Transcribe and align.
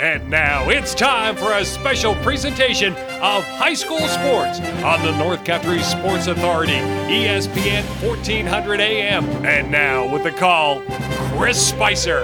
And 0.00 0.30
now 0.30 0.68
it's 0.68 0.94
time 0.94 1.34
for 1.34 1.54
a 1.54 1.64
special 1.64 2.14
presentation 2.22 2.92
of 2.92 3.42
high 3.42 3.74
school 3.74 3.98
sports 3.98 4.60
on 4.84 5.04
the 5.04 5.10
North 5.18 5.44
Country 5.44 5.82
Sports 5.82 6.28
Authority, 6.28 6.74
ESPN 7.10 7.82
1400 8.06 8.78
AM. 8.78 9.24
And 9.44 9.72
now 9.72 10.08
with 10.08 10.22
the 10.22 10.30
call, 10.30 10.82
Chris 11.36 11.70
Spicer. 11.70 12.22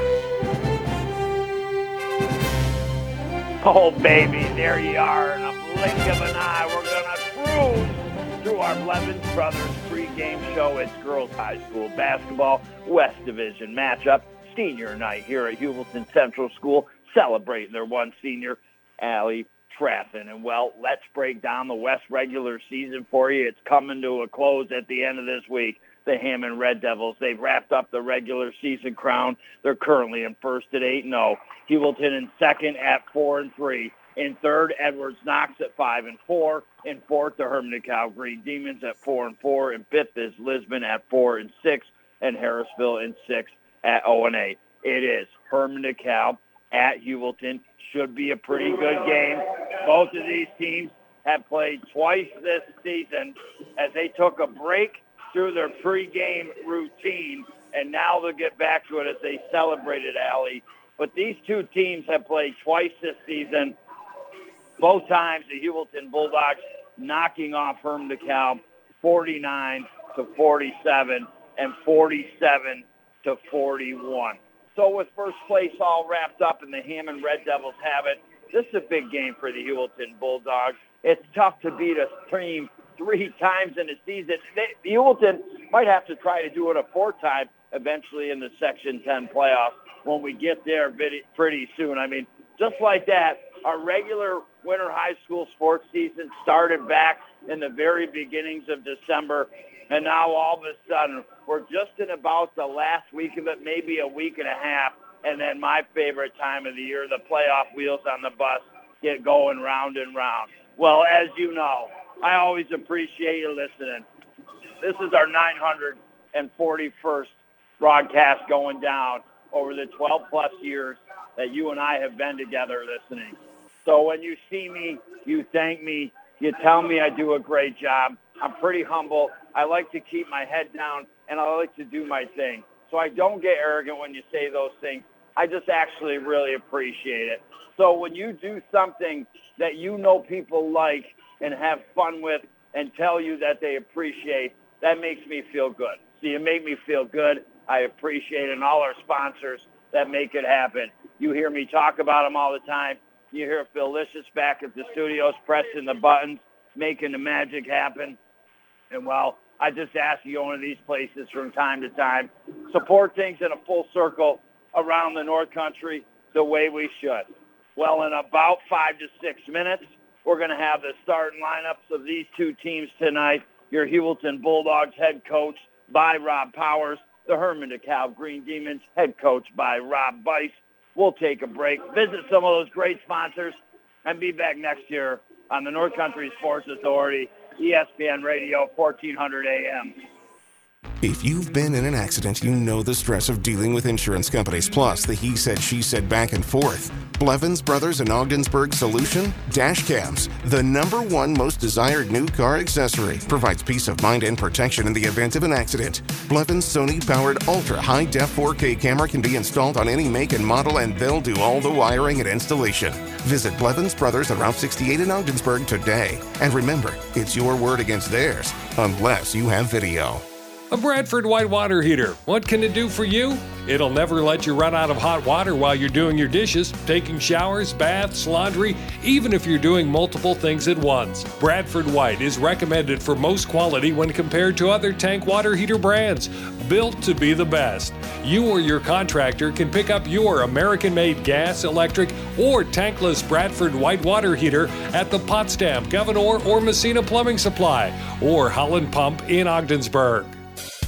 Oh, 3.64 3.93
baby, 4.00 4.45
there 4.54 4.79
you 4.79 4.96
are. 4.96 5.32
In 5.32 5.43
a 5.43 5.53
blink 5.75 5.99
of 5.99 6.21
an 6.22 6.36
eye, 6.36 6.67
we're 6.68 6.85
going 6.85 7.03
to 7.03 7.91
cruise 7.91 8.45
through 8.45 8.59
our 8.59 8.77
Blevins 8.85 9.35
Brothers 9.35 9.61
pregame 9.91 10.41
show. 10.54 10.79
It's 10.79 10.93
girls 11.03 11.32
high 11.32 11.59
school 11.68 11.89
basketball, 11.96 12.63
West 12.86 13.17
Division 13.25 13.75
matchup, 13.75 14.22
senior 14.54 14.95
night 14.96 15.25
here 15.25 15.49
at 15.49 15.59
Heuvelton 15.59 16.07
Central 16.13 16.49
School, 16.50 16.86
celebrating 17.14 17.73
their 17.73 17.85
one 17.85 18.13
senior, 18.23 18.59
Allie 19.00 19.46
Trafton. 19.79 20.29
And, 20.29 20.45
well, 20.45 20.73
let's 20.81 21.03
break 21.14 21.43
down 21.43 21.68
the 21.68 21.75
West 21.75 22.03
regular 22.11 22.61
season 22.68 23.07
for 23.11 23.31
you. 23.31 23.49
It's 23.49 23.59
coming 23.68 24.03
to 24.03 24.23
a 24.23 24.29
close 24.29 24.68
at 24.77 24.87
the 24.89 25.04
end 25.04 25.18
of 25.18 25.27
this 25.27 25.43
week. 25.49 25.81
The 26.07 26.18
Hammond 26.18 26.59
Red 26.59 26.82
Devils, 26.82 27.17
they've 27.18 27.39
wrapped 27.39 27.73
up 27.73 27.90
the 27.90 28.03
regular 28.03 28.53
season 28.61 28.95
crown. 28.95 29.37
They're 29.63 29.75
currently 29.75 30.25
in 30.25 30.37
first 30.43 30.67
at 30.75 30.82
8-0. 30.82 31.37
Heuvelton 31.71 32.19
in 32.19 32.31
second 32.39 32.77
at 32.77 33.05
4 33.12 33.41
and 33.41 33.55
3. 33.55 33.91
In 34.17 34.37
third, 34.42 34.75
Edwards 34.78 35.17
Knox 35.25 35.53
at 35.61 35.75
5 35.77 36.05
and 36.05 36.19
4. 36.27 36.62
In 36.84 37.01
fourth, 37.09 37.37
the 37.37 37.45
Hermon 37.45 37.81
DeKalb 37.81 38.15
Green 38.15 38.42
Demons 38.42 38.84
at 38.84 38.98
4 38.98 39.27
and 39.28 39.39
4. 39.41 39.73
In 39.73 39.84
fifth 39.91 40.17
is 40.17 40.33
Lisbon 40.39 40.84
at 40.84 41.09
4 41.09 41.39
and 41.39 41.51
6. 41.62 41.87
And 42.20 42.37
Harrisville 42.37 43.05
in 43.05 43.15
sixth 43.27 43.53
at 43.83 44.05
0 44.05 44.27
and 44.27 44.37
8. 44.37 44.59
It 44.84 45.05
is 45.05 45.27
Hermon 45.51 45.83
DeKalb 45.83 46.39
at 46.75 47.03
Heuvelton. 47.03 47.61
Should 47.93 48.15
be 48.15 48.33
a 48.33 48.37
pretty 48.37 48.71
good 48.71 49.07
game. 49.07 49.41
Both 49.87 50.09
of 50.09 50.27
these 50.27 50.48
teams 50.59 50.91
have 51.25 51.48
played 51.48 51.81
twice 51.93 52.29
this 52.43 52.62
season 52.83 53.35
as 53.79 53.93
they 53.95 54.09
took 54.09 54.41
a 54.41 54.48
break 54.48 54.97
through 55.33 55.55
their 55.55 55.69
pregame 55.69 56.48
routine, 56.67 57.45
and 57.73 57.93
now 57.93 58.21
they'll 58.21 58.33
get 58.33 58.59
back 58.59 58.87
to 58.89 58.98
it 58.98 59.07
as 59.07 59.17
they 59.23 59.41
celebrated 59.53 60.17
Allie. 60.17 60.63
But 60.98 61.15
these 61.15 61.37
two 61.47 61.63
teams 61.75 62.05
have 62.09 62.27
played 62.27 62.55
twice 62.65 62.93
this 63.01 63.17
season. 63.27 63.77
Both 64.81 65.09
times 65.09 65.45
the 65.48 65.61
Heuvelton 65.61 66.11
Bulldogs 66.11 66.61
knocking 66.98 67.55
off 67.55 67.79
Herm 67.83 68.09
DeKalb 68.09 68.61
49 69.01 69.87
to 70.17 70.27
47 70.37 71.27
and 71.59 71.73
47 71.85 72.85
to 73.25 73.37
41. 73.51 74.37
So 74.77 74.94
with 74.94 75.08
first 75.14 75.36
place 75.47 75.70
all 75.80 76.06
wrapped 76.08 76.42
up 76.42 76.62
and 76.62 76.72
the 76.72 76.83
Hammond 76.83 77.22
Red 77.22 77.44
Devils 77.44 77.75
have 77.83 78.06
it, 78.06 78.20
this 78.53 78.64
is 78.70 78.75
a 78.75 78.89
big 78.89 79.11
game 79.11 79.34
for 79.39 79.53
the 79.53 79.58
Heuvelton 79.58 80.19
Bulldogs. 80.19 80.77
It's 81.03 81.22
tough 81.34 81.61
to 81.62 81.70
beat 81.77 81.97
a 81.97 82.06
team 82.30 82.69
three 82.97 83.33
times 83.41 83.77
in 83.80 83.89
a 83.91 83.98
season. 84.06 84.36
They, 84.55 84.69
the 84.83 84.91
Heuvelton 84.97 85.41
might 85.70 85.86
have 85.86 86.06
to 86.06 86.17
try 86.17 86.42
to 86.42 86.50
do 86.50 86.70
it 86.70 86.77
a 86.77 86.84
fourth 86.92 87.20
time 87.20 87.47
eventually 87.72 88.30
in 88.30 88.41
the 88.41 88.50
Section 88.61 89.02
10 89.05 89.28
playoffs 89.34 89.78
when 90.05 90.22
we 90.22 90.33
get 90.33 90.64
there 90.64 90.92
pretty 91.34 91.69
soon. 91.77 91.98
I 91.98 92.06
mean, 92.06 92.27
just 92.58 92.75
like 92.80 93.06
that, 93.06 93.34
our 93.64 93.83
regular 93.84 94.41
winter 94.64 94.89
high 94.91 95.17
school 95.25 95.48
sports 95.56 95.84
season 95.92 96.30
started 96.42 96.86
back 96.86 97.19
in 97.50 97.61
the 97.61 97.69
very 97.69 98.06
beginnings 98.06 98.64
of 98.69 98.84
December, 98.84 99.48
and 99.91 100.05
now 100.05 100.31
all 100.31 100.59
of 100.59 100.65
a 100.65 100.75
sudden 100.89 101.25
we're 101.47 101.61
just 101.61 101.99
in 101.99 102.11
about 102.11 102.55
the 102.57 102.67
last 102.67 103.13
week 103.13 103.37
of 103.37 103.47
it, 103.47 103.63
maybe 103.63 103.99
a 103.99 104.07
week 104.07 104.39
and 104.39 104.49
a 104.49 104.55
half, 104.55 104.93
and 105.25 105.41
then 105.41 105.61
my 105.61 105.83
favorite 105.95 106.33
time 106.39 106.67
of 106.67 106.77
the 106.77 106.83
year, 106.83 107.07
the 107.09 107.23
playoff 107.31 107.75
wheels 107.75 108.01
on 108.11 108.23
the 108.23 108.31
bus 108.31 108.61
get 109.03 109.25
going 109.25 109.61
round 109.61 109.97
and 109.97 110.15
round. 110.15 110.51
Well, 110.77 111.05
as 111.05 111.29
you 111.36 111.55
know, 111.55 111.89
I 112.23 112.36
always 112.36 112.67
appreciate 112.73 113.39
you 113.39 113.55
listening. 113.55 114.05
This 114.81 114.95
is 115.01 115.13
our 115.14 115.27
941st 115.27 117.27
broadcast 117.79 118.48
going 118.48 118.81
down 118.81 119.20
over 119.53 119.75
the 119.75 119.87
12 119.87 120.23
plus 120.31 120.53
years 120.63 120.97
that 121.37 121.53
you 121.53 121.70
and 121.70 121.81
I 121.81 121.98
have 121.98 122.17
been 122.17 122.37
together 122.37 122.85
listening. 122.85 123.37
So 123.85 124.03
when 124.03 124.23
you 124.23 124.37
see 124.51 124.69
me, 124.69 124.98
you 125.25 125.45
thank 125.53 125.83
me, 125.83 126.13
you 126.41 126.53
tell 126.63 126.83
me 126.83 127.01
I 127.01 127.11
do 127.11 127.35
a 127.35 127.39
great 127.39 127.79
job. 127.79 128.16
I'm 128.42 128.54
pretty 128.54 128.82
humble. 128.82 129.31
I 129.54 129.65
like 129.65 129.91
to 129.92 130.00
keep 130.00 130.28
my 130.28 130.44
head 130.44 130.72
down 130.75 131.06
and 131.28 131.41
I 131.41 131.56
like 131.56 131.75
to 131.76 131.84
do 131.84 132.06
my 132.06 132.25
thing. 132.37 132.62
So 132.91 132.98
I 132.98 133.09
don't 133.09 133.41
get 133.41 133.54
arrogant 133.60 133.98
when 133.98 134.15
you 134.15 134.22
say 134.32 134.50
those 134.53 134.70
things. 134.81 135.03
I 135.37 135.47
just 135.47 135.69
actually 135.69 136.19
really 136.19 136.54
appreciate 136.54 137.28
it. 137.28 137.42
So 137.76 137.97
when 137.97 138.14
you 138.14 138.32
do 138.32 138.60
something 138.70 139.26
that 139.59 139.76
you 139.76 139.98
know 139.98 140.20
people 140.20 140.72
like 140.72 141.04
and 141.41 141.53
have 141.54 141.81
fun 141.94 142.22
with 142.22 142.43
and 142.75 142.91
tell 142.97 143.20
you 143.20 143.38
that 143.38 143.60
they 143.60 143.76
appreciate, 143.76 144.53
that 144.82 145.00
makes 145.00 145.26
me 145.26 145.43
feel 145.53 145.70
good. 145.70 145.98
So 146.20 146.28
you 146.28 146.38
make 146.38 146.64
me 146.64 146.76
feel 146.87 147.04
good. 147.04 147.44
I 147.69 147.81
appreciate 147.81 148.48
it. 148.48 148.53
And 148.53 148.62
all 148.62 148.81
our 148.81 148.94
sponsors 149.03 149.60
that 149.93 150.10
make 150.10 150.34
it 150.34 150.44
happen. 150.44 150.88
You 151.19 151.32
hear 151.32 151.50
me 151.50 151.66
talk 151.70 151.98
about 152.00 152.25
them 152.25 152.37
all 152.37 152.53
the 152.53 152.64
time. 152.70 152.97
You 153.32 153.47
hear 153.47 153.66
Phil 153.72 153.93
Licious 153.93 154.26
back 154.34 154.60
at 154.62 154.75
the 154.75 154.82
studios 154.93 155.34
pressing 155.47 155.84
the 155.87 155.94
buttons, 155.94 156.38
making 156.76 157.12
the 157.12 157.19
magic 157.19 157.66
happen. 157.69 158.16
And 158.91 159.04
well, 159.04 159.38
I 159.60 159.70
just 159.70 159.97
ask 159.97 160.25
you 160.25 160.34
go 160.34 160.53
into 160.53 160.66
these 160.66 160.82
places 160.87 161.28
from 161.32 161.53
time 161.53 161.81
to 161.82 161.88
time. 161.91 162.31
Support 162.72 163.15
things 163.15 163.38
in 163.41 163.53
a 163.53 163.65
full 163.66 163.87
circle 163.94 164.41
around 164.75 165.15
the 165.15 165.22
North 165.22 165.50
Country 165.53 166.04
the 166.34 166.44
way 166.44 166.69
we 166.69 166.91
should. 167.00 167.22
Well, 167.76 168.03
in 168.03 168.12
about 168.12 168.59
five 168.69 168.98
to 168.98 169.06
six 169.22 169.41
minutes, 169.48 169.84
we're 170.25 170.38
going 170.38 170.50
to 170.50 170.56
have 170.56 170.82
the 170.82 170.93
starting 171.03 171.41
lineups 171.41 171.94
of 171.94 172.04
these 172.04 172.26
two 172.37 172.54
teams 172.62 172.88
tonight. 172.98 173.43
Your 173.70 173.87
Heuvelton 173.87 174.43
Bulldogs 174.43 174.94
head 174.97 175.22
coach 175.28 175.56
by 175.93 176.16
Rob 176.16 176.53
Powers, 176.53 176.98
the 177.26 177.37
Hermon 177.37 177.70
DeKalb 177.70 178.14
Green 178.16 178.44
Demons 178.44 178.81
head 178.97 179.14
coach 179.20 179.47
by 179.56 179.78
Rob 179.78 180.22
Bice. 180.25 180.50
We'll 180.94 181.12
take 181.12 181.43
a 181.43 181.47
break, 181.47 181.81
visit 181.94 182.20
some 182.31 182.44
of 182.44 182.54
those 182.54 182.69
great 182.70 182.98
sponsors, 183.04 183.54
and 184.04 184.20
be 184.20 184.31
back 184.31 184.56
next 184.56 184.82
year 184.88 185.20
on 185.50 185.64
the 185.64 185.70
North 185.70 185.97
Country 185.97 186.31
Sports 186.38 186.69
Authority, 186.70 187.28
ESPN 187.60 188.22
Radio, 188.22 188.69
1400 188.76 189.47
AM. 189.47 189.94
If 191.02 191.22
you've 191.22 191.52
been 191.52 191.74
in 191.74 191.84
an 191.84 191.94
accident, 191.94 192.42
you 192.42 192.52
know 192.52 192.82
the 192.82 192.94
stress 192.94 193.28
of 193.28 193.42
dealing 193.42 193.74
with 193.74 193.84
insurance 193.84 194.30
companies, 194.30 194.70
plus 194.70 195.04
the 195.04 195.14
he 195.14 195.36
said, 195.36 195.60
she 195.60 195.82
said 195.82 196.08
back 196.08 196.32
and 196.32 196.44
forth. 196.44 196.90
Blevins 197.18 197.62
Brothers 197.62 198.00
and 198.00 198.10
Ogdensburg 198.10 198.74
solution? 198.74 199.32
Dash 199.50 199.86
cams, 199.86 200.28
the 200.46 200.62
number 200.62 201.00
one 201.00 201.32
most 201.32 201.60
desired 201.60 202.10
new 202.10 202.26
car 202.26 202.56
accessory, 202.56 203.18
provides 203.28 203.62
peace 203.62 203.86
of 203.86 204.02
mind 204.02 204.24
and 204.24 204.36
protection 204.36 204.86
in 204.86 204.92
the 204.92 205.04
event 205.04 205.36
of 205.36 205.42
an 205.42 205.52
accident. 205.52 206.02
Blevins 206.28 206.64
Sony 206.64 207.06
powered 207.06 207.46
ultra 207.48 207.80
high 207.80 208.06
def 208.06 208.34
4K 208.34 208.80
camera 208.80 209.08
can 209.08 209.20
be 209.20 209.36
installed 209.36 209.76
on 209.76 209.88
any 209.88 210.08
make 210.08 210.32
and 210.32 210.44
model, 210.44 210.78
and 210.78 210.98
they'll 210.98 211.20
do 211.20 211.36
all 211.36 211.60
the 211.60 211.70
wiring 211.70 212.18
and 212.20 212.28
installation. 212.28 212.92
Visit 213.24 213.56
Blevins 213.58 213.94
Brothers 213.94 214.30
at 214.30 214.38
Route 214.38 214.54
68 214.54 215.00
in 215.00 215.10
Ogdensburg 215.10 215.66
today. 215.66 216.18
And 216.40 216.52
remember, 216.52 216.94
it's 217.14 217.36
your 217.36 217.56
word 217.56 217.80
against 217.80 218.10
theirs, 218.10 218.52
unless 218.78 219.34
you 219.34 219.48
have 219.48 219.70
video. 219.70 220.20
A 220.72 220.76
Bradford 220.78 221.26
white 221.26 221.48
water 221.48 221.82
heater. 221.82 222.14
What 222.25 222.48
can 222.48 222.62
it 222.64 222.72
do 222.72 222.88
for 222.88 223.04
you? 223.04 223.36
It'll 223.69 223.91
never 223.91 224.22
let 224.22 224.47
you 224.47 224.54
run 224.54 224.75
out 224.75 224.91
of 224.91 224.97
hot 224.97 225.25
water 225.25 225.54
while 225.54 225.75
you're 225.75 225.91
doing 225.91 226.16
your 226.16 226.26
dishes, 226.26 226.72
taking 226.86 227.19
showers, 227.19 227.75
baths, 227.75 228.26
laundry, 228.26 228.75
even 229.02 229.34
if 229.34 229.47
you're 229.47 229.58
doing 229.58 229.86
multiple 229.86 230.34
things 230.34 230.66
at 230.66 230.78
once. 230.78 231.22
Bradford 231.38 231.86
White 231.86 232.22
is 232.22 232.38
recommended 232.38 233.02
for 233.02 233.14
most 233.14 233.47
quality 233.48 233.92
when 233.92 234.10
compared 234.10 234.56
to 234.56 234.70
other 234.70 234.92
tank 234.92 235.26
water 235.26 235.54
heater 235.54 235.78
brands. 235.78 236.28
Built 236.69 237.00
to 237.02 237.14
be 237.14 237.34
the 237.34 237.44
best. 237.44 237.92
You 238.25 238.48
or 238.48 238.58
your 238.58 238.81
contractor 238.81 239.52
can 239.52 239.70
pick 239.70 239.90
up 239.90 240.08
your 240.08 240.43
American 240.43 240.94
made 240.94 241.22
gas, 241.25 241.64
electric, 241.64 242.08
or 242.38 242.64
tankless 242.64 243.26
Bradford 243.28 243.75
white 243.75 244.02
water 244.02 244.34
heater 244.34 244.69
at 244.94 245.11
the 245.11 245.19
Potsdam, 245.20 245.87
Gouverneur, 245.90 246.43
or 246.44 246.61
Massena 246.61 247.02
Plumbing 247.02 247.38
Supply, 247.38 247.93
or 248.22 248.49
Holland 248.49 248.90
Pump 248.90 249.28
in 249.28 249.46
Ogdensburg. 249.46 250.25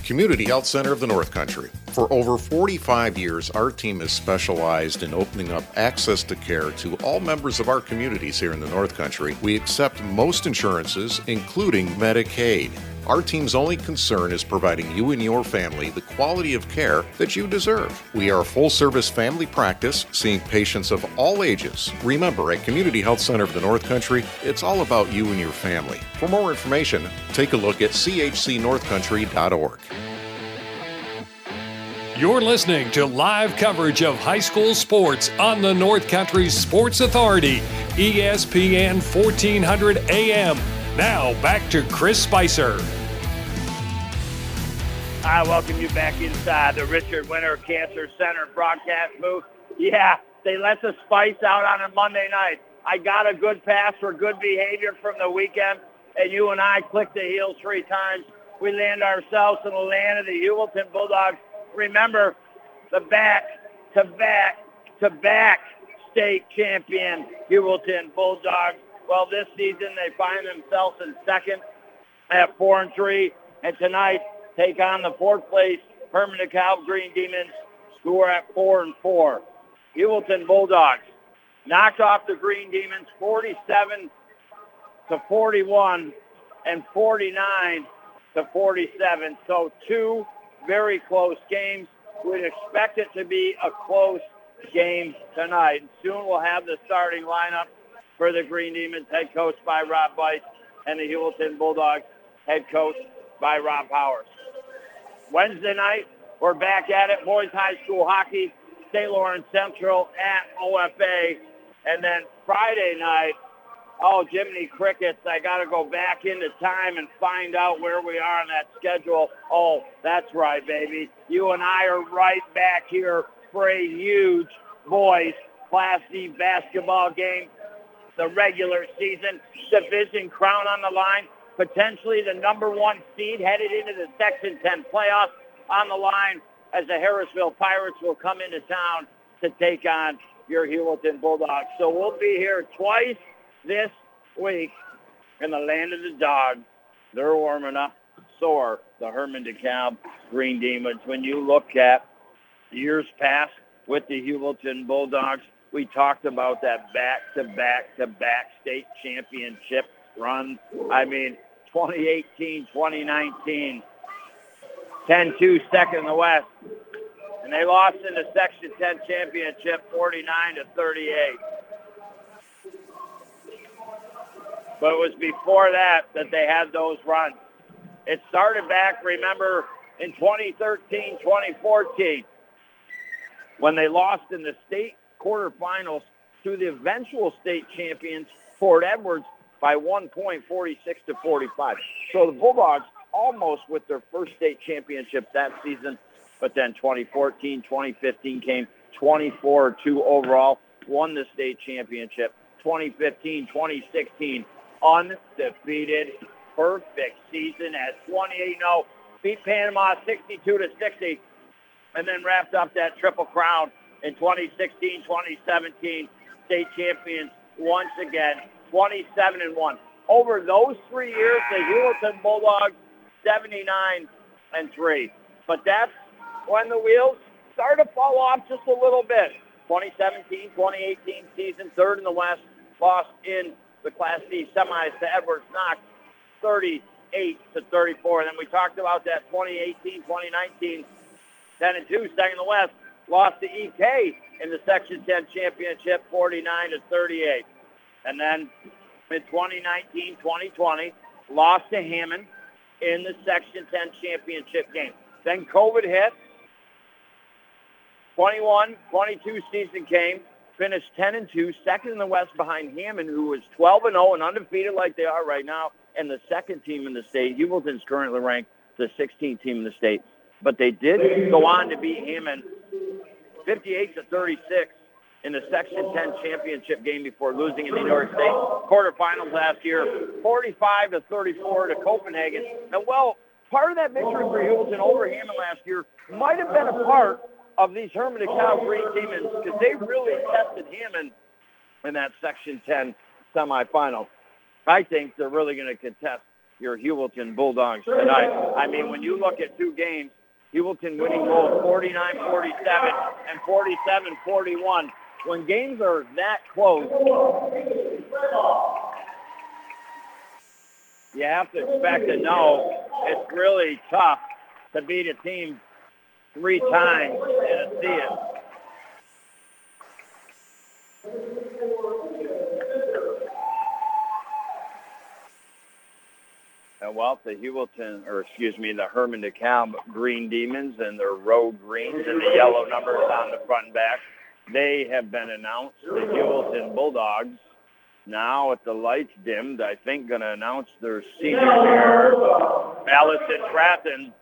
Community 0.06 0.44
Health 0.44 0.66
Center 0.66 0.92
of 0.92 1.00
the 1.00 1.06
North 1.08 1.32
Country. 1.32 1.68
For 1.88 2.06
over 2.12 2.38
45 2.38 3.18
years, 3.18 3.50
our 3.50 3.72
team 3.72 3.98
has 3.98 4.12
specialized 4.12 5.02
in 5.02 5.12
opening 5.12 5.50
up 5.50 5.64
access 5.76 6.22
to 6.22 6.36
care 6.36 6.70
to 6.70 6.94
all 6.98 7.18
members 7.18 7.58
of 7.58 7.68
our 7.68 7.80
communities 7.80 8.38
here 8.38 8.52
in 8.52 8.60
the 8.60 8.68
North 8.68 8.94
Country. 8.94 9.36
We 9.42 9.56
accept 9.56 10.00
most 10.04 10.46
insurances, 10.46 11.20
including 11.26 11.88
Medicaid. 11.96 12.70
Our 13.06 13.22
team's 13.22 13.54
only 13.54 13.76
concern 13.76 14.32
is 14.32 14.42
providing 14.42 14.90
you 14.96 15.12
and 15.12 15.22
your 15.22 15.44
family 15.44 15.90
the 15.90 16.00
quality 16.00 16.54
of 16.54 16.68
care 16.68 17.04
that 17.18 17.36
you 17.36 17.46
deserve. 17.46 18.02
We 18.14 18.30
are 18.30 18.40
a 18.40 18.44
full 18.44 18.68
service 18.68 19.08
family 19.08 19.46
practice, 19.46 20.06
seeing 20.10 20.40
patients 20.40 20.90
of 20.90 21.06
all 21.16 21.44
ages. 21.44 21.92
Remember, 22.02 22.50
at 22.50 22.64
Community 22.64 23.00
Health 23.00 23.20
Center 23.20 23.44
of 23.44 23.54
the 23.54 23.60
North 23.60 23.84
Country, 23.84 24.24
it's 24.42 24.64
all 24.64 24.82
about 24.82 25.12
you 25.12 25.28
and 25.28 25.38
your 25.38 25.52
family. 25.52 26.00
For 26.18 26.26
more 26.26 26.50
information, 26.50 27.08
take 27.32 27.52
a 27.52 27.56
look 27.56 27.80
at 27.80 27.90
chcnorthcountry.org. 27.90 29.78
You're 32.18 32.40
listening 32.40 32.90
to 32.92 33.06
live 33.06 33.56
coverage 33.56 34.02
of 34.02 34.16
high 34.16 34.40
school 34.40 34.74
sports 34.74 35.30
on 35.38 35.62
the 35.62 35.74
North 35.74 36.08
Country 36.08 36.48
Sports 36.48 37.00
Authority, 37.00 37.58
ESPN 37.96 38.94
1400 39.14 39.98
AM. 40.10 40.75
Now 40.96 41.40
back 41.42 41.68
to 41.70 41.82
Chris 41.88 42.22
Spicer. 42.22 42.80
I 45.24 45.42
welcome 45.42 45.80
you 45.80 45.88
back 45.90 46.20
inside 46.20 46.76
the 46.76 46.86
Richard 46.86 47.28
Winter 47.28 47.56
Cancer 47.58 48.08
Center 48.16 48.46
broadcast 48.54 49.12
booth. 49.20 49.44
Yeah, 49.78 50.16
they 50.44 50.56
let 50.56 50.80
the 50.80 50.94
spice 51.04 51.42
out 51.44 51.64
on 51.64 51.90
a 51.90 51.94
Monday 51.94 52.28
night. 52.30 52.62
I 52.86 52.98
got 52.98 53.28
a 53.28 53.34
good 53.34 53.64
pass 53.64 53.94
for 54.00 54.12
good 54.12 54.38
behavior 54.40 54.92
from 55.02 55.16
the 55.18 55.30
weekend, 55.30 55.80
and 56.18 56.30
you 56.32 56.50
and 56.50 56.60
I 56.60 56.80
clicked 56.80 57.14
the 57.14 57.22
heel 57.22 57.54
three 57.60 57.82
times. 57.82 58.24
We 58.60 58.72
land 58.72 59.02
ourselves 59.02 59.60
in 59.64 59.72
the 59.72 59.78
land 59.78 60.18
of 60.18 60.26
the 60.26 60.32
Heuvelton 60.32 60.92
Bulldogs 60.92 61.38
remember 61.76 62.34
the 62.90 63.00
back 63.00 63.44
to 63.94 64.04
back 64.04 64.58
to 65.00 65.10
back 65.10 65.60
state 66.10 66.44
champion 66.56 67.26
Heuvelton 67.50 68.14
Bulldogs. 68.14 68.78
Well, 69.08 69.28
this 69.30 69.46
season 69.56 69.94
they 69.94 70.14
find 70.16 70.46
themselves 70.46 70.96
in 71.02 71.14
second 71.24 71.62
at 72.30 72.56
four 72.58 72.82
and 72.82 72.92
three, 72.94 73.32
and 73.62 73.76
tonight 73.78 74.20
take 74.56 74.80
on 74.80 75.02
the 75.02 75.14
fourth 75.18 75.48
place 75.48 75.78
Hermon 76.12 76.38
DeKalb 76.38 76.86
Green 76.86 77.12
Demons, 77.14 77.50
who 78.02 78.20
are 78.20 78.30
at 78.30 78.52
four 78.54 78.82
and 78.82 78.94
four. 79.02 79.42
Heuvelton 79.96 80.46
Bulldogs 80.46 81.02
knocked 81.66 82.00
off 82.00 82.26
the 82.26 82.34
Green 82.34 82.70
Demons 82.70 83.06
47 83.18 84.10
to 85.08 85.22
41 85.28 86.12
and 86.66 86.84
49 86.92 87.86
to 88.34 88.48
47. 88.52 89.38
So 89.46 89.72
two 89.86 90.26
very 90.66 91.00
close 91.08 91.36
games. 91.50 91.86
We'd 92.24 92.44
expect 92.44 92.98
it 92.98 93.08
to 93.16 93.24
be 93.24 93.54
a 93.62 93.70
close 93.86 94.20
game 94.72 95.14
tonight. 95.34 95.82
Soon 96.02 96.26
we'll 96.26 96.40
have 96.40 96.66
the 96.66 96.76
starting 96.86 97.24
lineup 97.24 97.66
for 98.16 98.32
the 98.32 98.42
Green 98.42 98.74
Demons, 98.74 99.06
head 99.10 99.32
coach 99.34 99.56
by 99.64 99.82
Rob 99.82 100.16
Bice, 100.16 100.40
and 100.86 100.98
the 100.98 101.04
Heuvelton 101.04 101.58
Bulldogs, 101.58 102.04
head 102.46 102.64
coach 102.70 102.96
by 103.40 103.58
Rob 103.58 103.88
Powers. 103.88 104.26
Wednesday 105.32 105.74
night, 105.74 106.06
we're 106.40 106.54
back 106.54 106.90
at 106.90 107.10
it. 107.10 107.24
Boys 107.24 107.48
High 107.52 107.82
School 107.84 108.06
hockey, 108.08 108.52
St. 108.92 109.10
Lawrence 109.10 109.44
Central 109.52 110.08
at 110.18 110.56
OFA. 110.62 111.38
And 111.84 112.02
then 112.02 112.22
Friday 112.44 112.96
night, 112.98 113.32
oh, 114.02 114.24
Jiminy 114.30 114.66
Crickets, 114.66 115.18
I 115.26 115.40
got 115.40 115.58
to 115.58 115.66
go 115.66 115.84
back 115.84 116.24
into 116.24 116.48
time 116.60 116.96
and 116.98 117.08
find 117.18 117.56
out 117.56 117.80
where 117.80 118.00
we 118.02 118.18
are 118.18 118.40
on 118.40 118.48
that 118.48 118.68
schedule. 118.78 119.28
Oh, 119.50 119.84
that's 120.02 120.32
right, 120.34 120.64
baby. 120.66 121.10
You 121.28 121.52
and 121.52 121.62
I 121.62 121.86
are 121.86 122.02
right 122.10 122.42
back 122.54 122.84
here 122.88 123.24
for 123.52 123.68
a 123.70 123.86
huge 123.86 124.48
boys 124.88 125.34
Class 125.70 126.00
D 126.12 126.28
basketball 126.28 127.10
game. 127.10 127.48
The 128.16 128.28
regular 128.28 128.86
season 128.98 129.40
division 129.70 130.30
crown 130.30 130.66
on 130.66 130.80
the 130.80 130.94
line. 130.94 131.28
Potentially 131.56 132.22
the 132.22 132.38
number 132.38 132.70
one 132.70 133.02
seed 133.16 133.40
headed 133.40 133.72
into 133.72 133.92
the 133.92 134.06
Section 134.18 134.58
10 134.62 134.84
playoffs 134.92 135.32
on 135.68 135.88
the 135.88 135.96
line 135.96 136.40
as 136.72 136.86
the 136.86 136.94
Harrisville 136.94 137.56
Pirates 137.56 137.96
will 138.02 138.14
come 138.14 138.38
into 138.40 138.60
town 138.66 139.06
to 139.40 139.50
take 139.58 139.84
on 139.84 140.18
your 140.48 140.66
Heuvelton 140.66 141.20
Bulldogs. 141.20 141.68
So 141.78 141.88
we'll 141.90 142.18
be 142.18 142.36
here 142.38 142.66
twice 142.76 143.16
this 143.66 143.90
week 144.40 144.70
in 145.40 145.50
the 145.50 145.58
land 145.58 145.92
of 145.92 146.00
the 146.00 146.18
dog. 146.18 146.58
They're 147.14 147.34
warming 147.34 147.76
up. 147.76 147.94
So 148.40 148.58
are 148.58 148.80
the 149.00 149.10
Hermon 149.10 149.44
DeKalb 149.44 149.96
Green 150.30 150.60
Demons. 150.60 151.00
When 151.06 151.24
you 151.24 151.46
look 151.46 151.76
at 151.76 152.06
years 152.70 153.06
past 153.18 153.52
with 153.86 154.04
the 154.08 154.20
Heuvelton 154.20 154.86
Bulldogs, 154.86 155.42
we 155.76 155.84
talked 155.84 156.24
about 156.24 156.62
that 156.62 156.90
back-to-back-to-back 156.94 158.46
state 158.62 158.86
championship 159.02 159.84
run. 160.16 160.58
I 160.90 161.04
mean, 161.04 161.36
2018, 161.70 162.66
2019, 162.72 163.82
10-2 165.06 165.70
second 165.70 165.98
in 165.98 166.06
the 166.06 166.14
West. 166.14 166.46
And 167.44 167.52
they 167.52 167.66
lost 167.66 167.98
in 168.08 168.14
the 168.14 168.24
Section 168.32 168.70
10 168.78 169.00
championship 169.06 169.84
49 169.92 170.54
to 170.54 170.64
38. 170.74 171.36
But 174.80 174.94
it 174.94 174.98
was 174.98 175.12
before 175.20 175.70
that 175.72 176.06
that 176.14 176.30
they 176.30 176.46
had 176.46 176.72
those 176.72 176.96
runs. 177.06 177.34
It 178.06 178.22
started 178.30 178.66
back, 178.66 179.04
remember, 179.04 179.66
in 180.00 180.12
2013, 180.14 181.18
2014, 181.22 182.24
when 183.58 183.74
they 183.74 183.88
lost 183.88 184.32
in 184.32 184.42
the 184.42 184.56
state 184.66 184.96
quarterfinals 185.26 186.02
to 186.44 186.56
the 186.56 186.68
eventual 186.68 187.34
state 187.40 187.64
champions, 187.76 188.26
Fort 188.58 188.84
Edwards, 188.84 189.24
by 189.60 189.74
one 189.74 190.08
point, 190.08 190.44
46 190.46 191.00
to 191.06 191.14
45. 191.22 191.76
So 192.12 192.26
the 192.26 192.32
Bulldogs 192.32 192.84
almost 193.12 193.62
with 193.68 193.86
their 193.88 194.02
first 194.12 194.32
state 194.36 194.58
championship 194.66 195.32
that 195.32 195.50
season, 195.64 195.98
but 196.40 196.54
then 196.54 196.74
2014, 196.74 197.62
2015 197.62 198.40
came 198.40 198.68
24-2 199.00 199.74
overall, 200.04 200.60
won 200.86 201.14
the 201.14 201.24
state 201.34 201.58
championship. 201.66 202.34
2015, 202.62 203.46
2016, 203.46 204.44
undefeated, 204.86 206.08
perfect 206.54 207.16
season 207.30 207.74
at 207.74 208.06
28-0. 208.08 208.84
Beat 209.22 209.42
Panama 209.44 209.94
62 210.04 210.58
to 210.58 210.68
60, 210.78 211.20
and 211.94 212.06
then 212.06 212.22
wrapped 212.24 212.54
up 212.54 212.74
that 212.74 212.98
triple 212.98 213.24
crown 213.24 213.72
in 214.06 214.14
2016, 214.14 215.02
2017. 215.02 216.08
State 216.46 216.66
champions 216.78 217.30
once 217.58 217.90
again, 217.98 218.46
27 218.70 219.42
and 219.42 219.56
one. 219.56 219.78
Over 220.08 220.40
those 220.40 220.76
three 220.88 221.10
years, 221.10 221.40
the 221.50 221.58
Heuvelton 221.58 222.22
Bulldogs 222.22 222.78
79 223.24 223.66
and 224.54 224.70
three. 224.72 225.12
But 225.48 225.62
that's 225.66 225.90
when 226.46 226.68
the 226.68 226.78
wheels 226.78 227.16
started 227.52 227.82
to 227.82 227.90
fall 227.90 228.18
off 228.18 228.46
just 228.48 228.62
a 228.68 228.72
little 228.72 229.02
bit. 229.02 229.34
2017, 229.66 230.54
2018 230.54 231.24
season, 231.34 231.72
third 231.74 231.98
in 231.98 232.04
the 232.04 232.12
West, 232.12 232.40
lost 232.80 233.10
in 233.24 233.50
the 233.82 233.90
Class 233.90 234.20
D 234.30 234.48
semis 234.54 234.94
to 235.00 235.06
Edwards 235.10 235.44
Knox 235.52 235.80
38 236.40 237.38
to 237.54 237.62
34. 237.62 238.20
And 238.20 238.28
then 238.28 238.38
we 238.38 238.46
talked 238.46 238.78
about 238.78 239.04
that 239.06 239.26
2018, 239.34 240.06
2019, 240.06 240.84
10 241.58 241.76
and 241.76 241.88
2, 241.88 242.08
second 242.14 242.32
in 242.32 242.38
the 242.38 242.44
West, 242.46 242.70
lost 243.08 243.40
to 243.40 243.46
EK 243.46 244.18
in 244.42 244.50
the 244.50 244.60
Section 244.66 245.04
10 245.04 245.26
championship 245.34 246.04
49 246.10 246.70
to 246.70 246.78
38. 246.90 247.44
And 248.04 248.20
then 248.20 248.50
in 249.10 249.22
2019, 249.30 250.16
2020, 250.16 250.92
lost 251.30 251.64
to 251.70 251.82
Hammond 251.82 252.26
in 252.82 253.02
the 253.02 253.14
Section 253.24 253.66
10 253.70 253.80
championship 254.02 254.72
game. 254.72 254.92
Then 255.24 255.46
COVID 255.52 255.84
hit. 255.84 256.12
21, 258.16 258.76
22 258.90 259.40
season 259.52 259.84
came 259.84 260.20
finished 260.58 260.86
10 260.96 261.14
and 261.14 261.28
2, 261.32 261.52
second 261.64 261.92
in 261.92 261.98
the 261.98 262.06
West 262.06 262.30
behind 262.36 262.78
Hammond, 262.78 263.08
who 263.08 263.26
was 263.26 263.40
12 263.56 263.84
and 263.84 263.94
0 263.94 264.14
and 264.14 264.22
undefeated 264.22 264.74
like 264.74 264.96
they 264.96 265.04
are 265.04 265.24
right 265.24 265.44
now, 265.44 265.72
and 265.98 266.10
the 266.10 266.20
second 266.28 266.62
team 266.64 266.86
in 266.86 266.94
the 266.94 267.02
state. 267.10 267.38
Heuvelton's 267.38 267.82
currently 267.86 268.20
ranked 268.20 268.50
the 268.78 268.90
16th 268.98 269.42
team 269.42 269.58
in 269.58 269.64
the 269.64 269.74
state, 269.78 270.02
but 270.42 270.58
they 270.58 270.70
did 270.70 271.30
go 271.30 271.46
on 271.46 271.68
to 271.68 271.76
beat 271.76 272.06
Hammond 272.06 272.42
58 273.46 273.94
to 273.94 274.02
36 274.10 274.74
in 275.24 275.32
the 275.32 275.40
Section 275.50 275.92
10 275.94 276.12
championship 276.22 276.84
game 276.84 277.02
before 277.02 277.32
losing 277.34 277.66
in 277.66 277.74
the 277.74 277.80
New 277.80 277.86
York 277.86 278.10
State 278.10 278.36
quarterfinals 278.70 279.32
last 279.32 279.58
year, 279.64 280.12
45 280.22 280.90
to 280.90 281.00
34 281.08 281.68
to 281.68 281.74
Copenhagen. 281.82 282.44
And 282.72 282.84
well, 282.86 283.16
part 283.50 283.70
of 283.70 283.76
that 283.76 283.92
victory 283.92 284.22
for 284.22 284.42
Heuvelton 284.42 284.78
over 284.78 285.08
Hammond 285.08 285.38
last 285.38 285.60
year 285.64 285.84
might 286.12 286.38
have 286.38 286.48
been 286.48 286.68
a 286.68 286.84
part 286.84 287.20
of 287.58 287.74
these 287.74 287.90
Hermon 287.94 288.22
DeKalb 288.22 288.66
Green 288.66 288.84
Demons 288.94 289.26
because 289.42 289.58
they 289.60 289.74
really 289.74 290.22
tested 290.30 290.66
Hammond 290.70 291.10
in 291.84 291.94
that 291.94 292.12
Section 292.20 292.60
10 292.66 292.94
semifinal. 293.34 294.06
I 294.66 294.82
think 294.82 295.14
they're 295.16 295.28
really 295.28 295.54
going 295.54 295.68
to 295.68 295.76
contest 295.76 296.22
your 296.58 296.76
Heuvelton 296.78 297.34
Bulldogs 297.36 297.84
tonight. 297.84 298.30
I 298.56 298.66
mean, 298.66 298.90
when 298.90 299.02
you 299.02 299.18
look 299.18 299.40
at 299.40 299.56
two 299.58 299.74
games, 299.76 300.10
Heuvelton 300.56 300.98
winning 300.98 301.24
both 301.26 301.62
49-47 301.64 302.54
and 303.30 303.38
47-41. 303.46 304.88
When 305.26 305.46
games 305.46 305.82
are 305.82 306.06
that 306.16 306.38
close, 306.54 306.88
you 311.14 311.24
have 311.24 311.52
to 311.52 311.58
expect 311.58 312.06
to 312.06 312.16
know 312.16 312.86
it's 313.04 313.32
really 313.32 313.80
tough 313.90 314.20
to 314.72 314.80
beat 314.80 315.08
a 315.08 315.14
team 315.14 315.60
three 316.32 316.60
times 316.60 317.18
in 317.18 317.58
a 317.58 317.70
season. 317.80 318.18
And 326.75 326.75
Uh, 326.86 326.92
well, 326.92 327.20
the 327.24 327.32
Heuvelton, 327.32 328.06
or 328.06 328.20
excuse 328.20 328.56
me, 328.58 328.72
the 328.72 328.86
Hermon 328.92 329.22
DeKalb 329.22 329.72
Green 329.92 330.28
Demons 330.28 330.76
and 330.78 330.98
their 330.98 331.14
road 331.14 331.58
greens 331.66 332.04
and 332.06 332.20
the 332.20 332.32
yellow 332.34 332.64
numbers 332.66 332.98
on 333.10 333.30
the 333.30 333.38
front 333.46 333.66
and 333.66 333.74
back, 333.74 333.98
they 334.52 334.86
have 334.90 335.10
been 335.10 335.30
announced. 335.30 335.76
The 335.82 336.00
Heuvelton 336.00 336.74
Bulldogs 336.74 337.38
now 338.06 338.50
with 338.50 338.60
the 338.64 338.72
lights 338.72 339.10
dimmed, 339.24 339.60
I 339.60 339.74
think 339.84 340.08
going 340.08 340.20
to 340.20 340.32
announce 340.32 340.68
their 340.80 341.02
senior 341.20 341.40
here, 341.40 342.14
Allison 342.92 343.40
Trafton, 343.50 344.12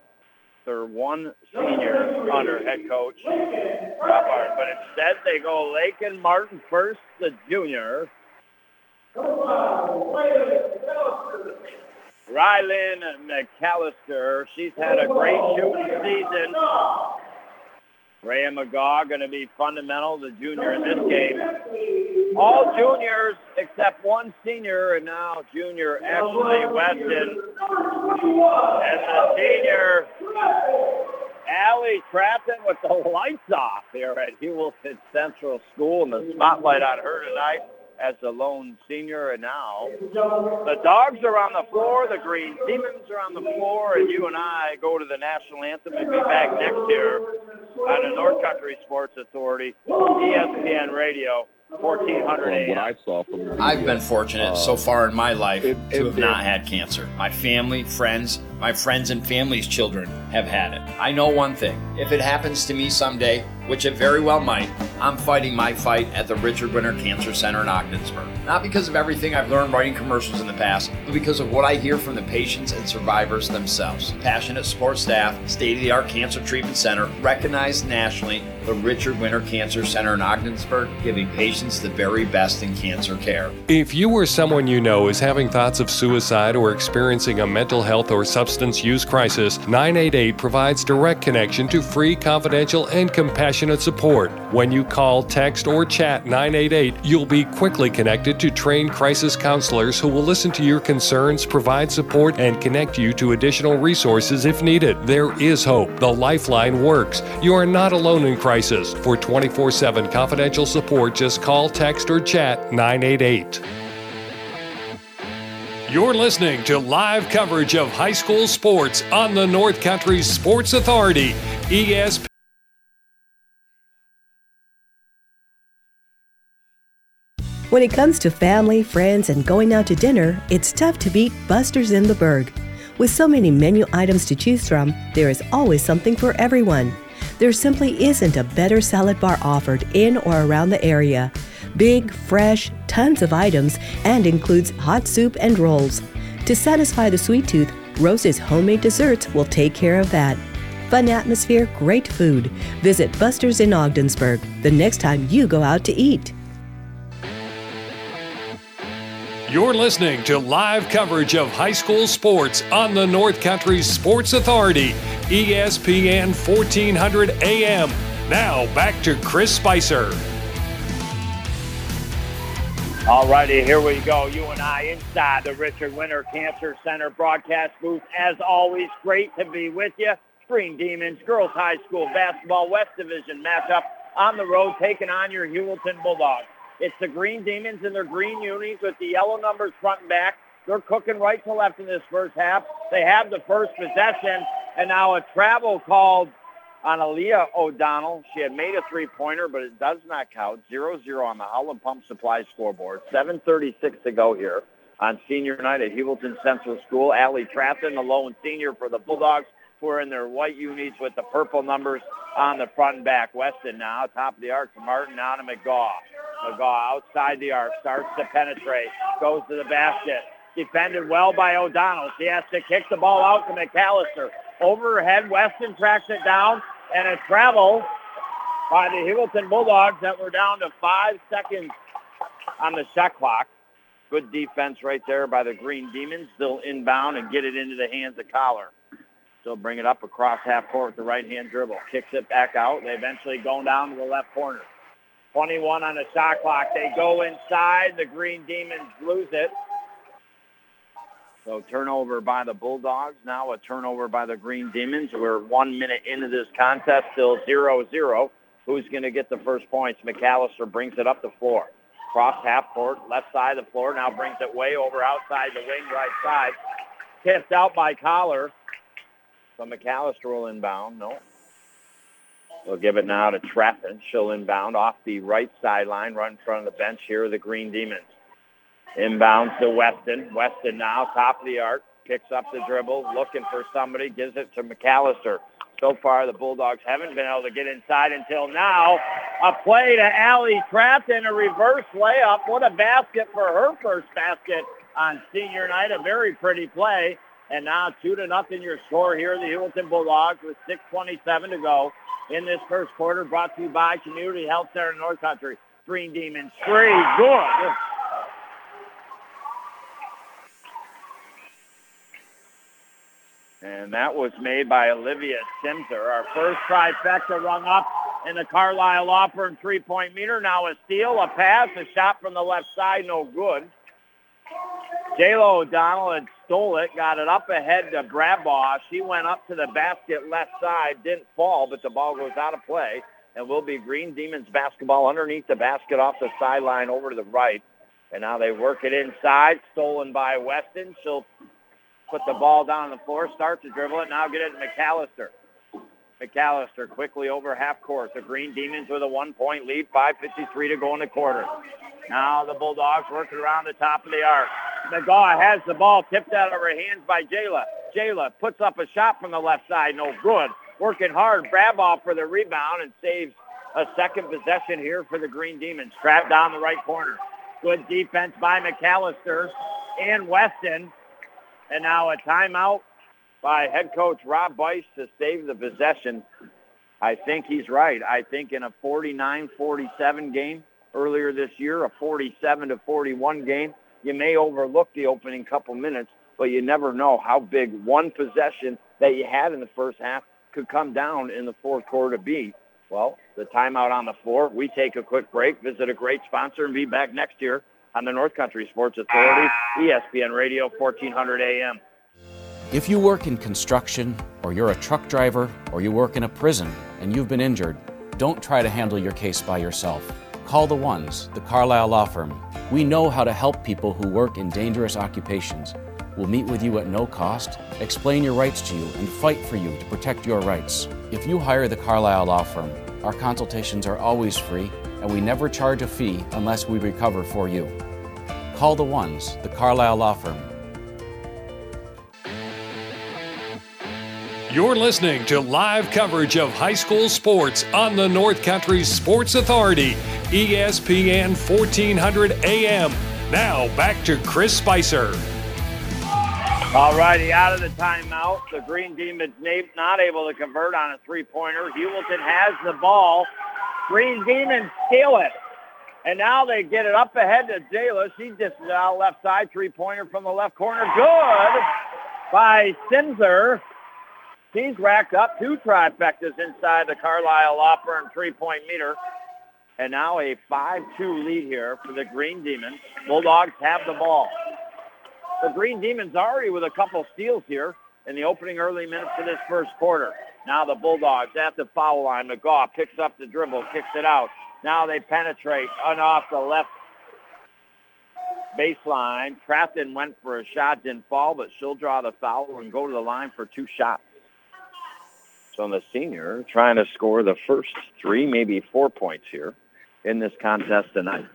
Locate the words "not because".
68.45-68.87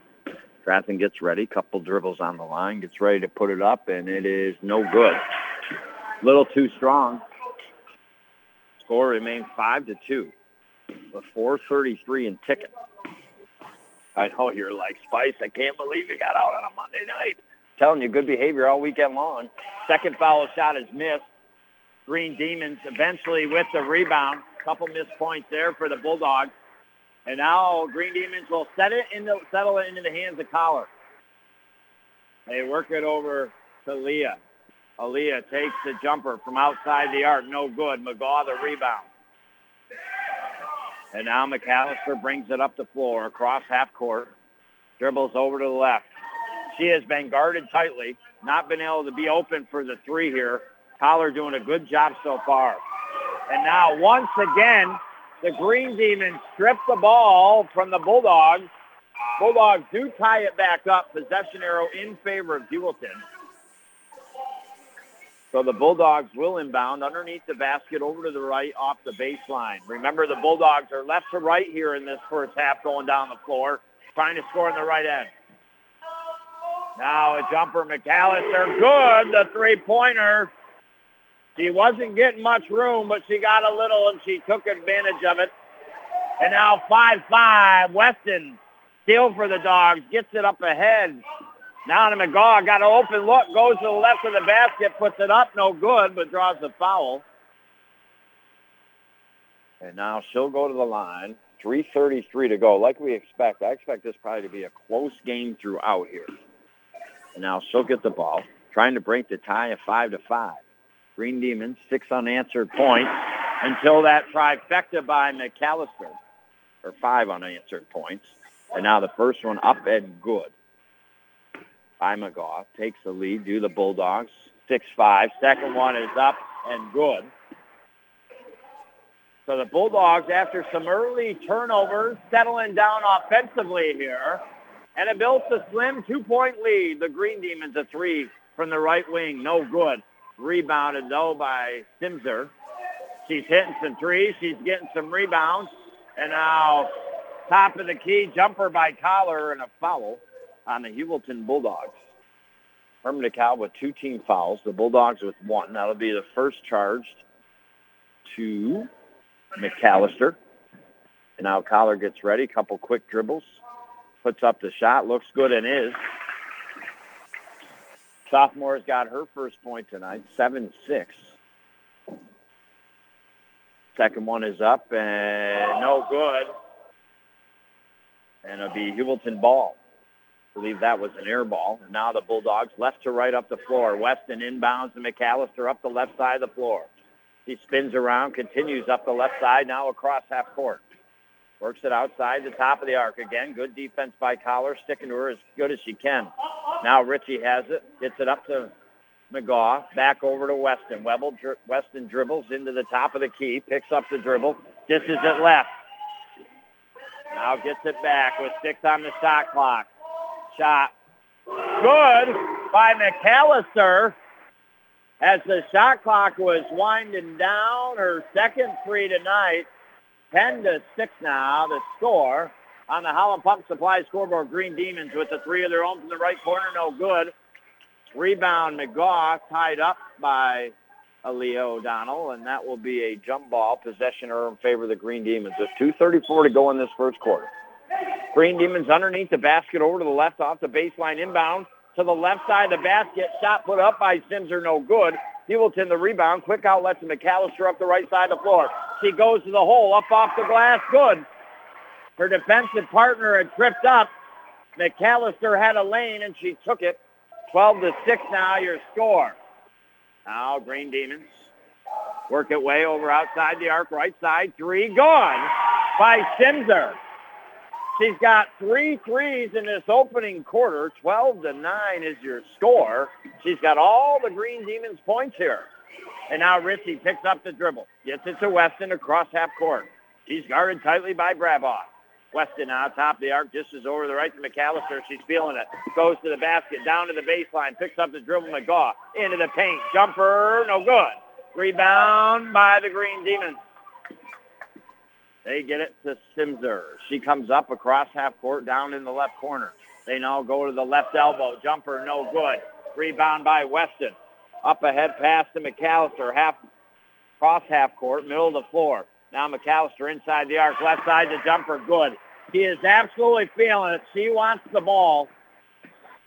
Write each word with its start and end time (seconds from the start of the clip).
Trafton 0.63 0.97
gets 0.97 1.21
ready, 1.21 1.47
couple 1.47 1.79
dribbles 1.79 2.19
on 2.19 2.37
the 2.37 2.43
line, 2.43 2.81
gets 2.81 3.01
ready 3.01 3.19
to 3.21 3.27
put 3.27 3.49
it 3.49 3.61
up, 3.61 3.87
and 3.89 4.07
it 4.07 4.25
is 4.25 4.55
no 4.61 4.83
good. 4.91 5.13
Little 6.23 6.45
too 6.45 6.67
strong. 6.77 7.19
Score 8.85 9.07
remains 9.07 9.45
five 9.57 9.87
to 9.87 9.95
two, 10.07 10.31
with 11.13 11.23
4:33 11.35 12.27
in 12.27 12.37
ticket. 12.45 12.71
I 14.15 14.27
know 14.27 14.51
you're 14.51 14.73
like 14.73 14.97
Spice. 15.07 15.33
I 15.41 15.47
can't 15.49 15.77
believe 15.77 16.09
you 16.09 16.19
got 16.19 16.35
out 16.35 16.53
on 16.53 16.71
a 16.71 16.75
Monday 16.75 17.05
night. 17.07 17.37
telling 17.79 18.01
you, 18.01 18.09
good 18.09 18.27
behavior 18.27 18.67
all 18.67 18.79
weekend 18.79 19.15
long. 19.15 19.49
Second 19.87 20.15
foul 20.17 20.47
shot 20.55 20.77
is 20.77 20.85
missed. 20.93 21.23
Green 22.11 22.35
Demons 22.35 22.77
eventually 22.83 23.45
with 23.45 23.67
the 23.71 23.79
rebound. 23.79 24.41
Couple 24.65 24.85
missed 24.87 25.17
points 25.17 25.47
there 25.49 25.71
for 25.71 25.87
the 25.87 25.95
Bulldogs. 25.95 26.51
And 27.25 27.37
now 27.37 27.87
Green 27.87 28.13
Demons 28.13 28.49
will 28.49 28.67
set 28.75 28.91
it 28.91 29.05
in 29.15 29.23
the, 29.23 29.39
settle 29.49 29.77
it 29.77 29.87
into 29.87 30.01
the 30.01 30.11
hands 30.11 30.37
of 30.37 30.51
Collar. 30.51 30.87
They 32.49 32.63
work 32.63 32.91
it 32.91 33.05
over 33.05 33.53
to 33.85 33.95
Leah. 33.95 34.35
Aaliyah 34.99 35.49
takes 35.49 35.73
the 35.85 35.93
jumper 36.03 36.37
from 36.43 36.57
outside 36.57 37.13
the 37.13 37.23
arc. 37.23 37.45
No 37.47 37.69
good. 37.69 38.03
McGaw 38.03 38.43
the 38.45 38.57
rebound. 38.61 39.07
And 41.13 41.23
now 41.23 41.47
McAllister 41.47 42.21
brings 42.21 42.47
it 42.49 42.59
up 42.59 42.75
the 42.75 42.87
floor 42.91 43.25
across 43.25 43.63
half 43.69 43.93
court. 43.93 44.35
Dribbles 44.99 45.31
over 45.33 45.59
to 45.59 45.63
the 45.63 45.69
left. 45.69 46.03
She 46.77 46.87
has 46.87 47.05
been 47.05 47.29
guarded 47.29 47.63
tightly. 47.71 48.17
Not 48.43 48.67
been 48.67 48.81
able 48.81 49.05
to 49.05 49.13
be 49.13 49.29
open 49.29 49.65
for 49.71 49.85
the 49.85 49.95
three 50.05 50.29
here. 50.29 50.59
Collar 51.01 51.31
doing 51.31 51.55
a 51.55 51.59
good 51.59 51.89
job 51.89 52.13
so 52.23 52.39
far. 52.45 52.77
And 53.51 53.63
now 53.65 53.97
once 53.97 54.29
again, 54.37 54.95
the 55.41 55.51
Green 55.51 55.97
Demons 55.97 56.39
strip 56.53 56.77
the 56.87 56.95
ball 56.95 57.67
from 57.73 57.89
the 57.89 57.97
Bulldogs. 57.97 58.69
Bulldogs 59.39 59.83
do 59.91 60.11
tie 60.19 60.43
it 60.43 60.55
back 60.55 60.85
up. 60.85 61.11
Possession 61.11 61.63
arrow 61.63 61.87
in 61.99 62.15
favor 62.17 62.55
of 62.55 62.69
Heuvelton. 62.69 63.09
So 65.51 65.63
the 65.63 65.73
Bulldogs 65.73 66.29
will 66.35 66.59
inbound 66.59 67.03
underneath 67.03 67.41
the 67.47 67.55
basket 67.55 68.03
over 68.03 68.23
to 68.23 68.31
the 68.31 68.39
right 68.39 68.71
off 68.79 68.97
the 69.03 69.11
baseline. 69.11 69.79
Remember, 69.87 70.27
the 70.27 70.35
Bulldogs 70.35 70.91
are 70.93 71.03
left 71.03 71.25
to 71.31 71.39
right 71.39 71.69
here 71.69 71.95
in 71.95 72.05
this 72.05 72.19
first 72.29 72.53
half 72.55 72.83
going 72.83 73.07
down 73.07 73.29
the 73.29 73.39
floor, 73.43 73.81
trying 74.13 74.35
to 74.35 74.43
score 74.51 74.69
on 74.69 74.75
the 74.75 74.85
right 74.85 75.05
end. 75.05 75.27
Now 76.99 77.37
a 77.37 77.47
jumper, 77.51 77.83
McAllister. 77.83 78.79
Good. 78.79 79.33
The 79.33 79.49
three-pointer 79.51 80.51
She 81.57 81.69
wasn't 81.69 82.15
getting 82.15 82.41
much 82.41 82.69
room, 82.69 83.07
but 83.07 83.23
she 83.27 83.39
got 83.39 83.69
a 83.69 83.75
little 83.75 84.09
and 84.09 84.19
she 84.25 84.41
took 84.47 84.65
advantage 84.67 85.23
of 85.27 85.39
it. 85.39 85.51
And 86.41 86.51
now 86.51 86.81
5-5, 86.89 87.91
Weston 87.93 88.57
still 89.03 89.33
for 89.33 89.47
the 89.47 89.57
Dogs, 89.57 90.01
gets 90.11 90.29
it 90.33 90.45
up 90.45 90.61
ahead. 90.61 91.21
Now 91.87 92.09
to 92.09 92.15
McGaw, 92.15 92.65
got 92.65 92.81
an 92.81 92.87
open 92.87 93.25
look, 93.25 93.47
goes 93.53 93.77
to 93.79 93.85
the 93.85 93.91
left 93.91 94.23
of 94.25 94.33
the 94.33 94.45
basket, 94.45 94.93
puts 94.97 95.15
it 95.19 95.31
up, 95.31 95.49
no 95.55 95.73
good, 95.73 96.15
but 96.15 96.31
draws 96.31 96.57
the 96.61 96.69
foul. 96.79 97.23
And 99.81 99.95
now 99.95 100.21
she'll 100.31 100.49
go 100.49 100.67
to 100.67 100.73
the 100.73 100.83
line. 100.83 101.35
3.33 101.63 102.49
to 102.49 102.57
go, 102.57 102.77
like 102.77 102.99
we 102.99 103.13
expect. 103.13 103.61
I 103.61 103.71
expect 103.71 104.03
this 104.03 104.15
probably 104.21 104.43
to 104.43 104.49
be 104.49 104.63
a 104.63 104.71
close 104.87 105.11
game 105.25 105.57
throughout 105.61 106.07
here. 106.09 106.25
And 107.35 107.43
now 107.43 107.61
she'll 107.71 107.83
get 107.83 108.01
the 108.01 108.09
ball, 108.09 108.41
trying 108.73 108.95
to 108.95 109.01
break 109.01 109.29
the 109.29 109.37
tie 109.37 109.69
of 109.69 109.79
5 109.85 110.11
to 110.11 110.17
5. 110.27 110.53
Green 111.21 111.39
Demons, 111.39 111.77
six 111.87 112.07
unanswered 112.11 112.71
points 112.71 113.11
until 113.61 114.01
that 114.01 114.23
trifecta 114.33 115.05
by 115.05 115.31
McAllister, 115.31 116.09
or 116.83 116.93
five 116.99 117.29
unanswered 117.29 117.87
points. 117.91 118.25
And 118.73 118.81
now 118.81 118.99
the 119.01 119.11
first 119.15 119.45
one 119.45 119.59
up 119.61 119.85
and 119.85 120.19
good 120.19 120.51
by 121.99 122.15
McGaw. 122.15 122.65
Takes 122.75 122.97
the 123.03 123.11
lead, 123.11 123.45
do 123.45 123.59
the 123.59 123.69
Bulldogs. 123.69 124.31
6-5. 124.67 125.27
Second 125.39 125.75
one 125.75 125.95
is 125.95 126.09
up 126.17 126.37
and 126.67 126.91
good. 126.91 127.23
So 129.45 129.59
the 129.59 129.65
Bulldogs, 129.65 130.25
after 130.33 130.65
some 130.73 130.87
early 130.87 131.37
turnovers, 131.45 132.17
settling 132.31 132.73
down 132.73 133.01
offensively 133.05 133.93
here. 133.95 134.41
And 134.97 135.07
it 135.07 135.19
builds 135.19 135.45
a 135.51 135.63
slim 135.69 136.03
two-point 136.07 136.63
lead. 136.63 136.99
The 136.99 137.09
Green 137.09 137.41
Demons 137.41 137.75
a 137.75 137.85
three 137.85 138.25
from 138.55 138.71
the 138.71 138.79
right 138.79 139.05
wing. 139.07 139.43
No 139.43 139.63
good. 139.63 140.01
Rebounded, 140.41 141.05
though, 141.09 141.35
by 141.37 141.83
Simser. 142.01 142.49
She's 143.27 143.43
hitting 143.47 143.75
some 143.83 143.95
threes. 143.97 144.33
She's 144.39 144.55
getting 144.65 144.87
some 144.95 145.11
rebounds. 145.11 145.69
And 146.17 146.31
now 146.31 146.89
top 147.47 147.77
of 147.77 147.87
the 147.87 147.95
key 147.95 148.31
jumper 148.35 148.69
by 148.69 148.91
Collar 148.99 149.51
and 149.51 149.61
a 149.61 149.67
foul 149.79 150.17
on 150.67 150.81
the 150.81 150.89
Heuvelton 150.89 151.45
Bulldogs. 151.45 151.93
Hermon 153.03 153.29
DeKalb 153.29 153.57
with 153.57 153.71
two 153.79 153.93
team 153.93 154.21
fouls. 154.27 154.59
The 154.65 154.71
Bulldogs 154.71 155.21
with 155.21 155.35
one. 155.45 155.73
That'll 155.73 155.95
be 155.95 156.11
the 156.11 156.25
first 156.35 156.57
charged 156.67 157.07
to 158.35 158.87
McAllister. 159.59 160.35
And 161.37 161.45
now 161.45 161.61
Collar 161.61 161.95
gets 161.95 162.23
ready. 162.23 162.47
Couple 162.47 162.77
quick 162.77 163.09
dribbles. 163.09 163.43
Puts 164.23 164.43
up 164.43 164.61
the 164.61 164.71
shot. 164.79 165.07
Looks 165.07 165.25
good 165.33 165.51
and 165.51 165.65
is. 165.65 165.93
Sophomore's 168.31 168.83
got 168.87 169.09
her 169.09 169.25
first 169.35 169.55
point 169.63 169.87
tonight, 169.89 170.23
7-6. 170.37 170.71
Second 173.97 174.25
one 174.25 174.43
is 174.43 174.61
up 174.61 174.87
and 174.91 175.81
no 175.81 176.05
good. 176.09 176.47
And 178.43 178.61
it'll 178.61 178.73
be 178.73 178.91
Heuvelton 178.91 179.41
ball. 179.41 179.75
I 180.55 180.59
believe 180.59 180.79
that 180.79 180.99
was 180.99 181.11
an 181.19 181.27
air 181.27 181.45
ball. 181.45 181.79
And 181.83 181.91
now 181.91 182.11
the 182.11 182.21
Bulldogs 182.21 182.71
left 182.77 183.03
to 183.03 183.11
right 183.11 183.33
up 183.33 183.49
the 183.49 183.57
floor. 183.67 183.97
Weston 183.97 184.39
inbounds 184.39 184.93
to 184.93 184.99
McAllister 184.99 185.69
up 185.69 185.81
the 185.81 185.89
left 185.89 186.17
side 186.17 186.41
of 186.41 186.49
the 186.49 186.55
floor. 186.55 186.85
He 187.45 187.57
spins 187.67 187.93
around, 187.93 188.33
continues 188.33 188.87
up 188.89 189.05
the 189.05 189.11
left 189.11 189.33
side, 189.41 189.67
now 189.67 189.89
across 189.89 190.23
half 190.29 190.45
court. 190.55 190.81
Works 191.59 191.79
it 191.83 191.91
outside 191.91 192.43
the 192.43 192.51
top 192.51 192.81
of 192.81 192.87
the 192.87 192.95
arc 192.95 193.17
again. 193.19 193.53
Good 193.53 193.75
defense 193.75 194.13
by 194.19 194.35
Collar, 194.35 194.75
sticking 194.83 195.09
to 195.09 195.15
her 195.15 195.29
as 195.29 195.37
good 195.57 195.71
as 195.71 195.77
she 195.85 195.93
can. 195.93 196.27
Now 196.83 197.01
Ritchie 197.01 197.41
has 197.41 197.65
it, 197.69 197.83
gets 197.99 198.15
it 198.19 198.27
up 198.27 198.45
to 198.47 198.71
McGaw, 199.33 199.83
back 199.95 200.23
over 200.23 200.47
to 200.47 200.55
Weston. 200.55 201.03
Webble, 201.03 201.39
dri- 201.39 201.55
Weston 201.67 202.07
dribbles 202.07 202.45
into 202.51 202.71
the 202.71 202.83
top 202.89 203.15
of 203.15 203.21
the 203.21 203.29
key, 203.29 203.61
picks 203.67 203.91
up 203.91 204.03
the 204.11 204.17
dribble, 204.17 204.57
dishes 204.87 205.17
it 205.23 205.41
left. 205.41 205.69
Now 207.33 207.55
gets 207.55 207.79
it 207.85 207.95
back 208.03 208.33
with 208.39 208.51
six 208.63 208.79
on 208.83 209.03
the 209.03 209.11
shot 209.21 209.51
clock. 209.53 209.87
Shot 210.57 210.91
good 211.45 212.35
by 212.73 212.93
McAllister 212.93 214.13
as 215.21 215.39
the 215.45 215.63
shot 215.71 216.03
clock 216.03 216.37
was 216.37 216.63
winding 216.71 217.37
down. 217.37 217.97
Her 217.97 218.23
second 218.33 218.69
three 218.85 219.07
tonight. 219.07 219.65
10 220.33 220.63
to 220.63 220.81
6 220.95 221.11
now, 221.21 221.67
the 221.67 221.79
score 221.97 222.51
on 222.91 223.03
the 223.03 223.09
Holland 223.09 223.41
Pump 223.41 223.63
Supply 223.67 224.03
scoreboard. 224.09 224.49
Green 224.49 224.75
Demons 224.75 225.11
with 225.15 225.29
the 225.29 225.39
three 225.45 225.63
of 225.63 225.71
their 225.71 225.85
own 225.85 226.01
from 226.01 226.09
the 226.09 226.17
right 226.17 226.35
corner, 226.43 226.65
no 226.75 226.91
good. 226.91 227.33
Rebound, 228.13 228.77
McGaw 228.77 229.39
tied 229.49 229.79
up 229.79 229.95
by 230.19 230.71
Aaliyah 231.25 231.79
O'Donnell, 231.79 232.31
and 232.31 232.45
that 232.45 232.65
will 232.65 232.77
be 232.77 233.03
a 233.03 233.15
jump 233.15 233.49
ball 233.49 233.77
possession 233.77 234.29
or 234.29 234.49
in 234.49 234.57
favor 234.57 234.83
of 234.83 234.89
the 234.89 234.95
Green 234.97 235.23
Demons. 235.23 235.55
There's 235.57 235.93
2.34 235.99 236.43
to 236.43 236.49
go 236.49 236.69
in 236.69 236.77
this 236.77 236.89
first 236.97 237.17
quarter. 237.21 237.47
Green 238.33 238.57
Demons 238.57 238.89
underneath 238.89 239.29
the 239.29 239.37
basket 239.37 239.81
over 239.81 239.99
to 239.99 240.03
the 240.03 240.11
left 240.11 240.41
off 240.41 240.59
the 240.59 240.67
baseline 240.67 241.21
inbound 241.21 241.67
to 241.95 242.03
the 242.03 242.11
left 242.11 242.41
side 242.47 242.73
of 242.73 242.79
the 242.79 242.83
basket. 242.83 243.27
Shot 243.41 243.65
put 243.65 243.79
up 243.79 243.99
by 243.99 244.19
Simser, 244.29 244.61
no 244.61 244.81
good. 244.81 245.13
Heuvelton 245.49 245.87
the 245.87 245.97
rebound. 245.97 246.43
Quick 246.43 246.65
outlet 246.65 246.99
to 246.99 247.05
McAllister 247.05 247.67
up 247.67 247.79
the 247.79 247.85
right 247.85 248.09
side 248.09 248.31
of 248.31 248.39
the 248.39 248.43
floor. 248.43 248.69
She 249.01 249.11
goes 249.11 249.43
to 249.43 249.51
the 249.51 249.59
hole, 249.59 249.93
up 249.93 250.09
off 250.11 250.31
the 250.37 250.43
glass, 250.45 250.79
good. 250.91 251.25
Her 252.17 252.27
defensive 252.27 252.89
partner 252.91 253.37
had 253.37 253.53
tripped 253.55 253.85
up. 253.85 254.09
McAllister 254.79 255.59
had 255.59 255.75
a 255.75 255.83
lane 255.83 256.23
and 256.23 256.35
she 256.39 256.57
took 256.65 256.81
it. 256.81 256.99
12 257.51 257.81
to 257.81 257.91
6 258.05 258.21
now 258.31 258.57
your 258.57 258.77
score. 258.93 259.33
Now 260.25 260.59
Green 260.59 260.91
Demons 260.91 261.25
work 262.29 262.51
it 262.51 262.61
way 262.61 262.85
over 262.85 263.11
outside 263.11 263.57
the 263.59 263.69
arc, 263.69 263.91
right 263.91 264.15
side. 264.21 264.53
Three 264.57 264.93
gone 264.95 265.49
by 265.99 266.19
Simser. 266.39 266.93
She's 267.99 268.17
got 268.21 268.47
three 268.57 268.99
threes 269.05 269.51
in 269.53 269.65
this 269.65 269.83
opening 269.87 270.43
quarter. 270.43 270.91
12 271.01 271.43
to 271.43 271.53
9 271.53 272.03
is 272.03 272.15
your 272.23 272.41
score. 272.57 273.09
She's 273.43 273.59
got 273.61 273.77
all 273.77 274.19
the 274.23 274.29
Green 274.29 274.65
Demons 274.65 274.99
points 275.05 275.35
here. 275.37 275.65
And 276.31 276.39
now 276.39 276.59
Ritchie 276.59 276.95
picks 277.03 277.25
up 277.25 277.43
the 277.43 277.51
dribble. 277.51 277.87
Gets 278.05 278.23
it 278.25 278.39
to 278.39 278.49
Weston 278.49 278.93
across 278.93 279.27
half 279.33 279.49
court. 279.59 279.85
She's 280.27 280.43
guarded 280.47 280.81
tightly 280.81 281.13
by 281.13 281.33
Brabaugh. 281.33 281.90
Weston 282.33 282.67
now 282.67 282.87
top 282.87 283.15
of 283.15 283.21
the 283.21 283.31
arc, 283.31 283.51
just 283.51 283.73
is 283.73 283.85
over 283.85 284.07
the 284.07 284.13
right 284.13 284.31
to 284.33 284.41
McAllister. 284.41 285.01
She's 285.09 285.19
feeling 285.27 285.57
it. 285.57 285.67
Goes 285.95 286.15
to 286.23 286.29
the 286.29 286.37
basket, 286.37 286.79
down 286.85 287.07
to 287.07 287.13
the 287.13 287.21
baseline, 287.21 287.77
picks 287.77 287.99
up 287.99 288.11
the 288.11 288.19
dribble, 288.19 288.47
McGaw. 288.47 288.93
Into 289.15 289.37
the 289.37 289.49
paint. 289.55 289.81
Jumper, 289.93 290.63
no 290.67 290.83
good. 290.83 291.11
Rebound 291.55 292.53
by 292.53 292.79
the 292.81 292.89
Green 292.89 293.25
Demons. 293.25 293.57
They 295.43 295.63
get 295.63 295.81
it 295.81 295.95
to 296.03 296.17
Simser. 296.37 296.83
She 297.09 297.19
comes 297.19 297.49
up 297.49 297.71
across 297.71 298.07
half 298.13 298.39
court, 298.39 298.65
down 298.65 298.93
in 298.93 299.03
the 299.03 299.11
left 299.11 299.37
corner. 299.37 299.73
They 300.05 300.19
now 300.19 300.43
go 300.43 300.65
to 300.65 300.71
the 300.71 300.83
left 300.83 301.15
elbow. 301.15 301.57
Jumper, 301.61 302.03
no 302.05 302.31
good. 302.31 302.61
Rebound 302.95 303.43
by 303.43 303.65
Weston. 303.65 304.11
Up 304.63 304.83
ahead 304.83 305.17
pass 305.19 305.47
to 305.53 305.59
McAllister. 305.59 306.33
Half 306.33 306.55
cross 307.39 307.63
half 307.67 307.95
court, 307.95 308.27
middle 308.27 308.47
of 308.47 308.53
the 308.53 308.63
floor. 308.69 309.05
Now 309.31 309.47
McAllister 309.47 310.11
inside 310.11 310.49
the 310.49 310.57
arc, 310.57 310.75
left 310.81 311.05
side 311.05 311.27
the 311.29 311.37
jumper, 311.45 311.79
good. 311.87 312.13
He 312.51 312.59
is 312.59 312.77
absolutely 312.83 313.49
feeling 313.55 313.93
it. 313.93 314.01
She 314.13 314.29
wants 314.29 314.63
the 314.73 314.81
ball. 314.81 315.29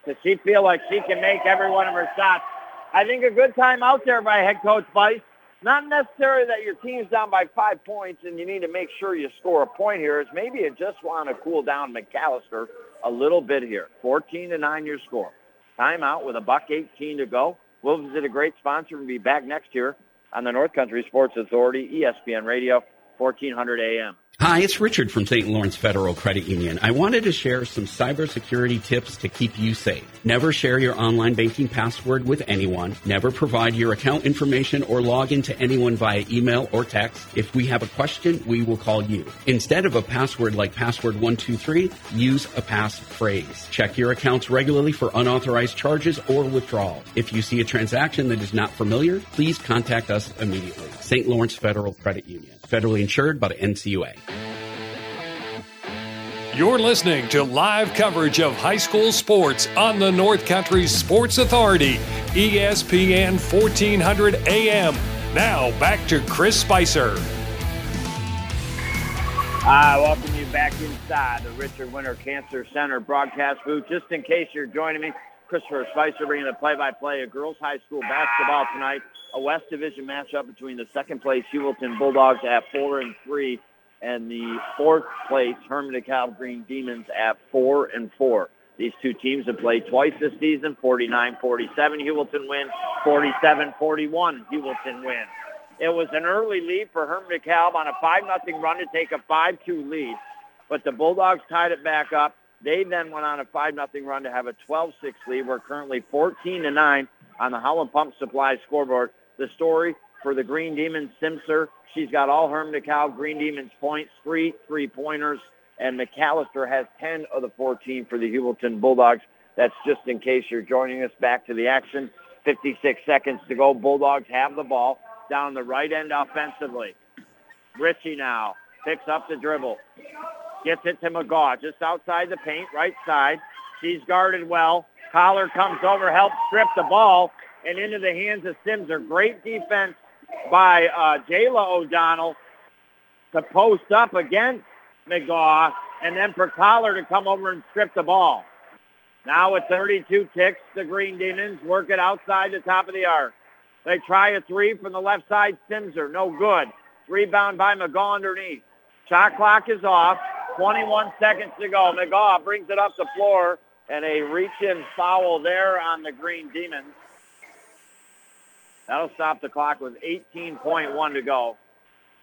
Does 0.06 0.16
she 0.22 0.36
feel 0.36 0.62
like 0.62 0.80
she 0.90 1.00
can 1.06 1.20
make 1.20 1.40
every 1.44 1.70
one 1.70 1.86
of 1.86 1.94
her 1.94 2.08
shots? 2.16 2.44
I 2.92 3.04
think 3.04 3.24
a 3.24 3.30
good 3.30 3.54
time 3.54 3.82
out 3.82 4.02
there 4.04 4.22
by 4.22 4.38
head 4.38 4.56
coach 4.62 4.84
Bice. 4.94 5.20
Not 5.62 5.88
necessarily 5.88 6.46
that 6.46 6.62
your 6.62 6.74
team's 6.74 7.10
down 7.10 7.30
by 7.30 7.44
five 7.54 7.82
points 7.84 8.22
and 8.24 8.38
you 8.38 8.46
need 8.46 8.60
to 8.60 8.68
make 8.68 8.88
sure 9.00 9.14
you 9.14 9.28
score 9.40 9.62
a 9.62 9.66
point 9.66 10.00
here. 10.00 10.20
Is 10.20 10.26
maybe 10.34 10.58
you 10.58 10.70
just 10.78 11.02
want 11.02 11.28
to 11.28 11.34
cool 11.42 11.62
down 11.62 11.94
McAllister 11.94 12.66
a 13.02 13.10
little 13.10 13.40
bit 13.40 13.62
here. 13.62 13.88
14 14.02 14.50
to 14.50 14.58
9 14.58 14.86
your 14.86 14.98
score. 15.06 15.30
Timeout 15.78 16.24
with 16.24 16.36
a 16.36 16.40
buck 16.40 16.64
18 16.70 17.18
to 17.18 17.26
go. 17.26 17.56
We'll 17.82 18.06
visit 18.06 18.24
a 18.24 18.28
great 18.28 18.54
sponsor 18.60 18.96
and 18.98 19.06
be 19.06 19.18
back 19.18 19.44
next 19.44 19.74
year 19.74 19.96
on 20.32 20.44
the 20.44 20.52
North 20.52 20.72
Country 20.72 21.04
Sports 21.08 21.34
Authority, 21.36 22.02
ESPN 22.02 22.44
Radio, 22.44 22.82
1400 23.18 23.80
AM. 23.80 24.16
Hi, 24.40 24.60
it's 24.60 24.80
Richard 24.80 25.12
from 25.12 25.26
St. 25.26 25.48
Lawrence 25.48 25.76
Federal 25.76 26.12
Credit 26.12 26.44
Union. 26.44 26.80
I 26.82 26.90
wanted 26.90 27.24
to 27.24 27.32
share 27.32 27.64
some 27.64 27.84
cybersecurity 27.84 28.84
tips 28.84 29.16
to 29.18 29.28
keep 29.28 29.58
you 29.58 29.74
safe. 29.74 30.04
Never 30.24 30.52
share 30.52 30.78
your 30.78 31.00
online 31.00 31.34
banking 31.34 31.68
password 31.68 32.26
with 32.26 32.42
anyone. 32.48 32.96
Never 33.04 33.30
provide 33.30 33.74
your 33.74 33.92
account 33.92 34.26
information 34.26 34.82
or 34.82 35.00
log 35.00 35.30
into 35.30 35.56
anyone 35.58 35.94
via 35.94 36.24
email 36.30 36.68
or 36.72 36.84
text. 36.84 37.24
If 37.36 37.54
we 37.54 37.66
have 37.68 37.84
a 37.84 37.86
question, 37.86 38.42
we 38.44 38.62
will 38.62 38.76
call 38.76 39.02
you. 39.02 39.24
Instead 39.46 39.86
of 39.86 39.94
a 39.94 40.02
password 40.02 40.56
like 40.56 40.74
password123, 40.74 42.18
use 42.18 42.46
a 42.56 42.62
passphrase. 42.62 43.70
Check 43.70 43.96
your 43.96 44.10
accounts 44.10 44.50
regularly 44.50 44.92
for 44.92 45.10
unauthorized 45.14 45.76
charges 45.76 46.18
or 46.28 46.42
withdrawal. 46.42 47.02
If 47.14 47.32
you 47.32 47.40
see 47.40 47.60
a 47.60 47.64
transaction 47.64 48.28
that 48.30 48.42
is 48.42 48.52
not 48.52 48.70
familiar, 48.70 49.20
please 49.20 49.58
contact 49.58 50.10
us 50.10 50.36
immediately. 50.38 50.88
St. 51.00 51.28
Lawrence 51.28 51.54
Federal 51.54 51.94
Credit 51.94 52.26
Union. 52.26 52.56
Federally 52.66 53.02
insured 53.02 53.38
by 53.38 53.48
the 53.48 53.54
NCUA. 53.54 54.23
You're 56.54 56.78
listening 56.78 57.28
to 57.30 57.42
live 57.42 57.94
coverage 57.94 58.38
of 58.38 58.54
high 58.54 58.76
school 58.76 59.10
sports 59.10 59.66
on 59.76 59.98
the 59.98 60.12
North 60.12 60.46
Country 60.46 60.86
Sports 60.86 61.38
Authority, 61.38 61.96
ESPN 62.28 63.40
1400 63.52 64.36
AM, 64.46 64.94
Now 65.34 65.76
back 65.80 66.06
to 66.06 66.20
Chris 66.26 66.60
Spicer. 66.60 67.16
I 69.66 69.98
welcome 70.00 70.32
you 70.36 70.46
back 70.52 70.72
inside 70.80 71.42
the 71.42 71.50
Richard 71.52 71.92
Winter 71.92 72.14
Cancer 72.14 72.64
Center 72.72 73.00
broadcast 73.00 73.58
booth. 73.66 73.88
Just 73.88 74.04
in 74.12 74.22
case 74.22 74.46
you're 74.52 74.66
joining 74.66 75.02
me, 75.02 75.10
Christopher 75.48 75.88
Spicer 75.90 76.24
bringing 76.24 76.46
the 76.46 76.54
play-by-play 76.54 77.22
of 77.22 77.32
girls 77.32 77.56
high 77.60 77.78
school 77.84 78.00
basketball 78.02 78.64
tonight. 78.72 79.00
A 79.34 79.40
West 79.40 79.64
Division 79.70 80.06
matchup 80.06 80.46
between 80.46 80.76
the 80.76 80.86
second 80.92 81.20
place 81.20 81.42
Heuvelton 81.52 81.98
Bulldogs 81.98 82.44
at 82.48 82.62
four 82.70 83.00
and 83.00 83.12
three, 83.24 83.58
and 84.04 84.30
the 84.30 84.58
fourth 84.76 85.04
place 85.28 85.56
Hermon 85.68 85.94
DeKalb 85.94 86.36
Green 86.36 86.64
Demons 86.68 87.06
at 87.18 87.38
four 87.50 87.86
and 87.86 88.10
four. 88.18 88.50
These 88.76 88.92
two 89.00 89.14
teams 89.14 89.46
have 89.46 89.58
played 89.58 89.84
twice 89.88 90.12
this 90.20 90.32
season. 90.40 90.76
49-47 90.82 91.38
Heuvelton 91.40 92.48
win, 92.48 92.68
47-41 93.06 94.44
Heuvelton 94.52 95.04
win. 95.04 95.24
It 95.80 95.88
was 95.88 96.08
an 96.12 96.24
early 96.24 96.60
lead 96.60 96.90
for 96.92 97.06
Hermon 97.06 97.30
DeKalb 97.30 97.74
on 97.74 97.86
a 97.88 97.92
5-0 98.04 98.62
run 98.62 98.78
to 98.78 98.86
take 98.92 99.12
a 99.12 99.32
5-2 99.32 99.88
lead, 99.88 100.16
but 100.68 100.84
the 100.84 100.92
Bulldogs 100.92 101.40
tied 101.48 101.72
it 101.72 101.82
back 101.82 102.12
up. 102.12 102.36
They 102.62 102.84
then 102.84 103.10
went 103.10 103.24
on 103.26 103.40
a 103.40 103.44
5-0 103.44 104.04
run 104.04 104.22
to 104.24 104.30
have 104.30 104.46
a 104.46 104.54
12-6 104.68 104.92
lead. 105.28 105.46
We're 105.46 105.60
currently 105.60 106.04
14-9 106.12 107.08
on 107.40 107.52
the 107.52 107.58
Holland 107.58 107.92
Pump 107.92 108.14
Supply 108.18 108.56
scoreboard. 108.66 109.10
The 109.38 109.48
story 109.56 109.94
for 110.24 110.34
the 110.34 110.42
Green 110.42 110.74
Demons, 110.74 111.10
Simser. 111.22 111.68
She's 111.94 112.10
got 112.10 112.28
all 112.28 112.48
Hermon 112.48 112.74
DeKalb 112.74 113.14
Green 113.14 113.38
Demons 113.38 113.70
points, 113.80 114.10
three 114.24 114.52
three-pointers, 114.66 115.38
and 115.78 116.00
McAllister 116.00 116.68
has 116.68 116.86
10 116.98 117.26
of 117.32 117.42
the 117.42 117.50
14 117.56 118.06
for 118.10 118.18
the 118.18 118.26
Heuvelton 118.26 118.80
Bulldogs. 118.80 119.20
That's 119.56 119.74
just 119.86 120.00
in 120.08 120.18
case 120.18 120.42
you're 120.50 120.62
joining 120.62 121.04
us 121.04 121.12
back 121.20 121.46
to 121.46 121.54
the 121.54 121.68
action. 121.68 122.10
56 122.44 123.00
seconds 123.06 123.40
to 123.48 123.54
go. 123.54 123.72
Bulldogs 123.72 124.26
have 124.30 124.56
the 124.56 124.64
ball 124.64 124.98
down 125.30 125.54
the 125.54 125.62
right 125.62 125.92
end 125.92 126.10
offensively. 126.12 126.94
Ritchie 127.78 128.16
now 128.16 128.54
picks 128.84 129.06
up 129.08 129.28
the 129.28 129.36
dribble. 129.36 129.76
Gets 130.64 130.80
it 130.84 131.00
to 131.02 131.10
McGaw 131.10 131.60
just 131.60 131.80
outside 131.82 132.30
the 132.30 132.38
paint, 132.44 132.66
right 132.74 132.94
side. 133.06 133.38
She's 133.80 134.00
guarded 134.08 134.48
well. 134.48 134.86
Collar 135.12 135.48
comes 135.54 135.78
over, 135.86 136.10
helps 136.12 136.34
strip 136.48 136.66
the 136.76 136.82
ball, 136.82 137.30
and 137.66 137.78
into 137.78 137.98
the 137.98 138.12
hands 138.12 138.44
of 138.46 138.56
Simser. 138.66 139.06
Great 139.06 139.44
defense 139.44 139.94
by 140.50 140.88
uh, 140.88 141.18
Jayla 141.28 141.66
O'Donnell 141.66 142.36
to 143.32 143.42
post 143.42 143.90
up 143.90 144.14
against 144.14 144.64
McGaw, 145.08 145.72
and 146.02 146.16
then 146.16 146.32
for 146.32 146.48
Collar 146.48 146.94
to 146.94 147.04
come 147.06 147.28
over 147.28 147.50
and 147.50 147.62
strip 147.70 147.94
the 147.94 148.02
ball. 148.02 148.44
Now 149.26 149.54
with 149.54 149.64
32 149.68 150.28
ticks, 150.34 150.60
the 150.74 150.84
Green 150.84 151.18
Demons 151.18 151.62
work 151.62 151.90
it 151.90 151.98
outside 151.98 152.52
the 152.52 152.60
top 152.60 152.88
of 152.88 152.94
the 152.94 153.06
arc. 153.06 153.32
They 153.84 153.98
try 153.98 154.30
a 154.30 154.40
three 154.40 154.74
from 154.74 154.92
the 154.92 155.00
left 155.00 155.28
side. 155.28 155.58
Simser, 155.70 156.10
no 156.10 156.30
good. 156.36 156.68
Rebound 157.08 157.58
by 157.58 157.74
McGaw 157.74 158.14
underneath. 158.14 158.62
Shot 159.08 159.36
clock 159.36 159.68
is 159.68 159.84
off. 159.84 160.18
21 160.56 161.12
seconds 161.18 161.52
to 161.60 161.68
go. 161.68 161.94
McGaw 161.98 162.42
brings 162.42 162.70
it 162.70 162.78
up 162.78 162.96
the 162.96 163.06
floor, 163.16 163.58
and 163.88 164.04
a 164.04 164.20
reach-in 164.22 164.82
foul 164.96 165.42
there 165.42 165.80
on 165.80 166.02
the 166.02 166.12
Green 166.12 166.50
Demons. 166.52 166.94
That'll 168.88 169.10
stop 169.14 169.40
the 169.40 169.48
clock 169.48 169.80
with 169.80 169.94
18.1 170.02 171.14
to 171.14 171.22
go. 171.22 171.56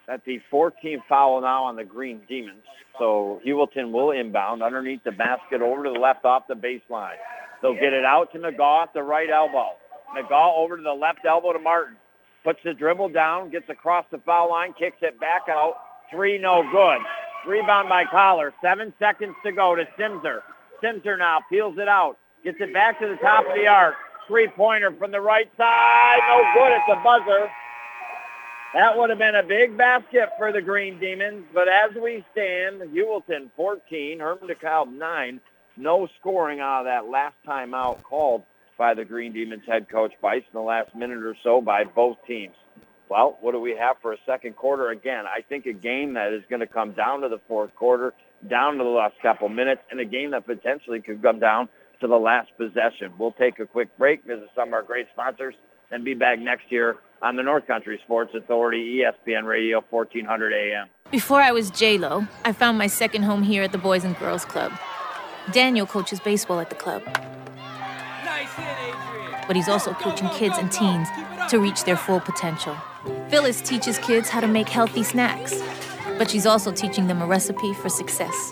That's 0.07 0.23
the 0.25 0.41
14th 0.51 1.03
foul 1.07 1.41
now 1.41 1.63
on 1.65 1.75
the 1.75 1.83
Green 1.83 2.21
Demons. 2.27 2.63
So 2.99 3.41
Heuvelton 3.45 3.91
will 3.91 4.11
inbound 4.11 4.61
underneath 4.61 5.03
the 5.03 5.11
basket 5.11 5.61
over 5.61 5.83
to 5.83 5.91
the 5.91 5.99
left 5.99 6.25
off 6.25 6.47
the 6.47 6.53
baseline. 6.53 7.15
They'll 7.61 7.73
get 7.73 7.93
it 7.93 8.05
out 8.05 8.31
to 8.33 8.39
McGaw 8.39 8.83
at 8.83 8.93
the 8.93 9.03
right 9.03 9.29
elbow. 9.29 9.69
McGaw 10.15 10.57
over 10.57 10.77
to 10.77 10.83
the 10.83 10.93
left 10.93 11.25
elbow 11.25 11.53
to 11.53 11.59
Martin. 11.59 11.95
Puts 12.43 12.59
the 12.63 12.73
dribble 12.73 13.09
down, 13.09 13.51
gets 13.51 13.69
across 13.69 14.05
the 14.11 14.17
foul 14.19 14.49
line, 14.49 14.73
kicks 14.73 14.97
it 15.01 15.19
back 15.19 15.43
out. 15.47 15.75
Three 16.11 16.37
no 16.37 16.63
good. 16.71 16.99
Rebound 17.47 17.87
by 17.87 18.05
Collar. 18.05 18.53
Seven 18.61 18.93
seconds 18.99 19.35
to 19.43 19.51
go 19.51 19.75
to 19.75 19.85
Simser. 19.97 20.41
Simser 20.83 21.17
now 21.17 21.39
peels 21.49 21.77
it 21.77 21.87
out. 21.87 22.17
Gets 22.43 22.57
it 22.59 22.73
back 22.73 22.99
to 22.99 23.07
the 23.07 23.15
top 23.17 23.45
of 23.47 23.53
the 23.55 23.67
arc. 23.67 23.95
Three-pointer 24.27 24.93
from 24.93 25.11
the 25.11 25.21
right 25.21 25.49
side. 25.57 26.19
No 26.27 26.43
good. 26.53 26.71
It's 26.73 26.99
a 26.99 27.03
buzzer. 27.03 27.51
That 28.73 28.97
would 28.97 29.09
have 29.09 29.19
been 29.19 29.35
a 29.35 29.43
big 29.43 29.77
basket 29.77 30.29
for 30.37 30.53
the 30.53 30.61
Green 30.61 30.97
Demons. 30.99 31.43
But 31.53 31.67
as 31.67 31.93
we 32.01 32.23
stand, 32.31 32.81
Heuvelton 32.81 33.49
14, 33.55 34.19
Hermon 34.19 34.47
DeKalb 34.47 34.93
9. 34.93 35.41
No 35.77 36.07
scoring 36.19 36.59
out 36.59 36.81
of 36.81 36.85
that 36.85 37.09
last 37.09 37.35
time 37.45 37.73
out 37.73 38.01
called 38.03 38.43
by 38.77 38.93
the 38.93 39.03
Green 39.03 39.33
Demons 39.33 39.63
head 39.67 39.89
coach 39.89 40.13
Bice 40.21 40.41
in 40.41 40.53
the 40.57 40.61
last 40.61 40.95
minute 40.95 41.23
or 41.23 41.35
so 41.43 41.61
by 41.61 41.83
both 41.83 42.17
teams. 42.25 42.55
Well, 43.09 43.37
what 43.41 43.51
do 43.51 43.59
we 43.59 43.75
have 43.75 43.97
for 44.01 44.13
a 44.13 44.17
second 44.25 44.55
quarter? 44.55 44.89
Again, 44.89 45.25
I 45.27 45.41
think 45.41 45.65
a 45.65 45.73
game 45.73 46.13
that 46.13 46.31
is 46.31 46.43
going 46.49 46.61
to 46.61 46.67
come 46.67 46.93
down 46.93 47.21
to 47.21 47.29
the 47.29 47.41
fourth 47.47 47.75
quarter, 47.75 48.13
down 48.47 48.77
to 48.77 48.83
the 48.83 48.89
last 48.89 49.15
couple 49.21 49.49
minutes, 49.49 49.81
and 49.91 49.99
a 49.99 50.05
game 50.05 50.31
that 50.31 50.45
potentially 50.45 51.01
could 51.01 51.21
come 51.21 51.39
down 51.39 51.67
to 52.01 52.07
the 52.07 52.15
last 52.15 52.51
possession. 52.57 53.13
We'll 53.17 53.31
take 53.33 53.59
a 53.59 53.65
quick 53.65 53.95
break, 53.97 54.23
visit 54.25 54.49
some 54.55 54.69
of 54.69 54.73
our 54.73 54.83
great 54.83 55.07
sponsors, 55.13 55.55
and 55.91 56.03
be 56.03 56.13
back 56.13 56.39
next 56.39 56.71
year 56.71 56.97
on 57.21 57.35
the 57.35 57.43
North 57.43 57.67
Country 57.67 57.99
Sports 58.03 58.33
Authority, 58.35 59.01
ESPN 59.01 59.45
Radio, 59.45 59.83
1400 59.89 60.53
AM. 60.53 60.87
Before 61.11 61.41
I 61.41 61.51
was 61.51 61.69
J-Lo, 61.71 62.27
I 62.45 62.53
found 62.53 62.77
my 62.77 62.87
second 62.87 63.23
home 63.23 63.43
here 63.43 63.63
at 63.63 63.71
the 63.71 63.77
Boys 63.77 64.03
and 64.03 64.17
Girls 64.17 64.45
Club. 64.45 64.71
Daniel 65.51 65.85
coaches 65.85 66.19
baseball 66.19 66.59
at 66.59 66.69
the 66.69 66.75
club 66.75 67.03
but 69.51 69.57
he's 69.57 69.67
also 69.67 69.91
coaching 69.91 70.29
kids 70.29 70.57
and 70.57 70.71
teens 70.71 71.09
to 71.49 71.59
reach 71.59 71.83
their 71.83 71.97
full 71.97 72.21
potential. 72.21 72.73
Phyllis 73.29 73.59
teaches 73.59 73.97
kids 73.97 74.29
how 74.29 74.39
to 74.39 74.47
make 74.47 74.69
healthy 74.69 75.03
snacks, 75.03 75.61
but 76.17 76.29
she's 76.29 76.45
also 76.45 76.71
teaching 76.71 77.07
them 77.07 77.21
a 77.21 77.25
recipe 77.25 77.73
for 77.73 77.89
success. 77.89 78.51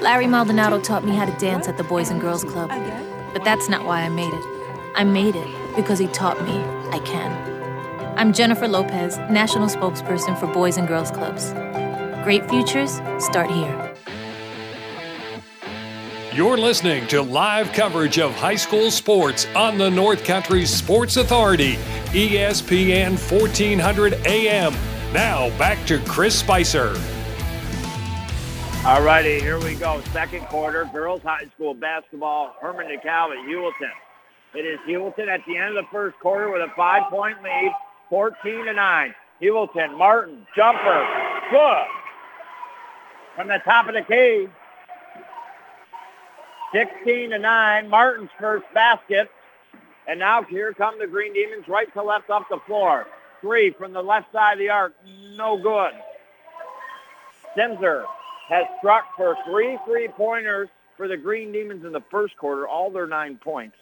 Larry 0.00 0.26
Maldonado 0.26 0.80
taught 0.80 1.04
me 1.04 1.14
how 1.14 1.24
to 1.24 1.38
dance 1.38 1.68
at 1.68 1.76
the 1.76 1.84
Boys 1.84 2.10
and 2.10 2.20
Girls 2.20 2.44
Club. 2.44 2.70
But 3.32 3.44
that's 3.44 3.68
not 3.68 3.84
why 3.84 4.02
I 4.02 4.08
made 4.08 4.32
it. 4.32 4.44
I 4.94 5.04
made 5.04 5.36
it 5.36 5.76
because 5.76 5.98
he 5.98 6.06
taught 6.08 6.42
me 6.44 6.58
I 6.90 7.00
can. 7.04 7.58
I'm 8.18 8.32
Jennifer 8.32 8.66
Lopez, 8.66 9.18
National 9.30 9.68
Spokesperson 9.68 10.38
for 10.38 10.46
Boys 10.46 10.76
and 10.76 10.88
Girls 10.88 11.10
Clubs. 11.10 11.52
Great 12.24 12.48
futures 12.48 13.00
start 13.18 13.50
here. 13.50 13.94
You're 16.32 16.56
listening 16.56 17.06
to 17.08 17.22
live 17.22 17.72
coverage 17.72 18.18
of 18.18 18.34
high 18.34 18.56
school 18.56 18.90
sports 18.90 19.46
on 19.56 19.76
the 19.76 19.90
North 19.90 20.24
Country 20.24 20.66
Sports 20.66 21.16
Authority, 21.16 21.74
ESPN 22.12 23.10
1400 23.30 24.14
AM. 24.26 24.72
Now 25.12 25.48
back 25.58 25.84
to 25.86 25.98
Chris 26.00 26.38
Spicer. 26.38 26.96
All 28.84 29.02
righty, 29.02 29.40
here 29.40 29.58
we 29.58 29.74
go. 29.74 30.00
Second 30.12 30.46
quarter, 30.46 30.88
girls 30.92 31.20
high 31.22 31.46
school 31.54 31.74
basketball, 31.74 32.54
Hermon 32.60 32.86
DeKalb 32.86 33.32
at 33.32 33.44
Heuvelton. 33.44 33.90
It 34.54 34.64
is 34.64 34.78
Heuvelton 34.86 35.26
at 35.28 35.40
the 35.46 35.56
end 35.56 35.76
of 35.76 35.84
the 35.84 35.88
first 35.90 36.18
quarter 36.20 36.48
with 36.50 36.62
a 36.62 36.72
five-point 36.76 37.42
lead, 37.42 37.72
14 38.08 38.64
to 38.66 38.72
9. 38.72 39.14
Heuvelton, 39.42 39.98
Martin, 39.98 40.46
jumper, 40.56 41.06
good. 41.50 41.84
From 43.34 43.48
the 43.48 43.58
top 43.64 43.88
of 43.88 43.94
the 43.94 44.02
cage, 44.02 44.48
16 46.72 47.30
to 47.30 47.38
9, 47.38 47.90
Martin's 47.90 48.30
first 48.38 48.64
basket. 48.72 49.28
And 50.06 50.20
now 50.20 50.44
here 50.44 50.72
come 50.72 50.98
the 51.00 51.06
Green 51.08 51.34
Demons 51.34 51.66
right 51.66 51.92
to 51.94 52.02
left 52.02 52.30
off 52.30 52.44
the 52.48 52.60
floor. 52.66 53.08
Three 53.40 53.70
from 53.70 53.92
the 53.92 54.02
left 54.02 54.32
side 54.32 54.52
of 54.52 54.58
the 54.60 54.70
arc, 54.70 54.94
no 55.36 55.60
good. 55.60 55.92
Simser 57.56 58.04
has 58.48 58.66
struck 58.78 59.04
for 59.16 59.36
three 59.46 59.78
three-pointers 59.84 60.68
for 60.96 61.06
the 61.06 61.16
Green 61.16 61.52
Demons 61.52 61.84
in 61.84 61.92
the 61.92 62.02
first 62.10 62.36
quarter, 62.36 62.66
all 62.66 62.90
their 62.90 63.06
nine 63.06 63.36
points, 63.36 63.76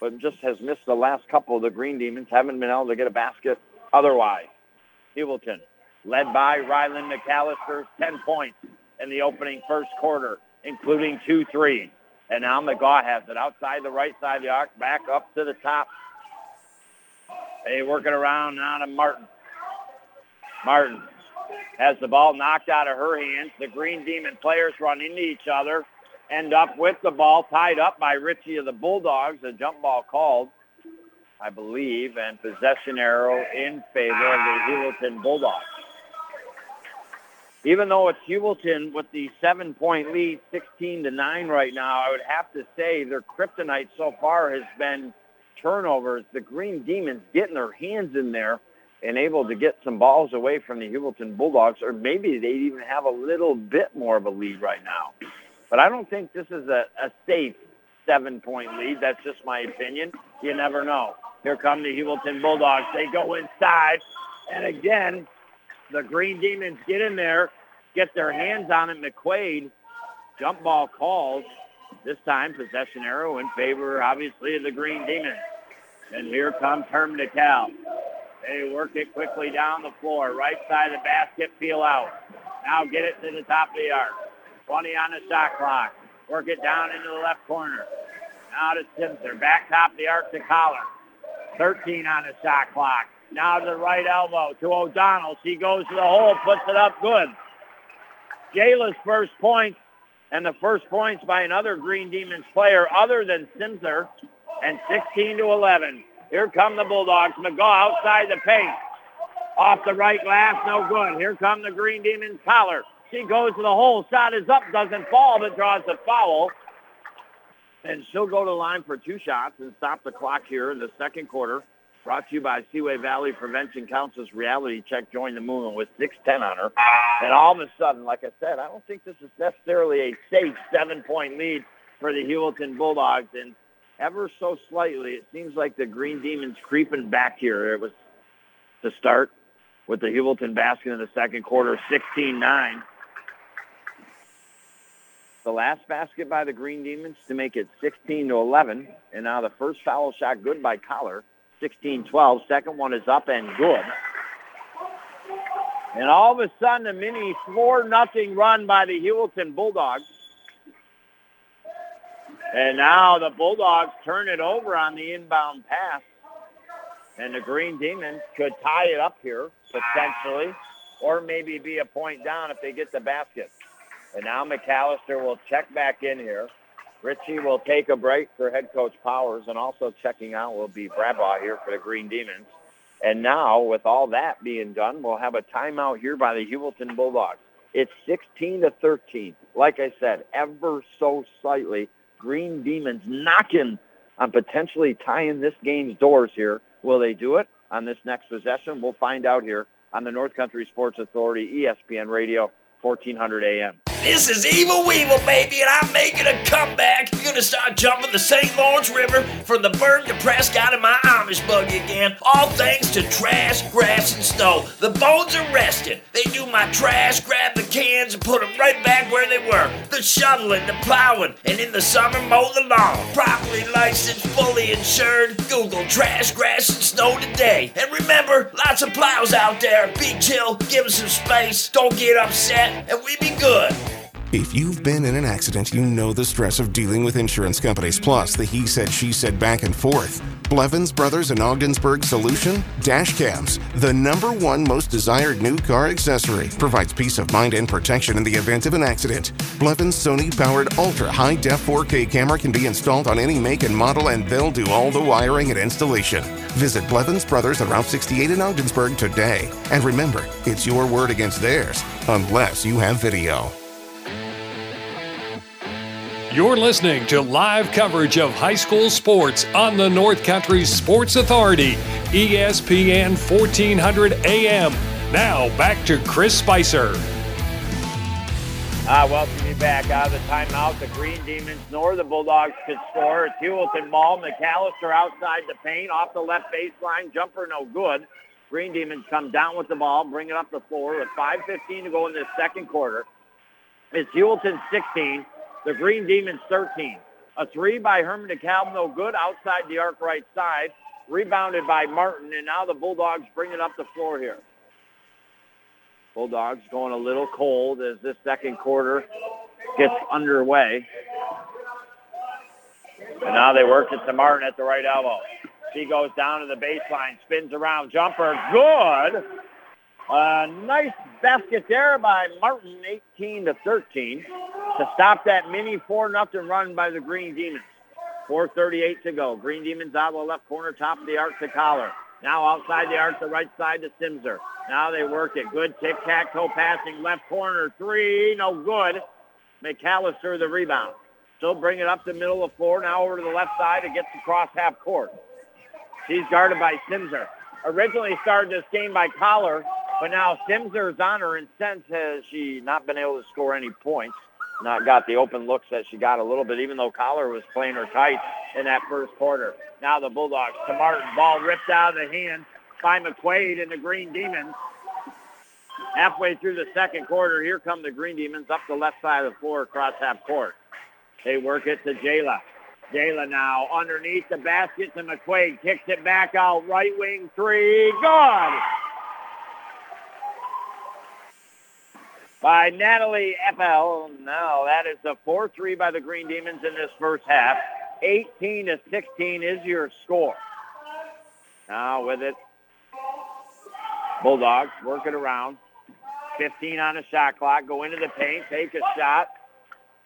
but 0.00 0.18
just 0.18 0.38
has 0.38 0.60
missed 0.60 0.86
the 0.86 0.94
last 0.94 1.28
couple 1.28 1.56
of 1.56 1.62
the 1.62 1.70
Green 1.70 1.98
Demons, 1.98 2.28
haven't 2.30 2.58
been 2.60 2.70
able 2.70 2.86
to 2.86 2.96
get 2.96 3.06
a 3.06 3.10
basket 3.10 3.58
otherwise. 3.92 4.46
Heuvelton, 5.16 5.60
led 6.04 6.32
by 6.32 6.58
Ryland 6.58 7.12
McAllister, 7.12 7.86
10 7.98 8.20
points 8.24 8.56
in 9.00 9.10
the 9.10 9.22
opening 9.22 9.60
first 9.68 9.90
quarter, 10.00 10.38
including 10.62 11.20
two 11.26 11.44
threes. 11.50 11.90
And 12.30 12.42
now 12.42 12.60
McGaw 12.60 13.04
has 13.04 13.24
it 13.28 13.36
outside 13.36 13.82
the 13.82 13.90
right 13.90 14.14
side 14.20 14.36
of 14.36 14.42
the 14.42 14.48
arc, 14.48 14.76
back 14.78 15.02
up 15.12 15.32
to 15.34 15.44
the 15.44 15.54
top. 15.54 15.88
They 17.66 17.82
work 17.82 18.06
it 18.06 18.12
around 18.12 18.56
now 18.56 18.78
to 18.78 18.86
Martin. 18.86 19.26
Martin 20.64 21.02
has 21.78 21.96
the 22.00 22.08
ball 22.08 22.34
knocked 22.34 22.68
out 22.68 22.88
of 22.88 22.96
her 22.96 23.20
hands. 23.20 23.50
The 23.58 23.66
Green 23.66 24.04
Demon 24.04 24.38
players 24.40 24.74
run 24.80 25.00
into 25.00 25.20
each 25.20 25.48
other, 25.52 25.84
end 26.30 26.54
up 26.54 26.78
with 26.78 26.96
the 27.02 27.10
ball 27.10 27.44
tied 27.44 27.78
up 27.78 27.98
by 27.98 28.14
Ritchie 28.14 28.56
of 28.56 28.64
the 28.64 28.72
Bulldogs. 28.72 29.42
A 29.44 29.52
jump 29.52 29.82
ball 29.82 30.04
called, 30.08 30.48
I 31.40 31.50
believe, 31.50 32.16
and 32.16 32.40
possession 32.40 32.98
arrow 32.98 33.44
in 33.54 33.82
favor 33.92 34.34
of 34.34 34.40
the 34.40 34.72
Heuvelton 34.72 35.22
Bulldogs. 35.22 35.64
Even 37.66 37.88
though 37.88 38.08
it's 38.08 38.18
Heuvelton 38.28 38.92
with 38.92 39.10
the 39.10 39.30
seven-point 39.40 40.12
lead, 40.12 40.38
16 40.50 41.04
to 41.04 41.10
9 41.10 41.48
right 41.48 41.72
now, 41.72 42.02
I 42.06 42.10
would 42.10 42.20
have 42.26 42.52
to 42.52 42.66
say 42.76 43.04
their 43.04 43.22
kryptonite 43.22 43.88
so 43.96 44.14
far 44.20 44.50
has 44.50 44.64
been 44.78 45.14
turnovers. 45.62 46.24
The 46.34 46.42
Green 46.42 46.82
Demons 46.82 47.22
getting 47.32 47.54
their 47.54 47.72
hands 47.72 48.14
in 48.16 48.32
there 48.32 48.60
and 49.04 49.18
able 49.18 49.46
to 49.46 49.54
get 49.54 49.76
some 49.84 49.98
balls 49.98 50.32
away 50.32 50.58
from 50.58 50.78
the 50.78 50.86
Heuvelton 50.86 51.36
Bulldogs, 51.36 51.80
or 51.82 51.92
maybe 51.92 52.38
they 52.38 52.48
even 52.48 52.80
have 52.80 53.04
a 53.04 53.10
little 53.10 53.54
bit 53.54 53.94
more 53.94 54.16
of 54.16 54.24
a 54.24 54.30
lead 54.30 54.62
right 54.62 54.82
now. 54.82 55.12
But 55.68 55.78
I 55.78 55.88
don't 55.88 56.08
think 56.08 56.32
this 56.32 56.46
is 56.46 56.68
a, 56.68 56.84
a 57.02 57.12
safe 57.26 57.54
seven-point 58.06 58.78
lead. 58.78 58.98
That's 59.00 59.22
just 59.22 59.44
my 59.44 59.60
opinion. 59.60 60.12
You 60.42 60.56
never 60.56 60.84
know. 60.84 61.16
Here 61.42 61.56
come 61.56 61.82
the 61.82 61.90
Heuvelton 61.90 62.40
Bulldogs. 62.40 62.86
They 62.94 63.06
go 63.12 63.34
inside, 63.34 63.98
and 64.52 64.64
again, 64.64 65.26
the 65.92 66.02
Green 66.02 66.40
Demons 66.40 66.78
get 66.86 67.02
in 67.02 67.16
there, 67.16 67.50
get 67.94 68.14
their 68.14 68.32
hands 68.32 68.70
on 68.70 68.88
it. 68.88 68.96
McQuaid, 69.00 69.70
jump 70.40 70.62
ball 70.62 70.88
calls. 70.88 71.44
This 72.04 72.16
time, 72.24 72.54
possession 72.54 73.02
arrow 73.04 73.38
in 73.38 73.48
favor, 73.56 74.02
obviously, 74.02 74.56
of 74.56 74.62
the 74.62 74.72
Green 74.72 75.06
Demons. 75.06 75.38
And 76.12 76.26
here 76.28 76.52
comes 76.52 76.86
Herm 76.86 77.16
DeKalb. 77.16 77.68
They 78.46 78.68
work 78.68 78.90
it 78.94 79.12
quickly 79.14 79.50
down 79.50 79.82
the 79.82 79.92
floor, 80.00 80.34
right 80.34 80.56
side 80.68 80.92
of 80.92 81.00
the 81.00 81.04
basket, 81.04 81.50
peel 81.58 81.82
out. 81.82 82.10
Now 82.66 82.84
get 82.84 83.04
it 83.04 83.20
to 83.22 83.30
the 83.34 83.42
top 83.42 83.70
of 83.70 83.76
the 83.76 83.90
arc. 83.90 84.12
20 84.66 84.88
on 84.90 85.10
the 85.12 85.20
shot 85.28 85.56
clock. 85.58 85.92
Work 86.30 86.48
it 86.48 86.62
down 86.62 86.90
into 86.90 87.08
the 87.08 87.20
left 87.20 87.46
corner. 87.46 87.84
Now 88.52 88.74
to 88.74 88.82
Simpson. 88.98 89.38
Back 89.38 89.68
top 89.68 89.92
of 89.92 89.96
the 89.96 90.08
arc 90.08 90.30
to 90.32 90.40
Collar. 90.40 90.84
13 91.58 92.06
on 92.06 92.24
the 92.24 92.32
shot 92.42 92.72
clock. 92.72 93.06
Now 93.32 93.58
to 93.58 93.64
the 93.64 93.76
right 93.76 94.06
elbow 94.06 94.52
to 94.60 94.72
O'Donnell. 94.72 95.36
She 95.42 95.56
goes 95.56 95.86
to 95.88 95.94
the 95.94 96.02
hole, 96.02 96.34
puts 96.44 96.62
it 96.68 96.76
up 96.76 97.00
good. 97.02 97.28
Jayla's 98.54 98.94
first 99.04 99.32
and 100.30 100.46
the 100.46 100.54
first 100.60 100.88
points 100.88 101.24
by 101.24 101.42
another 101.42 101.76
Green 101.76 102.10
Demons 102.10 102.44
player 102.52 102.86
other 102.94 103.24
than 103.24 103.48
Simser 103.58 104.08
and 104.64 104.78
16 104.88 105.38
to 105.38 105.44
11. 105.52 106.04
Here 106.34 106.48
come 106.48 106.74
the 106.74 106.82
Bulldogs. 106.82 107.34
McGaw 107.38 107.92
outside 107.92 108.26
the 108.28 108.40
paint. 108.44 108.74
Off 109.56 109.78
the 109.86 109.94
right 109.94 110.18
glass, 110.24 110.56
no 110.66 110.84
good. 110.88 111.16
Here 111.16 111.36
come 111.36 111.62
the 111.62 111.70
Green 111.70 112.02
Demons 112.02 112.40
collar. 112.44 112.82
She 113.12 113.24
goes 113.24 113.54
to 113.54 113.62
the 113.62 113.68
hole. 113.68 114.04
Shot 114.10 114.34
is 114.34 114.48
up, 114.48 114.64
doesn't 114.72 115.08
fall, 115.10 115.38
but 115.38 115.54
draws 115.54 115.82
a 115.86 115.96
foul. 116.04 116.50
And 117.84 118.02
she'll 118.10 118.26
go 118.26 118.40
to 118.40 118.50
the 118.50 118.56
line 118.56 118.82
for 118.82 118.96
two 118.96 119.20
shots 119.24 119.54
and 119.60 119.72
stop 119.78 120.02
the 120.02 120.10
clock 120.10 120.42
here 120.48 120.72
in 120.72 120.80
the 120.80 120.90
second 120.98 121.28
quarter. 121.28 121.62
Brought 122.02 122.28
to 122.30 122.34
you 122.34 122.40
by 122.40 122.64
Seaway 122.72 122.96
Valley 122.96 123.30
Prevention 123.30 123.86
Council's 123.86 124.32
reality 124.34 124.82
check. 124.90 125.12
Join 125.12 125.36
the 125.36 125.40
movement 125.40 125.76
with 125.76 125.88
610 126.00 126.42
on 126.42 126.56
her. 126.56 126.72
And 127.22 127.32
all 127.32 127.52
of 127.52 127.60
a 127.60 127.70
sudden, 127.78 128.04
like 128.04 128.24
I 128.24 128.30
said, 128.40 128.58
I 128.58 128.66
don't 128.66 128.84
think 128.88 129.04
this 129.04 129.14
is 129.20 129.30
necessarily 129.38 130.00
a 130.00 130.16
safe 130.32 130.56
seven-point 130.72 131.38
lead 131.38 131.64
for 132.00 132.12
the 132.12 132.24
Heuvelton 132.24 132.76
Bulldogs. 132.76 133.28
And 133.34 133.54
ever 133.98 134.30
so 134.38 134.58
slightly, 134.68 135.12
it 135.12 135.26
seems 135.32 135.56
like 135.56 135.76
the 135.76 135.86
Green 135.86 136.20
Demons 136.22 136.56
creeping 136.62 137.10
back 137.10 137.38
here. 137.38 137.74
It 137.74 137.80
was 137.80 137.92
to 138.82 138.90
start 138.98 139.30
with 139.86 140.00
the 140.00 140.08
Heuvelton 140.08 140.54
basket 140.54 140.92
in 140.92 140.98
the 140.98 141.08
second 141.14 141.42
quarter, 141.42 141.78
16-9. 141.90 142.82
The 145.44 145.50
last 145.52 145.86
basket 145.88 146.30
by 146.30 146.44
the 146.44 146.54
Green 146.54 146.82
Demons 146.82 147.16
to 147.28 147.34
make 147.34 147.54
it 147.56 147.68
16 147.82 148.28
to 148.28 148.36
11. 148.36 148.88
And 149.12 149.24
now 149.24 149.42
the 149.42 149.50
first 149.50 149.80
foul 149.84 150.12
shot 150.12 150.42
good 150.42 150.62
by 150.62 150.78
Collar. 150.78 151.22
16-12. 151.62 152.48
Second 152.48 152.78
one 152.78 152.94
is 152.94 153.06
up 153.06 153.28
and 153.28 153.48
good. 153.58 153.84
And 155.96 156.08
all 156.08 156.32
of 156.32 156.40
a 156.40 156.50
sudden, 156.58 156.86
a 156.86 156.92
mini 156.92 157.34
4 157.46 157.88
nothing 157.88 158.34
run 158.34 158.66
by 158.66 158.86
the 158.86 158.98
Heuvelton 158.98 159.54
Bulldogs. 159.54 160.04
And 162.54 162.76
now 162.76 163.18
the 163.18 163.30
Bulldogs 163.30 163.90
turn 164.04 164.28
it 164.28 164.38
over 164.38 164.76
on 164.76 164.94
the 164.94 165.12
inbound 165.12 165.64
pass. 165.66 166.02
And 167.18 167.34
the 167.34 167.40
Green 167.40 167.78
Demons 167.78 168.20
could 168.36 168.52
tie 168.62 168.86
it 168.86 169.00
up 169.00 169.16
here, 169.22 169.50
potentially, 169.72 170.54
or 171.02 171.20
maybe 171.20 171.58
be 171.58 171.78
a 171.78 171.84
point 171.84 172.24
down 172.24 172.52
if 172.52 172.58
they 172.62 172.70
get 172.70 172.92
the 172.92 173.00
basket. 173.00 173.50
And 174.14 174.24
now 174.24 174.44
McAllister 174.44 175.20
will 175.20 175.38
check 175.50 175.72
back 175.74 176.04
in 176.04 176.18
here. 176.18 176.48
Ritchie 177.02 177.40
will 177.40 177.58
take 177.58 177.88
a 177.88 177.96
break 177.96 178.28
for 178.36 178.50
head 178.50 178.68
coach 178.72 178.94
Powers, 179.02 179.44
and 179.48 179.58
also 179.58 179.92
checking 180.00 180.34
out 180.34 180.56
will 180.56 180.68
be 180.68 180.88
Bradbaugh 180.88 181.40
here 181.40 181.58
for 181.64 181.72
the 181.72 181.78
Green 181.78 182.08
Demons. 182.08 182.46
And 183.04 183.20
now, 183.20 183.62
with 183.62 183.84
all 183.84 184.06
that 184.08 184.42
being 184.44 184.74
done, 184.74 185.02
we'll 185.02 185.18
have 185.18 185.34
a 185.34 185.42
timeout 185.42 185.98
here 185.98 186.16
by 186.16 186.34
the 186.34 186.46
Heuvelton 186.46 186.94
Bulldogs. 186.94 187.38
It's 187.74 187.90
16 188.06 188.60
to 188.60 188.70
13. 188.80 189.34
Like 189.56 189.80
I 189.80 189.92
said, 189.98 190.24
ever 190.32 190.82
so 191.00 191.24
slightly, 191.42 191.88
Green 192.18 192.62
Demons 192.62 193.02
knocking 193.06 193.78
on 194.18 194.30
potentially 194.30 194.96
tying 195.04 195.40
this 195.40 195.54
game's 195.64 195.98
doors 195.98 196.30
here. 196.34 196.60
Will 196.82 196.98
they 196.98 197.14
do 197.14 197.36
it 197.36 197.48
on 197.70 197.84
this 197.84 197.96
next 198.04 198.28
possession? 198.28 198.80
We'll 198.80 198.96
find 198.98 199.26
out 199.26 199.42
here 199.42 199.66
on 199.92 200.04
the 200.04 200.10
North 200.10 200.34
Country 200.34 200.66
Sports 200.70 200.98
Authority, 200.98 201.64
ESPN 201.66 202.08
Radio, 202.08 202.50
1400 202.82 203.44
AM. 203.44 203.83
This 204.04 204.28
is 204.28 204.44
Evil 204.44 204.86
Weevil, 204.86 205.18
baby, 205.24 205.62
and 205.62 205.70
I'm 205.80 205.90
making 205.94 206.26
a 206.26 206.44
comeback. 206.44 207.10
You're 207.10 207.24
gonna 207.24 207.40
start 207.40 207.74
jumping 207.78 208.12
the 208.12 208.18
St. 208.18 208.54
Lawrence 208.54 208.90
River 208.90 209.22
from 209.46 209.62
the 209.62 209.70
Berg 209.70 210.04
to 210.04 210.14
Prescott 210.16 210.74
in 210.74 210.82
my 210.82 210.94
Amish 211.04 211.44
buggy 211.48 211.78
again. 211.78 212.14
All 212.20 212.50
thanks 212.50 212.90
to 212.90 213.02
trash, 213.08 213.66
grass, 213.72 214.14
and 214.14 214.22
snow. 214.22 214.68
The 214.80 214.90
bones 214.90 215.34
are 215.34 215.54
resting. 215.54 216.00
They 216.12 216.22
do 216.24 216.44
my 216.44 216.70
trash, 216.70 217.20
grab 217.20 217.54
the 217.54 217.62
cans, 217.62 218.12
and 218.12 218.22
put 218.22 218.42
them 218.42 218.50
right 218.60 218.84
back 218.84 219.10
where 219.10 219.26
they 219.26 219.38
were. 219.38 219.72
The 219.88 220.02
shoveling, 220.02 220.66
the 220.66 220.76
plowing, 220.82 221.34
and 221.46 221.58
in 221.58 221.72
the 221.72 221.80
summer 221.80 222.20
mow 222.28 222.52
the 222.52 222.60
lawn. 222.60 223.14
Properly 223.14 223.64
licensed, 223.74 224.26
fully 224.26 224.72
insured. 224.72 225.38
Google 225.48 225.86
trash, 225.86 226.30
grass, 226.32 226.68
and 226.68 226.76
snow 226.76 227.18
today. 227.18 227.72
And 227.74 227.90
remember, 227.90 228.50
lots 228.66 228.82
of 228.82 228.92
plows 228.92 229.32
out 229.32 229.62
there. 229.62 229.90
Be 229.98 230.14
chill, 230.20 230.56
give 230.56 230.84
them 230.84 230.90
some 230.90 231.08
space. 231.08 231.70
Don't 231.70 231.96
get 231.96 232.18
upset, 232.18 232.86
and 232.90 233.02
we 233.02 233.16
be 233.16 233.34
good. 233.40 233.74
If 234.36 234.52
you've 234.52 234.82
been 234.82 235.04
in 235.04 235.14
an 235.14 235.24
accident, 235.24 235.72
you 235.72 235.82
know 235.82 236.12
the 236.12 236.24
stress 236.24 236.58
of 236.58 236.72
dealing 236.72 237.04
with 237.04 237.14
insurance 237.14 237.60
companies, 237.60 238.00
plus 238.00 238.34
the 238.34 238.44
he 238.44 238.66
said, 238.66 238.90
she 238.90 239.12
said 239.12 239.38
back 239.38 239.62
and 239.62 239.72
forth. 239.72 240.20
Blevins 240.50 240.90
Brothers 240.90 241.30
and 241.30 241.38
Ogdensburg 241.38 242.02
solution? 242.02 242.60
Dash 242.80 243.16
cams, 243.16 243.60
the 243.76 243.92
number 243.92 244.32
one 244.32 244.64
most 244.64 244.90
desired 244.90 245.40
new 245.40 245.56
car 245.56 245.86
accessory, 245.86 246.48
provides 246.58 246.92
peace 246.92 247.18
of 247.18 247.32
mind 247.32 247.54
and 247.54 247.68
protection 247.68 248.16
in 248.16 248.24
the 248.24 248.34
event 248.34 248.66
of 248.66 248.74
an 248.74 248.82
accident. 248.82 249.30
Blevins 249.60 249.94
Sony 249.94 250.36
powered 250.36 250.76
ultra 250.80 251.12
high 251.12 251.36
def 251.36 251.64
4K 251.64 252.10
camera 252.10 252.36
can 252.36 252.50
be 252.50 252.66
installed 252.66 253.06
on 253.06 253.20
any 253.20 253.38
make 253.38 253.62
and 253.62 253.76
model, 253.76 254.08
and 254.08 254.26
they'll 254.26 254.50
do 254.50 254.66
all 254.66 254.90
the 254.90 255.00
wiring 255.00 255.50
and 255.50 255.60
installation. 255.60 256.24
Visit 256.58 256.88
Blevins 256.88 257.24
Brothers 257.24 257.60
at 257.60 257.68
Route 257.68 257.84
68 257.84 258.32
in 258.32 258.40
Ogdensburg 258.40 258.98
today. 258.98 259.48
And 259.70 259.84
remember, 259.84 260.26
it's 260.44 260.66
your 260.66 260.88
word 260.88 261.10
against 261.10 261.40
theirs, 261.40 261.84
unless 262.08 262.66
you 262.66 262.80
have 262.80 263.00
video. 263.00 263.52
You're 266.34 266.56
listening 266.56 267.06
to 267.06 267.20
live 267.20 267.70
coverage 267.70 268.18
of 268.18 268.34
high 268.34 268.56
school 268.56 268.90
sports 268.90 269.46
on 269.54 269.76
the 269.76 269.88
North 269.88 270.24
Country 270.24 270.64
Sports 270.64 271.14
Authority, 271.14 271.74
ESPN 272.10 273.10
1400 273.30 274.14
AM. 274.26 274.72
Now 275.12 275.56
back 275.56 275.86
to 275.86 275.96
Chris 275.98 276.36
Spicer. 276.36 276.94
Ah, 278.88 279.06
welcome 279.08 279.46
you 279.46 279.54
back 279.54 279.90
out 279.90 280.08
of 280.08 280.12
the 280.12 280.18
timeout. 280.26 280.76
The 280.80 280.88
Green 280.88 281.24
Demons 281.24 281.60
nor 281.70 281.94
the 281.94 282.02
Bulldogs 282.02 282.54
could 282.66 282.78
score. 282.90 283.26
It's 283.26 283.36
Heuvelton 283.40 283.92
ball. 283.92 284.20
McAllister 284.20 284.92
outside 284.92 285.42
the 285.46 285.54
paint, 285.64 285.92
off 285.92 286.14
the 286.14 286.20
left 286.20 286.46
baseline. 286.52 287.14
Jumper 287.14 287.46
no 287.48 287.64
good. 287.66 288.08
Green 288.50 288.72
Demons 288.72 289.04
come 289.08 289.30
down 289.30 289.56
with 289.56 289.68
the 289.68 289.76
ball, 289.76 290.04
bring 290.04 290.30
it 290.30 290.34
up 290.34 290.50
the 290.50 290.62
floor 290.68 290.98
with 290.98 291.08
5.15 291.16 291.84
to 291.84 291.90
go 291.90 292.08
in 292.08 292.12
this 292.12 292.26
second 292.36 292.66
quarter. 292.66 293.04
It's 293.92 294.10
Heuvelton 294.10 294.60
16, 294.72 295.24
the 295.64 295.74
Green 295.74 296.06
Demons 296.06 296.40
13. 296.48 296.98
A 297.36 297.46
three 297.48 297.78
by 297.78 298.02
Hermon 298.02 298.30
DeKalb, 298.30 298.72
no 298.72 298.88
good, 298.88 299.14
outside 299.14 299.62
the 299.68 299.78
arc 299.78 300.00
right 300.00 300.24
side. 300.34 300.70
Rebounded 301.08 301.66
by 301.66 301.84
Martin, 301.86 302.32
and 302.34 302.46
now 302.46 302.64
the 302.64 302.74
Bulldogs 302.74 303.24
bring 303.34 303.52
it 303.52 303.60
up 303.60 303.72
the 303.76 303.84
floor 303.94 304.18
here. 304.18 304.38
Bulldogs 306.14 306.60
going 306.70 306.92
a 306.92 306.96
little 306.96 307.28
cold 307.36 307.80
as 307.82 307.98
this 308.02 308.16
second 308.24 308.56
quarter 308.58 309.04
gets 309.76 309.92
underway. 310.12 310.86
And 313.24 313.34
now 313.34 313.52
they 313.52 313.64
work 313.64 313.88
it 313.90 314.00
to 314.06 314.12
Martin 314.12 314.46
at 314.46 314.56
the 314.56 314.62
right 314.62 314.84
elbow. 314.84 315.18
She 315.74 315.86
goes 315.86 316.10
down 316.16 316.40
to 316.40 316.46
the 316.46 316.54
baseline, 316.54 317.18
spins 317.26 317.52
around, 317.52 317.90
jumper, 317.90 318.38
good. 318.52 319.24
A 320.10 320.46
nice 320.66 320.92
basket 321.22 321.64
there 321.68 321.98
by 321.98 322.28
Martin, 322.40 322.76
18 323.16 323.46
to 323.46 323.56
13, 323.64 324.24
to 324.78 324.90
stop 324.94 325.24
that 325.24 325.50
mini 325.50 325.80
4 325.86 326.10
nothing 326.10 326.46
run 326.46 326.74
by 326.74 326.90
the 326.90 327.00
Green 327.00 327.34
Demons. 327.34 327.64
4.38 328.28 329.02
to 329.02 329.12
go. 329.12 329.36
Green 329.36 329.64
Demons 329.64 329.94
out 329.94 330.08
of 330.08 330.14
the 330.14 330.18
left 330.20 330.46
corner, 330.48 330.72
top 330.72 331.00
of 331.00 331.06
the 331.06 331.16
arc 331.16 331.38
to 331.40 331.48
Collar. 331.48 331.90
Now 332.22 332.46
outside 332.46 332.88
the 332.88 332.96
arc, 332.96 333.20
the 333.20 333.26
right 333.26 333.50
side 333.58 333.82
to 333.82 333.90
Simser. 334.00 334.38
Now 334.68 334.90
they 334.90 335.04
work 335.04 335.32
it. 335.36 335.46
Good 335.52 335.74
tic-tac-toe 335.80 336.48
passing. 336.54 337.02
Left 337.02 337.22
corner 337.28 337.74
three. 337.76 338.34
No 338.36 338.62
good. 338.62 339.02
McAllister 339.62 340.38
the 340.38 340.48
rebound. 340.48 340.94
Still 341.36 341.54
bring 341.54 341.80
it 341.80 341.86
up 341.86 342.04
the 342.04 342.14
middle 342.14 342.42
of 342.44 342.52
floor. 342.54 342.80
Now 342.80 343.02
over 343.04 343.18
to 343.18 343.22
the 343.22 343.28
left 343.28 343.50
side. 343.58 343.84
It 343.84 343.92
gets 343.94 344.08
across 344.18 344.48
half 344.56 344.78
court. 344.78 345.10
She's 346.08 346.22
guarded 346.30 346.58
by 346.58 346.76
Simser. 346.90 347.26
Originally 347.66 348.18
started 348.22 348.50
this 348.50 348.64
game 348.72 348.92
by 348.92 349.08
Collar, 349.18 349.64
but 350.00 350.10
now 350.10 350.38
Simser's 350.48 350.98
on 351.00 351.20
her, 351.20 351.36
and 351.36 351.48
since 351.58 351.84
has 351.90 352.22
she 352.30 352.60
not 352.60 352.86
been 352.86 352.98
able 352.98 353.20
to 353.20 353.28
score 353.32 353.54
any 353.54 353.70
points. 353.70 354.16
Not 354.62 354.84
got 354.84 355.06
the 355.06 355.16
open 355.16 355.46
looks 355.46 355.66
that 355.70 355.84
she 355.90 355.96
got 355.96 356.20
a 356.20 356.24
little 356.24 356.44
bit, 356.44 356.60
even 356.60 356.76
though 356.76 356.90
Collar 356.90 357.28
was 357.28 357.42
playing 357.52 357.74
her 357.74 357.86
tight 357.86 358.18
in 358.56 358.64
that 358.66 358.82
first 358.88 359.12
quarter. 359.16 359.54
Now 359.82 359.98
the 359.98 360.08
Bulldogs 360.08 360.54
to 360.68 360.74
Martin. 360.74 361.06
Ball 361.16 361.40
ripped 361.40 361.68
out 361.70 361.98
of 361.98 362.08
the 362.08 362.16
hand 362.16 362.44
by 362.82 363.00
McQuaid 363.00 363.60
and 363.60 363.70
the 363.70 363.76
Green 363.76 364.12
Demons. 364.12 364.54
Halfway 365.96 366.36
through 366.36 366.54
the 366.54 366.66
second 366.72 367.06
quarter, 367.06 367.42
here 367.42 367.58
come 367.58 367.82
the 367.82 367.90
Green 367.90 368.16
Demons 368.16 368.48
up 368.48 368.60
the 368.68 368.76
left 368.76 369.02
side 369.02 369.24
of 369.24 369.32
the 369.32 369.38
floor 369.38 369.62
across 369.62 369.94
half 369.98 370.24
court. 370.24 370.54
They 371.24 371.36
work 371.36 371.66
it 371.66 371.82
to 371.84 371.94
Jayla. 371.94 372.38
Jayla 372.92 373.28
now 373.28 373.66
underneath 373.72 374.28
the 374.28 374.36
basket 374.36 374.94
to 374.94 375.02
McQuaid. 375.02 375.62
Kicks 375.62 375.82
it 375.88 376.04
back 376.04 376.34
out. 376.34 376.66
Right 376.68 376.92
wing 376.96 377.28
three. 377.34 377.92
Good. 378.00 378.60
By 382.44 382.68
Natalie 382.68 383.34
Eppel. 383.50 384.10
Now 384.20 384.66
that 384.66 384.82
is 384.86 384.98
the 385.02 385.14
4-3 385.26 385.78
by 385.78 385.90
the 385.90 386.00
Green 386.00 386.28
Demons 386.28 386.60
in 386.62 386.74
this 386.74 386.90
first 386.98 387.24
half. 387.26 387.56
18 388.02 388.66
to 388.66 388.78
16 388.90 389.42
is 389.42 389.64
your 389.64 389.90
score. 390.04 390.34
Now 391.70 392.06
with 392.06 392.20
it, 392.20 392.34
Bulldogs 394.22 394.72
work 394.84 395.06
it 395.06 395.14
around. 395.14 395.56
15 396.36 396.78
on 396.80 396.96
the 396.96 397.02
shot 397.10 397.38
clock. 397.38 397.66
Go 397.66 397.84
into 397.84 397.96
the 397.96 398.08
paint, 398.18 398.44
take 398.50 398.74
a 398.74 398.80
shot. 398.94 399.28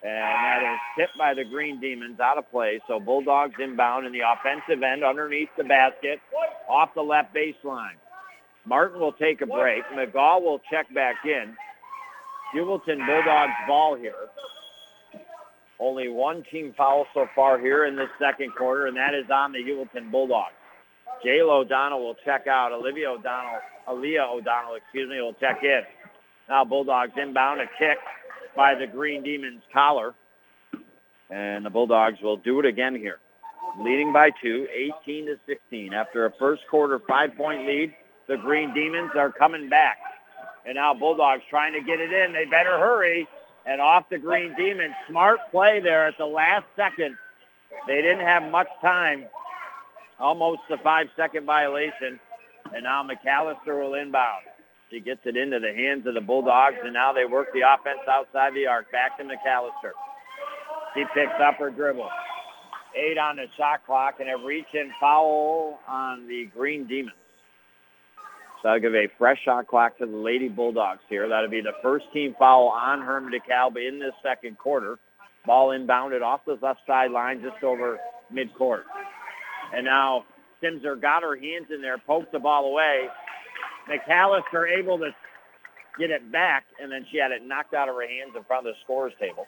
And 0.04 0.12
that 0.12 0.60
is 0.62 0.78
tipped 0.96 1.18
by 1.18 1.34
the 1.34 1.42
Green 1.42 1.80
Demons 1.80 2.20
out 2.20 2.38
of 2.38 2.48
play. 2.52 2.78
So 2.86 3.00
Bulldogs 3.00 3.56
inbound 3.58 4.06
in 4.06 4.12
the 4.12 4.20
offensive 4.20 4.80
end 4.84 5.02
underneath 5.02 5.48
the 5.56 5.64
basket 5.64 6.20
off 6.68 6.90
the 6.94 7.02
left 7.02 7.34
baseline. 7.34 7.98
Martin 8.64 9.00
will 9.00 9.12
take 9.12 9.40
a 9.40 9.46
break. 9.46 9.82
McGaw 9.92 10.40
will 10.40 10.60
check 10.70 10.86
back 10.94 11.16
in. 11.24 11.56
Heuvelton 12.54 13.04
Bulldogs 13.06 13.52
ball 13.66 13.96
here. 13.96 14.14
Only 15.78 16.08
one 16.08 16.42
team 16.50 16.74
foul 16.76 17.06
so 17.14 17.26
far 17.34 17.58
here 17.58 17.86
in 17.86 17.94
this 17.94 18.08
second 18.18 18.54
quarter, 18.56 18.86
and 18.86 18.96
that 18.96 19.14
is 19.14 19.30
on 19.30 19.52
the 19.52 19.58
Heuvelton 19.58 20.10
Bulldogs. 20.10 20.52
Jayla 21.24 21.64
O'Donnell 21.64 22.00
will 22.00 22.16
check 22.24 22.46
out. 22.46 22.72
Olivia 22.72 23.10
O'Donnell, 23.10 23.60
Aaliyah 23.88 24.28
O'Donnell, 24.28 24.74
excuse 24.76 25.08
me, 25.08 25.20
will 25.20 25.34
check 25.34 25.62
in. 25.62 25.82
Now 26.48 26.64
Bulldogs 26.64 27.12
inbound, 27.16 27.60
a 27.60 27.66
kick 27.78 27.98
by 28.56 28.74
the 28.74 28.86
Green 28.86 29.22
Demons 29.22 29.62
collar. 29.72 30.14
And 31.30 31.64
the 31.64 31.70
Bulldogs 31.70 32.18
will 32.22 32.38
do 32.38 32.58
it 32.60 32.66
again 32.66 32.94
here. 32.94 33.18
Leading 33.78 34.12
by 34.12 34.30
two, 34.42 34.66
18 35.04 35.26
to 35.26 35.36
16. 35.46 35.92
After 35.92 36.24
a 36.24 36.32
first 36.38 36.62
quarter 36.70 37.00
five-point 37.06 37.66
lead, 37.66 37.94
the 38.26 38.36
Green 38.36 38.72
Demons 38.72 39.10
are 39.14 39.30
coming 39.30 39.68
back. 39.68 39.98
And 40.68 40.74
now 40.74 40.92
Bulldogs 40.92 41.42
trying 41.48 41.72
to 41.72 41.80
get 41.80 41.98
it 41.98 42.12
in. 42.12 42.34
They 42.34 42.44
better 42.44 42.78
hurry. 42.78 43.26
And 43.64 43.80
off 43.80 44.10
the 44.10 44.18
Green 44.18 44.54
Demons. 44.54 44.92
Smart 45.08 45.40
play 45.50 45.80
there 45.80 46.06
at 46.06 46.18
the 46.18 46.26
last 46.26 46.66
second. 46.76 47.16
They 47.86 48.02
didn't 48.02 48.20
have 48.20 48.50
much 48.50 48.68
time. 48.82 49.24
Almost 50.20 50.60
a 50.68 50.76
five-second 50.76 51.46
violation. 51.46 52.20
And 52.74 52.84
now 52.84 53.02
McAllister 53.02 53.80
will 53.80 53.94
inbound. 53.94 54.42
She 54.90 55.00
gets 55.00 55.20
it 55.24 55.38
into 55.38 55.58
the 55.58 55.72
hands 55.72 56.06
of 56.06 56.12
the 56.12 56.20
Bulldogs, 56.20 56.76
and 56.84 56.92
now 56.92 57.14
they 57.14 57.24
work 57.24 57.48
the 57.54 57.60
offense 57.60 58.00
outside 58.06 58.54
the 58.54 58.66
arc. 58.66 58.92
Back 58.92 59.16
to 59.18 59.24
McAllister. 59.24 59.92
She 60.94 61.04
picks 61.14 61.32
up 61.42 61.56
her 61.56 61.70
dribble. 61.70 62.10
Eight 62.94 63.16
on 63.16 63.36
the 63.36 63.46
shot 63.56 63.86
clock, 63.86 64.16
and 64.20 64.28
a 64.28 64.36
reach-in 64.46 64.92
foul 65.00 65.78
on 65.88 66.28
the 66.28 66.46
Green 66.54 66.86
Demons. 66.86 67.16
So 68.62 68.68
I'll 68.68 68.80
give 68.80 68.94
a 68.94 69.06
fresh 69.18 69.38
shot 69.44 69.68
clock 69.68 69.98
to 69.98 70.06
the 70.06 70.16
Lady 70.16 70.48
Bulldogs 70.48 71.02
here. 71.08 71.28
That'll 71.28 71.48
be 71.50 71.60
the 71.60 71.74
first 71.82 72.06
team 72.12 72.34
foul 72.38 72.68
on 72.68 73.00
Hermon 73.00 73.32
DeKalb 73.32 73.76
in 73.76 74.00
this 74.00 74.14
second 74.22 74.58
quarter. 74.58 74.98
Ball 75.46 75.68
inbounded 75.68 76.22
off 76.22 76.40
the 76.44 76.58
left 76.60 76.80
sideline 76.86 77.40
just 77.40 77.62
over 77.62 77.98
midcourt. 78.32 78.82
And 79.72 79.84
now 79.84 80.24
Simser 80.62 81.00
got 81.00 81.22
her 81.22 81.36
hands 81.36 81.66
in 81.72 81.80
there, 81.82 81.98
poked 81.98 82.32
the 82.32 82.40
ball 82.40 82.66
away. 82.66 83.08
McAllister 83.88 84.68
able 84.78 84.98
to 84.98 85.10
get 85.98 86.10
it 86.10 86.30
back, 86.30 86.64
and 86.80 86.90
then 86.90 87.06
she 87.10 87.18
had 87.18 87.30
it 87.30 87.44
knocked 87.44 87.74
out 87.74 87.88
of 87.88 87.94
her 87.94 88.06
hands 88.06 88.32
in 88.36 88.42
front 88.44 88.66
of 88.66 88.74
the 88.74 88.78
scorer's 88.84 89.12
table. 89.20 89.46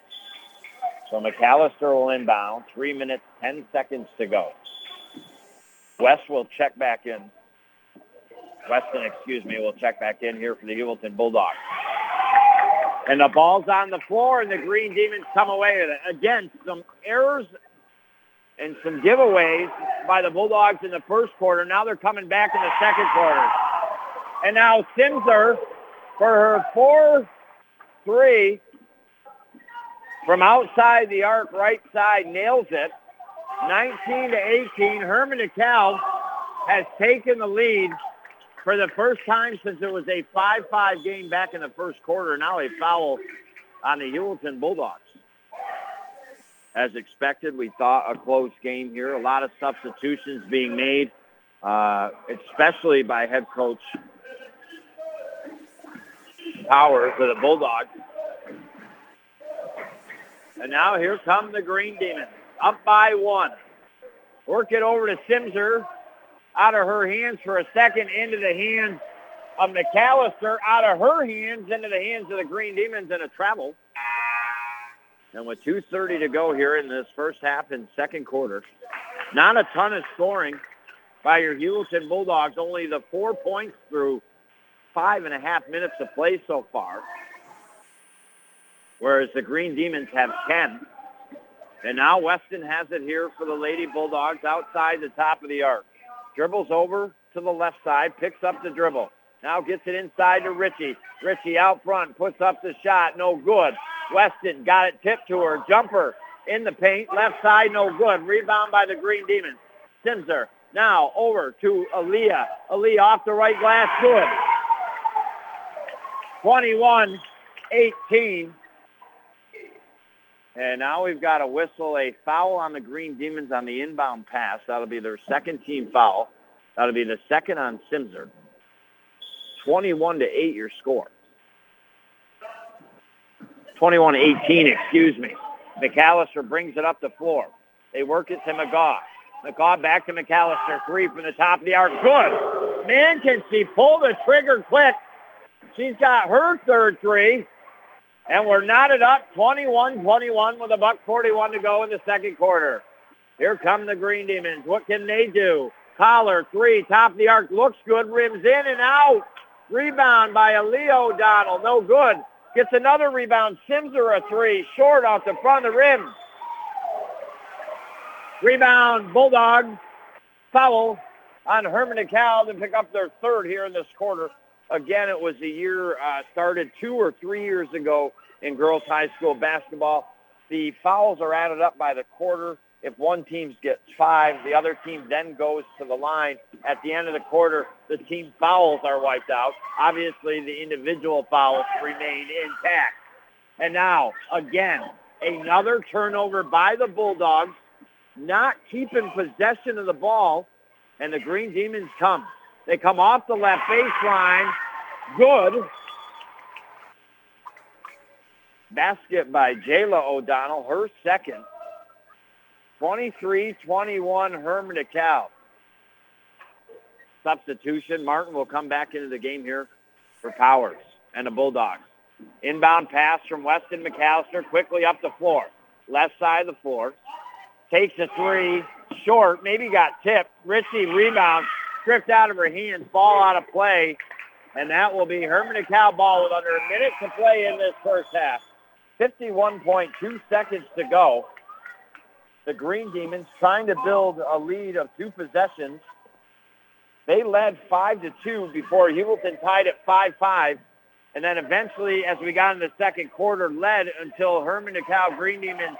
So 1.09 1.19
McAllister 1.21 1.93
will 1.93 2.09
inbound. 2.09 2.63
Three 2.73 2.93
minutes, 2.93 3.23
10 3.41 3.65
seconds 3.71 4.07
to 4.17 4.25
go. 4.25 4.51
West 5.99 6.29
will 6.29 6.47
check 6.57 6.77
back 6.79 7.05
in. 7.05 7.29
Weston, 8.69 9.03
excuse 9.03 9.43
me, 9.45 9.59
will 9.59 9.73
check 9.73 9.99
back 9.99 10.23
in 10.23 10.37
here 10.37 10.55
for 10.55 10.65
the 10.65 10.73
Heuvelton 10.73 11.15
Bulldogs. 11.15 11.57
And 13.07 13.19
the 13.19 13.27
ball's 13.27 13.67
on 13.67 13.89
the 13.89 13.99
floor, 14.07 14.41
and 14.41 14.51
the 14.51 14.57
Green 14.57 14.93
Demons 14.93 15.25
come 15.33 15.49
away 15.49 15.77
with 15.81 15.89
it. 15.89 16.15
Again, 16.15 16.51
some 16.65 16.83
errors 17.05 17.47
and 18.59 18.75
some 18.83 19.01
giveaways 19.01 19.69
by 20.07 20.21
the 20.21 20.29
Bulldogs 20.29 20.79
in 20.83 20.91
the 20.91 21.01
first 21.07 21.33
quarter. 21.39 21.65
Now 21.65 21.83
they're 21.83 21.95
coming 21.95 22.27
back 22.27 22.51
in 22.53 22.61
the 22.61 22.69
second 22.79 23.07
quarter. 23.13 23.47
And 24.45 24.55
now 24.55 24.85
Simser 24.95 25.57
for 26.17 26.63
her 26.75 27.27
4-3 28.05 28.59
from 30.25 30.41
outside 30.43 31.09
the 31.09 31.23
arc, 31.23 31.51
right 31.51 31.81
side, 31.91 32.27
nails 32.27 32.67
it. 32.69 32.91
19 33.67 34.31
to 34.31 34.37
18. 34.37 35.01
Hermon 35.01 35.39
DeKalb 35.39 35.99
has 36.67 36.85
taken 36.99 37.39
the 37.39 37.47
lead 37.47 37.91
for 38.63 38.77
the 38.77 38.87
first 38.95 39.21
time 39.25 39.59
since 39.63 39.81
it 39.81 39.91
was 39.91 40.07
a 40.07 40.23
5-5 40.35 41.03
game 41.03 41.29
back 41.29 41.53
in 41.53 41.61
the 41.61 41.69
first 41.69 42.01
quarter. 42.03 42.37
Now 42.37 42.59
a 42.59 42.69
foul 42.79 43.17
on 43.83 43.99
the 43.99 44.05
Heuvelton 44.05 44.59
Bulldogs. 44.59 45.01
As 46.73 46.95
expected, 46.95 47.57
we 47.57 47.69
thought 47.77 48.09
a 48.09 48.17
close 48.17 48.51
game 48.63 48.91
here. 48.91 49.13
A 49.13 49.21
lot 49.21 49.43
of 49.43 49.51
substitutions 49.59 50.45
being 50.49 50.75
made, 50.75 51.11
uh, 51.61 52.11
especially 52.29 53.03
by 53.03 53.25
head 53.25 53.45
coach 53.53 53.81
Powers 56.69 57.13
of 57.19 57.35
the 57.35 57.41
Bulldogs. 57.41 57.89
And 60.61 60.71
now 60.71 60.97
here 60.97 61.19
come 61.25 61.51
the 61.51 61.61
Green 61.61 61.97
Demons, 61.99 62.27
up 62.61 62.83
by 62.85 63.15
one. 63.15 63.51
Work 64.45 64.71
it 64.71 64.81
over 64.81 65.07
to 65.07 65.17
Simser, 65.27 65.85
out 66.57 66.75
of 66.75 66.85
her 66.85 67.07
hands 67.07 67.39
for 67.43 67.57
a 67.57 67.65
second, 67.73 68.09
into 68.09 68.37
the 68.37 68.53
hands 68.53 68.99
of 69.59 69.69
McAllister, 69.69 70.57
out 70.67 70.83
of 70.83 70.99
her 70.99 71.25
hands, 71.25 71.69
into 71.71 71.89
the 71.89 71.99
hands 71.99 72.25
of 72.31 72.37
the 72.37 72.43
Green 72.43 72.75
Demons, 72.75 73.11
and 73.11 73.21
a 73.21 73.27
travel. 73.29 73.75
And 75.33 75.45
with 75.45 75.63
2.30 75.63 76.19
to 76.19 76.27
go 76.27 76.53
here 76.53 76.77
in 76.77 76.89
this 76.89 77.05
first 77.15 77.39
half 77.41 77.71
and 77.71 77.87
second 77.95 78.25
quarter, 78.25 78.63
not 79.33 79.55
a 79.55 79.63
ton 79.73 79.93
of 79.93 80.03
scoring 80.15 80.55
by 81.23 81.37
your 81.39 81.55
Heuvelton 81.55 82.09
Bulldogs, 82.09 82.55
only 82.57 82.87
the 82.87 83.01
four 83.11 83.33
points 83.33 83.77
through 83.89 84.21
five 84.93 85.23
and 85.23 85.33
a 85.33 85.39
half 85.39 85.67
minutes 85.69 85.93
of 86.01 86.13
play 86.15 86.41
so 86.47 86.65
far, 86.71 87.01
whereas 88.99 89.29
the 89.33 89.41
Green 89.41 89.75
Demons 89.75 90.09
have 90.13 90.31
10. 90.49 90.85
And 91.83 91.97
now 91.97 92.19
Weston 92.19 92.61
has 92.61 92.87
it 92.91 93.01
here 93.01 93.29
for 93.37 93.45
the 93.45 93.53
Lady 93.53 93.85
Bulldogs 93.85 94.43
outside 94.43 95.01
the 95.01 95.09
top 95.09 95.41
of 95.43 95.49
the 95.49 95.63
arc. 95.63 95.85
Dribbles 96.35 96.67
over 96.71 97.11
to 97.33 97.41
the 97.41 97.51
left 97.51 97.77
side, 97.83 98.13
picks 98.19 98.43
up 98.43 98.61
the 98.63 98.69
dribble. 98.69 99.09
Now 99.43 99.61
gets 99.61 99.81
it 99.85 99.95
inside 99.95 100.43
to 100.43 100.51
Ritchie. 100.51 100.95
Ritchie 101.23 101.57
out 101.57 101.83
front, 101.83 102.17
puts 102.17 102.39
up 102.41 102.61
the 102.61 102.73
shot, 102.83 103.17
no 103.17 103.35
good. 103.35 103.73
Weston 104.13 104.63
got 104.63 104.89
it 104.89 105.01
tipped 105.03 105.27
to 105.29 105.39
her. 105.39 105.63
Jumper 105.67 106.15
in 106.47 106.63
the 106.63 106.71
paint, 106.71 107.09
left 107.15 107.41
side, 107.41 107.71
no 107.71 107.95
good. 107.97 108.21
Rebound 108.23 108.71
by 108.71 108.85
the 108.85 108.95
Green 108.95 109.25
Demons. 109.25 109.57
Simser 110.05 110.45
now 110.73 111.11
over 111.15 111.55
to 111.61 111.85
Aaliyah. 111.95 112.45
Aaliyah 112.71 113.01
off 113.01 113.25
the 113.25 113.33
right 113.33 113.59
glass, 113.59 113.89
good. 114.01 114.27
21-18. 116.43 118.53
And 120.55 120.79
now 120.79 121.05
we've 121.05 121.21
got 121.21 121.37
to 121.37 121.47
whistle 121.47 121.97
a 121.97 122.13
foul 122.25 122.55
on 122.55 122.73
the 122.73 122.81
Green 122.81 123.17
Demons 123.17 123.51
on 123.51 123.65
the 123.65 123.81
inbound 123.81 124.25
pass. 124.27 124.59
That'll 124.67 124.85
be 124.85 124.99
their 124.99 125.17
second 125.29 125.59
team 125.65 125.89
foul. 125.93 126.29
That'll 126.75 126.93
be 126.93 127.03
the 127.03 127.17
second 127.29 127.57
on 127.57 127.79
Simser. 127.91 128.29
21 129.65 130.19
to 130.19 130.25
8 130.25 130.55
your 130.55 130.69
score. 130.79 131.07
21 133.77 134.15
18, 134.15 134.67
excuse 134.67 135.17
me. 135.17 135.33
McAllister 135.81 136.47
brings 136.47 136.77
it 136.77 136.85
up 136.85 137.01
the 137.01 137.09
floor. 137.17 137.47
They 137.93 138.03
work 138.03 138.29
it 138.29 138.39
to 138.45 138.53
McGaw. 138.53 138.97
McGaw 139.45 139.81
back 139.81 140.05
to 140.05 140.13
McAllister. 140.13 140.79
Three 140.85 141.07
from 141.07 141.23
the 141.23 141.31
top 141.31 141.61
of 141.61 141.65
the 141.65 141.73
arc. 141.73 141.91
Good. 142.03 142.87
Man, 142.87 143.21
can 143.21 143.43
she 143.49 143.63
pull 143.63 143.99
the 143.99 144.15
trigger 144.25 144.63
quick. 144.67 144.95
She's 145.75 145.95
got 145.99 146.29
her 146.29 146.59
third 146.65 146.99
three. 147.01 147.47
And 148.29 148.47
we're 148.47 148.63
knotted 148.63 149.01
up 149.01 149.27
21-21 149.35 150.59
with 150.59 150.71
a 150.71 150.77
buck 150.77 150.99
41 151.05 151.51
to 151.51 151.59
go 151.59 151.83
in 151.83 151.89
the 151.89 151.99
second 152.05 152.37
quarter. 152.37 152.83
Here 153.37 153.57
come 153.57 153.85
the 153.85 153.95
Green 153.95 154.27
Demons. 154.27 154.63
What 154.65 154.85
can 154.85 155.07
they 155.07 155.27
do? 155.27 155.71
Collar, 155.97 156.45
three, 156.51 156.83
top 156.83 157.11
of 157.11 157.17
the 157.17 157.27
arc, 157.27 157.51
looks 157.51 157.77
good, 157.85 158.09
rims 158.09 158.45
in 158.45 158.63
and 158.67 158.79
out. 158.79 159.23
Rebound 159.69 160.33
by 160.33 160.53
Aaliyah 160.53 161.13
O'Donnell, 161.13 161.59
no 161.63 161.81
good. 161.81 162.17
Gets 162.55 162.69
another 162.73 163.09
rebound. 163.09 163.57
Simser 163.67 164.17
a 164.17 164.27
three, 164.29 164.65
short 164.75 165.05
off 165.05 165.25
the 165.25 165.35
front 165.41 165.65
of 165.65 165.73
the 165.73 165.77
rim. 165.77 166.13
Rebound, 168.43 169.13
Bulldogs. 169.13 169.77
Foul 170.51 170.99
on 171.45 171.65
Hermon 171.65 171.97
DeKalb 171.97 172.47
to 172.47 172.53
pick 172.53 172.73
up 172.73 172.91
their 172.91 173.09
third 173.21 173.45
here 173.45 173.65
in 173.65 173.73
this 173.73 173.85
quarter. 173.97 174.29
Again, 174.71 175.09
it 175.09 175.19
was 175.19 175.35
a 175.41 175.47
year 175.47 175.93
uh, 175.93 176.21
started 176.31 176.71
two 176.79 176.93
or 176.93 177.13
three 177.19 177.43
years 177.43 177.67
ago 177.75 178.13
in 178.41 178.55
girls 178.55 178.83
high 178.87 179.09
school 179.17 179.35
basketball. 179.35 180.15
The 180.49 180.73
fouls 180.81 181.19
are 181.21 181.33
added 181.33 181.61
up 181.61 181.77
by 181.77 181.93
the 181.93 182.03
quarter. 182.17 182.57
If 182.81 182.97
one 182.97 183.23
team 183.25 183.55
gets 183.61 183.81
five, 183.97 184.35
the 184.43 184.53
other 184.53 184.77
team 184.85 185.05
then 185.09 185.35
goes 185.35 185.63
to 185.77 185.85
the 185.85 185.93
line. 185.93 186.37
At 186.67 186.77
the 186.83 186.93
end 186.93 187.07
of 187.07 187.13
the 187.13 187.19
quarter, 187.19 187.67
the 187.89 187.97
team 187.97 188.33
fouls 188.39 188.79
are 188.83 189.01
wiped 189.01 189.29
out. 189.29 189.51
Obviously, 189.79 190.41
the 190.41 190.61
individual 190.63 191.27
fouls 191.29 191.65
remain 191.83 192.27
intact. 192.43 192.95
And 193.59 193.73
now, 193.73 194.13
again, 194.33 194.81
another 195.21 195.81
turnover 195.91 196.43
by 196.43 196.75
the 196.79 196.87
Bulldogs, 196.87 197.51
not 198.17 198.55
keeping 198.71 199.11
possession 199.15 199.77
of 199.77 199.85
the 199.85 199.93
ball, 199.93 200.47
and 200.99 201.13
the 201.13 201.19
Green 201.19 201.53
Demons 201.53 201.89
come. 201.99 202.25
They 202.67 202.77
come 202.77 202.99
off 202.99 203.27
the 203.27 203.35
left 203.35 203.63
baseline. 203.69 204.51
Good. 205.17 205.63
Basket 208.71 209.31
by 209.31 209.55
Jayla 209.55 210.01
O'Donnell, 210.03 210.65
her 210.69 210.89
second. 211.03 211.43
23-21 212.81 214.41
Hermon 214.41 214.75
DeKalb. 214.75 215.27
Substitution. 217.23 218.03
Martin 218.03 218.33
will 218.33 218.45
come 218.45 218.69
back 218.69 218.95
into 218.95 219.09
the 219.09 219.19
game 219.19 219.43
here 219.43 219.67
for 220.21 220.31
Powers 220.31 220.77
and 221.13 221.27
the 221.27 221.31
Bulldogs. 221.31 221.81
Inbound 222.41 222.89
pass 222.89 223.19
from 223.27 223.43
Weston 223.43 223.83
McAllister 223.83 224.47
quickly 224.49 224.85
up 224.85 225.01
the 225.01 225.11
floor. 225.19 225.43
Left 225.87 226.13
side 226.19 226.41
of 226.41 226.55
the 226.55 226.61
floor. 226.61 226.93
Takes 227.71 227.93
a 227.99 228.07
three. 228.15 228.63
Short. 229.05 229.43
Maybe 229.43 229.69
got 229.69 229.91
tipped. 230.03 230.31
Ritchie 230.45 230.85
rebound. 230.85 231.45
Stripped 231.81 232.09
out 232.09 232.31
of 232.31 232.37
her 232.37 232.49
hands. 232.49 232.85
Ball 232.91 233.23
out 233.23 233.35
of 233.35 233.43
play. 233.51 233.97
And 234.55 234.69
that 234.69 234.93
will 234.93 235.05
be 235.05 235.21
Hermon 235.23 235.55
DeKalb 235.55 235.97
ball 235.97 236.23
with 236.23 236.33
under 236.33 236.49
a 236.49 236.69
minute 236.69 236.91
to 237.01 237.09
play 237.17 237.47
in 237.51 237.57
this 237.57 237.73
first 237.83 238.09
half. 238.13 238.41
51.2 238.99 240.21
seconds 240.29 240.65
to 240.77 240.83
go 240.89 241.25
the 242.45 242.53
Green 242.53 242.91
Demons 242.91 243.27
trying 243.39 243.67
to 243.67 243.75
build 243.85 244.19
a 244.19 244.37
lead 244.37 244.75
of 244.75 244.89
two 244.97 245.11
possessions. 245.11 245.79
They 247.07 247.23
led 247.23 247.57
five 247.69 248.01
to 248.01 248.11
two 248.23 248.49
before 248.53 248.89
Heuvelton 248.89 249.39
tied 249.41 249.67
at 249.67 249.83
five 249.85 250.15
five, 250.19 250.59
and 251.13 251.23
then 251.23 251.37
eventually, 251.37 252.05
as 252.05 252.17
we 252.23 252.31
got 252.31 252.55
in 252.55 252.59
the 252.59 252.71
second 252.77 253.11
quarter, 253.11 253.49
led 253.49 253.87
until 254.01 254.43
Hermon 254.43 254.75
DeKalb 254.75 255.17
Green 255.17 255.41
Demons 255.41 255.77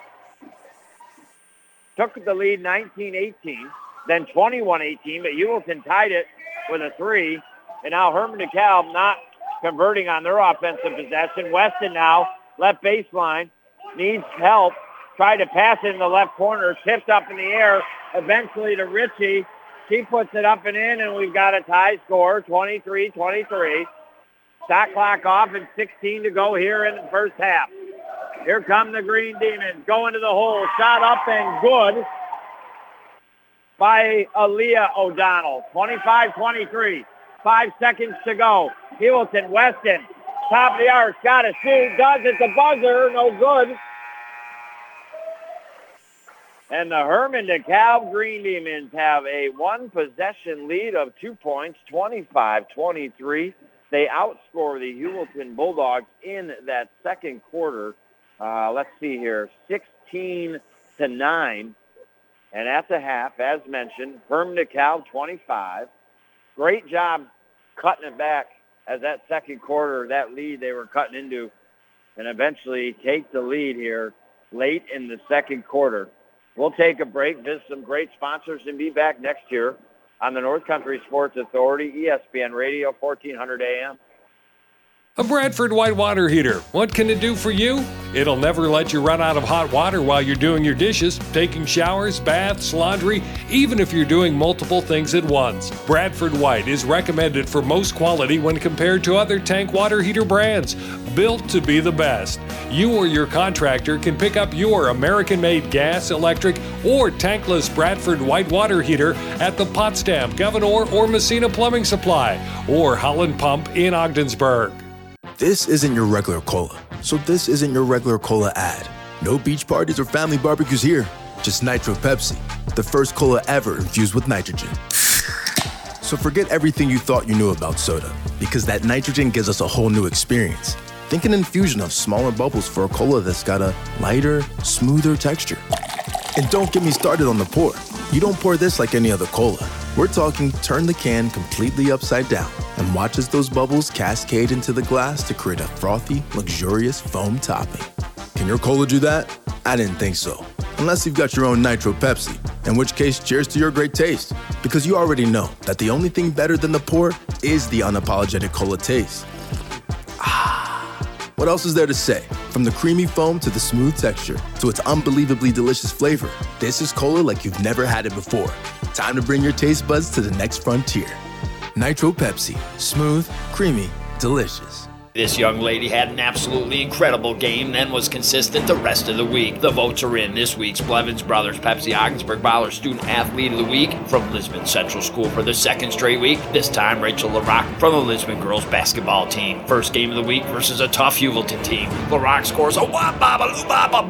took 1.97 2.14
the 2.24 2.34
lead 2.34 2.64
19-18, 2.64 3.34
then 4.08 4.26
21-18, 4.36 5.22
but 5.22 5.32
Heuvelton 5.32 5.86
tied 5.86 6.12
it 6.12 6.26
with 6.70 6.82
a 6.82 6.91
three, 6.97 7.41
and 7.84 7.91
now 7.91 8.12
Hermon 8.12 8.39
DeKalb 8.39 8.91
not 8.93 9.18
converting 9.62 10.08
on 10.08 10.24
their 10.24 10.39
offensive 10.39 10.95
possession. 10.95 11.52
Weston 11.52 11.93
now 11.93 12.28
left 12.58 12.84
baseline 12.84 13.49
needs 13.95 14.24
help 14.38 14.74
tried 15.22 15.38
to 15.38 15.45
pass 15.45 15.78
it 15.84 15.93
in 15.93 15.99
the 15.99 16.08
left 16.08 16.34
corner, 16.36 16.76
tipped 16.84 17.10
up 17.10 17.30
in 17.30 17.38
the 17.38 17.43
air, 17.43 17.84
eventually 18.16 18.76
to 18.76 18.84
Ritchie. 18.84 19.45
She 19.88 20.02
puts 20.04 20.30
it 20.34 20.45
up 20.45 20.66
and 20.66 20.76
in, 20.76 21.02
and 21.02 21.16
we've 21.16 21.34
got 21.34 21.54
a 21.54 21.62
tie 21.62 21.99
score, 22.06 22.41
23-23. 22.41 23.86
Shot 24.68 24.93
clock 24.93 25.26
off 25.26 25.54
and 25.54 25.68
16 25.76 26.24
to 26.24 26.32
go 26.32 26.56
here 26.56 26.86
in 26.86 26.95
the 26.95 27.08
first 27.12 27.34
half. 27.38 27.70
Here 28.45 28.62
come 28.62 28.91
the 28.91 29.04
Green 29.04 29.38
Demons 29.39 29.84
going 29.86 30.14
to 30.14 30.20
the 30.20 30.26
hole. 30.26 30.66
Shot 30.80 31.04
up 31.04 31.28
and 31.28 31.62
good 31.62 32.04
by 33.82 34.28
Aaliyah 34.36 34.96
O'Donnell. 34.96 35.66
25-23. 35.74 37.04
Five 37.44 37.70
seconds 37.80 38.14
to 38.26 38.36
go. 38.36 38.70
Heuvelton, 39.00 39.50
Weston, 39.50 40.06
top 40.52 40.74
of 40.74 40.80
the 40.80 40.88
arc, 40.88 41.16
got 41.24 41.46
a 41.46 41.54
shoot. 41.64 41.98
Does 41.98 42.20
it, 42.24 42.36
the 42.38 42.54
buzzer, 42.56 43.10
no 43.12 43.36
good. 43.40 43.76
And 46.70 46.92
the 46.92 46.98
Hermon 46.98 47.48
DeKalb 47.48 48.12
Green 48.12 48.44
Demons 48.44 48.92
have 48.94 49.26
a 49.26 49.50
one 49.50 49.90
possession 49.90 50.68
lead 50.68 50.94
of 50.94 51.14
two 51.20 51.34
points, 51.34 51.80
25-23. 51.92 53.52
They 53.90 54.06
outscore 54.06 54.80
the 54.80 54.94
Heuvelton 54.94 55.56
Bulldogs 55.56 56.06
in 56.24 56.52
that 56.68 56.92
second 57.02 57.42
quarter. 57.50 57.96
Uh, 58.40 58.72
let's 58.72 58.90
see 59.00 59.18
here, 59.18 59.50
16 59.68 60.60
to 61.00 61.08
9. 61.08 61.76
And 62.54 62.68
at 62.68 62.88
the 62.89 62.99
half, 62.99 63.39
as 63.39 63.62
mentioned, 63.68 64.20
Hermon 64.28 64.58
DeKalb 64.58 65.06
25. 65.12 65.88
Great 66.56 66.88
job 66.89 67.26
cutting 67.82 68.08
it 68.08 68.18
back 68.18 68.47
as 68.88 69.02
that 69.02 69.22
second 69.30 69.62
quarter, 69.62 70.08
that 70.10 70.34
lead 70.34 70.60
they 70.60 70.74
were 70.74 70.86
cutting 70.86 71.18
into, 71.18 71.49
and 72.18 72.28
eventually 72.28 72.95
take 73.06 73.32
the 73.32 73.41
lead 73.41 73.76
here 73.76 74.14
late 74.52 74.84
in 74.93 75.08
the 75.08 75.18
second 75.30 75.66
quarter. 75.66 76.10
We'll 76.58 76.72
take 76.72 76.99
a 76.99 77.06
break, 77.06 77.38
visit 77.38 77.62
some 77.70 77.84
great 77.84 78.10
sponsors, 78.18 78.62
and 78.68 78.78
be 78.78 78.89
back 78.89 79.22
next 79.22 79.43
year 79.49 79.76
on 80.20 80.34
the 80.34 80.41
North 80.41 80.66
Country 80.66 81.02
Sports 81.08 81.38
Authority, 81.38 82.08
ESPN 82.08 82.52
Radio, 82.52 82.93
1400 82.99 83.62
AM. 83.62 83.97
A 85.22 85.24
Bradford 85.24 85.72
White 85.72 85.95
Water 85.95 86.28
Heater. 86.28 86.61
What 86.72 86.91
can 86.91 87.11
it 87.11 87.19
do 87.19 87.36
for 87.36 87.51
you? 87.51 87.86
It'll 88.15 88.36
never 88.36 88.67
let 88.67 88.91
you 88.91 89.01
run 89.01 89.22
out 89.22 89.38
of 89.38 89.43
hot 89.43 89.72
water 89.72 90.01
while 90.01 90.19
you're 90.19 90.36
doing 90.36 90.65
your 90.65 90.74
dishes, 90.74 91.19
taking 91.32 91.63
showers, 91.63 92.19
baths, 92.19 92.74
laundry, 92.74 93.22
even 93.47 93.80
if 93.80 93.93
you're 93.93 94.03
doing 94.03 94.34
multiple 94.34 94.82
things 94.82 95.13
at 95.13 95.24
once. 95.24 95.69
Bradford 95.86 96.34
White 96.34 96.67
is 96.67 96.86
recommended 96.86 97.47
for 97.47 97.61
most 97.61 97.93
quality 97.93 98.39
when 98.39 98.57
compared 98.57 99.03
to 99.03 99.15
other 99.15 99.38
tank 99.38 99.74
water 99.74 100.01
heater 100.01 100.26
brands, 100.26 100.74
built 101.13 101.47
to 101.49 101.61
be 101.61 101.80
the 101.80 101.91
best. 101.91 102.39
You 102.72 102.91
or 102.91 103.05
your 103.05 103.28
contractor 103.28 103.99
can 103.99 104.17
pick 104.17 104.38
up 104.38 104.55
your 104.55 104.88
American 104.88 105.39
made 105.39 105.69
gas, 105.69 106.09
electric, 106.09 106.55
or 106.84 107.11
tankless 107.11 107.69
Bradford 107.76 108.24
White 108.24 108.51
Water 108.51 108.82
Heater 108.82 109.13
at 109.39 109.55
the 109.55 109.67
Potsdam, 109.67 110.36
Gouverneur, 110.36 110.89
or 110.91 111.07
Massena 111.07 111.47
Plumbing 111.47 111.86
Supply, 111.86 112.43
or 112.67 112.95
Holland 112.95 113.38
Pump 113.38 113.69
in 113.76 113.93
Ogdensburg. 113.93 114.81
This 115.42 115.68
isn't 115.68 115.96
your 115.96 116.06
regular 116.06 116.39
cola, 116.42 116.80
so 117.02 117.18
this 117.18 117.50
isn't 117.50 117.74
your 117.74 117.84
regular 117.84 118.20
cola 118.20 118.54
ad. 118.56 118.88
No 119.24 119.39
beach 119.39 119.66
parties 119.66 120.00
or 120.00 120.06
family 120.06 120.38
barbecues 120.38 120.84
here, 120.84 121.10
just 121.42 121.64
Nitro 121.64 121.96
Pepsi, 121.96 122.38
the 122.76 122.84
first 122.84 123.16
cola 123.16 123.42
ever 123.48 123.78
infused 123.78 124.14
with 124.14 124.28
nitrogen. 124.28 124.70
So 126.04 126.16
forget 126.16 126.48
everything 126.50 126.92
you 126.92 127.00
thought 127.00 127.28
you 127.28 127.34
knew 127.34 127.50
about 127.50 127.80
soda, 127.80 128.14
because 128.39 128.68
that 128.68 128.84
nitrogen 128.84 129.32
gives 129.32 129.50
us 129.50 129.62
a 129.62 129.68
whole 129.68 129.89
new 129.89 130.06
experience. 130.06 130.76
Think 131.10 131.26
an 131.26 131.34
infusion 131.34 131.82
of 131.82 131.92
smaller 131.92 132.32
bubbles 132.32 132.68
for 132.68 132.84
a 132.84 132.89
cola 132.89 133.20
that's 133.20 133.44
got 133.44 133.64
a 133.64 133.74
lighter, 134.00 134.44
smoother 134.64 135.18
texture. 135.18 135.58
And 136.38 136.50
don't 136.50 136.72
get 136.72 136.84
me 136.84 136.92
started 136.92 137.28
on 137.28 137.38
the 137.38 137.46
pour. 137.46 137.74
You 138.12 138.22
don't 138.22 138.40
pour 138.40 138.58
this 138.58 138.80
like 138.80 138.96
any 138.96 139.12
other 139.12 139.26
cola. 139.28 139.70
We're 139.98 140.08
talking 140.08 140.52
turn 140.64 140.86
the 140.86 140.94
can 140.94 141.30
completely 141.30 141.92
upside 141.92 142.30
down 142.30 142.50
and 142.78 142.96
watch 142.96 143.18
as 143.18 143.28
those 143.28 143.50
bubbles 143.50 143.90
cascade 143.90 144.52
into 144.52 144.72
the 144.72 144.82
glass 144.84 145.24
to 145.28 145.34
create 145.34 145.60
a 145.60 145.68
frothy, 145.68 146.24
luxurious 146.36 147.02
foam 147.02 147.40
topping. 147.40 147.86
Can 148.36 148.48
your 148.48 148.58
cola 148.58 148.88
do 148.88 149.00
that? 149.00 149.30
I 149.66 149.76
didn't 149.76 149.96
think 149.96 150.16
so. 150.16 150.46
Unless 150.78 151.06
you've 151.06 151.16
got 151.16 151.36
your 151.36 151.46
own 151.46 151.62
Nitro 151.62 151.94
Pepsi, 151.94 152.38
in 152.68 152.76
which 152.76 152.96
case, 152.96 153.20
cheers 153.20 153.48
to 153.50 153.60
your 153.60 153.70
great 153.70 153.94
taste. 153.94 154.34
Because 154.64 154.88
you 154.88 154.96
already 154.96 155.26
know 155.26 155.50
that 155.62 155.78
the 155.78 155.90
only 155.90 156.10
thing 156.10 156.32
better 156.32 156.58
than 156.58 156.72
the 156.72 156.80
pour 156.80 157.12
is 157.44 157.68
the 157.68 157.82
unapologetic 157.82 158.52
cola 158.52 158.78
taste. 158.78 159.26
Ah. 160.20 160.70
What 161.42 161.50
else 161.50 161.66
is 161.66 161.74
there 161.74 161.88
to 161.88 161.94
say? 161.96 162.20
From 162.52 162.64
the 162.64 162.70
creamy 162.70 163.08
foam 163.08 163.39
to 163.39 163.50
the 163.50 163.60
smooth 163.60 163.98
texture 163.98 164.38
to 164.60 164.70
its 164.70 164.80
unbelievably 164.82 165.54
delicious 165.54 165.92
flavor, 165.92 166.30
this 166.60 166.84
is 166.84 166.92
cola 166.92 167.22
like 167.22 167.44
you've 167.44 167.64
never 167.64 167.84
had 167.84 168.06
it 168.06 168.14
before. 168.14 168.54
Time 168.94 169.16
to 169.16 169.24
bring 169.24 169.42
your 169.42 169.52
taste 169.52 169.88
buds 169.88 170.12
to 170.12 170.22
the 170.22 170.30
next 170.38 170.64
frontier. 170.64 171.12
Nitro 171.76 172.12
Pepsi. 172.12 172.60
Smooth, 172.80 173.28
creamy, 173.54 173.89
delicious. 174.20 174.88
This 175.14 175.38
young 175.38 175.59
lady 175.59 175.89
had 175.89 176.07
an 176.07 176.22
absolutely 176.22 176.82
incredible 176.82 177.34
game, 177.36 177.74
then 177.74 177.91
was 177.91 178.07
consistent 178.07 178.66
the 178.66 178.78
rest 178.78 179.09
of 179.09 179.18
the 179.18 179.26
week. 179.26 179.59
The 179.59 179.70
votes 179.70 180.03
are 180.03 180.16
in 180.16 180.34
this 180.34 180.55
week's 180.55 180.80
Blevins 180.80 181.22
Brothers 181.22 181.59
Pepsi 181.59 181.93
Ogdensburg 181.93 182.41
Bowler 182.41 182.72
Student 182.72 183.05
Athlete 183.09 183.51
of 183.51 183.57
the 183.57 183.66
Week 183.66 183.91
from 184.07 184.32
Lisbon 184.32 184.66
Central 184.66 185.03
School 185.03 185.30
for 185.32 185.43
the 185.43 185.53
second 185.53 185.91
straight 185.91 186.22
week. 186.22 186.39
This 186.53 186.70
time, 186.70 187.01
Rachel 187.01 187.30
LaRock 187.30 187.78
from 187.78 187.91
the 187.91 187.99
Lisbon 187.99 188.39
girls 188.39 188.64
basketball 188.64 189.28
team. 189.28 189.62
First 189.66 189.91
game 189.91 190.12
of 190.12 190.16
the 190.16 190.24
week 190.24 190.45
versus 190.45 190.80
a 190.80 190.88
tough 190.88 191.18
Heuvelton 191.18 191.62
team. 191.62 191.89
LaRock 192.09 192.45
scores 192.45 192.78
a 192.78 192.86
wop 192.86 193.20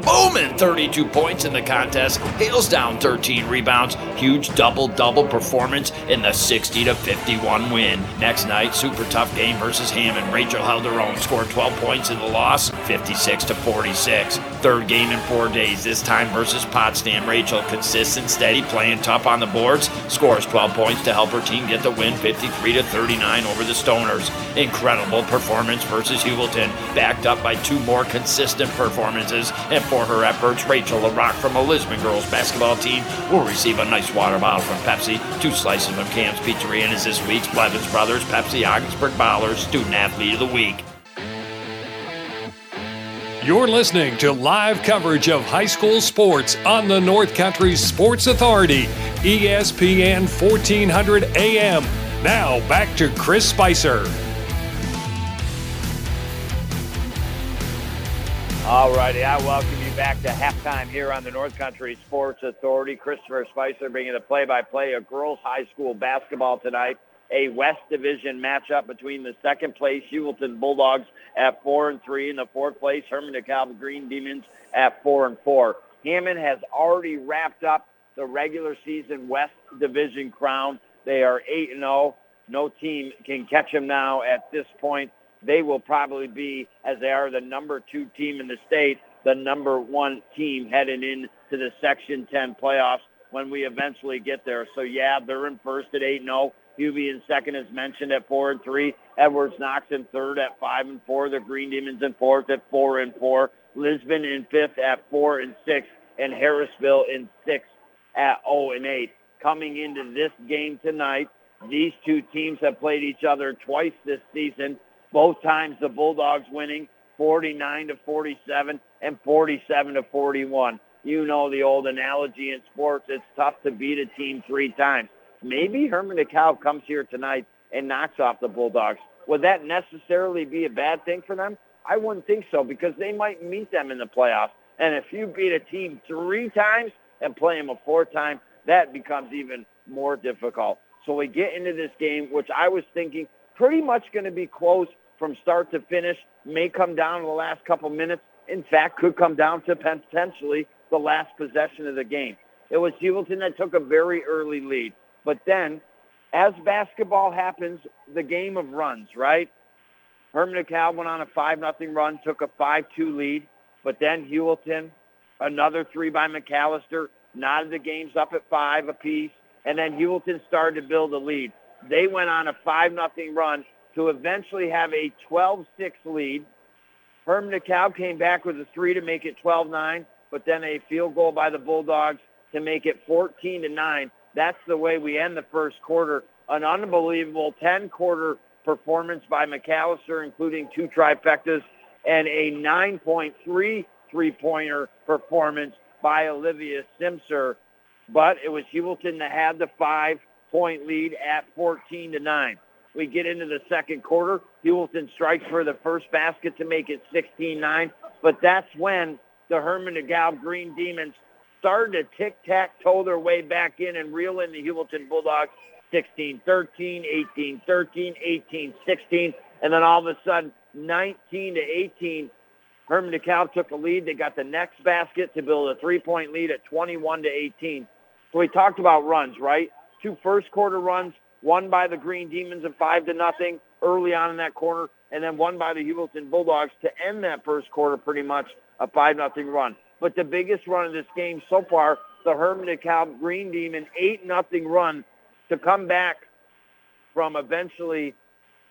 booming 0.03 0.55
32 0.55 1.05
points 1.07 1.45
in 1.45 1.53
the 1.53 1.63
contest. 1.63 2.19
Hails 2.37 2.69
down 2.69 2.99
13 2.99 3.47
rebounds. 3.47 3.95
Huge 4.17 4.53
double 4.53 4.87
double 4.87 5.25
performance 5.25 5.91
in 6.09 6.21
the 6.21 6.31
60 6.31 6.83
to 6.83 6.93
51 6.93 7.71
win. 7.71 7.99
Next 8.19 8.45
night, 8.45 8.75
super 8.75 9.03
tough 9.05 9.35
game 9.35 9.57
versus 9.57 9.89
Hammond. 9.89 10.31
Rachel 10.31 10.63
held 10.63 10.85
her 10.91 11.01
own, 11.01 11.17
scored 11.17 11.49
12 11.49 11.75
points 11.77 12.09
in 12.09 12.19
the 12.19 12.25
loss, 12.25 12.69
56 12.69 13.45
to 13.45 13.55
46. 13.55 14.37
Third 14.37 14.87
game 14.87 15.09
in 15.09 15.19
four 15.21 15.49
days, 15.49 15.83
this 15.83 16.01
time 16.01 16.27
versus 16.29 16.65
Potsdam. 16.65 17.27
Rachel, 17.27 17.63
consistent, 17.63 18.29
steady, 18.29 18.61
playing 18.63 19.01
tough 19.01 19.25
on 19.25 19.39
the 19.39 19.47
boards, 19.47 19.89
scores 20.11 20.45
12 20.45 20.73
points 20.73 21.01
to 21.03 21.13
help 21.13 21.29
her 21.29 21.41
team 21.41 21.67
get 21.67 21.81
the 21.81 21.91
win, 21.91 22.15
53 22.17 22.73
to 22.73 22.83
39 22.83 23.45
over 23.45 23.63
the 23.63 23.73
Stoners. 23.73 24.29
Incredible 24.55 25.23
performance 25.23 25.83
versus 25.85 26.23
Heuvelton, 26.23 26.69
backed 26.93 27.25
up 27.25 27.41
by 27.41 27.55
two 27.55 27.79
more 27.79 28.05
consistent 28.05 28.69
performances. 28.71 29.51
And 29.69 29.83
for 29.85 30.05
her 30.05 30.23
efforts, 30.23 30.65
Rachel 30.67 30.99
LaRock 30.99 31.33
from 31.33 31.53
the 31.53 31.61
Lisbon 31.61 32.01
girls 32.01 32.29
basketball 32.29 32.75
team 32.75 33.03
will 33.31 33.45
receive 33.45 33.79
a 33.79 33.85
nice 33.85 34.13
water 34.13 34.37
bottle 34.39 34.61
from 34.61 34.77
Pepsi, 34.83 35.19
two 35.41 35.51
slices 35.51 35.95
from 35.95 36.05
Cam's 36.07 36.39
Pizzeria, 36.39 36.83
and 36.83 36.93
is 36.93 37.05
this 37.05 37.25
week's 37.27 37.47
Blevins 37.47 37.89
Brothers 37.91 38.23
Pepsi 38.25 38.67
Ogdensburg 38.67 39.17
Bowlers 39.17 39.59
Student 39.59 39.95
Athlete 39.95 40.33
of 40.33 40.39
the 40.39 40.45
Week. 40.45 40.80
You're 43.43 43.67
listening 43.67 44.17
to 44.17 44.31
live 44.31 44.83
coverage 44.83 45.27
of 45.27 45.43
high 45.43 45.65
school 45.65 45.99
sports 45.99 46.55
on 46.57 46.87
the 46.87 47.01
North 47.01 47.33
Country 47.33 47.75
Sports 47.75 48.27
Authority, 48.27 48.83
ESPN 49.23 50.29
1400 50.29 51.23
AM. 51.35 51.81
Now 52.23 52.59
back 52.69 52.95
to 52.97 53.09
Chris 53.15 53.49
Spicer. 53.49 54.05
All 58.67 58.93
righty, 58.93 59.23
I 59.23 59.39
welcome 59.39 59.71
you 59.83 59.91
back 59.93 60.21
to 60.21 60.27
halftime 60.27 60.87
here 60.87 61.11
on 61.11 61.23
the 61.23 61.31
North 61.31 61.57
Country 61.57 61.95
Sports 62.05 62.43
Authority. 62.43 62.95
Christopher 62.95 63.47
Spicer 63.49 63.89
bringing 63.89 64.13
the 64.13 64.19
play-by-play 64.19 64.93
of 64.93 65.09
girls 65.09 65.39
high 65.41 65.65
school 65.73 65.95
basketball 65.95 66.59
tonight. 66.59 66.99
A 67.31 67.47
West 67.47 67.79
Division 67.89 68.39
matchup 68.39 68.85
between 68.85 69.23
the 69.23 69.33
second 69.41 69.73
place 69.73 70.03
Heuvelton 70.11 70.59
Bulldogs 70.59 71.07
at 71.37 71.61
four 71.63 71.89
and 71.89 72.01
three, 72.03 72.29
In 72.29 72.35
the 72.35 72.47
fourth 72.53 72.79
place 72.79 73.03
Hermon 73.09 73.33
DeKalb 73.33 73.79
Green 73.79 74.09
Demons 74.09 74.43
at 74.73 75.01
four 75.03 75.25
and 75.27 75.37
four. 75.43 75.77
Hammond 76.03 76.39
has 76.39 76.59
already 76.73 77.17
wrapped 77.17 77.63
up 77.63 77.87
the 78.15 78.25
regular 78.25 78.75
season 78.83 79.27
West 79.27 79.53
Division 79.79 80.31
crown. 80.31 80.79
They 81.05 81.23
are 81.23 81.41
eight 81.47 81.71
and 81.71 81.79
zero. 81.79 82.15
No 82.47 82.69
team 82.69 83.11
can 83.25 83.45
catch 83.45 83.71
them 83.71 83.87
now 83.87 84.23
at 84.23 84.51
this 84.51 84.65
point 84.79 85.11
they 85.43 85.61
will 85.61 85.79
probably 85.79 86.27
be, 86.27 86.67
as 86.83 86.99
they 86.99 87.11
are 87.11 87.31
the 87.31 87.41
number 87.41 87.79
two 87.79 88.05
team 88.17 88.39
in 88.39 88.47
the 88.47 88.57
state, 88.67 88.99
the 89.23 89.35
number 89.35 89.79
one 89.79 90.21
team 90.35 90.69
heading 90.69 91.03
into 91.03 91.29
the 91.51 91.71
Section 91.81 92.27
10 92.31 92.55
playoffs 92.61 93.01
when 93.31 93.49
we 93.49 93.65
eventually 93.65 94.19
get 94.19 94.45
there. 94.45 94.67
So 94.75 94.81
yeah, 94.81 95.19
they're 95.25 95.47
in 95.47 95.59
first 95.63 95.89
at 95.93 96.01
8-0. 96.01 96.51
Hubie 96.77 97.09
in 97.09 97.21
second, 97.27 97.55
as 97.55 97.65
mentioned, 97.71 98.11
at 98.11 98.27
four 98.27 98.51
and 98.51 98.61
three. 98.63 98.93
Edwards 99.17 99.53
Knox 99.59 99.85
in 99.91 100.05
third 100.11 100.39
at 100.39 100.59
five 100.59 100.87
and 100.87 101.01
four. 101.05 101.29
The 101.29 101.39
Green 101.39 101.69
Demons 101.69 102.01
in 102.01 102.13
fourth 102.15 102.49
at 102.49 102.63
four 102.69 102.99
and 102.99 103.13
four. 103.15 103.51
Lisbon 103.75 104.25
in 104.25 104.45
fifth 104.51 104.77
at 104.77 105.09
four 105.09 105.39
and 105.39 105.55
six, 105.65 105.87
and 106.19 106.33
Harrisville 106.33 107.03
in 107.13 107.29
sixth 107.45 107.69
at 108.15 108.37
0 108.45 108.71
and 108.75 108.85
eight. 108.85 109.11
Coming 109.41 109.77
into 109.77 110.13
this 110.13 110.31
game 110.47 110.79
tonight, 110.83 111.29
these 111.69 111.93
two 112.05 112.21
teams 112.33 112.59
have 112.61 112.79
played 112.79 113.03
each 113.03 113.23
other 113.27 113.55
twice 113.65 113.93
this 114.05 114.19
season. 114.33 114.79
Both 115.13 115.41
times 115.41 115.75
the 115.81 115.89
Bulldogs 115.89 116.45
winning 116.51 116.87
49 117.17 117.87
to 117.87 117.93
47 118.05 118.79
and 119.01 119.19
47 119.23 119.93
to 119.95 120.03
41. 120.11 120.79
You 121.03 121.25
know 121.25 121.49
the 121.49 121.63
old 121.63 121.87
analogy 121.87 122.51
in 122.51 122.61
sports, 122.73 123.05
it's 123.09 123.23
tough 123.35 123.55
to 123.63 123.71
beat 123.71 123.97
a 123.97 124.05
team 124.17 124.43
three 124.47 124.71
times. 124.73 125.09
Maybe 125.43 125.87
Hermon 125.87 126.17
DeKalb 126.17 126.61
comes 126.61 126.83
here 126.85 127.03
tonight 127.03 127.45
and 127.73 127.87
knocks 127.87 128.19
off 128.19 128.39
the 128.39 128.47
Bulldogs. 128.47 128.99
Would 129.27 129.41
that 129.41 129.65
necessarily 129.65 130.45
be 130.45 130.65
a 130.65 130.69
bad 130.69 131.03
thing 131.05 131.23
for 131.25 131.35
them? 131.35 131.57
I 131.89 131.97
wouldn't 131.97 132.27
think 132.27 132.45
so 132.51 132.63
because 132.63 132.93
they 132.99 133.11
might 133.11 133.43
meet 133.43 133.71
them 133.71 133.89
in 133.91 133.97
the 133.97 134.05
playoffs. 134.05 134.51
And 134.77 134.93
if 134.95 135.05
you 135.11 135.27
beat 135.27 135.51
a 135.51 135.59
team 135.59 135.99
three 136.07 136.49
times 136.49 136.91
and 137.21 137.35
play 137.35 137.57
them 137.57 137.69
a 137.69 137.75
fourth 137.85 138.11
time, 138.11 138.39
that 138.67 138.93
becomes 138.93 139.33
even 139.33 139.65
more 139.87 140.15
difficult. 140.15 140.79
So 141.05 141.15
we 141.15 141.27
get 141.27 141.53
into 141.55 141.73
this 141.73 141.91
game, 141.99 142.29
which 142.31 142.47
I 142.55 142.67
was 142.67 142.83
thinking 142.93 143.27
pretty 143.55 143.81
much 143.81 144.03
going 144.13 144.25
to 144.25 144.31
be 144.31 144.47
close 144.47 144.87
from 145.17 145.35
start 145.41 145.71
to 145.71 145.79
finish, 145.81 146.17
may 146.45 146.69
come 146.69 146.95
down 146.95 147.21
to 147.21 147.27
the 147.27 147.31
last 147.31 147.63
couple 147.65 147.89
minutes. 147.89 148.21
In 148.47 148.63
fact, 148.69 148.97
could 148.97 149.15
come 149.15 149.35
down 149.35 149.61
to 149.63 149.75
potentially 149.75 150.67
the 150.89 150.97
last 150.97 151.29
possession 151.37 151.87
of 151.87 151.95
the 151.95 152.03
game. 152.03 152.37
It 152.69 152.77
was 152.77 152.93
Heuvelton 153.01 153.39
that 153.39 153.57
took 153.57 153.73
a 153.73 153.79
very 153.79 154.23
early 154.23 154.61
lead. 154.61 154.93
But 155.25 155.39
then, 155.45 155.81
as 156.33 156.53
basketball 156.65 157.31
happens, 157.31 157.79
the 158.13 158.23
game 158.23 158.57
of 158.57 158.69
runs, 158.69 159.09
right? 159.15 159.49
Hermon 160.33 160.63
DeKalb 160.63 160.95
went 160.95 161.09
on 161.09 161.21
a 161.21 161.25
5 161.25 161.59
nothing 161.59 161.93
run, 161.93 162.19
took 162.23 162.41
a 162.41 162.47
5-2 162.61 163.17
lead. 163.17 163.47
But 163.83 163.97
then 163.99 164.25
Heuvelton, 164.25 164.91
another 165.39 165.85
three 165.91 166.09
by 166.09 166.27
McAllister, 166.27 167.07
knotted 167.33 167.71
the 167.71 167.79
games 167.79 168.11
up 168.19 168.33
at 168.33 168.41
five 168.49 168.87
apiece. 168.87 169.31
And 169.65 169.77
then 169.77 169.93
Heuvelton 169.93 170.39
started 170.47 170.81
to 170.81 170.87
build 170.87 171.13
a 171.13 171.17
lead. 171.17 171.51
They 171.89 172.07
went 172.07 172.29
on 172.29 172.47
a 172.47 172.53
5 172.63 172.93
nothing 172.93 173.35
run 173.35 173.65
to 173.95 174.09
eventually 174.09 174.69
have 174.69 174.91
a 174.93 175.11
12-6 175.29 175.65
lead. 176.05 176.45
Hermon 177.25 177.59
DeKalb 177.59 177.95
came 177.95 178.17
back 178.17 178.45
with 178.45 178.55
a 178.57 178.65
three 178.73 178.93
to 178.93 179.01
make 179.01 179.25
it 179.25 179.35
12-9, 179.43 180.05
but 180.31 180.43
then 180.45 180.63
a 180.63 180.79
field 180.89 181.15
goal 181.15 181.31
by 181.31 181.49
the 181.49 181.57
Bulldogs 181.57 182.19
to 182.53 182.59
make 182.59 182.85
it 182.85 183.07
14-9. 183.07 184.09
That's 184.35 184.57
the 184.67 184.77
way 184.77 184.97
we 184.97 185.17
end 185.17 185.35
the 185.35 185.45
first 185.51 185.77
quarter. 185.81 186.23
An 186.49 186.63
unbelievable 186.63 187.53
10-quarter 187.61 188.37
performance 188.65 189.23
by 189.29 189.45
McAllister, 189.45 190.23
including 190.23 190.69
two 190.75 190.89
trifectas, 190.95 191.61
and 192.05 192.27
a 192.27 192.51
9.3 192.51 193.85
three-pointer 194.11 194.89
performance 195.05 195.73
by 196.01 196.27
Olivia 196.27 196.81
Simser. 196.99 197.55
But 198.09 198.37
it 198.43 198.49
was 198.49 198.63
Heuvelton 198.73 199.19
that 199.19 199.31
had 199.31 199.57
the 199.57 199.67
five-point 199.79 200.85
lead 200.85 201.13
at 201.13 201.45
14 201.55 202.11
to 202.13 202.19
9. 202.19 202.57
We 202.93 203.07
get 203.07 203.25
into 203.25 203.45
the 203.45 203.59
second 203.69 204.03
quarter. 204.03 204.41
Heuvelton 204.65 205.09
strikes 205.13 205.45
for 205.49 205.63
the 205.63 205.77
first 205.81 206.11
basket 206.11 206.57
to 206.57 206.65
make 206.65 206.89
it 206.89 207.01
16-9. 207.13 207.91
But 208.21 208.37
that's 208.41 208.67
when 208.77 209.17
the 209.49 209.61
Hermon 209.61 209.95
DeKalb 209.95 210.41
Green 210.41 210.75
Demons 210.75 211.13
started 211.61 212.07
to 212.17 212.23
tic-tac-toe 212.23 213.03
their 213.03 213.19
way 213.19 213.41
back 213.41 213.79
in 213.79 213.95
and 213.95 214.13
reel 214.13 214.39
in 214.41 214.51
the 214.51 214.61
Heuvelton 214.61 215.07
Bulldogs 215.07 215.51
16-13, 215.93 217.05
18-13, 217.37 218.41
18-16. 218.53 219.33
And 219.61 219.71
then 219.71 219.83
all 219.83 219.99
of 219.99 220.07
a 220.07 220.17
sudden, 220.25 220.51
19 220.73 221.55
to 221.55 221.61
18, 221.61 222.29
Hermon 222.87 223.13
DeKalb 223.13 223.53
took 223.53 223.69
the 223.69 223.75
lead. 223.75 224.05
They 224.05 224.13
got 224.13 224.35
the 224.35 224.43
next 224.43 224.83
basket 224.83 225.33
to 225.35 225.43
build 225.43 225.69
a 225.69 225.79
three-point 225.79 226.33
lead 226.33 226.49
at 226.49 226.65
21 226.65 227.23
to 227.23 227.29
18. 227.29 227.87
So 228.33 228.39
we 228.39 228.47
talked 228.47 228.79
about 228.79 229.01
runs, 229.01 229.35
right? 229.39 229.69
Two 230.01 230.17
first 230.23 230.49
quarter 230.51 230.79
runs, 230.79 231.13
one 231.41 231.69
by 231.69 231.87
the 231.87 231.97
Green 231.97 232.29
Demons 232.29 232.65
at 232.65 232.77
five 232.79 233.05
to 233.05 233.13
nothing 233.13 233.59
early 233.83 234.13
on 234.13 234.31
in 234.31 234.37
that 234.37 234.55
quarter, 234.55 234.89
and 235.11 235.23
then 235.23 235.37
one 235.37 235.57
by 235.57 235.73
the 235.73 235.81
Heuvelton 235.81 236.29
Bulldogs 236.31 236.71
to 236.81 236.89
end 237.05 237.23
that 237.23 237.43
first 237.45 237.69
quarter 237.71 237.97
pretty 237.97 238.21
much 238.21 238.47
a 238.79 238.87
five 238.87 239.17
nothing 239.17 239.47
run. 239.47 239.75
But 240.01 240.15
the 240.15 240.23
biggest 240.23 240.67
run 240.67 240.87
of 240.87 240.93
this 240.93 241.05
game 241.15 241.41
so 241.49 241.63
far, 241.69 241.99
the 242.25 242.33
Hermon 242.33 242.67
DeKalb 242.67 243.19
Green 243.19 243.51
Demon 243.51 243.85
eight 243.97 244.25
nothing 244.25 244.67
run 244.67 245.05
to 245.49 245.57
come 245.57 245.87
back 245.87 246.17
from 247.13 247.35
eventually 247.35 248.15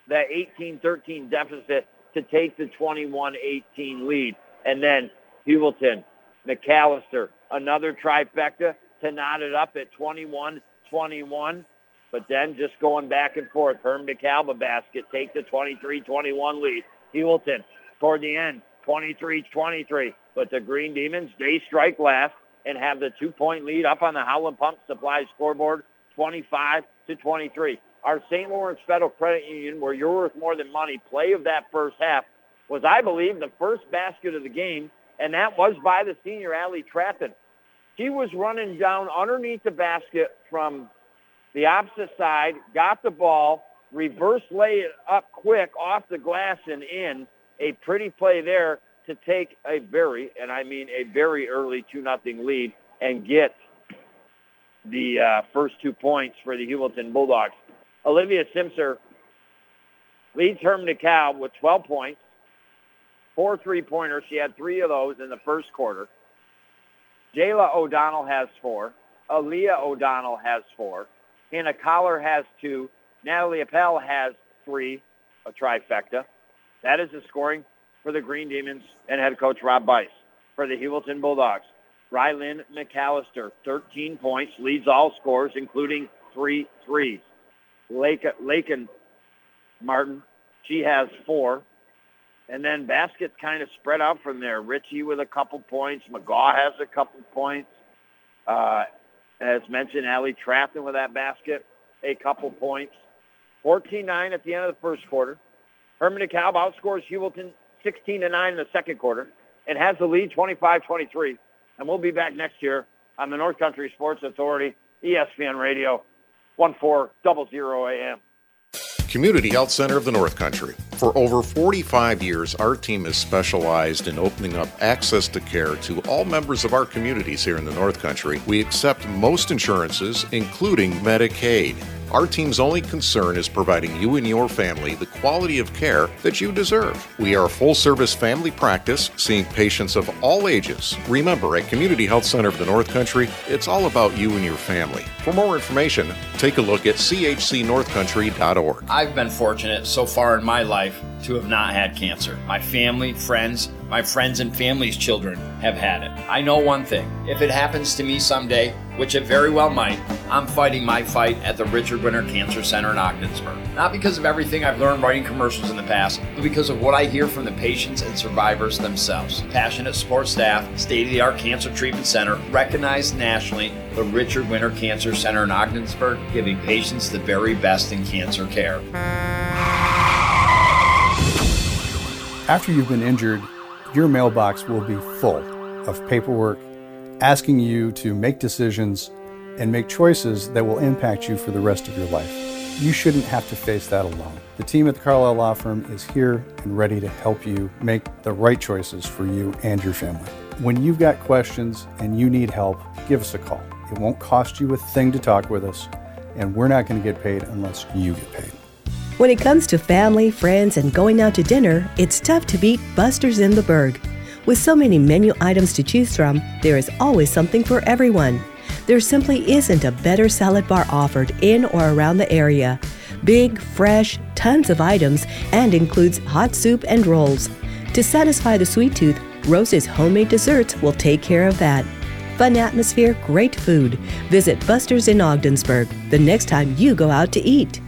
that 0.08 0.26
18-13 0.60 1.30
deficit 1.30 1.86
to 2.14 2.22
take 2.22 2.56
the 2.56 2.68
21-18 2.78 4.06
lead. 4.06 4.34
And 4.64 4.82
then 4.82 5.10
Heuvelton, 5.46 6.04
McAllister, 6.48 7.28
another 7.50 7.96
trifecta 8.04 8.74
to 9.02 9.12
knot 9.12 9.42
it 9.42 9.54
up 9.54 9.76
at 9.76 9.88
21-21. 9.98 11.64
But 12.10 12.26
then 12.28 12.56
just 12.56 12.72
going 12.80 13.08
back 13.08 13.36
and 13.36 13.48
forth, 13.50 13.76
Herm 13.84 14.06
DeKalb 14.06 14.58
basket, 14.58 15.04
take 15.12 15.32
the 15.32 15.44
23-21 15.52 16.60
lead. 16.60 16.82
Heuvelton 17.14 17.62
toward 18.00 18.22
the 18.22 18.36
end, 18.36 18.62
23-23. 18.86 20.12
But 20.34 20.50
the 20.50 20.60
Green 20.60 20.94
Demons, 20.94 21.30
they 21.38 21.62
strike 21.66 21.98
last 21.98 22.34
and 22.66 22.78
have 22.78 23.00
the 23.00 23.10
two-point 23.18 23.64
lead 23.64 23.86
up 23.86 24.02
on 24.02 24.14
the 24.14 24.22
Holland 24.22 24.58
Pump 24.58 24.78
Supply 24.86 25.24
scoreboard, 25.34 25.82
25 26.14 26.84
to 27.06 27.16
23. 27.16 27.80
our 28.04 28.22
St. 28.30 28.48
Lawrence 28.48 28.80
Federal 28.86 29.10
Credit 29.10 29.44
Union, 29.48 29.80
where 29.80 29.92
you're 29.92 30.14
worth 30.14 30.36
more 30.38 30.56
than 30.56 30.72
money, 30.72 31.00
play 31.10 31.32
of 31.32 31.44
that 31.44 31.64
first 31.72 31.96
half 32.00 32.24
was, 32.68 32.82
I 32.84 33.02
believe, 33.02 33.38
the 33.40 33.50
first 33.58 33.82
basket 33.90 34.34
of 34.34 34.42
the 34.42 34.48
game, 34.48 34.90
and 35.18 35.34
that 35.34 35.58
was 35.58 35.74
by 35.82 36.04
the 36.04 36.16
senior 36.24 36.54
Allie 36.54 36.84
Trafton. 36.90 37.32
She 37.96 38.08
was 38.08 38.30
running 38.34 38.78
down 38.78 39.08
underneath 39.14 39.62
the 39.62 39.70
basket 39.70 40.36
from 40.48 40.88
the 41.54 41.66
opposite 41.66 42.10
side, 42.16 42.54
got 42.74 43.02
the 43.02 43.10
ball, 43.10 43.64
reverse 43.92 44.42
lay 44.50 44.84
it 44.84 44.92
up 45.10 45.30
quick 45.32 45.70
off 45.78 46.04
the 46.08 46.18
glass 46.18 46.58
and 46.66 46.82
in. 46.82 47.26
A 47.58 47.72
pretty 47.84 48.08
play 48.08 48.40
there 48.40 48.78
to 49.10 49.16
take 49.26 49.56
a 49.66 49.78
very, 49.78 50.30
and 50.40 50.50
I 50.50 50.62
mean 50.62 50.88
a 50.88 51.04
very 51.12 51.48
early 51.48 51.84
2 51.92 52.00
nothing 52.00 52.46
lead 52.46 52.72
and 53.00 53.26
get 53.26 53.54
the 54.84 55.18
uh, 55.20 55.42
first 55.52 55.74
two 55.82 55.92
points 55.92 56.36
for 56.44 56.56
the 56.56 56.66
Heuvelton 56.66 57.12
Bulldogs. 57.12 57.54
Olivia 58.06 58.44
Simser 58.54 58.96
leads 60.34 60.60
Herm 60.60 60.86
DeKalb 60.86 61.38
with 61.38 61.52
12 61.60 61.84
points, 61.84 62.20
four 63.34 63.58
three-pointers. 63.58 64.24
She 64.30 64.36
had 64.36 64.56
three 64.56 64.80
of 64.80 64.88
those 64.88 65.16
in 65.22 65.28
the 65.28 65.40
first 65.44 65.72
quarter. 65.72 66.08
Jayla 67.36 67.74
O'Donnell 67.74 68.24
has 68.26 68.48
four. 68.62 68.92
Aaliyah 69.30 69.80
O'Donnell 69.80 70.38
has 70.42 70.62
four. 70.76 71.06
Hannah 71.52 71.74
Collar 71.74 72.18
has 72.20 72.44
two. 72.60 72.88
Natalie 73.24 73.60
Appel 73.60 73.98
has 73.98 74.34
three, 74.64 75.02
a 75.46 75.52
trifecta. 75.52 76.24
That 76.82 77.00
is 77.00 77.10
the 77.12 77.22
scoring 77.28 77.64
for 78.02 78.12
the 78.12 78.20
Green 78.20 78.48
Demons 78.48 78.82
and 79.08 79.20
head 79.20 79.38
coach 79.38 79.58
Rob 79.62 79.86
Bice. 79.86 80.08
For 80.56 80.66
the 80.66 80.74
Heuvelton 80.74 81.20
Bulldogs, 81.20 81.64
Rylan 82.12 82.60
McAllister, 82.76 83.50
13 83.64 84.18
points, 84.18 84.52
leads 84.58 84.86
all 84.86 85.14
scores, 85.20 85.52
including 85.54 86.08
three 86.34 86.66
threes. 86.84 87.20
Lake, 87.88 88.24
Lakin 88.42 88.88
Martin, 89.80 90.22
she 90.68 90.80
has 90.80 91.08
four. 91.24 91.62
And 92.48 92.64
then 92.64 92.86
baskets 92.86 93.32
kind 93.40 93.62
of 93.62 93.68
spread 93.80 94.00
out 94.00 94.18
from 94.22 94.40
there. 94.40 94.60
Ritchie 94.60 95.04
with 95.04 95.20
a 95.20 95.26
couple 95.26 95.60
points. 95.60 96.04
McGaw 96.12 96.52
has 96.52 96.72
a 96.82 96.86
couple 96.86 97.20
points. 97.32 97.68
Uh, 98.46 98.84
as 99.40 99.62
mentioned, 99.70 100.04
Allie 100.04 100.34
Trafton 100.44 100.84
with 100.84 100.94
that 100.94 101.14
basket, 101.14 101.64
a 102.02 102.16
couple 102.16 102.50
points. 102.50 102.92
14-9 103.64 104.34
at 104.34 104.44
the 104.44 104.54
end 104.54 104.64
of 104.64 104.74
the 104.74 104.80
first 104.80 105.02
quarter. 105.08 105.38
Hermon 106.00 106.22
DeKalb 106.26 106.54
outscores 106.54 107.02
Heuvelton 107.10 107.52
16 107.82 108.20
to 108.22 108.28
9 108.28 108.52
in 108.52 108.56
the 108.56 108.66
second 108.72 108.98
quarter 108.98 109.28
and 109.66 109.78
has 109.78 109.96
the 109.98 110.06
lead 110.06 110.32
25-23. 110.32 111.36
And 111.78 111.88
we'll 111.88 111.98
be 111.98 112.10
back 112.10 112.34
next 112.34 112.62
year 112.62 112.86
on 113.18 113.30
the 113.30 113.36
North 113.36 113.58
Country 113.58 113.92
Sports 113.94 114.22
Authority, 114.22 114.76
ESPN 115.04 115.58
Radio, 115.60 116.02
1400 116.56 117.88
AM. 117.88 118.18
Community 119.10 119.48
Health 119.48 119.72
Center 119.72 119.96
of 119.96 120.04
the 120.04 120.12
North 120.12 120.36
Country. 120.36 120.74
For 120.92 121.16
over 121.18 121.42
45 121.42 122.22
years, 122.22 122.54
our 122.54 122.76
team 122.76 123.06
has 123.06 123.16
specialized 123.16 124.06
in 124.06 124.20
opening 124.20 124.54
up 124.54 124.68
access 124.80 125.26
to 125.28 125.40
care 125.40 125.74
to 125.76 126.00
all 126.02 126.24
members 126.24 126.64
of 126.64 126.72
our 126.74 126.86
communities 126.86 127.44
here 127.44 127.56
in 127.56 127.64
the 127.64 127.74
North 127.74 127.98
Country. 127.98 128.40
We 128.46 128.60
accept 128.60 129.08
most 129.08 129.50
insurances, 129.50 130.26
including 130.30 130.92
Medicaid. 131.00 131.74
Our 132.12 132.26
team's 132.26 132.58
only 132.58 132.80
concern 132.80 133.36
is 133.36 133.48
providing 133.48 133.94
you 134.00 134.16
and 134.16 134.26
your 134.26 134.48
family 134.48 134.96
the 134.96 135.06
quality 135.06 135.60
of 135.60 135.72
care 135.74 136.08
that 136.22 136.40
you 136.40 136.50
deserve. 136.50 137.06
We 137.20 137.36
are 137.36 137.44
a 137.44 137.48
full 137.48 137.74
service 137.74 138.12
family 138.12 138.50
practice, 138.50 139.12
seeing 139.16 139.44
patients 139.44 139.94
of 139.94 140.10
all 140.20 140.48
ages. 140.48 140.96
Remember, 141.08 141.56
at 141.56 141.68
Community 141.68 142.06
Health 142.06 142.24
Center 142.24 142.48
of 142.48 142.58
the 142.58 142.66
North 142.66 142.88
Country, 142.88 143.28
it's 143.46 143.68
all 143.68 143.86
about 143.86 144.18
you 144.18 144.32
and 144.32 144.44
your 144.44 144.56
family. 144.56 145.04
For 145.22 145.32
more 145.32 145.54
information, 145.54 146.12
take 146.38 146.58
a 146.58 146.62
look 146.62 146.84
at 146.84 146.96
chcnorthcountry.org. 146.96 148.84
I've 148.88 149.14
been 149.14 149.30
fortunate 149.30 149.86
so 149.86 150.04
far 150.04 150.36
in 150.36 150.44
my 150.44 150.64
life 150.64 151.00
to 151.24 151.34
have 151.34 151.46
not 151.48 151.72
had 151.72 151.94
cancer. 151.94 152.36
My 152.46 152.60
family, 152.60 153.12
friends, 153.12 153.70
my 153.88 154.02
friends 154.02 154.40
and 154.40 154.56
family's 154.56 154.96
children 154.96 155.36
have 155.60 155.76
had 155.76 156.02
it. 156.02 156.10
I 156.28 156.40
know 156.40 156.58
one 156.58 156.84
thing 156.84 157.08
if 157.28 157.40
it 157.40 157.50
happens 157.50 157.94
to 157.96 158.02
me 158.02 158.18
someday, 158.18 158.74
which 159.00 159.14
it 159.14 159.24
very 159.24 159.48
well 159.48 159.70
might, 159.70 159.98
I'm 160.28 160.46
fighting 160.46 160.84
my 160.84 161.02
fight 161.02 161.38
at 161.38 161.56
the 161.56 161.64
Richard 161.64 162.02
Winter 162.02 162.22
Cancer 162.22 162.62
Center 162.62 162.90
in 162.90 162.98
Ogdensburg. 162.98 163.56
Not 163.74 163.92
because 163.92 164.18
of 164.18 164.26
everything 164.26 164.62
I've 164.62 164.78
learned 164.78 165.02
writing 165.02 165.24
commercials 165.24 165.70
in 165.70 165.78
the 165.78 165.82
past, 165.84 166.20
but 166.34 166.42
because 166.42 166.68
of 166.68 166.82
what 166.82 166.92
I 166.92 167.06
hear 167.06 167.26
from 167.26 167.46
the 167.46 167.52
patients 167.52 168.02
and 168.02 168.16
survivors 168.16 168.76
themselves. 168.76 169.40
Passionate 169.52 169.94
support 169.94 170.28
staff, 170.28 170.78
state 170.78 171.06
of 171.06 171.12
the 171.14 171.20
art 171.22 171.38
cancer 171.38 171.74
treatment 171.74 172.04
center, 172.04 172.34
recognized 172.50 173.16
nationally, 173.16 173.72
the 173.94 174.04
Richard 174.04 174.46
Winter 174.50 174.70
Cancer 174.70 175.14
Center 175.14 175.44
in 175.44 175.50
Ogdensburg, 175.50 176.18
giving 176.34 176.58
patients 176.58 177.08
the 177.08 177.20
very 177.20 177.54
best 177.54 177.92
in 177.92 178.04
cancer 178.04 178.46
care. 178.48 178.82
After 182.50 182.70
you've 182.70 182.88
been 182.88 183.02
injured, 183.02 183.40
your 183.94 184.08
mailbox 184.08 184.68
will 184.68 184.82
be 184.82 184.96
full 185.20 185.42
of 185.88 186.06
paperwork 186.06 186.58
asking 187.20 187.60
you 187.60 187.92
to 187.92 188.14
make 188.14 188.38
decisions 188.38 189.10
and 189.58 189.70
make 189.70 189.88
choices 189.88 190.50
that 190.52 190.64
will 190.64 190.78
impact 190.78 191.28
you 191.28 191.36
for 191.36 191.50
the 191.50 191.60
rest 191.60 191.86
of 191.88 191.96
your 191.98 192.08
life. 192.08 192.30
You 192.80 192.92
shouldn't 192.92 193.24
have 193.24 193.46
to 193.50 193.56
face 193.56 193.88
that 193.88 194.06
alone. 194.06 194.40
The 194.56 194.62
team 194.64 194.88
at 194.88 194.94
the 194.94 195.00
Carlisle 195.00 195.34
Law 195.34 195.52
Firm 195.52 195.84
is 195.92 196.02
here 196.02 196.44
and 196.64 196.78
ready 196.78 196.98
to 197.00 197.08
help 197.08 197.46
you 197.46 197.70
make 197.82 198.04
the 198.22 198.32
right 198.32 198.58
choices 198.58 199.04
for 199.04 199.26
you 199.26 199.52
and 199.62 199.84
your 199.84 199.92
family. 199.92 200.30
When 200.60 200.82
you've 200.82 200.98
got 200.98 201.20
questions 201.20 201.86
and 201.98 202.18
you 202.18 202.30
need 202.30 202.50
help, 202.50 202.80
give 203.06 203.20
us 203.20 203.34
a 203.34 203.38
call. 203.38 203.62
It 203.92 203.98
won't 203.98 204.18
cost 204.18 204.60
you 204.60 204.72
a 204.72 204.76
thing 204.78 205.12
to 205.12 205.18
talk 205.18 205.50
with 205.50 205.64
us, 205.64 205.88
and 206.36 206.54
we're 206.54 206.68
not 206.68 206.86
going 206.86 207.02
to 207.02 207.12
get 207.12 207.22
paid 207.22 207.42
unless 207.42 207.84
you 207.94 208.14
get 208.14 208.32
paid. 208.32 208.52
When 209.18 209.28
it 209.28 209.40
comes 209.40 209.66
to 209.66 209.78
family, 209.78 210.30
friends, 210.30 210.78
and 210.78 210.94
going 210.94 211.20
out 211.20 211.34
to 211.34 211.42
dinner, 211.42 211.90
it's 211.98 212.20
tough 212.20 212.46
to 212.46 212.56
beat 212.56 212.80
Buster's 212.96 213.40
in 213.40 213.50
the 213.50 213.62
Berg. 213.62 214.00
With 214.46 214.58
so 214.58 214.74
many 214.74 214.98
menu 214.98 215.32
items 215.40 215.72
to 215.74 215.82
choose 215.82 216.16
from, 216.16 216.40
there 216.62 216.78
is 216.78 216.90
always 216.98 217.30
something 217.30 217.62
for 217.62 217.82
everyone. 217.86 218.42
There 218.86 219.00
simply 219.00 219.52
isn't 219.52 219.84
a 219.84 219.92
better 219.92 220.28
salad 220.28 220.66
bar 220.66 220.86
offered 220.90 221.32
in 221.42 221.66
or 221.66 221.90
around 221.90 222.16
the 222.16 222.30
area. 222.32 222.80
Big, 223.24 223.60
fresh, 223.60 224.18
tons 224.34 224.70
of 224.70 224.80
items, 224.80 225.26
and 225.52 225.74
includes 225.74 226.18
hot 226.18 226.54
soup 226.54 226.84
and 226.88 227.06
rolls. 227.06 227.50
To 227.92 228.02
satisfy 228.02 228.56
the 228.56 228.64
sweet 228.64 228.96
tooth, 228.96 229.20
Rose's 229.46 229.86
homemade 229.86 230.28
desserts 230.30 230.80
will 230.80 230.92
take 230.92 231.22
care 231.22 231.46
of 231.46 231.58
that. 231.58 231.84
Fun 232.38 232.56
atmosphere, 232.56 233.18
great 233.26 233.54
food. 233.54 233.98
Visit 234.30 234.66
Buster's 234.66 235.08
in 235.08 235.20
Ogdensburg 235.20 235.88
the 236.08 236.18
next 236.18 236.48
time 236.48 236.74
you 236.78 236.94
go 236.94 237.10
out 237.10 237.30
to 237.32 237.40
eat. 237.40 237.80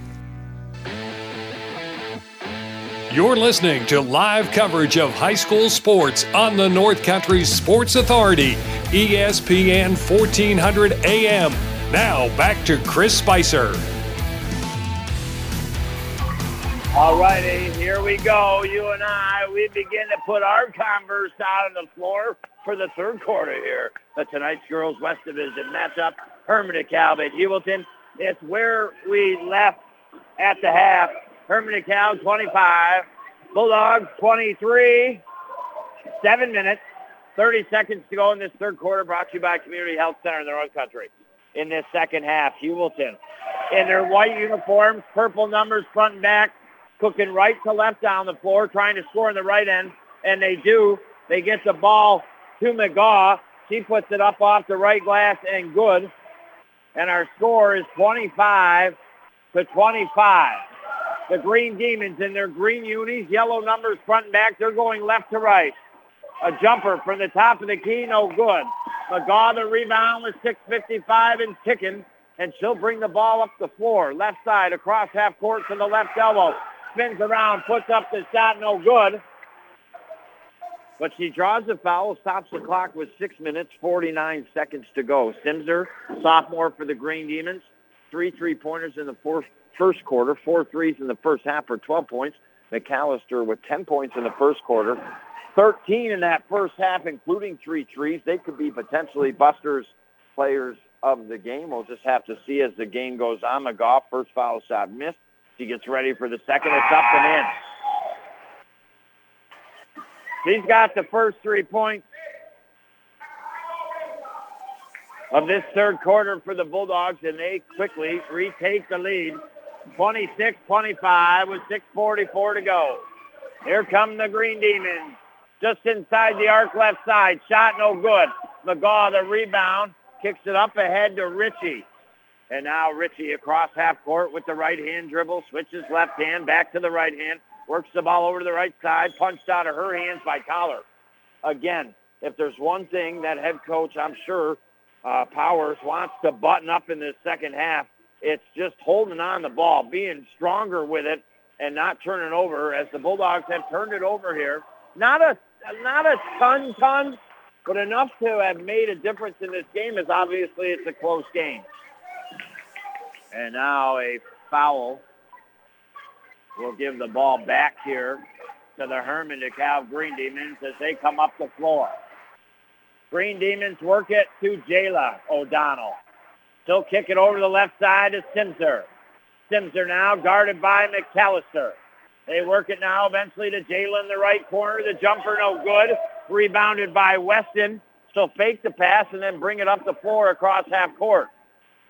You're 3.13 3.37
listening 3.37 3.85
to 3.89 4.01
live 4.01 4.51
coverage 4.53 4.97
of 4.97 5.13
high 5.13 5.35
school 5.35 5.69
sports 5.69 6.25
on 6.33 6.57
the 6.57 6.67
North 6.67 7.03
Country 7.03 7.45
Sports 7.45 7.95
Authority, 7.95 8.55
ESPN 8.89 9.91
1400 10.11 10.93
AM. 11.05 11.53
Now 11.93 12.35
back 12.39 12.65
to 12.65 12.79
Chris 12.87 13.19
Spicer. 13.19 13.75
All 16.95 17.19
righty, 17.21 17.71
here 17.73 18.03
we 18.03 18.17
go. 18.17 18.63
You 18.63 18.93
and 18.93 19.03
I, 19.03 19.47
we 19.53 19.69
begin 19.69 20.09
to 20.09 20.17
put 20.25 20.43
our 20.43 20.73
Converse 20.73 21.33
out 21.39 21.67
on 21.67 21.85
the 21.85 21.91
floor 21.95 22.39
for 22.65 22.77
the 22.77 22.89
third 22.97 23.23
quarter 23.23 23.53
here. 23.53 23.91
The 24.17 24.25
tonight's 24.25 24.63
girls 24.71 24.97
West 25.03 25.21
Division 25.27 25.65
matchup, 25.71 26.13
Hermon 26.47 26.77
DeKalb 26.77 27.19
at 27.19 27.33
Heuvelton. 27.33 27.85
It's 28.19 28.41
where 28.41 28.93
we 29.07 29.39
left 29.47 29.81
at 30.41 30.57
the 30.63 30.73
half. 30.73 31.11
Hermon 31.53 31.75
DeKalb 31.75 32.23
25, 32.23 33.03
Bulldogs 33.53 34.07
23. 34.19 35.21
Seven 36.25 36.51
minutes, 36.51 36.81
30 37.37 37.67
seconds 37.69 38.03
to 38.09 38.17
go 38.17 38.33
in 38.33 38.39
this 38.39 38.51
third 38.59 38.79
quarter. 38.79 39.05
Brought 39.05 39.29
to 39.29 39.35
you 39.35 39.41
by 39.41 39.59
Community 39.59 39.95
Health 39.95 40.17
Center 40.23 40.41
in 40.41 40.47
the 40.47 40.53
North 40.53 40.73
Country. 40.73 41.11
In 41.55 41.69
this 41.69 41.85
second 41.93 42.25
half, 42.25 42.55
Heuvelton 42.59 43.19
in 43.71 43.87
their 43.87 44.07
white 44.07 44.35
uniforms, 44.39 45.03
purple 45.13 45.47
numbers 45.47 45.85
front 45.93 46.15
and 46.15 46.23
back, 46.23 46.55
cooking 46.99 47.35
right 47.35 47.57
to 47.67 47.73
left 47.75 48.01
down 48.01 48.25
the 48.25 48.37
floor, 48.37 48.67
trying 48.67 48.95
to 48.95 49.03
score 49.11 49.29
in 49.29 49.35
the 49.35 49.43
right 49.43 49.69
end, 49.69 49.93
and 50.25 50.41
they 50.41 50.57
do. 50.57 50.99
They 51.29 51.43
get 51.43 51.61
the 51.67 51.75
ball 51.75 52.23
to 52.61 52.73
McGaw. 52.73 53.39
She 53.69 53.83
puts 53.83 54.07
it 54.11 54.23
up 54.23 54.41
off 54.41 54.67
the 54.69 54.79
right 54.79 55.05
glass 55.05 55.37
and 55.47 55.75
good. 55.75 56.11
And 56.95 57.11
our 57.11 57.29
score 57.37 57.77
is 57.77 57.85
25 57.95 58.97
to 59.53 59.65
25. 59.65 60.72
The 61.31 61.39
Green 61.39 61.79
Demons 61.79 62.21
in 62.21 62.33
their 62.33 62.49
green 62.49 62.85
unis, 62.85 63.31
yellow 63.31 63.61
numbers 63.61 63.99
front 64.05 64.27
and 64.27 64.33
back. 64.33 64.59
They're 64.59 64.73
going 64.73 65.05
left 65.05 65.31
to 65.31 65.39
right. 65.39 65.73
A 66.45 66.51
jumper 66.61 67.01
from 67.05 67.21
the 67.21 67.29
top 67.29 67.63
of 67.63 67.69
the 67.69 67.77
key, 67.77 68.07
no 68.07 68.29
good. 68.29 68.65
McGaw 69.11 69.55
the 69.55 69.65
rebound 69.65 70.25
with 70.25 70.35
6.55 70.45 71.43
and 71.43 71.57
ticking, 71.65 72.05
and 72.39 72.53
she'll 72.59 72.75
bring 72.75 72.99
the 72.99 73.09
ball 73.09 73.43
up 73.43 73.51
the 73.61 73.69
floor. 73.77 74.13
Left 74.13 74.39
side 74.45 74.73
across 74.73 75.09
half 75.13 75.39
court 75.39 75.63
to 75.71 75.77
the 75.77 75.85
left 75.85 76.11
elbow. 76.19 76.55
Spins 76.95 77.21
around, 77.21 77.63
puts 77.67 77.89
up 77.95 78.11
the 78.11 78.27
shot, 78.33 78.59
no 78.59 78.79
good. 78.83 79.23
But 80.99 81.13
she 81.17 81.31
draws 81.31 81.65
the 81.67 81.77
foul, 81.77 82.17
stops 82.21 82.49
the 82.53 82.61
clock 82.61 82.95
with 82.95 83.09
6 83.19 83.35
minutes, 83.41 83.71
49 83.81 84.47
seconds 84.53 84.87
to 84.95 85.03
go. 85.03 85.33
Simser, 85.45 85.87
sophomore 86.23 86.73
for 86.77 86.85
the 86.85 86.95
Green 86.95 87.29
Demons. 87.29 87.63
Three 88.11 88.31
three-pointers 88.31 88.95
in 88.99 89.07
the 89.07 89.17
fourth 89.23 89.47
first 89.77 90.05
quarter. 90.05 90.37
Four 90.45 90.65
threes 90.65 90.97
in 91.01 91.07
the 91.07 91.19
first 91.23 91.45
half 91.45 91.67
for 91.67 91.79
12 91.79 92.09
points. 92.09 92.37
McAllister 92.73 93.45
with 93.45 93.59
10 93.69 93.85
points 93.85 94.15
in 94.17 94.25
the 94.25 94.35
first 94.39 94.63
quarter. 94.65 94.97
13 95.55 96.11
in 96.11 96.21
that 96.21 96.45
first 96.49 96.75
half, 96.79 97.07
including 97.07 97.59
three 97.63 97.87
threes. 97.95 98.21
They 98.25 98.39
could 98.39 98.57
be 98.57 98.71
potentially 98.71 99.33
Buster's 99.33 99.87
players 100.35 100.77
of 101.03 101.29
the 101.29 101.39
game. 101.39 101.71
We'll 101.71 101.85
just 101.85 102.03
have 102.05 102.25
to 102.27 102.37
see 102.47 102.63
as 102.63 102.73
the 102.79 102.87
game 102.87 103.17
goes 103.17 103.41
on. 103.43 103.65
McGaw, 103.65 104.01
first 104.11 104.31
foul 104.35 104.63
shot 104.67 104.91
missed. 104.91 105.19
She 105.59 105.67
gets 105.67 105.87
ready 105.87 106.15
for 106.15 106.29
the 106.29 106.39
second. 106.47 106.73
It's 106.73 106.93
up 106.93 107.05
and 107.15 107.39
in. 107.39 107.45
She's 110.45 110.67
got 110.67 110.95
the 110.95 111.05
first 111.05 111.37
three 111.43 111.63
points 111.63 112.07
of 115.33 115.47
this 115.47 115.63
third 115.75 115.99
quarter 116.03 116.41
for 116.45 116.55
the 116.55 116.65
Bulldogs, 116.65 117.19
and 117.23 117.39
they 117.39 117.63
quickly 117.77 118.21
retake 118.31 118.89
the 118.89 118.99
lead. 118.99 119.35
26-25 119.99 121.49
with 121.49 121.61
6.44 121.71 122.55
to 122.55 122.63
go. 122.63 122.99
Here 123.65 123.85
come 123.85 124.17
the 124.17 124.29
Green 124.29 124.61
Demons. 124.61 125.17
Just 125.61 125.85
inside 125.85 126.37
the 126.39 126.49
arc 126.49 126.75
left 126.75 126.99
side. 127.07 127.41
Shot 127.49 127.75
no 127.79 127.95
good. 127.95 128.29
McGaw 128.67 129.13
the 129.13 129.29
rebound. 129.29 129.95
Kicks 130.21 130.41
it 130.45 130.57
up 130.57 130.77
ahead 130.77 131.17
to 131.17 131.29
Ritchie. 131.29 131.85
And 132.51 132.65
now 132.65 132.91
Ritchie 132.93 133.33
across 133.33 133.71
half 133.75 134.03
court 134.05 134.33
with 134.33 134.45
the 134.47 134.55
right 134.55 134.79
hand 134.79 135.11
dribble. 135.11 135.45
Switches 135.51 135.85
left 135.91 136.21
hand 136.21 136.47
back 136.47 136.73
to 136.73 136.81
the 136.81 136.91
right 136.91 137.17
hand. 137.17 137.41
Works 137.69 137.89
the 137.95 138.03
ball 138.03 138.29
over 138.29 138.41
to 138.41 138.45
the 138.45 138.53
right 138.53 138.75
side. 138.83 139.11
Punched 139.19 139.49
out 139.49 139.67
of 139.67 139.75
her 139.77 139.97
hands 139.97 140.21
by 140.25 140.41
Collar. 140.41 140.81
Again, 141.45 141.95
if 142.21 142.37
there's 142.37 142.55
one 142.59 142.87
thing 142.87 143.23
that 143.23 143.39
head 143.39 143.59
coach, 143.67 143.97
I'm 143.97 144.15
sure, 144.27 144.57
uh, 145.05 145.25
Powers 145.27 145.79
wants 145.85 146.15
to 146.25 146.33
button 146.33 146.69
up 146.69 146.91
in 146.91 147.01
this 147.01 147.15
second 147.25 147.55
half, 147.55 147.87
it's 148.23 148.43
just 148.57 148.77
holding 148.81 149.21
on 149.21 149.43
the 149.43 149.49
ball, 149.49 149.83
being 149.91 150.27
stronger 150.37 150.85
with 150.85 151.05
it, 151.07 151.23
and 151.59 151.75
not 151.75 151.99
turning 152.05 152.33
over. 152.33 152.75
As 152.75 152.87
the 152.93 152.99
Bulldogs 152.99 153.45
have 153.49 153.69
turned 153.71 153.93
it 153.93 154.03
over 154.03 154.35
here, 154.35 154.63
not 154.97 155.21
a 155.21 155.37
not 155.83 156.07
a 156.07 156.17
ton, 156.39 156.75
ton, 156.79 157.19
but 157.67 157.77
enough 157.77 158.11
to 158.21 158.41
have 158.43 158.61
made 158.61 158.89
a 158.89 158.95
difference 158.95 159.37
in 159.41 159.51
this 159.51 159.65
game. 159.75 159.99
Is 159.99 160.07
obviously 160.09 160.69
it's 160.69 160.87
a 160.87 160.93
close 160.93 161.25
game. 161.35 161.63
And 163.35 163.55
now 163.55 163.99
a 163.99 164.19
foul 164.51 165.01
will 166.59 166.73
give 166.73 166.99
the 166.99 167.09
ball 167.09 167.45
back 167.45 167.77
here 167.85 168.19
to 168.79 168.87
the 168.87 169.01
Hermon 169.03 169.43
Cal 169.57 169.85
Green 169.85 170.17
Demons 170.17 170.59
as 170.67 170.75
they 170.79 170.95
come 170.95 171.19
up 171.19 171.33
the 171.39 171.49
floor. 171.57 171.89
Green 173.11 173.39
Demons 173.39 173.81
work 173.81 174.07
it 174.11 174.27
to 174.43 174.63
Jayla 174.69 175.17
O'Donnell. 175.31 175.95
Still 176.65 176.85
kick 176.85 177.07
it 177.09 177.17
over 177.17 177.37
to 177.37 177.41
the 177.41 177.49
left 177.49 177.75
side 177.81 178.13
to 178.13 178.23
Simser. 178.37 178.83
Simser 179.51 179.87
now 179.87 180.17
guarded 180.17 180.63
by 180.63 180.87
McAllister. 180.87 181.73
They 182.27 182.43
work 182.43 182.71
it 182.71 182.79
now 182.81 183.07
eventually 183.07 183.51
to 183.51 183.63
Jayla, 183.63 184.09
the 184.09 184.19
right 184.19 184.49
corner. 184.49 184.83
The 184.83 184.99
jumper 185.01 185.37
no 185.39 185.63
good. 185.65 185.97
Rebounded 186.29 186.95
by 186.95 187.19
Weston. 187.19 187.81
Still 188.11 188.31
fake 188.37 188.63
the 188.63 188.71
pass 188.71 189.07
and 189.13 189.23
then 189.23 189.41
bring 189.41 189.59
it 189.59 189.69
up 189.69 189.85
the 189.85 189.95
floor 189.95 190.31
across 190.31 190.65
half 190.71 190.97
court. 190.97 191.29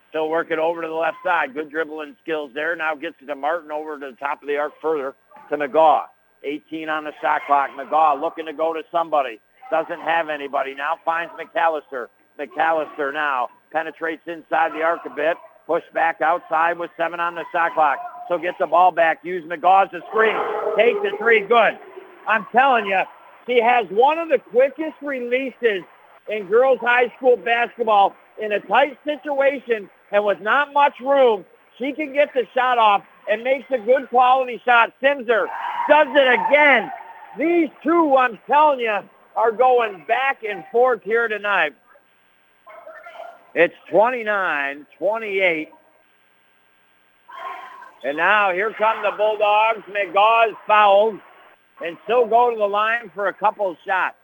Still 0.09 0.33
it 0.39 0.59
over 0.59 0.81
to 0.81 0.87
the 0.87 0.93
left 0.93 1.17
side. 1.23 1.53
Good 1.53 1.69
dribbling 1.69 2.15
skills 2.21 2.51
there. 2.53 2.75
Now 2.75 2.95
gets 2.95 3.15
it 3.21 3.25
to 3.25 3.35
Martin 3.35 3.71
over 3.71 3.99
to 3.99 4.11
the 4.11 4.17
top 4.17 4.41
of 4.41 4.47
the 4.47 4.57
arc 4.57 4.73
further 4.81 5.15
to 5.49 5.57
McGaw. 5.57 6.03
18 6.43 6.89
on 6.89 7.03
the 7.03 7.13
shot 7.21 7.41
clock. 7.47 7.71
McGaw 7.71 8.19
looking 8.19 8.45
to 8.45 8.53
go 8.53 8.73
to 8.73 8.83
somebody. 8.91 9.39
Doesn't 9.71 10.01
have 10.01 10.29
anybody. 10.29 10.75
Now 10.75 10.99
finds 11.03 11.33
McAllister. 11.33 12.07
McAllister 12.39 13.13
now 13.13 13.49
penetrates 13.73 14.21
inside 14.27 14.71
the 14.71 14.81
arc 14.81 15.01
a 15.05 15.09
bit. 15.09 15.35
Push 15.67 15.83
back 15.93 16.21
outside 16.21 16.77
with 16.77 16.91
seven 16.95 17.19
on 17.19 17.35
the 17.35 17.43
shot 17.51 17.73
clock. 17.73 17.97
So 18.29 18.37
get 18.37 18.55
the 18.59 18.67
ball 18.67 18.91
back. 18.91 19.19
Use 19.23 19.43
McGaw 19.43 19.87
as 19.87 19.93
a 19.93 20.05
screen. 20.09 20.35
Take 20.77 21.01
the 21.01 21.11
three. 21.17 21.41
Good. 21.41 21.77
I'm 22.27 22.45
telling 22.53 22.85
you, 22.85 23.01
she 23.47 23.61
has 23.61 23.85
one 23.89 24.19
of 24.19 24.29
the 24.29 24.39
quickest 24.39 24.95
releases 25.01 25.83
in 26.29 26.47
girls 26.47 26.79
high 26.79 27.11
school 27.17 27.35
basketball 27.35 28.15
in 28.41 28.51
a 28.53 28.59
tight 28.61 28.97
situation 29.03 29.89
and 30.11 30.23
with 30.23 30.39
not 30.39 30.73
much 30.73 30.93
room. 31.01 31.43
She 31.77 31.91
can 31.91 32.13
get 32.13 32.33
the 32.33 32.47
shot 32.53 32.77
off 32.77 33.03
and 33.29 33.43
makes 33.43 33.69
a 33.71 33.77
good 33.77 34.09
quality 34.09 34.61
shot. 34.63 34.93
Simser 35.01 35.47
does 35.89 36.07
it 36.11 36.39
again. 36.47 36.91
These 37.37 37.69
two, 37.81 38.15
I'm 38.15 38.37
telling 38.47 38.79
you, 38.79 38.99
are 39.35 39.51
going 39.51 40.05
back 40.07 40.43
and 40.47 40.63
forth 40.71 41.01
here 41.03 41.27
tonight. 41.27 41.73
It's 43.55 43.75
29-28. 43.91 45.67
And 48.03 48.17
now 48.17 48.51
here 48.51 48.73
come 48.77 49.03
the 49.03 49.11
Bulldogs. 49.15 49.83
McGaw 49.89 50.49
is 50.49 50.55
fouled 50.67 51.19
and 51.83 51.97
still 52.03 52.25
go 52.25 52.49
to 52.49 52.57
the 52.57 52.65
line 52.65 53.11
for 53.13 53.27
a 53.27 53.33
couple 53.33 53.75
shots. 53.85 54.15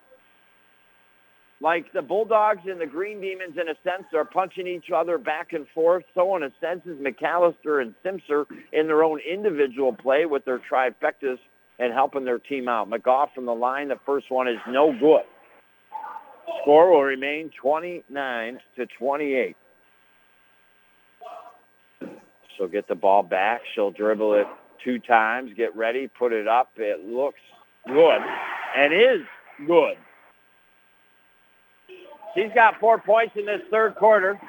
Like 1.62 1.92
the 1.94 2.02
Bulldogs 2.02 2.62
and 2.66 2.80
the 2.80 2.86
Green 2.86 3.20
Demons, 3.20 3.58
in 3.60 3.68
a 3.68 3.76
sense, 3.84 4.06
are 4.14 4.24
punching 4.24 4.66
each 4.66 4.92
other 4.96 5.18
back 5.18 5.52
and 5.52 5.68
forth. 5.76 6.06
So, 6.16 6.38
in 6.38 6.44
a 6.44 6.52
sense, 6.62 6.86
is 6.86 6.98
McAllister 6.98 7.82
and 7.82 7.94
Simser 8.04 8.46
in 8.72 8.88
their 8.88 9.04
own 9.04 9.20
individual 9.20 9.94
play 9.94 10.26
with 10.26 10.46
their 10.46 10.60
trifectas 10.60 11.38
and 11.78 11.94
helping 11.94 12.24
their 12.24 12.40
team 12.40 12.70
out. 12.70 12.90
McGaw 12.90 13.28
from 13.36 13.46
the 13.46 13.54
line, 13.54 13.90
the 13.90 14.00
first 14.06 14.32
one 14.32 14.48
is 14.48 14.58
no 14.70 14.94
good. 14.98 15.24
Score 16.62 16.92
will 16.92 17.04
remain 17.04 17.52
29 17.62 18.60
to 18.76 18.86
28. 18.86 19.56
She'll 22.58 22.68
get 22.68 22.88
the 22.88 22.96
ball 22.96 23.24
back. 23.24 23.62
She'll 23.74 23.92
dribble 23.92 24.34
it 24.34 24.48
two 24.84 25.00
times, 25.00 25.52
get 25.56 25.76
ready, 25.76 26.08
put 26.08 26.34
it 26.34 26.48
up. 26.48 26.72
It 26.78 27.06
looks 27.06 27.40
good 27.88 28.22
and 28.78 28.94
is 28.94 29.26
good. 29.66 29.98
She's 32.36 32.52
got 32.54 32.80
four 32.80 33.00
points 33.00 33.36
in 33.36 33.46
this 33.46 33.62
third 33.72 33.96
quarter. 33.96 34.40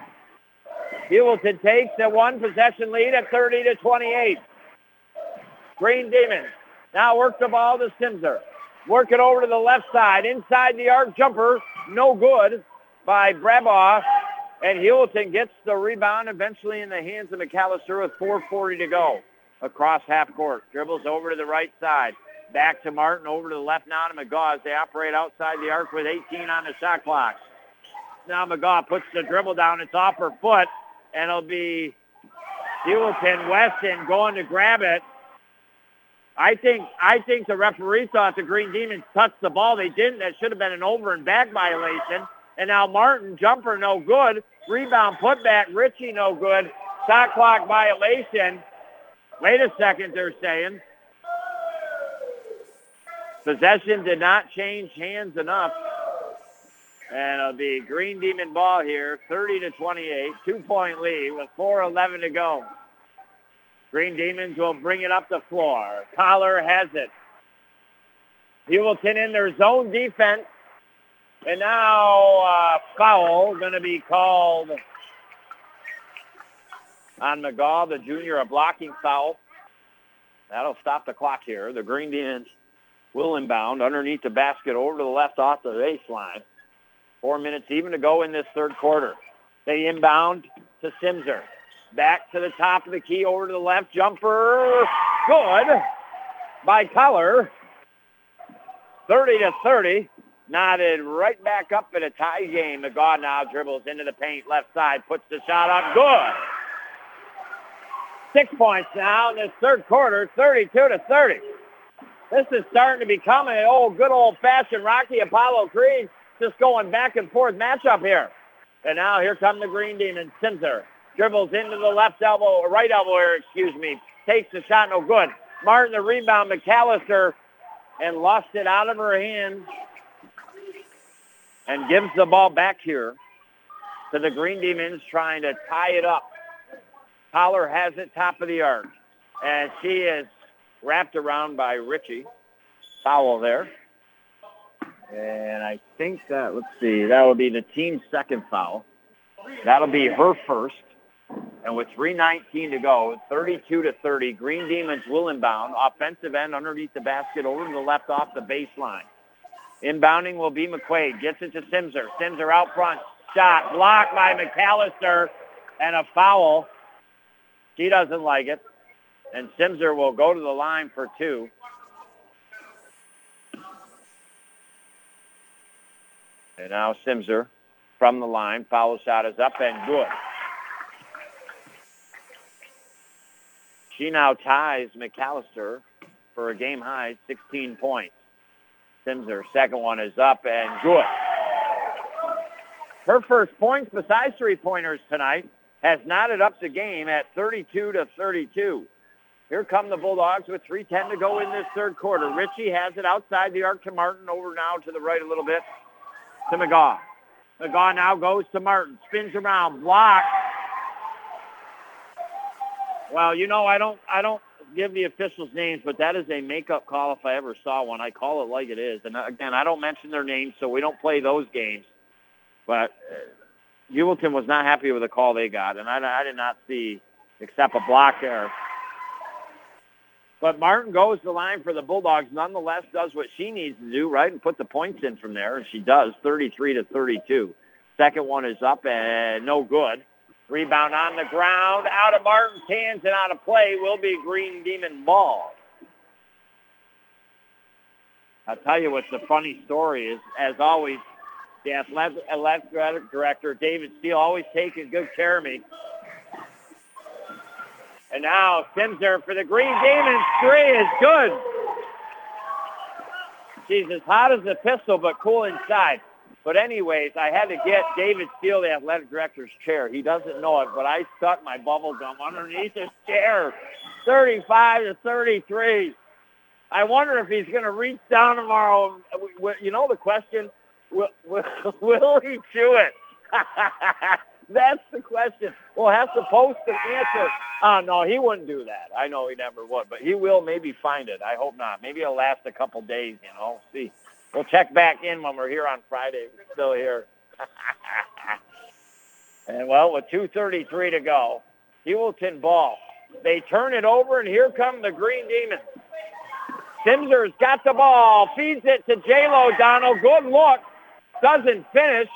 Heuvelton 1.11 1.61
takes 1.63 1.93
a 2.01 2.09
one 2.09 2.41
possession 2.41 2.93
lead 2.93 3.15
at 3.15 3.31
30 3.31 3.65
to 3.65 3.75
28. 3.77 4.39
Green 5.77 6.11
Demons 6.11 6.49
now 6.95 7.17
work 7.17 7.39
the 7.39 7.49
ball 7.49 7.79
to 7.79 7.93
Simser. 8.01 8.41
Work 8.89 9.13
it 9.13 9.21
over 9.21 9.43
to 9.43 9.47
the 9.47 9.57
left 9.57 9.87
side. 9.93 10.25
Inside 10.27 10.77
the 10.77 10.89
arc 10.89 11.17
jumper. 11.17 11.61
No 11.91 12.14
good 12.14 12.64
by 13.05 13.32
Brabaugh. 13.32 14.03
And 14.62 14.78
Heuvelton 14.78 15.32
gets 15.32 15.51
the 15.64 15.74
rebound 15.74 16.28
eventually 16.28 16.82
in 16.82 16.91
the 16.91 17.03
hands 17.03 17.32
of 17.32 17.41
McAllister 17.41 18.03
with 18.03 18.12
4.40 18.20 18.78
to 18.78 18.86
go. 18.86 19.20
Across 19.62 20.03
half 20.07 20.34
court. 20.34 20.62
Dribbles 20.72 21.03
over 21.07 21.30
to 21.30 21.36
the 21.36 21.45
right 21.45 21.72
side. 21.80 22.14
Back 22.53 22.82
to 22.84 22.91
Martin. 22.91 23.26
Over 23.26 23.51
to 23.51 23.57
the 23.57 23.61
left 23.61 23.86
now 23.86 24.07
to 24.09 24.14
McGaw 24.14 24.62
they 24.62 24.72
operate 24.72 25.14
outside 25.14 25.57
the 25.62 25.70
arc 25.70 25.93
with 25.93 26.07
18 26.07 26.49
on 26.49 26.64
the 26.64 26.72
shot 26.80 27.05
clock. 27.05 27.36
Now 28.28 28.47
McGaw 28.47 28.86
puts 28.86 29.05
the 29.14 29.22
dribble 29.22 29.55
down. 29.55 29.80
It's 29.80 29.95
off 29.95 30.16
her 30.16 30.30
foot. 30.41 30.68
And 31.14 31.30
it'll 31.30 31.43
be 31.43 31.95
Heuvelton 32.86 33.51
Weston 33.51 34.07
going 34.07 34.34
to 34.36 34.45
grab 34.45 34.80
it. 34.82 35.03
I 36.41 36.55
think 36.55 36.88
I 36.99 37.18
think 37.18 37.47
the 37.47 37.57
referee 37.57 38.09
thought 38.11 38.34
the 38.34 38.43
Green 38.43 38.72
Demons 38.72 39.05
touched 39.12 39.38
the 39.43 39.51
ball. 39.51 39.76
They 39.76 39.91
didn't. 39.91 40.20
That 40.20 40.32
should 40.41 40.51
have 40.51 40.59
been 40.59 40.72
an 40.72 40.82
over 40.82 41.12
and 41.12 41.22
back 41.22 41.53
violation. 41.53 42.26
And 42.57 42.68
now 42.68 42.86
Martin, 42.86 43.36
jumper 43.36 43.76
no 43.76 44.01
good. 44.01 44.43
Rebound 44.66 45.18
put 45.20 45.45
back. 45.45 45.68
Ritchie 45.70 46.12
no 46.12 46.34
good. 46.34 46.70
Shot 47.07 47.34
clock 47.34 47.68
violation. 47.68 48.62
Wait 49.43 49.61
a 49.61 49.70
second, 49.78 50.14
they're 50.14 50.32
saying. 50.41 50.80
Possession 53.45 54.03
did 54.05 54.18
not 54.18 54.51
change 54.57 54.93
hands 54.93 55.36
enough. 55.36 55.72
And 57.12 57.41
it'll 57.41 57.53
be 57.53 57.80
Green 57.86 58.18
Demon 58.18 58.55
ball 58.55 58.82
here, 58.82 59.18
30 59.28 59.61
to 59.61 59.70
28, 59.72 60.30
two-point 60.47 61.03
lead 61.03 61.32
with 61.32 61.51
4.11 61.59 62.20
to 62.22 62.30
go. 62.30 62.64
Green 63.91 64.16
Demons 64.16 64.57
will 64.57 64.74
bring 64.74 65.03
it 65.03 65.11
up 65.11 65.28
the 65.28 65.41
floor. 65.49 66.05
Collar 66.14 66.61
has 66.61 66.88
it. 66.95 67.11
Heuvelton 68.68 69.16
in 69.16 69.32
their 69.32 69.57
zone 69.57 69.91
defense. 69.91 70.43
And 71.47 71.59
now 71.59 72.43
uh, 72.43 72.78
foul 72.97 73.57
going 73.59 73.72
to 73.72 73.80
be 73.80 74.03
called 74.07 74.70
on 77.20 77.41
McGaw, 77.41 77.88
the 77.88 77.99
junior, 77.99 78.38
a 78.38 78.45
blocking 78.45 78.93
foul. 79.03 79.38
That'll 80.51 80.76
stop 80.80 81.07
the 81.07 81.14
clock 81.14 81.41
here. 81.45 81.72
The 81.72 81.82
Green 81.82 82.11
Demons 82.11 82.47
will 83.14 83.36
inbound 83.36 83.82
underneath 83.82 84.22
the 84.22 84.30
basket 84.30 84.76
over 84.76 84.99
to 84.99 85.05
the 85.05 85.11
left 85.11 85.38
off 85.38 85.62
the 85.62 85.70
baseline. 85.70 86.43
Four 87.20 87.38
minutes 87.38 87.66
even 87.70 87.93
to 87.93 87.99
go 87.99 88.22
in 88.22 88.32
this 88.32 88.47
third 88.55 88.76
quarter. 88.76 89.14
They 89.66 89.86
inbound 89.86 90.47
to 90.82 90.93
Simser. 91.03 91.43
Back 91.95 92.30
to 92.32 92.41
the 92.41 92.51
top 92.57 92.86
of 92.86 92.93
the 92.93 93.01
key, 93.01 93.24
over 93.24 93.47
to 93.47 93.53
the 93.53 93.59
left. 93.59 93.93
Jumper, 93.93 94.86
good 95.26 95.66
by 96.64 96.84
Collar. 96.84 97.51
30 99.09 99.38
to 99.38 99.51
30. 99.64 100.09
Knotted 100.49 101.01
right 101.01 101.43
back 101.45 101.72
up 101.72 101.95
in 101.95 102.03
a 102.03 102.11
tie 102.11 102.45
game. 102.47 102.82
McGaw 102.82 103.20
now 103.20 103.45
dribbles 103.45 103.82
into 103.86 104.05
the 104.05 104.12
paint, 104.12 104.45
left 104.49 104.72
side, 104.74 105.03
puts 105.09 105.22
the 105.30 105.38
shot 105.47 105.70
up, 105.70 105.95
good. 105.95 106.32
Six 108.32 108.55
points 108.57 108.88
now 108.95 109.30
in 109.30 109.36
this 109.36 109.51
third 109.61 109.86
quarter, 109.86 110.30
32 110.36 110.70
to 110.72 111.03
30. 111.09 111.34
This 112.30 112.47
is 112.53 112.64
starting 112.70 113.01
to 113.01 113.07
become 113.07 113.49
an 113.49 113.64
old, 113.64 113.97
good 113.97 114.12
old-fashioned 114.12 114.84
Rocky 114.84 115.18
Apollo 115.18 115.68
Creed, 115.68 116.09
just 116.41 116.57
going 116.59 116.91
back 116.91 117.16
and 117.16 117.30
forth 117.30 117.57
matchup 117.57 118.01
here. 118.01 118.30
And 118.84 118.97
now 118.97 119.20
here 119.20 119.34
come 119.34 119.59
the 119.59 119.66
Green 119.66 119.99
Demons. 119.99 120.30
Simser 120.43 120.82
dribbles 121.21 121.53
into 121.53 121.77
the 121.77 121.89
left 121.89 122.23
elbow, 122.23 122.66
right 122.66 122.91
elbow 122.91 123.11
here, 123.11 123.35
excuse 123.35 123.75
me. 123.75 124.01
Takes 124.25 124.51
the 124.53 124.62
shot, 124.62 124.89
no 124.89 125.03
good. 125.03 125.29
Martin 125.62 125.93
the 125.93 126.01
rebound, 126.01 126.51
McAllister, 126.51 127.35
and 128.03 128.16
lost 128.16 128.49
it 128.55 128.66
out 128.66 128.89
of 128.89 128.97
her 128.97 129.21
hands 129.21 129.62
and 131.68 131.91
gives 131.91 132.07
the 132.16 132.25
ball 132.25 132.49
back 132.49 132.79
here 132.83 133.14
to 134.12 134.18
the 134.18 134.31
Green 134.31 134.62
Demons 134.62 135.03
trying 135.11 135.43
to 135.43 135.53
tie 135.68 135.91
it 135.91 136.07
up. 136.07 136.31
Holler 137.35 137.68
has 137.68 137.93
it 137.99 138.14
top 138.14 138.41
of 138.41 138.49
the 138.49 138.62
arc. 138.62 138.87
And 139.45 139.71
she 139.83 139.99
is 139.99 140.27
wrapped 140.83 141.16
around 141.16 141.55
by 141.59 141.75
Richie. 141.75 142.25
Foul 143.05 143.41
there. 143.41 143.68
And 145.12 145.62
I 145.62 145.81
think 145.99 146.23
that, 146.31 146.55
let's 146.55 146.66
see, 146.81 147.05
that 147.05 147.21
will 147.25 147.35
be 147.35 147.51
the 147.51 147.61
team's 147.61 148.01
second 148.11 148.43
foul. 148.51 148.87
That'll 149.66 149.87
be 149.87 150.09
her 150.09 150.33
first. 150.47 150.77
And 151.65 151.77
with 151.77 151.89
3.19 151.97 152.71
to 152.71 152.79
go, 152.79 153.21
32 153.29 153.83
to 153.83 153.93
30, 154.03 154.33
Green 154.33 154.69
Demons 154.69 155.03
will 155.09 155.29
inbound. 155.29 155.75
Offensive 155.79 156.35
end 156.35 156.55
underneath 156.55 156.93
the 156.95 157.01
basket 157.01 157.45
over 157.45 157.67
to 157.67 157.73
the 157.73 157.79
left 157.79 158.09
off 158.09 158.29
the 158.35 158.41
baseline. 158.41 159.03
Inbounding 159.83 160.37
will 160.37 160.51
be 160.51 160.67
McQuaid. 160.67 161.21
Gets 161.21 161.39
it 161.43 161.53
to 161.53 161.63
Simser. 161.63 162.07
Simser 162.21 162.53
out 162.53 162.75
front. 162.75 163.01
Shot 163.35 163.73
blocked 163.75 164.15
by 164.15 164.35
McAllister 164.35 165.29
and 165.81 165.97
a 165.97 166.05
foul. 166.15 166.67
She 167.77 167.89
doesn't 167.89 168.23
like 168.23 168.47
it. 168.47 168.61
And 169.35 169.49
Simser 169.59 169.95
will 169.95 170.13
go 170.13 170.35
to 170.35 170.41
the 170.41 170.47
line 170.47 170.91
for 170.95 171.09
two. 171.19 171.49
And 176.59 176.71
now 176.71 176.95
Simser 177.07 177.47
from 177.99 178.21
the 178.21 178.27
line. 178.27 178.67
Foul 178.69 178.99
shot 179.05 179.25
is 179.27 179.39
up 179.39 179.53
and 179.61 179.87
good. 179.87 180.07
She 184.01 184.09
now 184.09 184.33
ties 184.33 184.89
McAllister 184.97 185.83
for 186.35 186.49
a 186.49 186.57
game 186.57 186.81
high 186.81 187.19
16 187.27 187.77
points. 187.77 188.15
Simser, 189.07 189.43
second 189.53 189.79
one 189.79 190.01
is 190.01 190.17
up 190.17 190.41
and 190.47 190.71
good. 190.83 191.05
Her 193.05 193.21
first 193.29 193.53
points 193.61 193.91
besides 193.93 194.35
three-pointers 194.39 195.01
tonight 195.11 195.47
has 195.83 195.99
knotted 196.07 196.41
up 196.41 196.59
the 196.63 196.71
game 196.71 197.11
at 197.11 197.27
32 197.35 197.93
to 197.93 198.09
32. 198.17 198.87
Here 199.51 199.65
come 199.65 199.91
the 199.91 199.99
Bulldogs 199.99 200.49
with 200.49 200.63
3.10 200.71 201.11
to 201.11 201.17
go 201.19 201.41
in 201.41 201.51
this 201.51 201.67
third 201.75 201.97
quarter. 201.97 202.33
Ritchie 202.35 202.71
has 202.71 202.95
it 202.97 203.05
outside 203.05 203.53
the 203.53 203.65
arc 203.65 203.85
to 203.85 203.93
Martin, 203.93 204.31
over 204.31 204.55
now 204.55 204.77
to 204.83 204.93
the 204.93 205.01
right 205.01 205.21
a 205.21 205.29
little 205.29 205.45
bit 205.45 205.61
to 206.51 206.57
McGaw. 206.57 206.97
McGaw 207.61 207.95
now 207.95 208.17
goes 208.17 208.45
to 208.53 208.61
Martin, 208.61 208.99
spins 209.09 209.35
around, 209.35 209.83
block. 209.83 210.23
Well, 213.13 213.35
you 213.35 213.47
know, 213.47 213.67
I 213.67 213.79
don't, 213.79 213.99
I 214.13 214.23
don't 214.23 214.43
give 214.75 214.95
the 214.95 215.05
officials 215.05 215.51
names, 215.55 215.83
but 215.85 215.99
that 215.99 216.17
is 216.17 216.27
a 216.31 216.41
makeup 216.41 216.87
call 216.87 217.13
if 217.13 217.25
I 217.25 217.37
ever 217.37 217.57
saw 217.65 217.83
one. 217.83 218.01
I 218.01 218.11
call 218.11 218.43
it 218.43 218.49
like 218.49 218.69
it 218.69 218.79
is. 218.79 219.01
And 219.05 219.17
again, 219.17 219.55
I 219.55 219.65
don't 219.65 219.81
mention 219.81 220.11
their 220.11 220.25
names, 220.25 220.55
so 220.61 220.69
we 220.69 220.81
don't 220.81 221.01
play 221.01 221.21
those 221.21 221.47
games. 221.53 221.85
But 222.67 222.91
uh, 223.11 223.93
Heuvelton 223.93 224.33
was 224.33 224.45
not 224.47 224.65
happy 224.65 224.93
with 224.93 225.03
the 225.03 225.09
call 225.09 225.35
they 225.35 225.49
got, 225.49 225.77
and 225.77 225.89
I, 225.89 226.21
I 226.21 226.25
did 226.25 226.37
not 226.37 226.57
see 226.69 227.01
except 227.41 227.75
a 227.75 227.81
block 227.87 228.17
there. 228.21 228.51
But 230.41 230.59
Martin 230.59 230.93
goes 230.93 231.19
the 231.23 231.33
line 231.33 231.63
for 231.63 231.75
the 231.75 231.83
Bulldogs, 231.83 232.29
nonetheless 232.33 232.85
does 232.93 233.11
what 233.15 233.27
she 233.37 233.51
needs 233.51 233.79
to 233.79 233.91
do, 233.91 234.09
right, 234.09 234.33
and 234.33 234.41
put 234.41 234.57
the 234.57 234.65
points 234.65 235.01
in 235.03 235.17
from 235.19 235.35
there, 235.35 235.59
and 235.59 235.67
she 235.71 235.81
does, 235.81 236.13
33 236.23 236.75
to 236.75 236.85
32. 236.85 237.55
Second 237.99 238.27
one 238.27 238.47
is 238.47 238.57
up 238.65 238.87
and 238.87 239.45
no 239.45 239.63
good. 239.63 240.03
Rebound 240.51 240.95
on 240.95 241.15
the 241.15 241.25
ground, 241.31 241.87
out 241.91 242.13
of 242.13 242.25
Martin's 242.25 242.65
hands 242.69 243.03
and 243.05 243.15
out 243.15 243.31
of 243.31 243.43
play 243.45 243.77
will 243.81 243.97
be 243.97 244.19
Green 244.25 244.65
Demon 244.65 245.05
ball. 245.05 245.55
I'll 248.49 248.57
tell 248.57 248.81
you 248.81 248.91
what 248.91 249.05
the 249.13 249.21
funny 249.29 249.63
story 249.67 250.09
is. 250.09 250.21
As 250.37 250.57
always, 250.59 250.99
the 251.65 251.75
athletic, 251.75 252.73
director, 253.13 253.55
David 253.55 253.93
Steele, 254.01 254.17
always 254.17 254.45
taking 254.53 254.91
good 254.91 255.09
care 255.15 255.39
of 255.39 255.45
me. 255.45 255.61
And 258.13 258.23
now 258.25 258.67
Simser 258.77 259.25
for 259.25 259.35
the 259.35 259.45
Green 259.45 259.73
Demons. 259.85 260.25
Three 260.43 260.79
is 260.79 260.89
good. 260.99 261.41
She's 263.69 263.87
as 263.95 264.03
hot 264.03 264.33
as 264.33 264.45
a 264.47 264.57
pistol, 264.57 264.99
but 264.99 265.21
cool 265.21 265.45
inside. 265.45 266.01
But 266.45 266.57
anyways, 266.57 267.12
I 267.20 267.30
had 267.30 267.47
to 267.47 267.57
get 267.66 267.82
David 267.97 268.28
Steele, 268.38 268.62
the 268.62 268.70
athletic 268.70 269.11
director's 269.11 269.51
chair. 269.64 269.88
He 269.88 270.01
doesn't 270.01 270.41
know 270.41 270.61
it, 270.62 270.68
but 270.74 270.86
I 270.86 271.05
stuck 271.18 271.45
my 271.45 271.59
bubble 271.59 271.95
gum 271.99 272.16
underneath 272.26 272.74
his 272.74 272.88
chair. 273.07 273.53
35 274.07 274.82
to 274.84 274.97
33. 275.03 275.95
I 276.72 276.84
wonder 276.84 277.18
if 277.18 277.28
he's 277.28 277.51
going 277.53 277.64
to 277.64 277.72
reach 277.72 277.99
down 278.11 278.36
tomorrow. 278.36 279.01
You 279.61 279.70
know 279.70 279.86
the 279.88 279.97
question, 279.97 280.51
will, 280.91 281.09
will, 281.26 281.43
will 281.80 282.20
he 282.20 282.38
chew 282.53 282.78
it? 282.78 282.93
That's 284.49 284.80
the 284.93 285.01
question. 285.01 285.55
We'll 285.76 285.91
have 285.91 286.12
to 286.14 286.22
post 286.30 286.59
an 286.66 286.74
answer. 286.93 287.28
Oh, 287.62 287.80
no, 287.84 288.05
he 288.05 288.18
wouldn't 288.18 288.49
do 288.49 288.64
that. 288.64 288.88
I 288.97 289.07
know 289.07 289.28
he 289.28 289.36
never 289.36 289.64
would, 289.64 289.88
but 289.88 290.01
he 290.01 290.14
will 290.14 290.41
maybe 290.41 290.74
find 290.82 291.09
it. 291.09 291.20
I 291.22 291.36
hope 291.36 291.57
not. 291.57 291.82
Maybe 291.82 292.01
it'll 292.01 292.16
last 292.16 292.41
a 292.47 292.53
couple 292.53 292.82
days, 292.82 293.16
you 293.22 293.28
know. 293.38 293.61
See. 293.72 293.93
We'll 294.35 294.45
check 294.45 294.72
back 294.72 295.03
in 295.03 295.22
when 295.22 295.37
we're 295.37 295.49
here 295.49 295.66
on 295.66 295.81
Friday. 295.89 296.26
We're 296.37 296.53
still 296.53 296.72
here. 296.72 297.07
and, 299.49 299.66
well, 299.66 299.93
with 299.93 300.05
2.33 300.12 300.91
to 300.93 301.01
go, 301.01 301.43
Heuvelton 301.87 302.41
ball. 302.41 302.78
They 303.24 303.41
turn 303.41 303.74
it 303.74 303.85
over, 303.85 304.20
and 304.20 304.28
here 304.28 304.51
come 304.51 304.83
the 304.83 304.93
Green 304.93 305.26
Demons. 305.26 305.62
Simser's 306.87 307.33
got 307.41 307.64
the 307.64 307.74
ball, 307.74 308.31
feeds 308.37 308.62
it 308.64 308.87
to 308.87 308.97
J-Lo 308.97 309.51
Donald. 309.59 310.01
Good 310.01 310.24
look. 310.24 310.61
Doesn't 311.22 311.66
finish. 311.72 312.09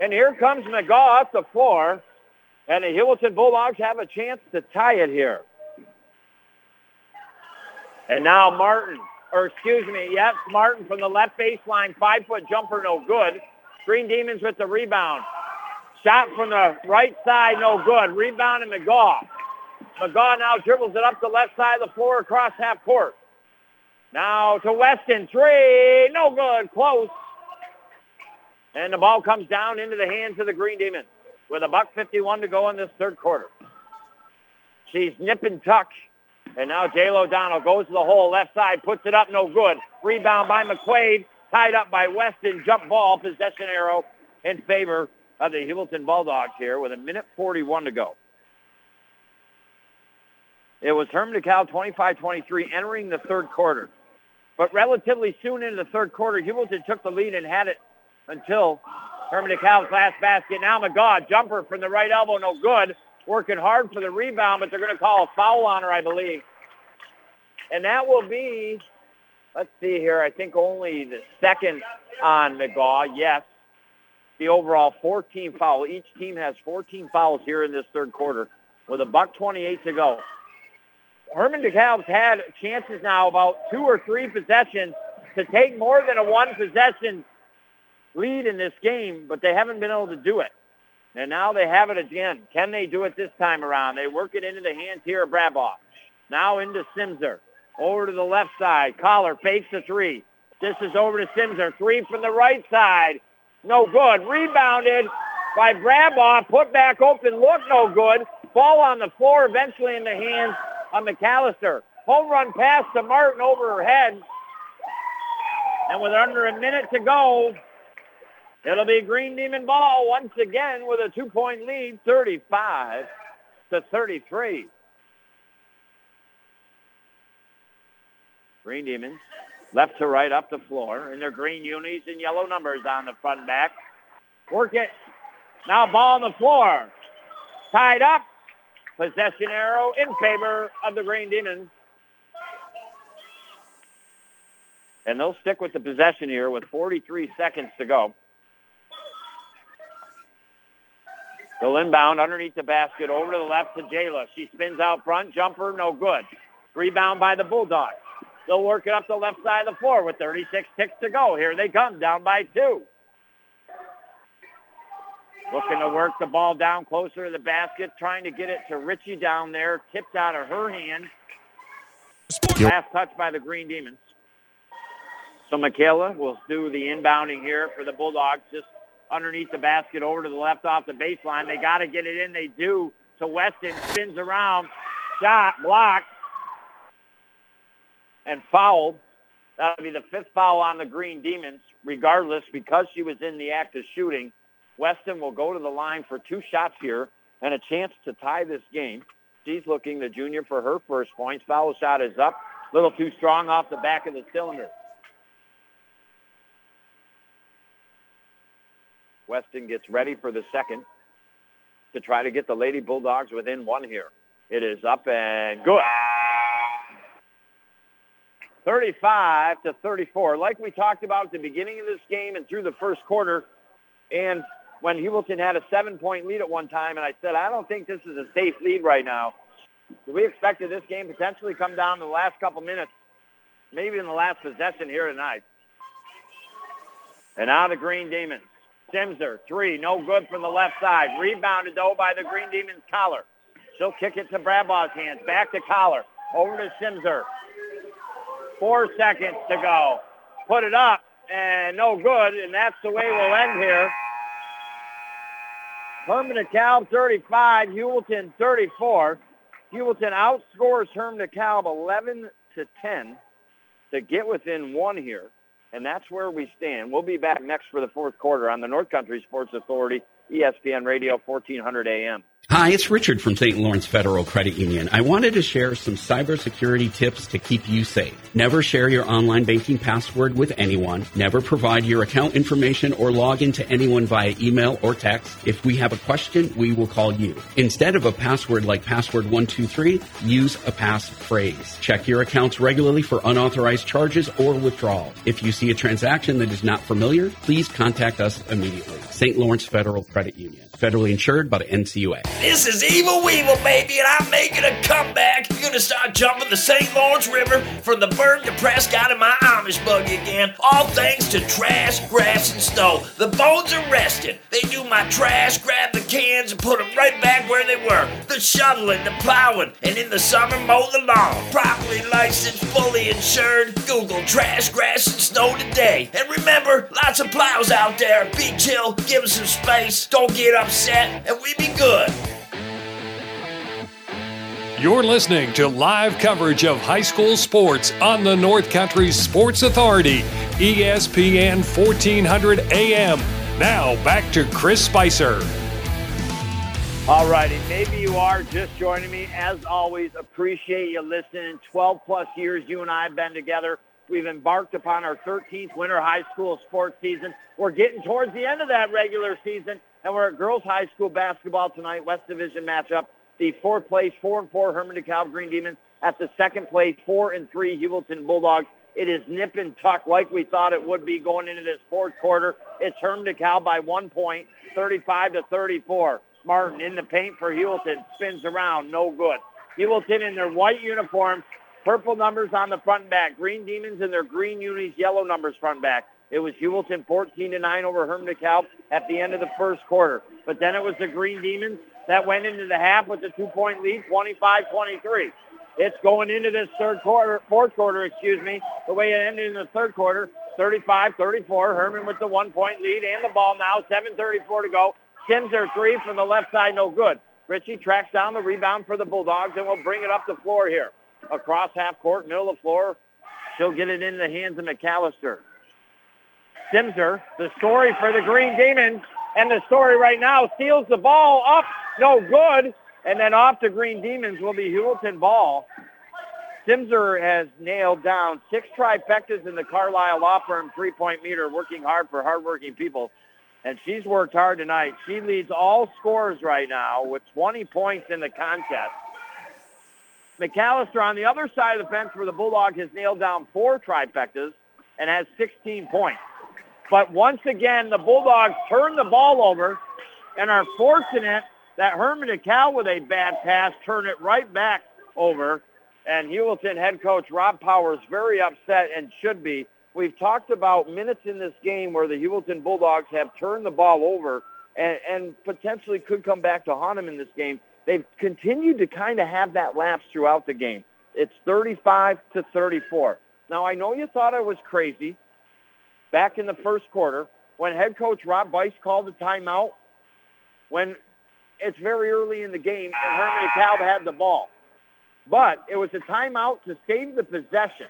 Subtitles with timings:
[0.00, 2.02] And here comes McGaw off the floor.
[2.68, 5.40] And the Heuvelton Bulldogs have a chance to tie it here.
[8.08, 8.98] And now Martin
[9.32, 13.40] or excuse me, yes, Martin from the left baseline, five-foot jumper, no good.
[13.86, 15.22] Green Demons with the rebound.
[16.04, 18.16] Shot from the right side, no good.
[18.16, 19.16] Rebound and McGaw.
[20.00, 23.14] McGaw now dribbles it up the left side of the floor across half court.
[24.12, 27.08] Now to Weston, three, no good, close.
[28.74, 31.06] And the ball comes down into the hands of the Green Demons
[31.48, 33.46] with a buck 51 to go in this third quarter.
[34.92, 35.88] She's nip and tuck
[36.56, 39.78] and now J-Lo Donald goes to the hole, left side, puts it up, no good.
[40.02, 42.62] Rebound by McQuaid, tied up by Weston.
[42.66, 44.04] Jump ball, possession arrow
[44.44, 45.08] in favor
[45.40, 48.16] of the Heuvelton Bulldogs here with a minute 41 to go.
[50.80, 53.88] It was Hermon DeKalb 25-23 entering the third quarter.
[54.58, 57.78] But relatively soon into the third quarter, Heuvelton took the lead and had it
[58.28, 58.80] until
[59.30, 60.60] Hermon DeKalb's last basket.
[60.60, 62.94] Now McGaw, jumper from the right elbow, no good
[63.26, 66.00] working hard for the rebound, but they're going to call a foul on her, I
[66.00, 66.42] believe.
[67.72, 68.78] And that will be,
[69.54, 71.82] let's see here, I think only the second
[72.22, 73.06] on McGaw.
[73.14, 73.42] Yes,
[74.38, 75.86] the overall 14 foul.
[75.86, 78.48] Each team has 14 fouls here in this third quarter
[78.88, 80.18] with a buck 28 to go.
[81.34, 84.94] Hermon DeKalb's had chances now about two or three possessions
[85.34, 87.24] to take more than a one possession
[88.14, 90.50] lead in this game, but they haven't been able to do it.
[91.14, 92.40] And now they have it again.
[92.52, 93.96] Can they do it this time around?
[93.96, 95.74] They work it into the hands here of Brabaugh.
[96.30, 97.38] Now into Simser.
[97.78, 98.96] Over to the left side.
[98.98, 100.24] Collar fakes the three.
[100.60, 101.76] This is over to Simser.
[101.76, 103.20] Three from the right side.
[103.64, 104.26] No good.
[104.26, 105.06] Rebounded
[105.56, 106.48] by Brabaugh.
[106.48, 107.40] Put back open.
[107.40, 108.26] Look no good.
[108.54, 110.54] Ball on the floor eventually in the hands
[110.92, 111.82] of McAllister.
[112.06, 114.20] Home run pass to Martin over her head.
[115.90, 117.54] And with under a minute to go,
[118.64, 123.06] it'll be Green Demon ball once again with a two-point lead, 35
[123.70, 124.66] to 33.
[128.64, 129.18] Green Demons,
[129.72, 133.12] left to right up the floor in their green unis and yellow numbers on the
[133.20, 133.72] front back.
[134.52, 134.90] Work it.
[135.66, 136.88] Now ball on the floor.
[137.72, 138.22] Tied up.
[138.96, 141.68] Possession arrow in favor of the Green Demons.
[145.06, 148.14] And they'll stick with the possession here with 43 seconds to go.
[151.62, 154.24] They'll inbound underneath the basket over to the left to Jayla.
[154.34, 155.32] She spins out front.
[155.32, 156.24] Jumper, no good.
[156.74, 157.94] Rebound by the Bulldogs.
[158.48, 161.36] They'll work it up the left side of the floor with 36 ticks to go.
[161.36, 162.82] Here they come, down by two.
[165.54, 168.78] Looking to work the ball down closer to the basket, trying to get it to
[168.78, 169.82] Richie down there.
[169.92, 171.04] Tipped out of her hand.
[172.58, 173.98] Last touch by the Green Demons.
[175.48, 178.66] So Michaela will do the inbounding here for the Bulldogs, just
[179.12, 181.46] underneath the basket over to the left off the baseline.
[181.46, 182.32] They got to get it in.
[182.32, 182.92] They do.
[183.18, 184.68] So Weston spins around.
[185.20, 186.06] Shot, blocked,
[188.26, 188.98] and fouled.
[189.58, 191.60] That'll be the fifth foul on the Green Demons.
[191.84, 194.32] Regardless, because she was in the act of shooting,
[194.78, 197.08] Weston will go to the line for two shots here
[197.42, 199.02] and a chance to tie this game.
[199.44, 201.44] She's looking, the junior, for her first points.
[201.46, 202.38] Foul shot is up.
[202.72, 204.68] Little too strong off the back of the cylinder.
[209.32, 210.84] Weston gets ready for the second
[211.94, 214.10] to try to get the Lady Bulldogs within one here.
[214.50, 215.80] It is up and good.
[218.66, 220.36] 35 to 34.
[220.36, 223.44] Like we talked about at the beginning of this game and through the first quarter,
[224.10, 224.44] and
[224.82, 227.86] when Heuvelton had a seven-point lead at one time, and I said, I don't think
[227.86, 229.32] this is a safe lead right now.
[230.06, 232.92] We expected this game potentially come down to the last couple minutes,
[233.72, 235.42] maybe in the last possession here tonight.
[237.38, 238.42] And now the Green Demons.
[238.92, 241.08] Simser, three, no good from the left side.
[241.20, 243.24] Rebounded, though, by the Green Demons collar.
[243.78, 245.20] She'll kick it to Brabaugh's hands.
[245.26, 246.02] Back to collar.
[246.36, 247.22] Over to Simser.
[248.58, 249.98] Four seconds to go.
[250.46, 251.00] Put it up,
[251.32, 253.90] and no good, and that's the way we'll end here.
[256.06, 259.18] Hermon DeKalb 35, Heuvelton 34.
[259.72, 263.16] Heuvelton outscores Hermon DeKalb 11 to 10
[263.92, 265.30] to get within one here.
[265.72, 266.92] And that's where we stand.
[266.92, 270.84] We'll be back next for the fourth quarter on the North Country Sports Authority, ESPN
[270.84, 272.22] Radio, 1400 AM.
[272.52, 273.56] Hi, it's Richard from St.
[273.56, 274.90] Lawrence Federal Credit Union.
[274.92, 278.14] I wanted to share some cybersecurity tips to keep you safe.
[278.34, 281.06] Never share your online banking password with anyone.
[281.14, 285.34] Never provide your account information or log into anyone via email or text.
[285.46, 287.40] If we have a question, we will call you.
[287.56, 291.80] Instead of a password like password123, use a passphrase.
[291.80, 295.14] Check your accounts regularly for unauthorized charges or withdrawal.
[295.24, 299.00] If you see a transaction that is not familiar, please contact us immediately.
[299.10, 299.38] St.
[299.38, 300.68] Lawrence Federal Credit Union.
[300.76, 302.41] Federally insured by the NCUA.
[302.42, 305.48] This is Evil Weevil, baby, and I'm making a comeback.
[305.48, 306.92] You're gonna start jumping the St.
[306.92, 310.52] Lawrence River from the Berg to Prescott in my Amish buggy again.
[310.58, 313.06] All thanks to trash, grass, and snow.
[313.16, 314.40] The bones are rested.
[314.50, 318.10] They do my trash, grab the cans, and put them right back where they were.
[318.26, 321.48] The shoveling, the plowing, and in the summer mow the lawn.
[321.52, 323.76] Properly licensed, fully insured.
[323.86, 326.10] Google trash, grass, and snow today.
[326.12, 328.24] And remember, lots of plows out there.
[328.36, 330.06] Be chill, give them some space.
[330.06, 332.12] Don't get upset, and we be good.
[334.82, 340.22] You're listening to live coverage of high school sports on the North Country Sports Authority,
[340.58, 343.20] ESPN 1400 AM.
[343.60, 345.40] Now back to Chris Spicer.
[347.06, 349.28] All righty, maybe you are just joining me.
[349.32, 351.60] As always, appreciate you listening.
[351.70, 353.78] 12 plus years you and I have been together.
[354.10, 357.32] We've embarked upon our 13th winter high school sports season.
[357.56, 361.08] We're getting towards the end of that regular season, and we're at girls high school
[361.08, 363.06] basketball tonight, West Division matchup.
[363.38, 367.32] The fourth place, four and four Hermon DeKalb Green Demons at the second place, four
[367.32, 368.66] and three Heuvelton Bulldogs.
[368.94, 372.12] It is nip and tuck like we thought it would be going into this fourth
[372.20, 372.56] quarter.
[372.80, 376.20] It's Hermon DeKalb by one point, 35 to 34.
[376.44, 379.38] Martin in the paint for Heuvelton, spins around, no good.
[379.78, 381.44] Heuvelton in their white uniforms,
[381.84, 383.36] purple numbers on the front and back.
[383.36, 386.04] Green Demons in their green unis, yellow numbers front and back.
[386.30, 389.82] It was Heuvelton 14 to 9 over Hermon DeKalb at the end of the first
[389.88, 390.22] quarter.
[390.46, 393.82] But then it was the Green Demons that went into the half with the two-point
[393.82, 395.32] lead, 25-23.
[395.78, 399.54] It's going into this third quarter, fourth quarter, excuse me, the way it ended in
[399.54, 401.48] the third quarter, 35-34.
[401.48, 404.94] Hermon with the one-point lead and the ball now, 7.34 to go.
[405.28, 407.20] Simser three from the left side, no good.
[407.48, 410.68] Richie tracks down the rebound for the Bulldogs and will bring it up the floor
[410.68, 410.90] here.
[411.30, 412.96] Across half court, middle of the floor.
[413.56, 415.38] She'll get it into the hands of McAllister.
[416.72, 419.02] Simser, the story for the Green Demons,
[419.36, 421.64] and the story right now steals the ball up,
[421.98, 422.74] no good,
[423.04, 425.66] and then off to Green Demons will be Heuvelton ball.
[426.66, 432.08] Simser has nailed down six trifectas in the Carlisle Law Firm three-point meter, working hard
[432.08, 433.10] for hardworking people.
[433.64, 434.94] And she's worked hard tonight.
[435.06, 438.92] She leads all scores right now with 20 points in the contest.
[440.40, 443.78] McAllister on the other side of the fence for the Bulldog has nailed down four
[443.78, 444.52] trifectas
[444.98, 446.20] and has 16 points.
[446.90, 449.78] But once again, the Bulldogs turn the ball over
[450.36, 451.44] and are fortunate
[451.76, 454.82] that Hermon DeKalb with a bad pass turned it right back
[455.16, 455.62] over.
[456.06, 459.66] And Heuvelton head coach Rob Powers very upset and should be.
[459.94, 464.04] We've talked about minutes in this game where the Heuvelton Bulldogs have turned the ball
[464.04, 464.42] over
[464.76, 467.60] and, and potentially could come back to haunt them in this game.
[467.86, 470.84] They've continued to kind of have that lapse throughout the game.
[471.14, 473.18] It's 35 to 34.
[473.50, 475.16] Now, I know you thought I was crazy
[476.10, 477.26] back in the first quarter
[477.58, 479.70] when head coach Rob Bice called the timeout
[480.70, 480.96] when
[481.62, 484.48] it's very early in the game and Hermon DeKalb had the ball.
[485.30, 487.86] But it was a timeout to save the possession.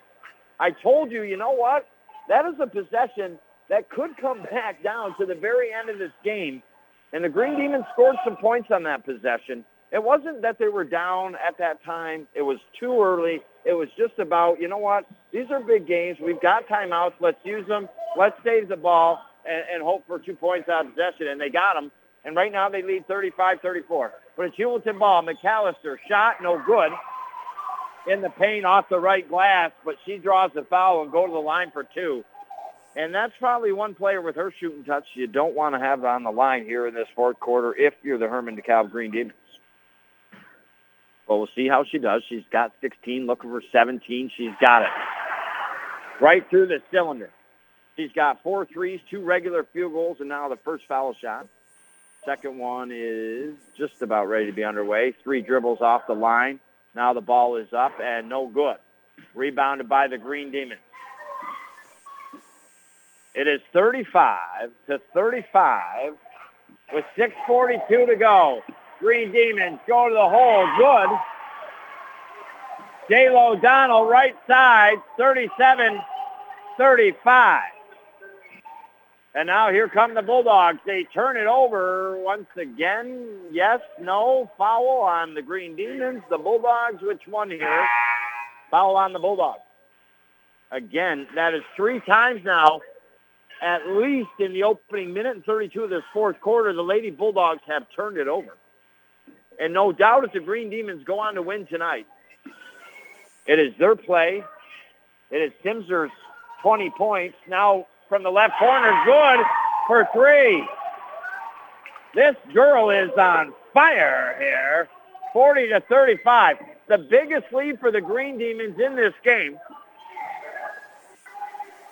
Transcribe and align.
I 0.61 0.70
told 0.82 1.11
you, 1.11 1.23
you 1.23 1.36
know 1.36 1.53
what? 1.53 1.86
That 2.28 2.44
is 2.47 2.55
a 2.61 2.66
possession 2.66 3.39
that 3.69 3.89
could 3.90 4.11
come 4.20 4.43
back 4.51 4.82
down 4.82 5.16
to 5.19 5.27
the 5.27 5.35
very 5.35 5.73
end 5.73 5.89
of 5.89 5.99
this 5.99 6.12
game. 6.24 6.62
And 7.12 7.24
the 7.24 7.28
Green 7.28 7.57
Demons 7.57 7.85
scored 7.93 8.16
some 8.24 8.36
points 8.36 8.69
on 8.70 8.82
that 8.85 9.05
possession. 9.05 9.65
It 9.93 10.03
wasn't 10.03 10.40
that 10.43 10.59
they 10.59 10.69
were 10.69 10.85
down 10.85 11.35
at 11.36 11.59
that 11.59 11.85
time. 11.85 12.27
It 12.35 12.43
was 12.43 12.59
too 12.81 13.03
early. 13.03 13.40
It 13.65 13.74
was 13.74 13.89
just 13.99 14.19
about, 14.19 14.61
you 14.61 14.69
know 14.69 14.78
what? 14.78 15.05
These 15.32 15.47
are 15.51 15.61
big 15.61 15.86
games. 15.86 16.19
We've 16.23 16.40
got 16.40 16.66
timeouts. 16.66 17.12
Let's 17.20 17.39
use 17.44 17.66
them. 17.69 17.89
Let's 18.19 18.36
save 18.43 18.69
the 18.69 18.77
ball 18.77 19.20
and, 19.47 19.62
and 19.73 19.82
hope 19.82 20.07
for 20.07 20.19
two 20.19 20.35
points 20.35 20.69
out 20.69 20.86
of 20.86 20.93
possession. 20.94 21.28
And 21.28 21.40
they 21.40 21.51
got 21.51 21.74
them. 21.74 21.93
And 22.24 22.36
right 22.36 22.53
now 22.53 22.69
they 22.69 22.82
lead 22.82 23.07
35-34. 23.09 24.11
But 24.36 24.47
it's 24.47 24.57
Heuvelton 24.57 24.99
ball. 24.99 25.23
McAllister 25.23 25.97
shot, 26.09 26.36
no 26.43 26.62
good. 26.65 26.93
In 28.12 28.20
the 28.20 28.31
paint 28.31 28.65
off 28.65 28.89
the 28.89 28.99
right 28.99 29.28
glass, 29.28 29.70
but 29.85 29.97
she 30.05 30.19
draws 30.19 30.51
the 30.55 30.65
foul 30.65 31.03
and 31.03 31.12
go 31.12 31.27
to 31.27 31.32
the 31.32 31.39
line 31.39 31.70
for 31.73 31.85
two. 31.94 32.24
And 32.94 33.15
that's 33.15 33.32
probably 33.39 33.73
one 33.73 33.94
player 33.94 34.20
with 34.20 34.36
her 34.36 34.53
shooting 34.59 34.85
touch 34.85 35.05
you 35.15 35.27
don't 35.27 35.55
want 35.55 35.74
to 35.74 35.78
have 35.78 36.05
on 36.05 36.24
the 36.24 36.31
line 36.31 36.65
here 36.65 36.86
in 36.86 36.94
this 36.94 37.07
fourth 37.15 37.40
quarter 37.40 37.74
if 37.74 37.94
you're 38.03 38.19
the 38.19 38.28
Hermon 38.28 38.57
DeKalb 38.57 38.90
Green 38.90 39.11
Demons. 39.11 39.35
But 41.27 41.39
we'll 41.39 41.49
see 41.55 41.69
how 41.69 41.85
she 41.85 41.99
does. 41.99 42.23
She's 42.28 42.44
got 42.51 42.73
16, 42.81 43.27
looking 43.27 43.51
for 43.51 43.62
17. 43.73 44.31
She's 44.36 44.51
got 44.61 44.82
it. 44.82 44.89
Right 46.20 46.44
through 46.51 46.66
the 46.66 46.82
cylinder. 46.93 47.31
She's 47.97 48.12
got 48.12 48.43
four 48.43 48.66
threes, 48.66 49.01
two 49.11 49.23
regular 49.23 49.65
field 49.73 49.93
goals, 49.93 50.19
and 50.20 50.28
now 50.28 50.49
the 50.49 50.59
first 50.65 50.85
foul 50.89 51.15
shot. 51.20 51.47
Second 52.24 52.59
one 52.59 52.93
is 52.93 53.55
just 53.77 54.01
about 54.01 54.28
ready 54.28 54.47
to 54.47 54.53
be 54.53 54.62
underway. 54.62 55.12
Three 55.24 55.43
dribbles 55.43 55.81
off 55.81 56.07
the 56.07 56.15
line. 56.15 56.61
Now 56.94 57.15
the 57.15 57.20
ball 57.20 57.57
is 57.57 57.73
up 57.73 57.99
and 58.01 58.28
no 58.28 58.47
good. 58.47 58.77
Rebounded 59.35 59.89
by 59.89 60.07
the 60.07 60.19
Green 60.19 60.53
Demons. 60.53 60.81
It 63.35 63.49
is 63.49 63.61
35 63.73 64.70
to 64.86 65.01
35 65.12 66.15
with 66.93 67.05
6.42 67.16 68.07
to 68.07 68.15
go. 68.16 68.62
Green 69.01 69.32
Demons 69.32 69.81
go 69.89 70.09
to 70.09 70.15
the 70.15 70.28
hole. 70.28 70.69
Good. 70.78 71.09
J-Lo 73.09 73.55
O'Donnell, 73.55 74.07
right 74.07 74.36
side, 74.47 74.99
37-35. 75.19 77.62
And 79.34 79.46
now 79.46 79.70
here 79.70 79.88
come 79.88 80.14
the 80.14 80.22
Bulldogs. 80.22 80.78
They 80.84 81.04
turn 81.04 81.38
it 81.38 81.46
over 81.46 82.18
once 82.18 82.48
again. 82.56 83.26
Yes, 83.50 83.80
no, 83.98 84.50
foul 84.59 85.00
on 85.02 85.34
the 85.34 85.40
Green 85.40 85.74
Demons. 85.74 86.22
The 86.28 86.36
Bulldogs, 86.36 87.00
which 87.00 87.22
one 87.26 87.50
here? 87.50 87.86
Foul 88.70 88.96
on 88.96 89.14
the 89.14 89.18
Bulldogs. 89.18 89.62
Again, 90.70 91.26
that 91.34 91.54
is 91.54 91.62
three 91.76 92.00
times 92.00 92.42
now, 92.44 92.80
at 93.62 93.86
least 93.86 94.30
in 94.38 94.52
the 94.52 94.64
opening 94.64 95.14
minute 95.14 95.36
and 95.36 95.44
32 95.44 95.84
of 95.84 95.90
this 95.90 96.02
fourth 96.12 96.40
quarter, 96.40 96.72
the 96.72 96.82
Lady 96.82 97.10
Bulldogs 97.10 97.62
have 97.66 97.86
turned 97.94 98.18
it 98.18 98.28
over. 98.28 98.56
And 99.59 99.72
no 99.72 99.92
doubt 99.92 100.24
if 100.24 100.32
the 100.32 100.40
Green 100.40 100.68
Demons 100.68 101.04
go 101.04 101.20
on 101.20 101.34
to 101.34 101.42
win 101.42 101.66
tonight, 101.66 102.06
it 103.46 103.59
is 103.59 103.72
their 103.78 103.96
play. 103.96 104.44
It 105.30 105.36
is 105.36 105.52
Simser's 105.64 106.10
20 106.62 106.90
points. 106.90 107.36
Now 107.48 107.86
from 108.12 108.22
the 108.22 108.30
left 108.30 108.52
corner, 108.59 108.93
good 109.06 109.40
for 109.86 110.06
three. 110.12 110.68
This 112.14 112.36
girl 112.52 112.90
is 112.90 113.10
on 113.16 113.55
fire 113.72 114.36
here. 114.39 114.86
40 115.32 115.68
to 115.68 115.80
35. 115.80 116.59
The 116.89 116.98
biggest 116.98 117.51
lead 117.55 117.80
for 117.80 117.90
the 117.90 118.02
Green 118.02 118.36
Demons 118.36 118.78
in 118.78 118.97
this 118.97 119.14
game. 119.24 119.59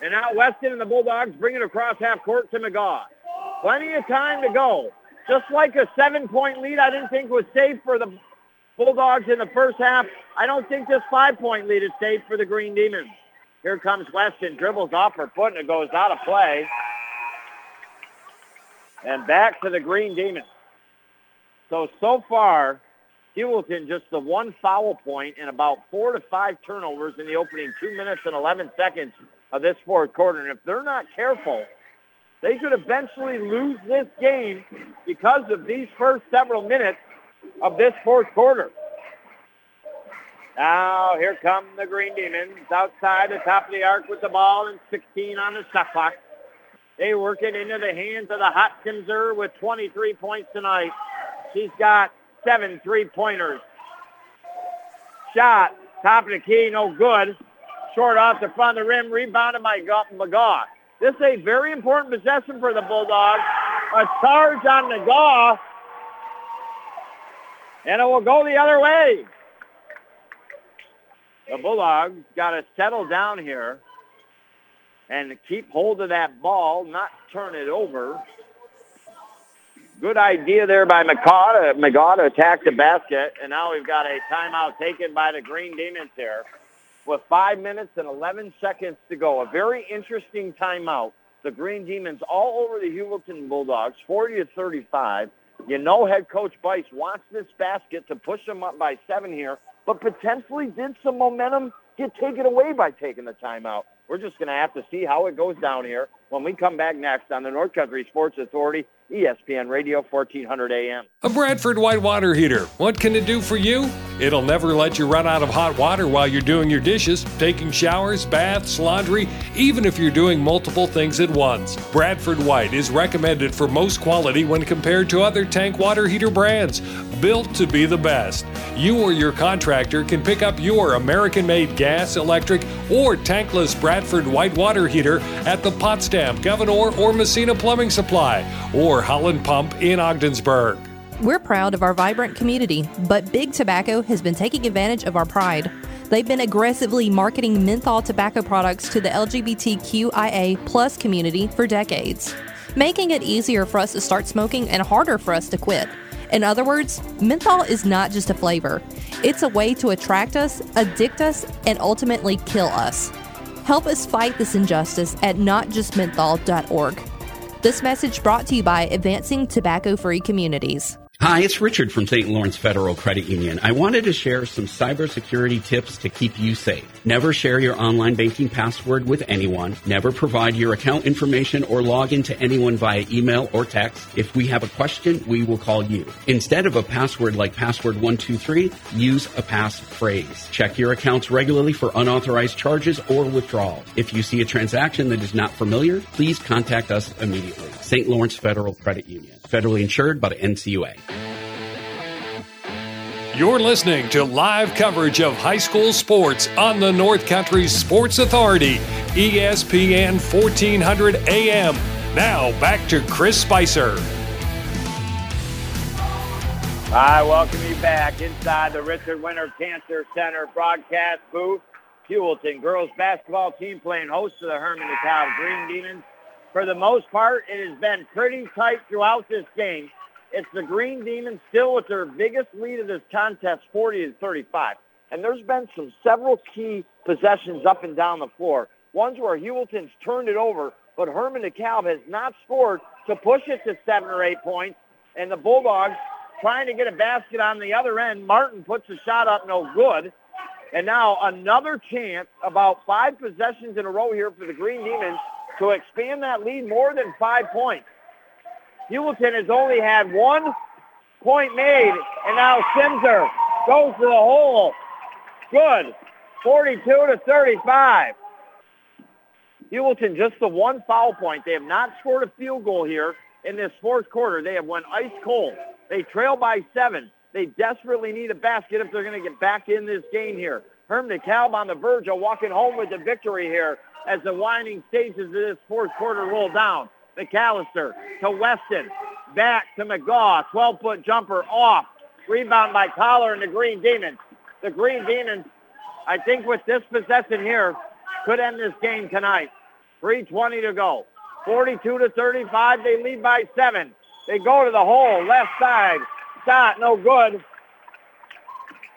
And 0.02 0.12
now 0.12 0.34
Weston 0.34 0.72
and 0.72 0.80
the 0.82 0.84
Bulldogs 0.84 1.34
bring 1.36 1.55
it 1.55 1.62
across 1.62 1.97
half 1.98 2.22
court 2.22 2.51
to 2.51 2.59
McGaw. 2.59 3.05
Plenty 3.62 3.94
of 3.94 4.06
time 4.06 4.42
to 4.42 4.52
go. 4.52 4.92
Just 5.26 5.51
like 5.51 5.74
a 5.76 5.88
seven-point 5.97 6.60
lead 6.60 6.78
I 6.78 6.90
didn't 6.90 7.09
think 7.09 7.30
was 7.30 7.47
safe 7.55 7.78
for 7.82 7.98
the 7.98 8.12
Bulldogs 8.76 9.26
in 9.26 9.38
the 9.38 9.48
first 9.55 9.78
half, 9.78 10.05
I 10.36 10.44
don't 10.44 10.68
think 10.68 10.86
this 10.86 11.02
five-point 11.10 11.66
lead 11.66 11.82
is 11.82 11.92
safe 11.98 12.20
for 12.28 12.36
the 12.36 12.44
Green 12.44 12.74
Demons. 12.74 13.09
Here 13.62 13.78
comes 13.78 14.06
Weston, 14.12 14.56
dribbles 14.56 14.92
off 14.92 15.14
her 15.16 15.30
foot, 15.34 15.52
and 15.52 15.58
it 15.58 15.66
goes 15.66 15.88
out 15.92 16.10
of 16.10 16.18
play. 16.24 16.66
And 19.04 19.26
back 19.26 19.60
to 19.62 19.70
the 19.70 19.80
Green 19.80 20.14
Demons. 20.14 20.46
So, 21.68 21.88
so 22.00 22.24
far, 22.28 22.80
Heuvelton 23.36 23.86
just 23.86 24.04
the 24.10 24.18
one 24.18 24.54
foul 24.60 24.96
point 25.04 25.36
and 25.38 25.48
about 25.48 25.78
four 25.90 26.12
to 26.12 26.20
five 26.20 26.56
turnovers 26.66 27.14
in 27.18 27.26
the 27.26 27.36
opening 27.36 27.72
two 27.80 27.96
minutes 27.96 28.22
and 28.24 28.34
11 28.34 28.70
seconds 28.76 29.12
of 29.52 29.62
this 29.62 29.76
fourth 29.84 30.12
quarter. 30.12 30.40
And 30.40 30.50
if 30.50 30.58
they're 30.64 30.82
not 30.82 31.06
careful, 31.14 31.64
they 32.42 32.58
could 32.58 32.72
eventually 32.72 33.38
lose 33.38 33.78
this 33.86 34.06
game 34.20 34.64
because 35.06 35.50
of 35.50 35.66
these 35.66 35.88
first 35.96 36.24
several 36.30 36.66
minutes 36.66 36.98
of 37.62 37.76
this 37.76 37.92
fourth 38.04 38.26
quarter. 38.34 38.70
Now 40.60 41.14
here 41.16 41.38
come 41.40 41.64
the 41.78 41.86
Green 41.86 42.14
Demons 42.14 42.52
outside 42.70 43.30
the 43.30 43.38
top 43.46 43.68
of 43.68 43.72
the 43.72 43.82
arc 43.82 44.10
with 44.10 44.20
the 44.20 44.28
ball 44.28 44.66
and 44.66 44.78
16 44.90 45.38
on 45.38 45.54
the 45.54 45.64
shot 45.72 45.86
clock. 45.90 46.12
They 46.98 47.14
work 47.14 47.38
it 47.40 47.56
into 47.56 47.78
the 47.78 47.94
hands 47.94 48.26
of 48.28 48.40
the 48.40 48.50
hot 48.50 48.72
Simser 48.84 49.34
with 49.34 49.52
23 49.58 50.12
points 50.12 50.50
tonight. 50.52 50.90
She's 51.54 51.70
got 51.78 52.12
seven 52.44 52.78
three-pointers. 52.84 53.62
Shot, 55.34 55.74
top 56.02 56.24
of 56.24 56.30
the 56.30 56.40
key, 56.40 56.68
no 56.70 56.94
good. 56.94 57.38
Short 57.94 58.18
off 58.18 58.42
the 58.42 58.50
front 58.50 58.76
of 58.76 58.84
the 58.84 58.88
rim, 58.88 59.10
rebounded 59.10 59.62
by 59.62 59.80
McGaw. 59.80 60.64
This 61.00 61.14
is 61.14 61.22
a 61.22 61.36
very 61.36 61.72
important 61.72 62.12
possession 62.12 62.60
for 62.60 62.74
the 62.74 62.82
Bulldogs. 62.82 63.40
A 63.96 64.04
charge 64.20 64.66
on 64.66 64.90
McGaw. 64.90 65.58
And 67.86 68.02
it 68.02 68.04
will 68.04 68.20
go 68.20 68.44
the 68.44 68.56
other 68.56 68.78
way. 68.78 69.24
The 71.51 71.59
Bulldogs 71.59 72.22
got 72.36 72.52
to 72.52 72.64
settle 72.77 73.09
down 73.09 73.39
here 73.39 73.81
and 75.09 75.36
keep 75.48 75.68
hold 75.70 76.01
of 76.01 76.10
that 76.10 76.40
ball, 76.40 76.85
not 76.85 77.10
turn 77.32 77.56
it 77.56 77.68
over. 77.68 78.22
Good 80.01 80.16
idea 80.16 80.68
there 80.68 80.86
by 80.86 81.02
McCaw 81.02 81.74
McGaw 81.74 82.16
to 82.18 82.27
attack 82.27 82.62
the 82.64 82.70
basket. 82.70 83.35
And 83.43 83.51
now 83.51 83.72
we've 83.72 83.86
got 83.86 84.06
a 84.06 84.20
timeout 84.32 84.78
taken 84.78 85.12
by 85.12 85.32
the 85.32 85.43
Green 85.43 85.77
Demons 85.77 86.10
here 86.14 86.44
with 87.05 87.20
5 87.28 87.59
minutes 87.59 87.90
and 87.97 88.06
11 88.06 88.55
seconds 88.60 88.97
to 89.09 89.16
go. 89.16 89.43
A 89.43 89.47
very 89.51 89.85
interesting 89.93 90.52
timeout. 90.52 91.12
The 91.43 91.51
Green 91.51 91.85
Demons 91.85 92.20
all 92.28 92.64
over 92.64 92.78
the 92.78 92.86
Heuvelton 92.86 93.48
Bulldogs, 93.48 93.97
40 94.06 94.36
to 94.36 94.44
35. 94.55 95.31
You 95.66 95.78
know 95.78 96.06
head 96.06 96.28
coach 96.28 96.55
Bice 96.62 96.85
wants 96.93 97.24
this 97.32 97.47
basket 97.59 98.06
to 98.06 98.14
push 98.14 98.40
them 98.47 98.62
up 98.62 98.78
by 98.78 98.98
seven 99.09 99.32
here, 99.32 99.59
but 99.86 100.01
potentially 100.01 100.66
did 100.66 100.97
some 101.02 101.19
momentum 101.19 101.73
get 101.98 102.12
taken 102.15 102.47
away 102.47 102.73
by 102.73 102.90
taking 102.90 103.24
the 103.24 103.35
timeout. 103.43 103.82
We're 104.09 104.19
just 104.19 104.39
going 104.39 104.48
to 104.48 104.55
have 104.55 104.74
to 104.74 104.82
see 104.90 105.05
how 105.05 105.27
it 105.27 105.36
goes 105.36 105.57
down 105.61 105.85
here 105.85 106.09
when 106.31 106.43
we 106.43 106.52
come 106.52 106.77
back 106.77 106.97
next 106.97 107.31
on 107.31 107.43
the 107.43 107.51
North 107.51 107.73
Country 107.74 108.07
Sports 108.11 108.36
Authority, 108.39 108.85
ESPN 109.10 109.68
Radio, 109.68 110.04
1400 110.08 110.70
AM. 110.70 111.04
A 111.22 111.28
Bradford 111.28 111.78
White 111.78 112.00
Water 112.00 112.32
Heater. 112.32 112.66
What 112.78 112.98
can 112.98 113.16
it 113.16 113.26
do 113.26 113.40
for 113.40 113.56
you? 113.56 113.90
It'll 114.20 114.42
never 114.42 114.74
let 114.74 114.98
you 114.98 115.06
run 115.06 115.26
out 115.26 115.42
of 115.42 115.48
hot 115.48 115.76
water 115.78 116.06
while 116.06 116.26
you're 116.26 116.42
doing 116.42 116.70
your 116.70 116.80
dishes, 116.80 117.24
taking 117.38 117.70
showers, 117.70 118.26
baths, 118.26 118.78
laundry, 118.78 119.28
even 119.56 119.84
if 119.84 119.98
you're 119.98 120.10
doing 120.10 120.38
multiple 120.38 120.86
things 120.86 121.20
at 121.20 121.30
once. 121.30 121.76
Bradford 121.90 122.38
White 122.38 122.74
is 122.74 122.90
recommended 122.90 123.54
for 123.54 123.66
most 123.66 124.00
quality 124.00 124.44
when 124.44 124.62
compared 124.62 125.08
to 125.10 125.22
other 125.22 125.44
tank 125.44 125.78
water 125.78 126.06
heater 126.06 126.30
brands, 126.30 126.80
built 127.20 127.52
to 127.54 127.66
be 127.66 127.86
the 127.86 127.96
best. 127.96 128.46
You 128.76 129.00
or 129.00 129.12
your 129.12 129.32
contractor 129.32 130.04
can 130.04 130.22
pick 130.22 130.42
up 130.42 130.60
your 130.60 130.94
American 130.94 131.46
made 131.46 131.76
gas, 131.76 132.16
electric, 132.16 132.62
or 132.90 133.16
tankless 133.16 133.78
Bradford 133.80 134.26
White 134.26 134.56
Water 134.56 134.86
Heater 134.86 135.20
at 135.46 135.62
the 135.62 135.70
Potsdam 135.72 136.40
Gouverneur, 136.42 136.94
or 136.98 137.12
Massena 137.12 137.54
Plumbing 137.54 137.90
Supply, 137.90 138.40
or 138.74 138.99
Holland 139.02 139.44
Pump 139.44 139.74
in 139.81 140.01
Ogdensburg. 140.01 140.78
We're 141.20 141.39
proud 141.39 141.74
of 141.74 141.82
our 141.82 141.93
vibrant 141.93 142.35
community, 142.35 142.89
but 143.01 143.31
Big 143.31 143.52
Tobacco 143.52 144.01
has 144.02 144.22
been 144.22 144.35
taking 144.35 144.66
advantage 144.66 145.05
of 145.05 145.16
our 145.16 145.27
pride. 145.27 145.70
They've 146.09 146.27
been 146.27 146.40
aggressively 146.40 147.10
marketing 147.10 147.64
menthol 147.64 148.01
tobacco 148.01 148.40
products 148.40 148.89
to 148.89 149.01
the 149.01 149.10
LGBTQIA 149.10 150.64
plus 150.64 150.97
community 150.97 151.47
for 151.48 151.66
decades, 151.66 152.35
making 152.74 153.10
it 153.10 153.22
easier 153.22 153.66
for 153.66 153.78
us 153.78 153.93
to 153.93 154.01
start 154.01 154.27
smoking 154.27 154.68
and 154.70 154.82
harder 154.82 155.18
for 155.18 155.35
us 155.35 155.48
to 155.51 155.59
quit. 155.59 155.89
In 156.32 156.43
other 156.43 156.64
words, 156.64 157.02
menthol 157.20 157.62
is 157.62 157.85
not 157.85 158.10
just 158.10 158.31
a 158.31 158.35
flavor, 158.35 158.81
it's 159.22 159.43
a 159.43 159.48
way 159.48 159.74
to 159.74 159.90
attract 159.90 160.36
us, 160.36 160.62
addict 160.77 161.20
us, 161.20 161.44
and 161.66 161.78
ultimately 161.81 162.39
kill 162.47 162.68
us. 162.68 163.10
Help 163.64 163.86
us 163.86 164.06
fight 164.06 164.39
this 164.39 164.55
injustice 164.55 165.16
at 165.22 165.36
notjustmenthol.org. 165.36 167.09
This 167.62 167.82
message 167.82 168.22
brought 168.22 168.46
to 168.46 168.54
you 168.56 168.62
by 168.62 168.86
Advancing 168.86 169.46
Tobacco 169.46 169.94
Free 169.94 170.18
Communities. 170.18 170.96
Hi, 171.22 171.40
it's 171.40 171.60
Richard 171.60 171.92
from 171.92 172.06
St. 172.06 172.30
Lawrence 172.30 172.56
Federal 172.56 172.94
Credit 172.94 173.26
Union. 173.26 173.60
I 173.62 173.72
wanted 173.72 174.05
to 174.05 174.12
share 174.14 174.47
some 174.47 174.64
cybersecurity 174.64 175.62
tips 175.62 175.98
to 175.98 176.09
keep 176.09 176.38
you 176.38 176.55
safe. 176.55 177.05
Never 177.05 177.34
share 177.34 177.60
your 177.60 177.78
online 177.78 178.14
banking 178.14 178.48
password 178.48 179.06
with 179.06 179.22
anyone. 179.28 179.76
Never 179.84 180.12
provide 180.12 180.56
your 180.56 180.72
account 180.72 181.05
information 181.05 181.62
or 181.64 181.82
log 181.82 182.14
into 182.14 182.34
anyone 182.40 182.78
via 182.78 183.05
email 183.10 183.51
or 183.52 183.66
text. 183.66 184.09
If 184.16 184.34
we 184.34 184.47
have 184.47 184.62
a 184.62 184.68
question, 184.68 185.22
we 185.26 185.42
will 185.42 185.59
call 185.59 185.82
you. 185.82 186.10
Instead 186.26 186.64
of 186.64 186.76
a 186.76 186.82
password 186.82 187.36
like 187.36 187.55
password 187.55 187.97
123, 187.97 188.72
use 188.94 189.26
a 189.36 189.42
passphrase. 189.42 190.51
Check 190.51 190.78
your 190.78 190.92
accounts 190.92 191.30
regularly 191.30 191.74
for 191.74 191.92
unauthorized 191.94 192.56
charges 192.56 192.98
or 193.10 193.26
withdrawals. 193.26 193.84
If 193.94 194.14
you 194.14 194.22
see 194.22 194.40
a 194.40 194.47
transaction 194.47 195.10
that 195.10 195.22
is 195.22 195.34
not 195.34 195.51
familiar, 195.51 196.01
please 196.01 196.38
contact 196.38 196.90
us 196.90 197.14
immediately. 197.20 197.70
St. 197.82 198.09
Lawrence 198.09 198.36
Federal 198.36 198.74
Credit 198.74 199.06
Union. 199.06 199.36
Federally 199.51 199.82
insured 199.82 200.20
by 200.20 200.28
the 200.28 200.36
NCUA. 200.36 201.09
You're 203.36 203.61
listening 203.61 204.09
to 204.09 204.24
live 204.24 204.74
coverage 204.74 205.20
of 205.20 205.36
high 205.36 205.57
school 205.57 205.93
sports 205.93 206.48
on 206.59 206.81
the 206.81 206.90
North 206.90 207.27
Country 207.27 207.69
Sports 207.69 208.19
Authority, 208.19 208.78
ESPN 209.15 210.15
1400 210.15 211.15
AM. 211.28 211.77
Now 212.16 212.51
back 212.59 212.89
to 212.89 213.01
Chris 213.02 213.40
Spicer. 213.40 213.97
I 216.93 217.23
welcome 217.23 217.65
you 217.69 217.77
back 217.77 218.20
inside 218.20 218.73
the 218.73 218.82
Richard 218.82 219.23
Winter 219.23 219.55
Cancer 219.57 220.05
Center 220.12 220.48
broadcast 220.52 221.20
booth. 221.32 221.61
Heuvelton 222.09 222.61
girls 222.61 222.90
basketball 222.98 223.52
team 223.52 223.78
playing 223.78 224.09
host 224.09 224.35
to 224.40 224.47
the 224.47 224.59
Hermon 224.59 224.89
DeKalb 224.89 225.36
Green 225.36 225.69
Demons. 225.69 226.02
For 226.52 226.66
the 226.66 226.74
most 226.74 227.09
part, 227.12 227.44
it 227.48 227.70
has 227.70 227.78
been 227.81 228.09
pretty 228.12 228.48
tight 228.57 228.81
throughout 228.89 229.28
this 229.28 229.44
game. 229.57 229.89
It's 230.32 230.47
the 230.55 230.62
Green 230.62 231.05
Demons 231.05 231.40
still 231.48 231.74
with 231.74 231.89
their 231.89 232.07
biggest 232.07 232.48
lead 232.55 232.81
of 232.81 232.86
this 232.86 233.02
contest, 233.11 233.62
40 233.73 234.07
to 234.07 234.12
35. 234.20 234.77
And 235.11 235.24
there's 235.24 235.43
been 235.43 235.69
some 235.74 235.93
several 236.05 236.40
key 236.55 236.85
possessions 237.05 237.66
up 237.66 237.82
and 237.82 237.97
down 237.97 238.20
the 238.20 238.28
floor. 238.36 238.69
Ones 238.93 239.19
where 239.19 239.36
Heuvelton's 239.36 239.90
turned 240.05 240.28
it 240.28 240.36
over, 240.36 240.73
but 240.97 241.09
Hermon 241.09 241.43
DeKalb 241.43 241.86
has 241.86 241.98
not 242.09 242.35
scored 242.44 242.81
to 243.09 243.16
push 243.16 243.43
it 243.48 243.61
to 243.65 243.77
seven 243.85 244.09
or 244.09 244.23
eight 244.23 244.39
points. 244.43 244.78
And 245.16 245.31
the 245.31 245.36
Bulldogs 245.36 245.97
trying 246.40 246.66
to 246.66 246.74
get 246.74 246.86
a 246.86 246.93
basket 246.93 247.40
on 247.40 247.59
the 247.59 247.74
other 247.74 247.98
end. 247.98 248.27
Martin 248.27 248.62
puts 248.62 248.89
a 248.89 248.97
shot 249.05 249.27
up, 249.27 249.47
no 249.47 249.69
good. 249.74 250.12
And 250.73 250.86
now 250.86 251.19
another 251.23 251.81
chance, 251.90 252.28
about 252.44 252.86
five 252.86 253.19
possessions 253.19 253.77
in 253.77 253.85
a 253.85 253.90
row 253.90 254.12
here 254.12 254.31
for 254.31 254.47
the 254.47 254.52
Green 254.52 254.85
Demons 254.85 255.19
to 255.59 255.70
expand 255.70 256.23
that 256.23 256.44
lead 256.44 256.69
more 256.69 256.94
than 256.94 257.12
five 257.19 257.47
points. 257.52 257.86
Heuvelton 258.90 259.34
has 259.34 259.48
only 259.48 259.80
had 259.80 260.12
one 260.12 260.52
point 261.22 261.54
made, 261.54 261.94
and 262.26 262.36
now 262.36 262.60
Simser 262.74 263.28
goes 263.66 263.94
to 263.94 264.04
the 264.04 264.10
hole. 264.10 264.72
Good. 265.50 265.94
42 266.42 266.82
to 266.84 267.20
35. 267.26 268.14
Heuvelton 269.70 270.16
just 270.16 270.34
the 270.40 270.48
one 270.48 270.82
foul 270.86 271.14
point. 271.14 271.44
They 271.44 271.52
have 271.52 271.62
not 271.62 271.90
scored 272.00 272.24
a 272.24 272.32
field 272.38 272.64
goal 272.64 272.84
here 272.84 273.14
in 273.44 273.56
this 273.56 273.70
fourth 273.80 274.10
quarter. 274.10 274.42
They 274.42 274.54
have 274.54 274.64
went 274.64 274.86
ice 274.90 275.12
cold. 275.22 275.54
They 275.88 276.02
trail 276.02 276.36
by 276.36 276.60
seven. 276.74 277.10
They 277.32 277.46
desperately 277.46 278.12
need 278.12 278.30
a 278.30 278.34
basket 278.34 278.80
if 278.80 278.90
they're 278.92 279.04
going 279.04 279.22
to 279.22 279.28
get 279.28 279.38
back 279.38 279.68
in 279.68 279.86
this 279.86 280.02
game 280.12 280.36
here. 280.36 280.62
Herm 280.88 281.08
DeKalb 281.08 281.54
on 281.54 281.68
the 281.68 281.74
verge 281.74 282.08
of 282.08 282.18
walking 282.18 282.50
home 282.50 282.76
with 282.76 282.90
the 282.90 282.98
victory 282.98 283.46
here 283.46 283.78
as 284.08 284.20
the 284.24 284.34
winding 284.34 284.82
stages 284.88 285.26
of 285.26 285.32
this 285.32 285.56
fourth 285.68 285.90
quarter 285.98 286.24
roll 286.24 286.52
down. 286.52 286.88
McAllister 287.18 287.92
to 288.20 288.30
Weston. 288.30 288.90
Back 289.34 289.64
to 289.76 289.84
McGaw. 289.84 290.44
12-foot 290.52 291.04
jumper 291.04 291.44
off. 291.44 291.86
Rebound 292.28 292.72
by 292.72 292.88
Collar 292.88 293.32
and 293.32 293.42
the 293.42 293.46
Green 293.46 293.80
Demons. 293.80 294.18
The 294.62 294.70
Green 294.70 295.04
Demons, 295.06 295.46
I 296.06 296.18
think 296.18 296.46
with 296.46 296.60
this 296.66 296.82
possession 296.90 297.42
here, 297.42 297.74
could 298.24 298.40
end 298.40 298.58
this 298.58 298.74
game 298.82 299.08
tonight. 299.08 299.50
3.20 300.02 300.62
to 300.62 300.72
go. 300.72 301.06
42 301.44 301.98
to 301.98 302.10
35. 302.10 302.84
They 302.84 303.02
lead 303.02 303.22
by 303.22 303.44
seven. 303.56 303.92
They 304.26 304.38
go 304.38 304.64
to 304.64 304.70
the 304.70 304.84
hole. 304.84 305.24
Left 305.24 305.50
side. 305.58 306.00
Shot. 306.44 306.78
No 306.78 306.96
good. 306.96 307.42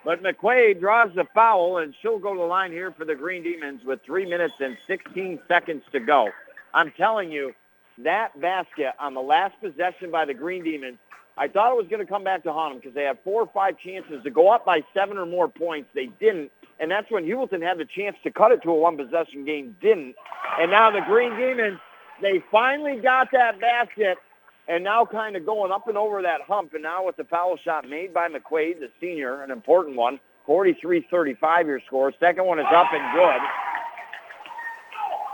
But 0.06 0.22
McQuaid 0.22 0.81
draws 0.81 1.15
the 1.15 1.26
foul, 1.34 1.77
and 1.77 1.94
she'll 2.02 2.19
go 2.19 2.34
to 2.34 2.40
the 2.40 2.45
line 2.45 2.72
here 2.72 2.91
for 2.91 3.06
the 3.06 3.15
Green 3.15 3.41
Demons 3.41 3.85
with 3.85 4.02
3 4.06 4.26
minutes 4.26 4.56
and 4.60 4.77
16 4.85 5.40
seconds 5.48 5.84
to 5.94 6.02
go. 6.02 6.30
I'm 6.73 6.91
telling 6.98 7.31
you, 7.31 7.53
that 7.99 8.40
basket 8.40 8.94
on 8.99 9.14
the 9.14 9.22
last 9.22 9.60
possession 9.61 10.11
by 10.11 10.26
the 10.26 10.34
Green 10.34 10.64
Demons, 10.64 10.98
I 11.38 11.48
thought 11.48 11.72
it 11.72 11.78
was 11.78 11.88
going 11.88 11.99
to 11.99 12.06
come 12.06 12.24
back 12.24 12.44
to 12.44 12.53
haunt 12.53 12.74
them 12.74 12.80
because 12.80 12.94
they 12.94 13.03
had 13.03 13.18
four 13.24 13.41
or 13.41 13.49
five 13.53 13.78
chances 13.80 14.24
to 14.24 14.30
go 14.30 14.49
up 14.49 14.65
by 14.65 14.84
seven 14.94 15.18
or 15.18 15.26
more 15.26 15.48
points. 15.48 15.90
They 15.95 16.07
didn't, 16.20 16.52
and 16.80 16.91
that's 16.91 17.10
when 17.10 17.26
Heuvelton 17.26 17.61
had 17.61 17.80
the 17.80 17.86
chance 17.86 18.15
to 18.24 18.32
cut 18.32 18.52
it 18.52 18.61
to 18.64 18.70
a 18.70 18.76
one-possession 18.76 19.45
game, 19.45 19.76
didn't. 19.82 20.15
And 20.60 20.70
now 20.70 20.91
the 20.91 21.02
Green 21.02 21.36
Demons, 21.36 21.80
they 22.22 22.44
finally 22.52 22.99
got 23.02 23.30
that 23.32 23.60
basket, 23.60 24.18
and 24.68 24.84
now 24.84 25.06
kind 25.06 25.36
of 25.36 25.45
going 25.45 25.72
up 25.72 25.88
and 25.88 25.98
over 25.98 26.22
that 26.22 26.41
hump. 26.41 26.74
And 26.74 26.84
now 26.84 27.06
with 27.06 27.18
the 27.18 27.24
foul 27.24 27.57
shot 27.57 27.90
made 27.90 28.14
by 28.14 28.30
McQuaid, 28.30 28.80
the 28.80 28.90
senior, 29.02 29.41
an 29.41 29.49
important 29.49 29.95
one, 29.95 30.20
43-35 30.48 31.65
your 31.65 31.80
score. 31.88 32.14
Second 32.20 32.45
one 32.45 32.60
is 32.60 32.65
up 32.70 32.88
and 32.94 33.18
good. 33.18 33.41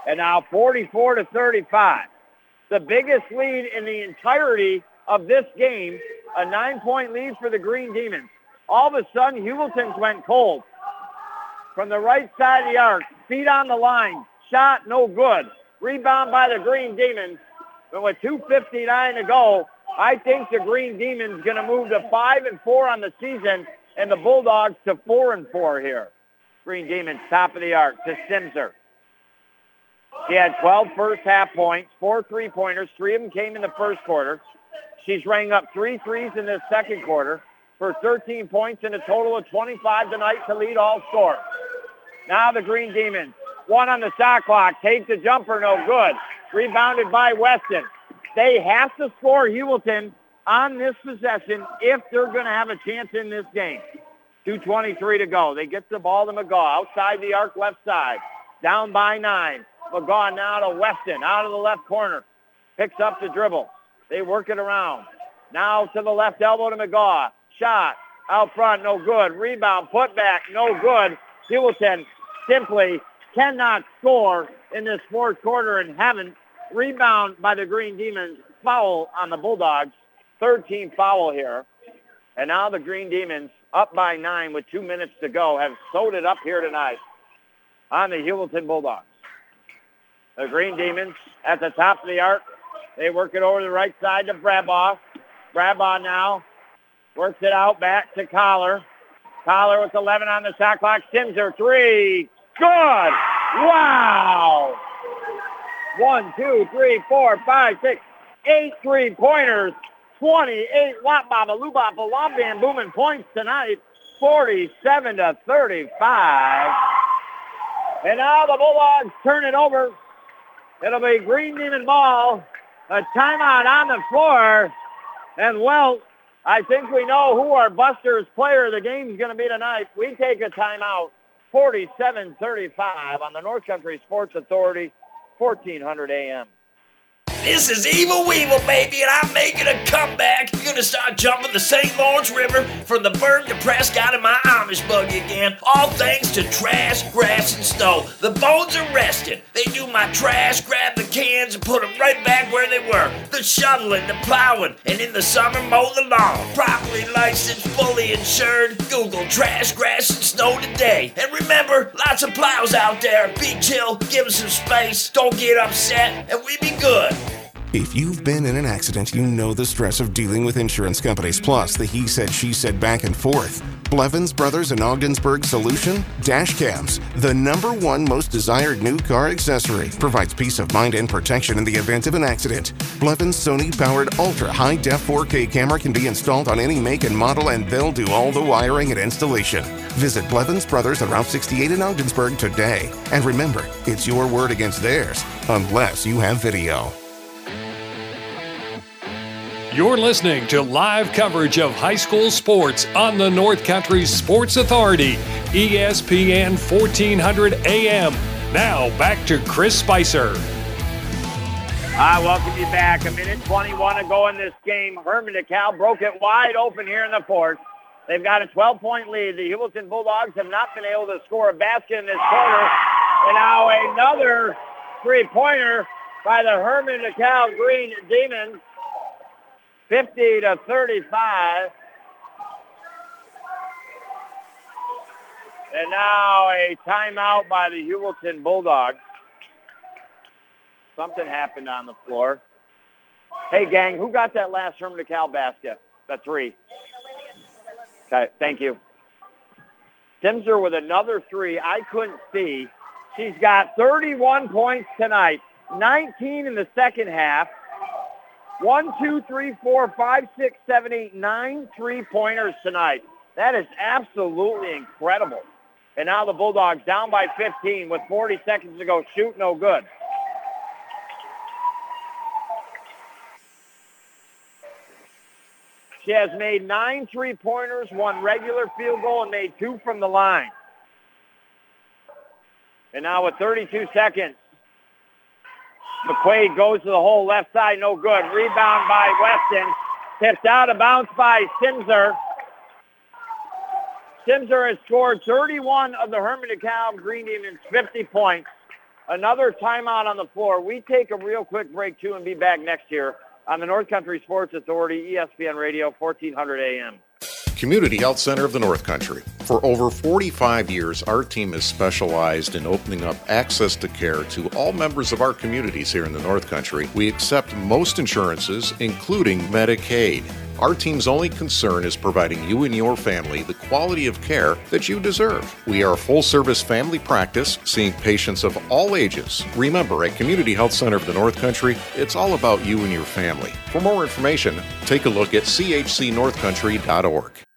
And 0.07 0.17
now 0.17 0.45
44 0.49 1.15
to 1.15 1.25
35. 1.25 2.07
The 2.69 2.79
biggest 2.79 3.23
lead 3.31 3.65
in 3.75 3.83
the 3.85 4.03
entirety 4.03 4.83
of 5.07 5.27
this 5.27 5.45
game, 5.57 5.99
a 6.37 6.45
nine-point 6.45 7.13
lead 7.13 7.33
for 7.39 7.49
the 7.49 7.57
Green 7.57 7.93
Demons. 7.93 8.29
All 8.67 8.87
of 8.87 8.93
a 8.93 9.07
sudden, 9.11 9.41
Heuvelton's 9.41 9.97
went 9.97 10.23
cold. 10.25 10.61
From 11.73 11.89
the 11.89 11.99
right 11.99 12.29
side 12.37 12.67
of 12.67 12.73
the 12.73 12.77
arc, 12.77 13.03
feet 13.27 13.47
on 13.47 13.67
the 13.67 13.75
line, 13.75 14.23
shot 14.51 14.87
no 14.87 15.07
good. 15.07 15.49
Rebound 15.81 16.29
by 16.29 16.49
the 16.49 16.63
Green 16.63 16.95
Demons. 16.95 17.39
But 17.91 18.03
with 18.03 18.17
2.59 18.21 19.15
to 19.15 19.23
go, 19.23 19.67
I 19.97 20.17
think 20.17 20.49
the 20.51 20.59
Green 20.59 20.97
Demons 20.99 21.43
going 21.43 21.57
to 21.57 21.65
move 21.65 21.89
to 21.89 22.07
5 22.11 22.45
and 22.45 22.59
4 22.61 22.87
on 22.87 23.01
the 23.01 23.11
season 23.19 23.65
and 23.97 24.11
the 24.11 24.15
Bulldogs 24.15 24.75
to 24.85 24.99
4 25.07 25.33
and 25.33 25.47
4 25.51 25.81
here. 25.81 26.09
Green 26.65 26.87
Demons 26.87 27.19
top 27.31 27.55
of 27.55 27.61
the 27.61 27.73
arc 27.73 27.95
to 28.05 28.15
Simser. 28.29 28.71
He 30.27 30.35
had 30.35 30.55
12 30.61 30.89
first 30.95 31.21
half 31.23 31.53
points, 31.55 31.89
four 31.99 32.23
three-pointers. 32.23 32.89
Three 32.97 33.15
of 33.15 33.21
them 33.21 33.31
came 33.31 33.55
in 33.55 33.61
the 33.61 33.73
first 33.77 33.99
quarter. 34.05 34.41
She's 35.05 35.25
rang 35.25 35.51
up 35.51 35.65
three 35.73 35.97
threes 36.03 36.31
in 36.37 36.45
this 36.45 36.61
second 36.69 37.03
quarter 37.03 37.41
for 37.79 37.95
13 38.01 38.47
points 38.47 38.83
and 38.83 38.93
a 38.93 38.99
total 39.07 39.37
of 39.37 39.47
25 39.47 40.11
tonight 40.11 40.37
to 40.47 40.55
lead 40.55 40.77
all 40.77 41.01
scorers. 41.09 41.39
Now 42.27 42.51
the 42.51 42.61
Green 42.61 42.93
Demons. 42.93 43.33
One 43.67 43.89
on 43.89 44.01
the 44.01 44.11
shot 44.17 44.45
clock. 44.45 44.75
Take 44.81 45.07
the 45.07 45.17
jumper, 45.17 45.59
no 45.59 45.83
good. 45.87 46.15
Rebounded 46.53 47.11
by 47.11 47.33
Weston. 47.33 47.83
They 48.35 48.59
have 48.61 48.95
to 48.97 49.11
score 49.17 49.47
Heuvelton 49.47 50.11
on 50.45 50.77
this 50.77 50.95
possession 51.03 51.65
if 51.81 52.01
they're 52.11 52.31
going 52.31 52.45
to 52.45 52.51
have 52.51 52.69
a 52.69 52.75
chance 52.85 53.09
in 53.13 53.29
this 53.29 53.45
game. 53.53 53.79
2.23 54.45 55.19
to 55.19 55.27
go. 55.27 55.53
They 55.53 55.67
get 55.67 55.89
the 55.89 55.99
ball 55.99 56.25
to 56.25 56.31
McGaw 56.31 56.81
outside 56.81 57.21
the 57.21 57.33
arc 57.33 57.55
left 57.55 57.77
side. 57.85 58.17
Down 58.63 58.91
by 58.91 59.17
nine. 59.17 59.65
McGaw 59.91 60.35
now 60.35 60.59
to 60.59 60.77
Weston 60.77 61.23
out 61.23 61.45
of 61.45 61.51
the 61.51 61.57
left 61.57 61.85
corner. 61.87 62.23
Picks 62.77 62.99
up 63.03 63.19
the 63.21 63.29
dribble. 63.29 63.69
They 64.09 64.21
work 64.21 64.49
it 64.49 64.57
around. 64.57 65.05
Now 65.53 65.85
to 65.87 66.01
the 66.01 66.11
left 66.11 66.41
elbow 66.41 66.69
to 66.69 66.77
McGaw. 66.77 67.29
Shot 67.57 67.95
out 68.29 68.53
front, 68.55 68.83
no 68.83 69.03
good. 69.03 69.33
Rebound, 69.33 69.89
put 69.91 70.15
back, 70.15 70.43
no 70.51 70.79
good. 70.79 71.17
Heuvelton 71.49 72.05
simply 72.47 72.99
cannot 73.35 73.83
score 73.99 74.47
in 74.75 74.85
this 74.85 75.01
fourth 75.11 75.41
quarter 75.41 75.79
and 75.79 75.95
haven't. 75.97 76.35
Rebound 76.73 77.35
by 77.41 77.55
the 77.55 77.65
Green 77.65 77.97
Demons. 77.97 78.37
Foul 78.63 79.09
on 79.19 79.29
the 79.29 79.37
Bulldogs. 79.37 79.91
Third 80.39 80.67
team 80.67 80.91
foul 80.95 81.31
here. 81.31 81.65
And 82.37 82.49
now 82.49 82.69
the 82.69 82.79
Green 82.79 83.09
Demons 83.09 83.49
up 83.73 83.93
by 83.93 84.15
nine 84.15 84.53
with 84.53 84.65
two 84.71 84.81
minutes 84.81 85.13
to 85.21 85.29
go 85.29 85.57
have 85.59 85.71
sewed 85.91 86.13
it 86.13 86.25
up 86.25 86.37
here 86.43 86.61
tonight 86.61 86.97
on 87.91 88.09
the 88.09 88.17
Heuvelton 88.17 88.67
Bulldogs. 88.67 89.05
The 90.39 90.47
Green 90.47 90.75
Demons 90.77 91.15
at 91.43 91.59
the 91.59 91.69
top 91.71 92.01
of 92.01 92.07
the 92.07 92.21
arc. 92.21 92.41
They 92.97 93.09
work 93.09 93.35
it 93.35 93.43
over 93.43 93.61
the 93.61 93.69
right 93.69 93.93
side 93.99 94.27
to 94.27 94.33
Brabaugh. 94.33 94.97
Brabaugh 95.53 96.01
now 96.01 96.45
works 97.17 97.39
it 97.41 97.51
out 97.51 97.81
back 97.81 98.15
to 98.15 98.25
Collar. 98.25 98.81
Collar 99.43 99.81
with 99.81 99.93
11 99.93 100.29
on 100.29 100.43
the 100.43 100.55
shot 100.57 100.79
clock. 100.79 101.01
Simser, 101.13 101.53
three. 101.57 102.29
Good. 102.57 102.65
Wow. 102.65 104.79
One, 105.97 106.33
two, 106.37 106.65
three, 106.71 107.03
four, 107.09 107.37
five, 107.45 107.75
six, 107.81 107.99
eight 108.45 108.71
three-pointers. 108.81 109.73
28 110.19 110.95
Wap 111.03 111.29
Baba 111.29 111.51
Lubaba 111.51 112.09
Wap 112.09 112.31
Van 112.37 112.61
Boomin 112.61 112.93
points 112.93 113.27
tonight. 113.35 113.81
47 114.21 115.17
to 115.17 115.37
35. 115.45 116.75
And 118.05 118.17
now 118.17 118.45
the 118.45 118.55
Bulldogs 118.57 119.13
turn 119.21 119.43
it 119.43 119.53
over. 119.53 119.91
It'll 120.85 120.99
be 120.99 121.19
Green 121.19 121.57
Demon 121.57 121.85
ball. 121.85 122.43
A 122.89 123.01
timeout 123.15 123.65
on 123.65 123.87
the 123.87 124.01
floor. 124.09 124.73
And 125.37 125.61
well, 125.61 125.99
I 126.45 126.61
think 126.63 126.89
we 126.89 127.05
know 127.05 127.35
who 127.35 127.51
our 127.53 127.69
Busters 127.69 128.25
player 128.35 128.65
of 128.65 128.71
the 128.71 128.81
game 128.81 129.11
is 129.11 129.17
going 129.17 129.29
to 129.29 129.35
be 129.35 129.47
tonight. 129.47 129.87
We 129.97 130.15
take 130.15 130.41
a 130.41 130.49
timeout. 130.49 131.09
47-35 131.53 133.21
on 133.21 133.33
the 133.33 133.41
North 133.41 133.65
Country 133.65 133.99
Sports 134.05 134.35
Authority, 134.35 134.91
1400 135.39 136.11
AM. 136.11 136.45
This 137.43 137.69
is 137.69 137.87
Evil 137.87 138.27
Weevil, 138.27 138.59
baby, 138.67 139.01
and 139.01 139.09
I'm 139.09 139.33
making 139.33 139.65
a 139.65 139.85
comeback. 139.85 140.51
You're 140.53 140.65
gonna 140.65 140.83
start 140.83 141.17
jumping 141.17 141.53
the 141.53 141.59
St. 141.59 141.97
Lawrence 141.97 142.29
River 142.29 142.63
from 142.85 143.01
the 143.01 143.11
Berg 143.11 143.47
to 143.47 143.55
Prescott 143.55 144.13
in 144.13 144.21
my 144.21 144.37
Amish 144.45 144.85
buggy 144.89 145.19
again. 145.19 145.57
All 145.63 145.89
thanks 145.91 146.31
to 146.31 146.43
trash, 146.51 147.09
grass, 147.11 147.55
and 147.55 147.63
snow. 147.63 148.07
The 148.19 148.31
bones 148.31 148.75
are 148.75 148.93
resting. 148.93 149.41
They 149.53 149.63
do 149.71 149.87
my 149.87 150.11
trash, 150.11 150.61
grab 150.61 150.95
the 150.95 151.03
cans, 151.03 151.55
and 151.55 151.63
put 151.63 151.81
them 151.81 151.91
right 151.99 152.23
back 152.25 152.51
where 152.51 152.69
they 152.69 152.85
were. 152.87 153.11
The 153.31 153.41
shoveling, 153.41 154.05
the 154.07 154.17
plowing, 154.23 154.75
and 154.85 154.99
in 154.99 155.13
the 155.13 155.21
summer 155.21 155.61
mow 155.69 155.91
the 155.95 156.03
lawn. 156.03 156.53
Properly 156.53 157.05
licensed, 157.15 157.67
fully 157.69 158.11
insured. 158.11 158.77
Google 158.89 159.25
trash, 159.27 159.71
grass, 159.71 160.09
and 160.09 160.23
snow 160.23 160.59
today. 160.59 161.13
And 161.15 161.31
remember, 161.33 161.91
lots 162.05 162.21
of 162.21 162.33
plows 162.33 162.73
out 162.73 163.01
there. 163.01 163.29
Be 163.39 163.57
chill, 163.61 163.95
give 163.95 164.25
them 164.25 164.29
some 164.29 164.49
space. 164.49 165.09
Don't 165.09 165.37
get 165.37 165.57
upset, 165.57 166.29
and 166.29 166.43
we 166.45 166.57
be 166.57 166.77
good. 166.79 167.15
If 167.71 167.95
you've 167.95 168.23
been 168.23 168.47
in 168.47 168.55
an 168.55 168.65
accident, 168.65 169.13
you 169.13 169.21
know 169.21 169.53
the 169.53 169.63
stress 169.63 169.99
of 169.99 170.15
dealing 170.15 170.43
with 170.43 170.57
insurance 170.57 170.99
companies, 170.99 171.39
plus 171.39 171.77
the 171.77 171.85
he 171.85 172.07
said, 172.07 172.31
she 172.31 172.51
said 172.51 172.79
back 172.79 173.03
and 173.03 173.15
forth. 173.15 173.61
Blevins 173.91 174.33
Brothers 174.33 174.71
and 174.71 174.81
Ogdensburg 174.81 175.45
solution? 175.45 176.03
Dash 176.21 176.57
cams, 176.57 176.99
the 177.17 177.31
number 177.31 177.71
one 177.71 178.03
most 178.09 178.31
desired 178.31 178.81
new 178.81 178.97
car 178.97 179.27
accessory, 179.27 179.89
provides 179.99 180.33
peace 180.33 180.57
of 180.57 180.73
mind 180.73 180.95
and 180.95 181.07
protection 181.07 181.59
in 181.59 181.63
the 181.63 181.75
event 181.75 182.07
of 182.07 182.15
an 182.15 182.23
accident. 182.23 182.73
Blevins 182.99 183.37
Sony 183.37 183.75
powered 183.77 184.17
ultra 184.17 184.51
high 184.51 184.75
def 184.75 185.05
4K 185.05 185.51
camera 185.51 185.77
can 185.77 185.93
be 185.93 186.07
installed 186.07 186.47
on 186.47 186.59
any 186.59 186.79
make 186.79 187.03
and 187.03 187.15
model, 187.15 187.49
and 187.49 187.69
they'll 187.69 187.91
do 187.91 188.07
all 188.09 188.31
the 188.31 188.41
wiring 188.41 188.89
and 188.89 188.99
installation. 188.99 189.63
Visit 189.93 190.27
Blevins 190.27 190.65
Brothers 190.65 191.03
at 191.03 191.09
Route 191.09 191.27
68 191.27 191.69
in 191.69 191.83
Ogdensburg 191.83 192.39
today. 192.39 192.91
And 193.11 193.23
remember, 193.23 193.63
it's 193.85 194.07
your 194.07 194.25
word 194.25 194.49
against 194.49 194.81
theirs, 194.81 195.23
unless 195.49 196.03
you 196.03 196.19
have 196.19 196.41
video. 196.41 196.91
You're 199.71 199.97
listening 199.97 200.47
to 200.47 200.63
live 200.63 201.13
coverage 201.13 201.59
of 201.59 201.75
high 201.75 201.95
school 201.95 202.31
sports 202.31 202.87
on 202.95 203.19
the 203.19 203.29
North 203.29 203.63
Country 203.63 204.03
Sports 204.03 204.57
Authority, 204.57 205.13
ESPN 205.53 206.57
1400 206.57 207.53
AM. 207.67 208.13
Now 208.51 208.89
back 208.97 209.23
to 209.27 209.37
Chris 209.45 209.77
Spicer. 209.77 210.33
I 211.95 212.19
welcome 212.19 212.59
you 212.59 212.65
back. 212.71 213.05
A 213.05 213.11
minute 213.11 213.45
21 213.45 213.97
to 213.97 214.09
go 214.09 214.27
in 214.29 214.37
this 214.37 214.55
game. 214.65 214.97
Hermon 215.05 215.35
DeKalb 215.35 215.77
broke 215.77 216.01
it 216.01 216.19
wide 216.19 216.55
open 216.55 216.87
here 216.87 217.05
in 217.05 217.11
the 217.11 217.23
fourth. 217.27 217.59
They've 218.07 218.23
got 218.23 218.41
a 218.41 218.47
12-point 218.47 219.07
lead. 219.09 219.37
The 219.37 219.51
Heuvelton 219.51 219.87
Bulldogs 219.87 220.33
have 220.35 220.49
not 220.49 220.73
been 220.73 220.85
able 220.85 221.05
to 221.05 221.19
score 221.27 221.51
a 221.51 221.53
basket 221.53 221.99
in 221.99 222.07
this 222.07 222.17
quarter. 222.27 222.69
And 223.27 223.35
now 223.35 223.69
another 223.93 224.57
three-pointer 225.03 225.87
by 226.25 226.41
the 226.41 226.53
Hermon 226.53 227.01
DeKalb 227.01 227.55
Green 227.55 227.93
Demons. 228.09 228.59
50 229.89 230.41
to 230.41 230.59
35. 230.67 231.71
And 235.75 235.91
now 235.91 236.49
a 236.49 236.77
timeout 236.87 237.47
by 237.47 237.69
the 237.69 237.77
Heuvelton 237.77 238.43
Bulldogs. 238.43 238.97
Something 240.95 241.25
happened 241.25 241.69
on 241.69 241.85
the 241.85 241.93
floor. 242.05 242.41
Hey, 243.51 243.69
gang, 243.69 243.97
who 243.97 244.11
got 244.11 244.33
that 244.33 244.51
last 244.51 244.79
Hermon 244.79 245.03
DeKalb 245.03 245.33
basket? 245.33 245.79
The 246.07 246.17
three. 246.23 246.55
Okay, 248.07 248.27
thank 248.39 248.59
you. 248.59 248.77
Simser 250.23 250.61
with 250.61 250.73
another 250.73 251.23
three. 251.29 251.59
I 251.59 251.81
couldn't 251.91 252.19
see. 252.33 252.67
She's 253.15 253.33
got 253.39 253.75
31 253.77 254.49
points 254.49 254.89
tonight, 254.99 255.39
19 255.75 256.47
in 256.47 256.55
the 256.55 256.67
second 256.75 257.07
half. 257.07 257.47
One, 258.61 258.91
two, 259.01 259.21
three, 259.27 259.55
four, 259.63 259.93
five, 259.95 260.27
six, 260.37 260.57
seven, 260.67 260.91
eight, 260.91 261.15
nine 261.15 261.69
three-pointers 261.77 262.53
tonight. 262.61 263.03
That 263.37 263.55
is 263.55 263.65
absolutely 263.79 264.73
incredible. 264.73 265.41
And 265.95 266.07
now 266.07 266.25
the 266.25 266.33
Bulldogs 266.33 266.81
down 266.85 267.09
by 267.09 267.27
15 267.37 267.87
with 267.89 268.01
40 268.09 268.39
seconds 268.45 268.77
to 268.79 268.85
go. 268.85 269.03
Shoot 269.15 269.37
no 269.37 269.55
good. 269.55 269.85
She 276.05 276.11
has 276.11 276.29
made 276.37 276.67
nine 276.67 277.07
three-pointers, 277.11 277.87
one 277.91 278.21
regular 278.23 278.65
field 278.77 279.01
goal, 279.01 279.23
and 279.23 279.31
made 279.31 279.53
two 279.59 279.79
from 279.83 279.99
the 279.99 280.07
line. 280.07 280.49
And 282.93 283.03
now 283.03 283.25
with 283.25 283.35
32 283.35 283.87
seconds, 283.93 284.35
McQuaid 286.07 286.55
goes 286.55 286.79
to 286.81 286.89
the 286.89 286.91
hole 286.91 287.25
left 287.25 287.51
side, 287.53 287.79
no 287.79 287.95
good. 287.95 288.23
Rebound 288.33 288.87
by 288.87 289.13
Weston. 289.21 289.73
Tipped 290.21 290.45
out 290.45 290.69
of 290.69 290.77
bounds 290.77 291.09
by 291.17 291.45
Simser. 291.61 292.15
Simser 294.27 294.69
has 294.69 294.77
scored 294.85 295.21
31 295.25 295.95
of 295.95 296.11
the 296.11 296.17
Hermon 296.17 296.49
DeKalb 296.49 296.97
Green 296.97 297.25
Demons 297.25 297.59
50 297.71 298.03
points. 298.05 298.49
Another 299.07 299.55
timeout 299.61 300.05
on 300.05 300.17
the 300.17 300.27
floor. 300.33 300.61
We 300.61 300.81
take 300.81 301.11
a 301.11 301.17
real 301.17 301.43
quick 301.43 301.73
break 301.73 301.99
too 301.99 302.13
and 302.13 302.23
be 302.23 302.35
back 302.35 302.59
next 302.59 302.91
year 302.91 303.15
on 303.47 303.59
the 303.59 303.65
North 303.65 303.87
Country 303.87 304.21
Sports 304.23 304.53
Authority, 304.53 305.15
ESPN 305.15 305.55
Radio, 305.55 305.93
1400 305.97 306.59
AM. 306.59 306.99
Community 307.57 307.97
Health 307.97 308.19
Center 308.19 308.45
of 308.45 308.53
the 308.53 308.59
North 308.59 308.83
Country. 308.83 309.23
For 309.49 309.65
over 309.65 309.89
45 309.89 310.69
years, 310.69 311.01
our 311.01 311.23
team 311.23 311.53
has 311.53 311.65
specialized 311.65 312.55
in 312.55 312.67
opening 312.67 313.03
up 313.03 313.15
access 313.27 313.75
to 313.77 313.87
care 313.87 314.23
to 314.25 314.47
all 314.49 314.73
members 314.73 315.11
of 315.11 315.21
our 315.21 315.33
communities 315.33 315.91
here 315.91 316.05
in 316.05 316.13
the 316.13 316.19
North 316.19 316.45
Country. 316.45 316.87
We 316.93 317.07
accept 317.07 317.55
most 317.55 317.97
insurances, 317.97 318.75
including 318.79 319.39
Medicaid. 319.47 320.23
Our 320.59 320.75
team's 320.75 321.07
only 321.07 321.29
concern 321.29 321.83
is 321.83 321.97
providing 321.97 322.47
you 322.47 322.63
and 322.63 322.75
your 322.75 322.95
family 322.95 323.41
the 323.41 323.55
quality 323.55 324.05
of 324.05 324.21
care 324.21 324.55
that 324.69 324.87
you 324.87 324.99
deserve. 324.99 325.51
We 325.65 325.81
are 325.81 325.93
a 325.93 325.97
full 325.97 326.21
service 326.21 326.61
family 326.61 326.99
practice, 326.99 327.57
seeing 327.63 327.93
patients 327.93 328.43
of 328.43 328.55
all 328.71 328.95
ages. 328.95 329.43
Remember, 329.55 330.05
at 330.05 330.15
Community 330.15 330.53
Health 330.53 330.73
Center 330.73 330.97
of 330.97 331.07
the 331.07 331.13
North 331.13 331.37
Country, 331.37 331.75
it's 331.95 332.15
all 332.15 332.35
about 332.35 332.63
you 332.63 332.81
and 332.81 332.93
your 332.93 333.01
family. 333.01 333.53
For 333.71 333.81
more 333.81 334.03
information, 334.03 334.61
take 334.85 335.05
a 335.05 335.09
look 335.09 335.33
at 335.33 335.45
chcnorthcountry.org. 335.45 337.48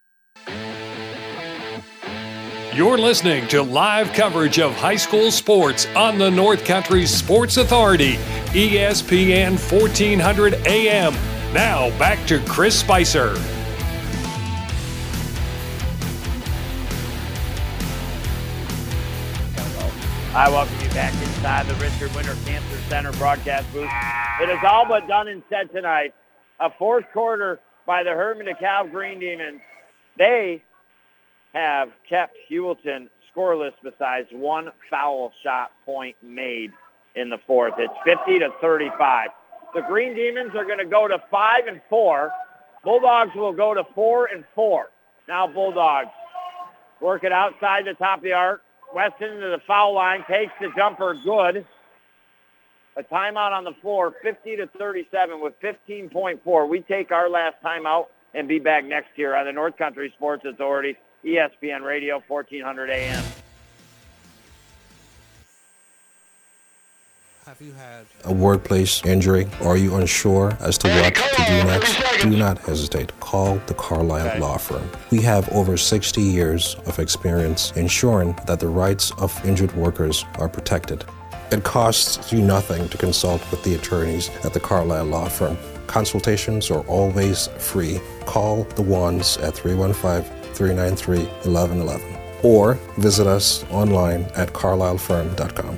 You're 2.73 2.97
listening 2.97 3.47
to 3.49 3.61
live 3.61 4.13
coverage 4.13 4.57
of 4.57 4.73
high 4.73 4.95
school 4.95 5.29
sports 5.29 5.85
on 5.95 6.17
the 6.17 6.31
North 6.31 6.65
Country 6.65 7.05
Sports 7.05 7.57
Authority, 7.57 8.15
ESPN 8.55 9.59
1400 9.71 10.55
AM. 10.65 11.13
Now 11.53 11.95
back 11.99 12.25
to 12.25 12.43
Chris 12.45 12.79
Spicer. 12.79 13.35
I 20.33 20.49
welcome 20.49 20.75
you 20.81 20.89
back 20.89 21.13
inside 21.13 21.67
the 21.67 21.75
Richard 21.75 22.11
Winter 22.15 22.35
Cancer 22.43 22.79
Center 22.89 23.11
broadcast 23.11 23.71
booth. 23.71 23.87
It 24.41 24.49
is 24.49 24.63
all 24.63 24.87
but 24.87 25.07
done 25.07 25.27
and 25.27 25.43
said 25.47 25.71
tonight. 25.71 26.15
A 26.59 26.71
fourth 26.71 27.05
quarter 27.13 27.59
by 27.85 28.01
the 28.01 28.13
Hermon 28.13 28.47
DeKalb 28.47 28.89
Green 28.89 29.19
Demons. 29.19 29.61
They 30.17 30.63
have 31.53 31.89
kept 32.07 32.35
Heuvelton 32.49 33.09
scoreless 33.35 33.73
besides 33.83 34.27
one 34.31 34.71
foul 34.89 35.31
shot 35.43 35.71
point 35.85 36.15
made 36.21 36.71
in 37.15 37.29
the 37.29 37.37
fourth. 37.45 37.73
It's 37.77 37.93
50 38.05 38.39
to 38.39 38.49
35. 38.61 39.29
The 39.73 39.81
Green 39.81 40.15
Demons 40.15 40.51
are 40.55 40.65
going 40.65 40.79
to 40.79 40.85
go 40.85 41.07
to 41.07 41.21
five 41.31 41.67
and 41.67 41.81
four. 41.89 42.31
Bulldogs 42.83 43.31
will 43.35 43.53
go 43.53 43.73
to 43.73 43.83
four 43.95 44.27
and 44.27 44.43
four. 44.53 44.89
Now 45.27 45.47
Bulldogs 45.47 46.09
work 47.01 47.23
it 47.23 47.31
outside 47.31 47.85
the 47.85 47.93
top 47.93 48.19
of 48.19 48.23
the 48.23 48.33
arc. 48.33 48.61
Weston 48.93 49.39
to 49.39 49.49
the 49.49 49.61
foul 49.65 49.95
line, 49.95 50.23
takes 50.29 50.53
the 50.61 50.69
jumper, 50.75 51.15
good. 51.23 51.65
A 52.95 53.03
timeout 53.03 53.51
on 53.51 53.63
the 53.63 53.73
floor, 53.81 54.13
50 54.21 54.57
to 54.57 54.67
37 54.77 55.41
with 55.41 55.53
15.4. 55.61 56.69
We 56.69 56.81
take 56.81 57.11
our 57.11 57.27
last 57.27 57.55
timeout 57.65 58.05
and 58.35 58.47
be 58.47 58.59
back 58.59 58.85
next 58.85 59.09
year 59.15 59.35
on 59.35 59.45
the 59.45 59.51
North 59.51 59.77
Country 59.77 60.13
Sports 60.15 60.43
Authority, 60.45 60.95
ESPN 61.25 61.83
Radio, 61.83 62.21
1400 62.27 62.89
AM. 62.89 63.23
Have 67.45 67.61
you 67.61 67.73
had 67.73 68.05
a 68.23 68.33
workplace 68.33 69.05
injury? 69.05 69.47
Are 69.61 69.77
you 69.77 69.95
unsure 69.95 70.57
as 70.59 70.77
to 70.79 70.87
what 70.87 71.13
to 71.15 71.45
do 71.45 71.63
next? 71.65 72.21
Do 72.21 72.29
not 72.29 72.57
hesitate. 72.59 73.17
Call 73.19 73.57
the 73.67 73.73
Carlisle 73.73 74.27
okay. 74.27 74.39
Law 74.39 74.57
Firm. 74.57 74.89
We 75.11 75.21
have 75.21 75.49
over 75.49 75.77
60 75.77 76.21
years 76.21 76.75
of 76.85 76.99
experience 76.99 77.71
ensuring 77.75 78.37
that 78.47 78.59
the 78.59 78.69
rights 78.69 79.11
of 79.17 79.39
injured 79.45 79.73
workers 79.75 80.25
are 80.39 80.49
protected. 80.49 81.05
It 81.51 81.63
costs 81.63 82.31
you 82.31 82.41
nothing 82.41 82.89
to 82.89 82.97
consult 82.97 83.39
with 83.51 83.61
the 83.63 83.75
attorneys 83.75 84.29
at 84.43 84.53
the 84.53 84.59
Carlisle 84.59 85.05
Law 85.05 85.27
Firm. 85.27 85.57
Consultations 85.87 86.71
are 86.71 86.81
always 86.87 87.47
free. 87.57 87.99
Call 88.25 88.63
the 88.75 88.81
ones 88.81 89.37
at 89.37 89.53
315 89.53 90.42
393 90.53 91.25
1111 91.49 92.23
or 92.43 92.75
visit 92.97 93.27
us 93.27 93.63
online 93.71 94.23
at 94.35 94.53
carlislefirm.com. 94.53 95.77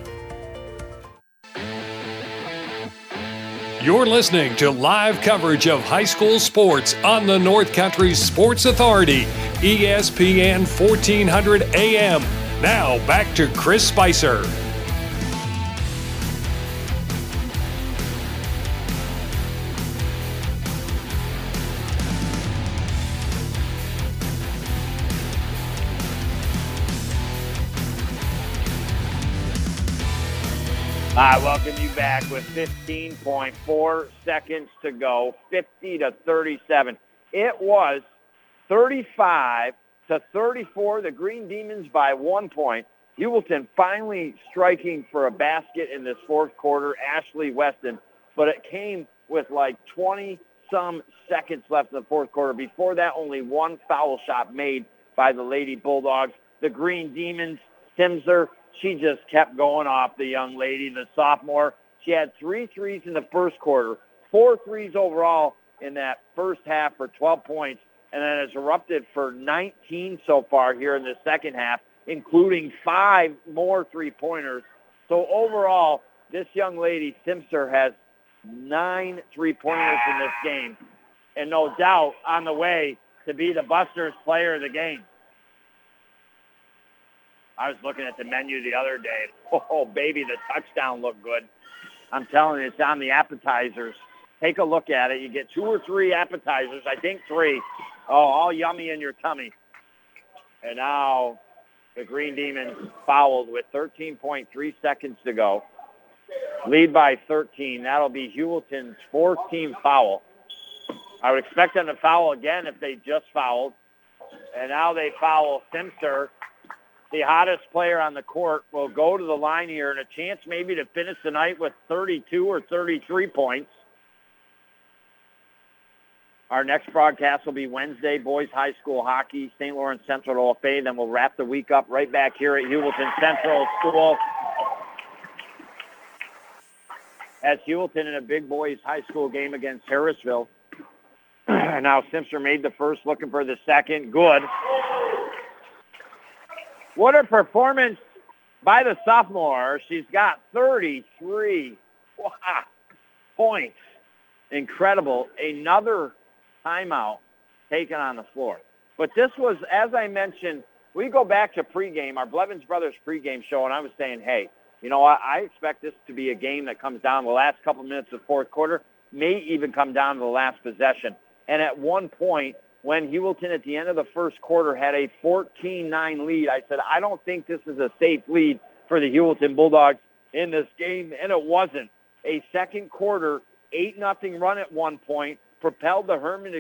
You're 3.86 4.08
listening 4.08 4.56
to 4.56 4.72
live 4.72 5.22
coverage 5.22 5.68
of 5.68 5.80
high 5.84 6.06
school 6.06 6.40
sports 6.40 6.96
on 7.04 7.28
the 7.28 7.38
North 7.38 7.72
Country 7.72 8.16
Sports 8.16 8.66
Authority, 8.66 9.26
ESPN 9.62 10.62
1400 10.62 11.62
AM. 11.76 12.24
Now 12.64 12.98
back 13.06 13.36
to 13.36 13.48
Chris 13.50 13.88
Spicer. 13.88 14.44
I 31.18 31.38
welcome 31.38 31.80
you 31.80 31.96
back 31.96 32.30
with 32.30 32.44
15.4 32.58 34.08
seconds 34.26 34.68
to 34.82 34.92
go, 34.92 35.34
50 35.50 36.00
to 36.00 36.14
37. 36.26 36.98
It 37.32 37.56
was 37.62 38.02
35 38.68 39.76
to 40.10 40.20
34, 40.34 41.04
the 41.04 41.12
Green 41.12 41.48
Demons 41.48 41.88
by 41.94 42.14
one 42.14 42.50
point. 42.50 42.86
Heuvelton 43.18 43.66
finally 43.78 44.36
striking 44.52 45.06
for 45.10 45.28
a 45.28 45.32
basket 45.32 45.88
in 45.96 46.04
this 46.04 46.18
fourth 46.28 46.52
quarter, 46.58 46.96
Ashley 47.00 47.52
Weston, 47.52 47.98
but 48.36 48.50
it 48.50 48.58
came 48.70 49.08
with 49.30 49.46
like 49.50 49.78
20 49.96 50.38
some 50.70 51.02
seconds 51.30 51.64
left 51.70 51.94
in 51.94 52.00
the 52.00 52.06
fourth 52.10 52.30
quarter. 52.34 52.52
Before 52.52 52.94
that, 52.94 53.14
only 53.16 53.42
one 53.42 53.80
foul 53.88 54.20
shot 54.28 54.54
made 54.54 54.84
by 55.16 55.32
the 55.32 55.44
Lady 55.44 55.78
Bulldogs. 55.78 56.34
The 56.62 56.70
Green 56.70 57.14
Demons, 57.14 57.60
Simser, 57.98 58.48
she 58.82 58.96
just 58.96 59.22
kept 59.32 59.58
going 59.58 59.88
off 59.88 60.18
the 60.18 60.26
young 60.26 60.58
lady, 60.58 60.90
the 60.90 61.06
sophomore. 61.16 61.74
She 62.04 62.12
had 62.12 62.32
three 62.40 62.68
threes 62.74 63.02
in 63.06 63.14
the 63.14 63.26
first 63.32 63.60
quarter, 63.60 63.98
four 64.32 64.58
threes 64.66 64.94
overall 64.96 65.56
in 65.82 65.94
that 65.96 66.20
first 66.36 66.62
half 66.66 66.96
for 66.98 67.08
12 67.08 67.44
points, 67.44 67.82
and 68.14 68.22
then 68.22 68.48
has 68.48 68.56
erupted 68.56 69.06
for 69.14 69.32
19 69.32 70.20
so 70.26 70.46
far 70.50 70.74
here 70.74 70.96
in 70.96 71.04
the 71.04 71.16
second 71.24 71.56
half, 71.56 71.80
including 72.08 72.72
five 72.84 73.32
more 73.52 73.86
three-pointers. 73.92 74.64
So 75.10 75.28
overall, 75.28 76.02
this 76.32 76.48
young 76.54 76.78
lady, 76.78 77.16
Simser, 77.26 77.72
has 77.72 77.94
nine 78.46 79.22
three-pointers 79.34 80.00
in 80.12 80.20
this 80.20 80.32
game, 80.44 80.78
and 81.36 81.50
no 81.50 81.74
doubt 81.78 82.14
on 82.28 82.46
the 82.46 82.54
way 82.54 82.98
to 83.28 83.34
be 83.34 83.54
the 83.54 83.64
Busters 83.64 84.14
player 84.24 84.56
of 84.56 84.62
the 84.62 84.70
game. 84.70 85.04
I 87.58 87.70
was 87.70 87.78
looking 87.84 88.06
at 88.06 88.18
the 88.18 88.24
menu 88.24 88.64
the 88.64 88.74
other 88.76 88.98
day. 88.98 89.26
Oh, 89.70 89.86
baby, 89.86 90.24
the 90.24 90.36
touchdown 90.54 91.02
looked 91.02 91.24
good. 91.24 91.44
I'm 92.12 92.28
telling 92.28 92.62
you, 92.62 92.68
it's 92.68 92.80
on 92.80 93.00
the 93.00 93.12
appetizers. 93.12 93.96
Take 94.42 94.58
a 94.58 94.64
look 94.64 94.90
at 94.90 95.12
it. 95.12 95.22
You 95.22 95.30
get 95.30 95.48
two 95.54 95.64
or 95.64 95.82
three 95.86 96.14
appetizers. 96.14 96.84
I 96.86 97.00
think 97.00 97.22
three. 97.28 97.62
Oh, 98.10 98.14
all 98.14 98.54
yummy 98.54 98.90
in 98.90 99.00
your 99.00 99.14
tummy. 99.14 99.52
And 100.64 100.78
now 100.78 101.40
the 101.96 102.04
Green 102.04 102.36
Demons 102.36 102.76
fouled 103.06 103.50
with 103.50 103.66
13.3 103.74 104.48
seconds 104.82 105.18
to 105.24 105.34
go. 105.34 105.64
Lead 106.68 106.92
by 106.92 107.18
13. 107.28 107.84
That'll 107.84 108.10
be 108.10 108.34
Heuvelton's 108.36 108.98
fourth 109.12 109.40
team 109.50 109.76
foul. 109.82 110.22
I 111.24 111.32
would 111.32 111.44
expect 111.44 111.76
them 111.76 111.88
to 111.88 111.96
foul 111.96 112.34
again 112.34 112.68
if 112.68 112.80
they 112.80 112.96
just 112.96 113.26
fouled. 113.34 113.74
And 114.58 114.70
now 114.70 114.94
they 114.94 115.12
foul 115.20 115.62
Simser 115.74 116.30
the 117.16 117.22
hottest 117.22 117.64
player 117.72 118.02
on 118.02 118.14
the 118.14 118.22
court, 118.22 118.66
will 118.74 118.90
go 118.90 119.16
to 119.16 119.24
the 119.24 119.34
line 119.38 119.70
here 119.70 119.90
and 119.90 120.00
a 120.00 120.06
chance 120.18 120.42
maybe 120.46 120.76
to 120.76 120.84
finish 120.94 121.16
the 121.24 121.32
night 121.32 121.58
with 121.58 121.72
32 121.88 122.46
or 122.46 122.60
33 122.60 123.28
points. 123.28 123.70
Our 126.50 126.66
next 126.66 126.92
broadcast 126.92 127.46
will 127.46 127.54
be 127.54 127.68
Wednesday, 127.68 128.18
boys 128.18 128.50
high 128.54 128.74
school 128.82 129.02
hockey, 129.02 129.50
St. 129.58 129.74
Lawrence 129.74 130.02
Central 130.06 130.54
OFA. 130.54 130.84
Then 130.84 130.98
we'll 130.98 131.08
wrap 131.08 131.38
the 131.38 131.46
week 131.46 131.72
up 131.72 131.86
right 131.88 132.12
back 132.12 132.34
here 132.38 132.58
at 132.58 132.66
Heuvelton 132.66 133.12
Central 133.22 133.66
School. 133.80 134.18
As 137.44 137.60
Heuvelton 137.66 138.08
in 138.08 138.16
a 138.16 138.22
big 138.22 138.50
boys 138.50 138.78
high 138.84 139.04
school 139.04 139.30
game 139.30 139.54
against 139.54 139.88
Harrisville. 139.88 140.48
And 141.48 141.84
now 141.84 142.02
Simser 142.12 142.42
made 142.42 142.64
the 142.64 142.72
first, 142.72 143.02
looking 143.06 143.30
for 143.30 143.44
the 143.44 143.58
second. 143.66 144.12
Good. 144.12 144.42
What 146.96 147.16
a 147.16 147.24
performance 147.24 147.98
by 148.64 148.84
the 148.84 148.98
sophomore. 149.06 149.80
She's 149.88 150.06
got 150.12 150.40
33 150.54 151.78
wow, 152.18 152.32
points. 153.36 153.76
Incredible. 154.52 155.28
Another 155.42 156.14
timeout 156.66 157.18
taken 157.70 157.98
on 157.98 158.16
the 158.16 158.26
floor. 158.34 158.60
But 158.98 159.10
this 159.16 159.32
was, 159.38 159.58
as 159.72 159.94
I 159.94 160.08
mentioned, 160.08 160.64
we 160.94 161.10
go 161.10 161.26
back 161.26 161.54
to 161.56 161.64
pregame, 161.64 162.16
our 162.16 162.26
Blevins 162.26 162.64
Brothers 162.64 162.94
pregame 163.06 163.44
show, 163.50 163.66
and 163.66 163.74
I 163.74 163.82
was 163.82 163.92
saying, 163.98 164.22
hey, 164.22 164.50
you 164.82 164.90
know, 164.90 165.04
I 165.04 165.40
expect 165.46 165.82
this 165.82 165.94
to 166.08 166.14
be 166.14 166.30
a 166.30 166.36
game 166.36 166.66
that 166.66 166.80
comes 166.80 167.02
down 167.02 167.26
the 167.26 167.32
last 167.32 167.58
couple 167.66 167.84
minutes 167.84 168.10
of 168.14 168.22
fourth 168.26 168.52
quarter, 168.52 168.82
may 169.12 169.44
even 169.50 169.74
come 169.74 169.94
down 169.94 170.16
to 170.16 170.20
the 170.20 170.26
last 170.26 170.62
possession. 170.64 171.16
And 171.48 171.62
at 171.62 171.78
one 171.78 172.08
point, 172.08 172.56
when 172.86 173.12
Heuvelton 173.12 173.52
at 173.52 173.64
the 173.64 173.78
end 173.78 173.90
of 173.90 173.96
the 173.96 174.06
first 174.14 174.40
quarter 174.42 174.76
had 174.76 174.94
a 174.94 175.12
14-9 175.24 176.28
lead. 176.28 176.50
I 176.50 176.62
said, 176.70 176.78
I 176.88 177.00
don't 177.00 177.20
think 177.26 177.48
this 177.48 177.60
is 177.66 177.80
a 177.80 177.90
safe 178.00 178.22
lead 178.28 178.60
for 178.88 179.00
the 179.00 179.08
Heuvelton 179.08 179.56
Bulldogs 179.56 179.98
in 180.34 180.52
this 180.52 180.68
game, 180.78 181.12
and 181.20 181.32
it 181.32 181.42
wasn't. 181.42 181.90
A 182.26 182.44
second 182.52 182.92
quarter, 182.92 183.42
8 183.74 183.98
nothing 183.98 184.40
run 184.40 184.60
at 184.60 184.72
one 184.72 185.00
point, 185.00 185.40
propelled 185.62 186.06
the 186.06 186.20
Hermon 186.20 186.54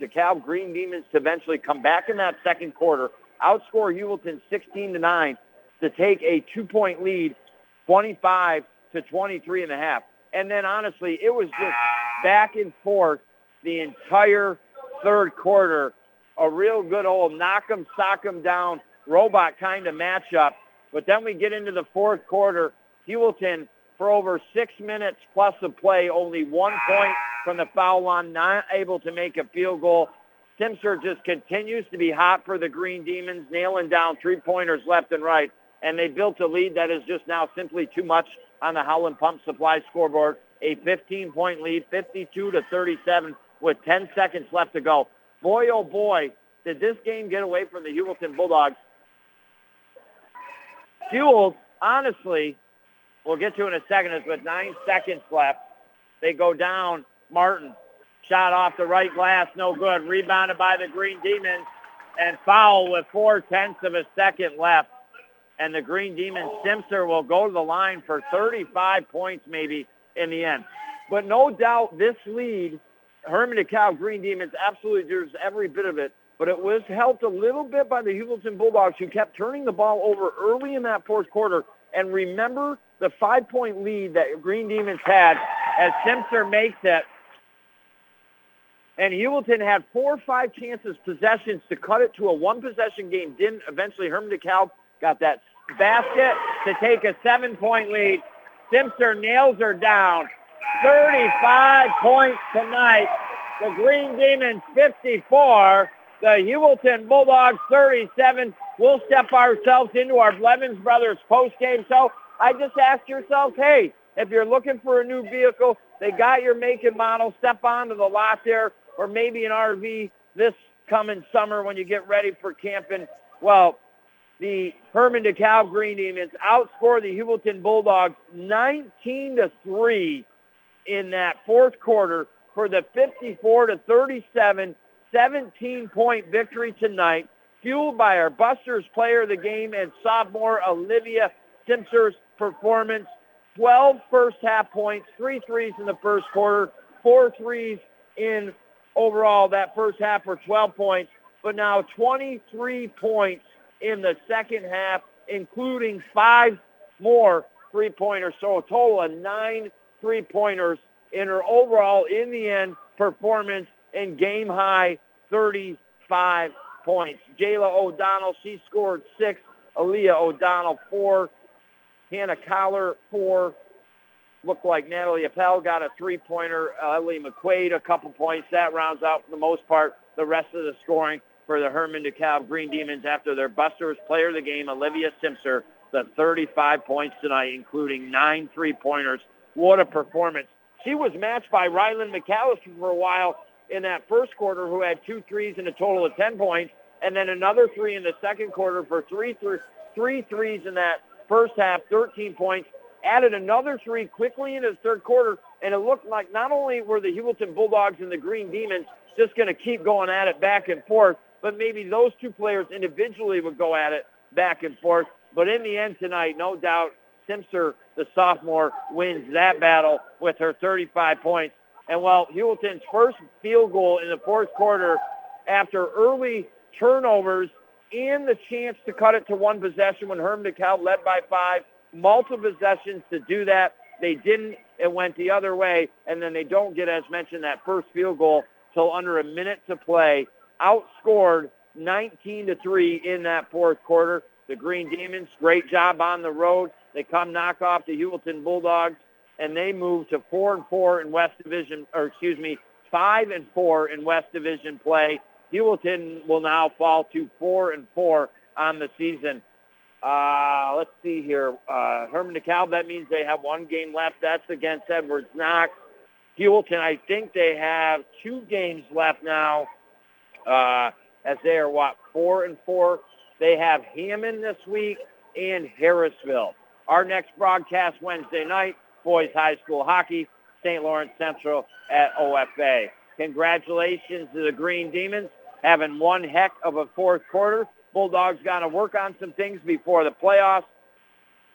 DeKalb 0.00 0.44
Green 0.46 0.72
Demons 0.72 1.04
to 1.12 1.18
eventually 1.18 1.58
come 1.58 1.82
back 1.82 2.08
in 2.08 2.16
that 2.16 2.36
second 2.42 2.74
quarter, 2.74 3.10
outscore 3.44 3.94
Heuvelton 3.94 4.40
16 4.48 4.94
to 4.94 4.98
9 4.98 5.36
to 5.82 5.90
take 5.90 6.22
a 6.22 6.42
two-point 6.54 7.02
lead, 7.02 7.36
25 7.84 8.64
to 8.94 9.02
23 9.02 9.62
and 9.62 9.72
a 9.72 9.76
half. 9.76 10.04
And 10.32 10.50
then 10.50 10.64
honestly, 10.64 11.18
it 11.22 11.34
was 11.34 11.48
just 11.48 11.76
back 12.24 12.56
and 12.56 12.72
forth 12.82 13.20
the 13.62 13.80
entire 13.80 14.58
third 15.02 15.34
quarter. 15.36 15.92
A 16.38 16.48
real 16.48 16.82
good 16.82 17.06
old 17.06 17.32
knock 17.32 17.64
'em, 17.70 17.86
sock 17.96 18.24
'em 18.24 18.42
down 18.42 18.80
robot 19.06 19.58
kind 19.58 19.86
of 19.86 19.94
matchup. 19.94 20.52
But 20.92 21.06
then 21.06 21.24
we 21.24 21.34
get 21.34 21.52
into 21.52 21.72
the 21.72 21.84
fourth 21.92 22.26
quarter. 22.26 22.72
Heuvelton, 23.06 23.68
for 23.96 24.10
over 24.10 24.40
six 24.54 24.72
minutes 24.78 25.18
plus 25.34 25.54
of 25.62 25.76
play, 25.76 26.08
only 26.08 26.44
one 26.44 26.74
point 26.88 27.14
from 27.44 27.56
the 27.56 27.66
foul 27.74 28.02
line, 28.02 28.32
not 28.32 28.64
able 28.72 29.00
to 29.00 29.12
make 29.12 29.36
a 29.36 29.44
field 29.44 29.80
goal. 29.80 30.08
Simser 30.60 31.02
just 31.02 31.22
continues 31.24 31.84
to 31.90 31.98
be 31.98 32.10
hot 32.10 32.44
for 32.44 32.58
the 32.58 32.68
Green 32.68 33.04
Demons, 33.04 33.46
nailing 33.50 33.88
down 33.88 34.16
three-pointers 34.16 34.82
left 34.86 35.12
and 35.12 35.22
right. 35.22 35.50
And 35.82 35.98
they 35.98 36.08
built 36.08 36.40
a 36.40 36.46
lead 36.46 36.74
that 36.74 36.90
is 36.90 37.02
just 37.04 37.26
now 37.26 37.48
simply 37.56 37.88
too 37.94 38.02
much 38.02 38.26
on 38.60 38.74
the 38.74 38.82
Holland 38.82 39.18
Pump 39.18 39.40
Supply 39.44 39.80
scoreboard. 39.88 40.36
A 40.62 40.74
15-point 40.76 41.62
lead, 41.62 41.84
52 41.90 42.50
to 42.50 42.62
37, 42.70 43.36
with 43.60 43.76
10 43.84 44.08
seconds 44.14 44.46
left 44.52 44.72
to 44.74 44.80
go. 44.80 45.08
Boy, 45.42 45.68
oh 45.72 45.84
boy, 45.84 46.30
did 46.64 46.80
this 46.80 46.96
game 47.04 47.28
get 47.28 47.42
away 47.42 47.64
from 47.70 47.84
the 47.84 47.90
Heuvelton 47.90 48.36
Bulldogs. 48.36 48.76
Fueled, 51.10 51.54
honestly, 51.80 52.56
we'll 53.24 53.36
get 53.36 53.56
to 53.56 53.66
in 53.66 53.74
a 53.74 53.80
second, 53.88 54.12
is 54.12 54.22
with 54.26 54.42
nine 54.44 54.74
seconds 54.86 55.22
left. 55.30 55.60
They 56.20 56.32
go 56.32 56.52
down. 56.52 57.04
Martin, 57.30 57.74
shot 58.28 58.52
off 58.52 58.74
the 58.76 58.86
right 58.86 59.12
glass, 59.14 59.48
no 59.56 59.74
good. 59.74 60.02
Rebounded 60.02 60.58
by 60.58 60.76
the 60.76 60.88
Green 60.92 61.20
Demons 61.22 61.66
and 62.20 62.36
foul 62.44 62.90
with 62.90 63.06
four 63.12 63.40
tenths 63.40 63.80
of 63.84 63.94
a 63.94 64.04
second 64.16 64.58
left. 64.58 64.88
And 65.58 65.74
the 65.74 65.82
Green 65.82 66.14
Demons, 66.14 66.50
Simpson 66.64 67.08
will 67.08 67.22
go 67.22 67.46
to 67.46 67.52
the 67.52 67.60
line 67.60 68.02
for 68.06 68.22
35 68.32 69.08
points 69.08 69.44
maybe 69.48 69.86
in 70.16 70.30
the 70.30 70.44
end. 70.44 70.64
But 71.10 71.26
no 71.26 71.50
doubt 71.50 71.98
this 71.98 72.16
lead, 72.26 72.78
Hermon 73.22 73.58
DeKalb 73.58 73.98
Green 73.98 74.22
Demons 74.22 74.52
absolutely 74.66 75.02
deserves 75.04 75.34
every 75.42 75.68
bit 75.68 75.86
of 75.86 75.98
it 75.98 76.12
but 76.38 76.48
it 76.48 76.62
was 76.62 76.82
helped 76.86 77.24
a 77.24 77.28
little 77.28 77.64
bit 77.64 77.88
by 77.88 78.00
the 78.00 78.10
Heuvelton 78.10 78.56
Bulldogs 78.56 78.94
who 78.98 79.08
kept 79.08 79.36
turning 79.36 79.64
the 79.64 79.72
ball 79.72 80.00
over 80.04 80.32
early 80.40 80.76
in 80.76 80.84
that 80.84 81.04
fourth 81.04 81.28
quarter. 81.30 81.64
And 81.92 82.12
remember 82.14 82.78
the 83.00 83.10
five-point 83.18 83.82
lead 83.82 84.14
that 84.14 84.40
Green 84.40 84.68
Demons 84.68 85.00
had 85.04 85.36
as 85.78 85.92
Simpson 86.06 86.48
makes 86.48 86.78
it. 86.84 87.04
And 88.98 89.12
Heuvelton 89.12 89.60
had 89.60 89.84
four 89.92 90.14
or 90.14 90.22
five 90.24 90.52
chances, 90.52 90.96
possessions 91.04 91.62
to 91.68 91.76
cut 91.76 92.02
it 92.02 92.14
to 92.14 92.28
a 92.28 92.32
one-possession 92.32 93.10
game. 93.10 93.34
Didn't 93.36 93.62
eventually 93.68 94.08
Hermon 94.08 94.30
DeKalb 94.30 94.70
got 95.00 95.20
that 95.20 95.42
basket 95.76 96.34
to 96.66 96.74
take 96.80 97.04
a 97.04 97.16
seven-point 97.22 97.90
lead. 97.90 98.22
Simpson 98.72 99.20
nails 99.20 99.58
her 99.58 99.74
down. 99.74 100.28
35 100.82 101.90
points 102.00 102.38
tonight. 102.52 103.08
The 103.60 103.70
Green 103.74 104.16
Demons 104.16 104.62
54 104.74 105.90
the 106.20 106.26
Heuvelton 106.26 107.08
Bulldogs 107.08 107.58
37. 107.70 108.54
We'll 108.78 109.00
step 109.06 109.32
ourselves 109.32 109.90
into 109.94 110.16
our 110.16 110.32
Blevins 110.32 110.78
Brothers 110.82 111.18
post-game. 111.28 111.84
So 111.88 112.10
I 112.40 112.52
just 112.52 112.76
ask 112.76 113.08
yourself, 113.08 113.54
hey, 113.56 113.92
if 114.16 114.30
you're 114.30 114.46
looking 114.46 114.80
for 114.82 115.00
a 115.00 115.04
new 115.04 115.22
vehicle, 115.22 115.78
they 116.00 116.10
got 116.10 116.42
your 116.42 116.54
make 116.54 116.84
and 116.84 116.96
model. 116.96 117.34
Step 117.38 117.62
onto 117.64 117.96
the 117.96 118.04
lot 118.04 118.40
there, 118.44 118.72
or 118.96 119.06
maybe 119.06 119.44
an 119.44 119.52
RV 119.52 120.10
this 120.34 120.54
coming 120.88 121.24
summer 121.32 121.62
when 121.62 121.76
you 121.76 121.84
get 121.84 122.06
ready 122.08 122.32
for 122.40 122.52
camping. 122.52 123.06
Well, 123.40 123.78
the 124.40 124.72
Hermon 124.92 125.24
DeKalb 125.24 125.70
Green 125.70 125.96
Demons 125.96 126.30
outscore 126.44 127.02
the 127.02 127.16
Heuvelton 127.16 127.62
Bulldogs 127.62 128.14
19 128.34 129.36
to 129.36 129.52
3 129.64 130.24
in 130.88 131.10
that 131.10 131.36
fourth 131.46 131.78
quarter 131.78 132.26
for 132.54 132.68
the 132.68 132.84
54 132.94 133.66
to 133.68 133.80
37 133.86 134.74
17-point 135.14 136.26
victory 136.30 136.74
tonight, 136.78 137.28
fueled 137.62 137.96
by 137.96 138.18
our 138.18 138.30
Busters 138.30 138.84
player 138.94 139.22
of 139.22 139.28
the 139.28 139.36
game 139.36 139.72
and 139.74 139.90
sophomore 140.02 140.60
Olivia 140.68 141.30
Simpson's 141.66 142.14
performance. 142.36 143.06
12 143.56 143.96
first 144.10 144.36
half 144.42 144.70
points, 144.70 145.06
three 145.16 145.40
threes 145.46 145.72
in 145.78 145.86
the 145.86 145.96
first 146.02 146.26
quarter, 146.32 146.70
four 147.02 147.32
threes 147.36 147.78
in 148.16 148.52
overall 148.94 149.48
that 149.48 149.74
first 149.74 149.98
half 149.98 150.24
for 150.24 150.36
12 150.36 150.76
points, 150.76 151.10
but 151.42 151.56
now 151.56 151.82
23 151.96 152.88
points 153.00 153.44
in 153.80 154.02
the 154.02 154.14
second 154.28 154.64
half, 154.64 155.02
including 155.28 156.02
five 156.14 156.58
more 157.00 157.46
three-pointers. 157.72 158.34
So 158.40 158.58
a 158.58 158.62
total 158.62 159.02
of 159.02 159.10
nine 159.12 159.70
three-pointers 160.00 160.78
in 161.12 161.28
her 161.28 161.42
overall, 161.44 162.04
in 162.04 162.30
the 162.30 162.48
end, 162.48 162.76
performance 162.96 163.66
and 163.94 164.18
game 164.18 164.48
high 164.48 164.98
35 165.30 166.50
points. 166.84 167.20
Jayla 167.40 167.70
O'Donnell, 167.70 168.34
she 168.42 168.60
scored 168.68 169.02
six. 169.18 169.40
Aaliyah 169.76 170.20
O'Donnell, 170.20 170.78
four. 170.90 171.30
Hannah 172.10 172.36
Collar, 172.48 172.96
four. 173.10 173.54
Looked 174.44 174.64
like 174.64 174.88
Natalie 174.88 175.24
Appel 175.24 175.60
got 175.60 175.82
a 175.82 175.88
three-pointer. 175.98 176.70
Ellie 176.82 177.20
McQuaid, 177.20 177.74
a 177.74 177.80
couple 177.80 178.10
points. 178.10 178.46
That 178.52 178.72
rounds 178.72 179.02
out, 179.02 179.24
for 179.24 179.30
the 179.30 179.36
most 179.36 179.66
part, 179.66 179.94
the 180.16 180.24
rest 180.24 180.48
of 180.54 180.64
the 180.64 180.74
scoring 180.84 181.20
for 181.46 181.60
the 181.60 181.70
Hermon 181.70 182.04
DeKalb 182.04 182.48
Green 182.48 182.70
Demons 182.70 183.04
after 183.04 183.34
their 183.34 183.48
Busters 183.48 183.96
player 184.06 184.28
of 184.28 184.34
the 184.34 184.42
game, 184.42 184.68
Olivia 184.68 185.10
Simpson, 185.20 185.62
the 185.92 186.04
35 186.16 186.84
points 186.84 187.16
tonight, 187.22 187.54
including 187.54 188.10
nine 188.10 188.48
three-pointers. 188.54 189.20
What 189.58 189.80
a 189.80 189.84
performance. 189.84 190.46
She 190.84 190.94
was 190.94 191.10
matched 191.18 191.50
by 191.50 191.66
Ryland 191.66 192.14
McAllister 192.14 192.78
for 192.78 192.90
a 192.90 192.94
while 192.94 193.44
in 193.68 193.82
that 193.82 194.08
first 194.08 194.36
quarter 194.36 194.68
who 194.68 194.82
had 194.82 195.00
two 195.04 195.20
threes 195.28 195.56
and 195.58 195.66
a 195.66 195.72
total 195.72 196.06
of 196.06 196.14
10 196.14 196.38
points, 196.38 196.72
and 197.02 197.16
then 197.16 197.28
another 197.28 197.68
three 197.74 197.96
in 197.96 198.04
the 198.04 198.12
second 198.20 198.52
quarter 198.52 198.84
for 198.84 199.04
three, 199.08 199.34
th- 199.34 199.58
three 199.96 200.22
threes 200.30 200.60
in 200.64 200.74
that 200.74 200.98
first 201.28 201.54
half, 201.56 201.80
13 201.90 202.34
points, 202.34 202.68
added 203.04 203.34
another 203.34 203.80
three 203.82 204.06
quickly 204.06 204.54
in 204.54 204.62
the 204.62 204.78
third 204.84 205.02
quarter, 205.02 205.38
and 205.60 205.74
it 205.74 205.78
looked 205.78 206.06
like 206.06 206.32
not 206.32 206.52
only 206.52 206.80
were 206.80 207.00
the 207.00 207.08
Heuvelton 207.08 207.52
Bulldogs 207.52 207.96
and 207.98 208.12
the 208.12 208.16
Green 208.16 208.52
Demons 208.52 208.86
just 209.16 209.34
going 209.34 209.48
to 209.48 209.54
keep 209.54 209.82
going 209.82 210.08
at 210.08 210.28
it 210.28 210.40
back 210.40 210.68
and 210.68 210.84
forth, 210.84 211.16
but 211.42 211.58
maybe 211.58 211.82
those 211.82 212.12
two 212.20 212.30
players 212.30 212.66
individually 212.72 213.40
would 213.40 213.58
go 213.58 213.74
at 213.74 213.92
it 213.92 214.06
back 214.36 214.62
and 214.62 214.78
forth. 214.78 215.08
But 215.34 215.48
in 215.48 215.64
the 215.64 215.76
end 215.76 215.96
tonight, 215.98 216.36
no 216.38 216.54
doubt, 216.54 216.90
Simpson, 217.26 217.74
the 217.98 218.06
sophomore, 218.14 218.72
wins 218.90 219.30
that 219.34 219.60
battle 219.60 219.98
with 220.20 220.36
her 220.38 220.54
35 220.54 221.20
points. 221.20 221.54
And 221.88 222.00
while 222.00 222.26
Heuvelton's 222.32 222.82
first 222.90 223.16
field 223.42 223.72
goal 223.72 224.00
in 224.02 224.08
the 224.08 224.18
fourth 224.24 224.48
quarter 224.56 224.96
after 225.46 225.88
early 225.88 226.46
turnovers 226.78 227.50
and 227.92 228.26
the 228.28 228.38
chance 228.50 228.76
to 228.86 228.92
cut 228.92 229.14
it 229.14 229.26
to 229.28 229.34
one 229.34 229.60
possession 229.60 230.08
when 230.08 230.18
Hermon 230.18 230.52
DeKalb 230.52 230.84
led 230.84 231.02
by 231.04 231.20
five, 231.28 231.62
multiple 231.92 232.38
possessions 232.52 233.02
to 233.10 233.18
do 233.20 233.44
that. 233.46 233.74
They 234.00 234.14
didn't. 234.14 234.56
It 234.78 234.92
went 234.92 235.16
the 235.16 235.30
other 235.30 235.56
way. 235.56 235.88
And 236.06 236.22
then 236.22 236.32
they 236.32 236.44
don't 236.44 236.76
get, 236.76 236.88
as 236.88 237.02
mentioned, 237.10 237.44
that 237.44 237.64
first 237.64 237.88
field 237.92 238.18
goal 238.18 238.44
till 238.74 238.92
under 238.92 239.18
a 239.18 239.24
minute 239.24 239.60
to 239.68 239.76
play. 239.76 240.26
Outscored 240.60 241.50
19 241.74 242.46
to 242.48 242.56
3 242.56 243.02
in 243.04 243.22
that 243.22 243.50
fourth 243.50 243.78
quarter. 243.84 244.22
The 244.48 244.56
Green 244.56 244.88
Demons, 244.90 245.28
great 245.38 245.68
job 245.70 246.00
on 246.00 246.22
the 246.22 246.30
road. 246.30 246.70
They 246.94 247.02
come 247.02 247.32
knock 247.32 247.62
off 247.62 247.82
the 247.86 247.96
Heuvelton 247.96 248.42
Bulldogs 248.42 248.96
and 249.38 249.56
they 249.56 249.72
move 249.72 250.08
to 250.08 250.22
four 250.30 250.54
and 250.54 250.64
four 250.68 251.00
in 251.00 251.12
West 251.12 251.34
Division, 251.42 251.86
or 251.94 252.06
excuse 252.06 252.38
me, 252.38 252.58
five 252.90 253.30
and 253.30 253.46
four 253.54 253.88
in 253.88 254.04
West 254.04 254.26
Division 254.32 254.80
play. 254.82 255.20
Heuvelton 255.52 256.26
will 256.26 256.40
now 256.40 256.70
fall 256.76 257.04
to 257.12 257.28
four 257.38 257.72
and 257.72 257.86
four 257.94 258.30
on 258.56 258.78
the 258.78 258.88
season. 258.98 259.42
Uh, 260.02 260.74
let's 260.76 260.90
see 261.02 261.22
here. 261.22 261.56
Uh, 261.68 262.06
Hermon 262.08 262.34
DeKalb, 262.34 262.70
that 262.70 262.86
means 262.86 263.06
they 263.10 263.24
have 263.24 263.40
one 263.42 263.66
game 263.66 263.94
left. 263.94 264.16
That's 264.22 264.48
against 264.50 264.84
Edwards 264.90 265.28
Knox. 265.34 265.72
Heuvelton, 266.38 266.78
I 266.78 267.00
think 267.08 267.32
they 267.32 267.56
have 267.58 268.02
two 268.22 268.42
games 268.48 268.84
left 268.94 269.24
now, 269.24 269.66
uh, 270.46 270.90
as 271.24 271.36
they 271.42 271.56
are, 271.56 271.68
what, 271.68 271.96
four 272.12 272.44
and 272.44 272.56
four? 272.64 273.00
They 273.40 273.56
have 273.56 273.82
Hammond 273.82 274.42
this 274.42 274.56
week 274.66 274.98
and 275.36 275.68
Harrisville. 275.80 276.54
Our 276.88 277.04
next 277.04 277.30
broadcast 277.36 278.00
Wednesday 278.00 278.44
night 278.44 278.76
boys 279.04 279.30
high 279.34 279.56
school 279.64 279.84
hockey, 279.84 280.26
St. 280.62 280.82
Lawrence 280.82 281.10
Central 281.18 281.66
at 281.90 282.14
OFA. 282.20 282.86
Congratulations 283.16 284.28
to 284.34 284.44
the 284.44 284.52
Green 284.52 284.90
Demons 284.90 285.28
having 285.62 285.98
one 285.98 286.24
heck 286.24 286.52
of 286.64 286.76
a 286.76 286.86
fourth 286.94 287.22
quarter. 287.30 287.66
Bulldogs 287.92 288.38
got 288.44 288.60
to 288.60 288.68
work 288.68 288.94
on 288.94 289.14
some 289.20 289.32
things 289.32 289.60
before 289.66 290.04
the 290.04 290.10
playoffs. 290.10 290.64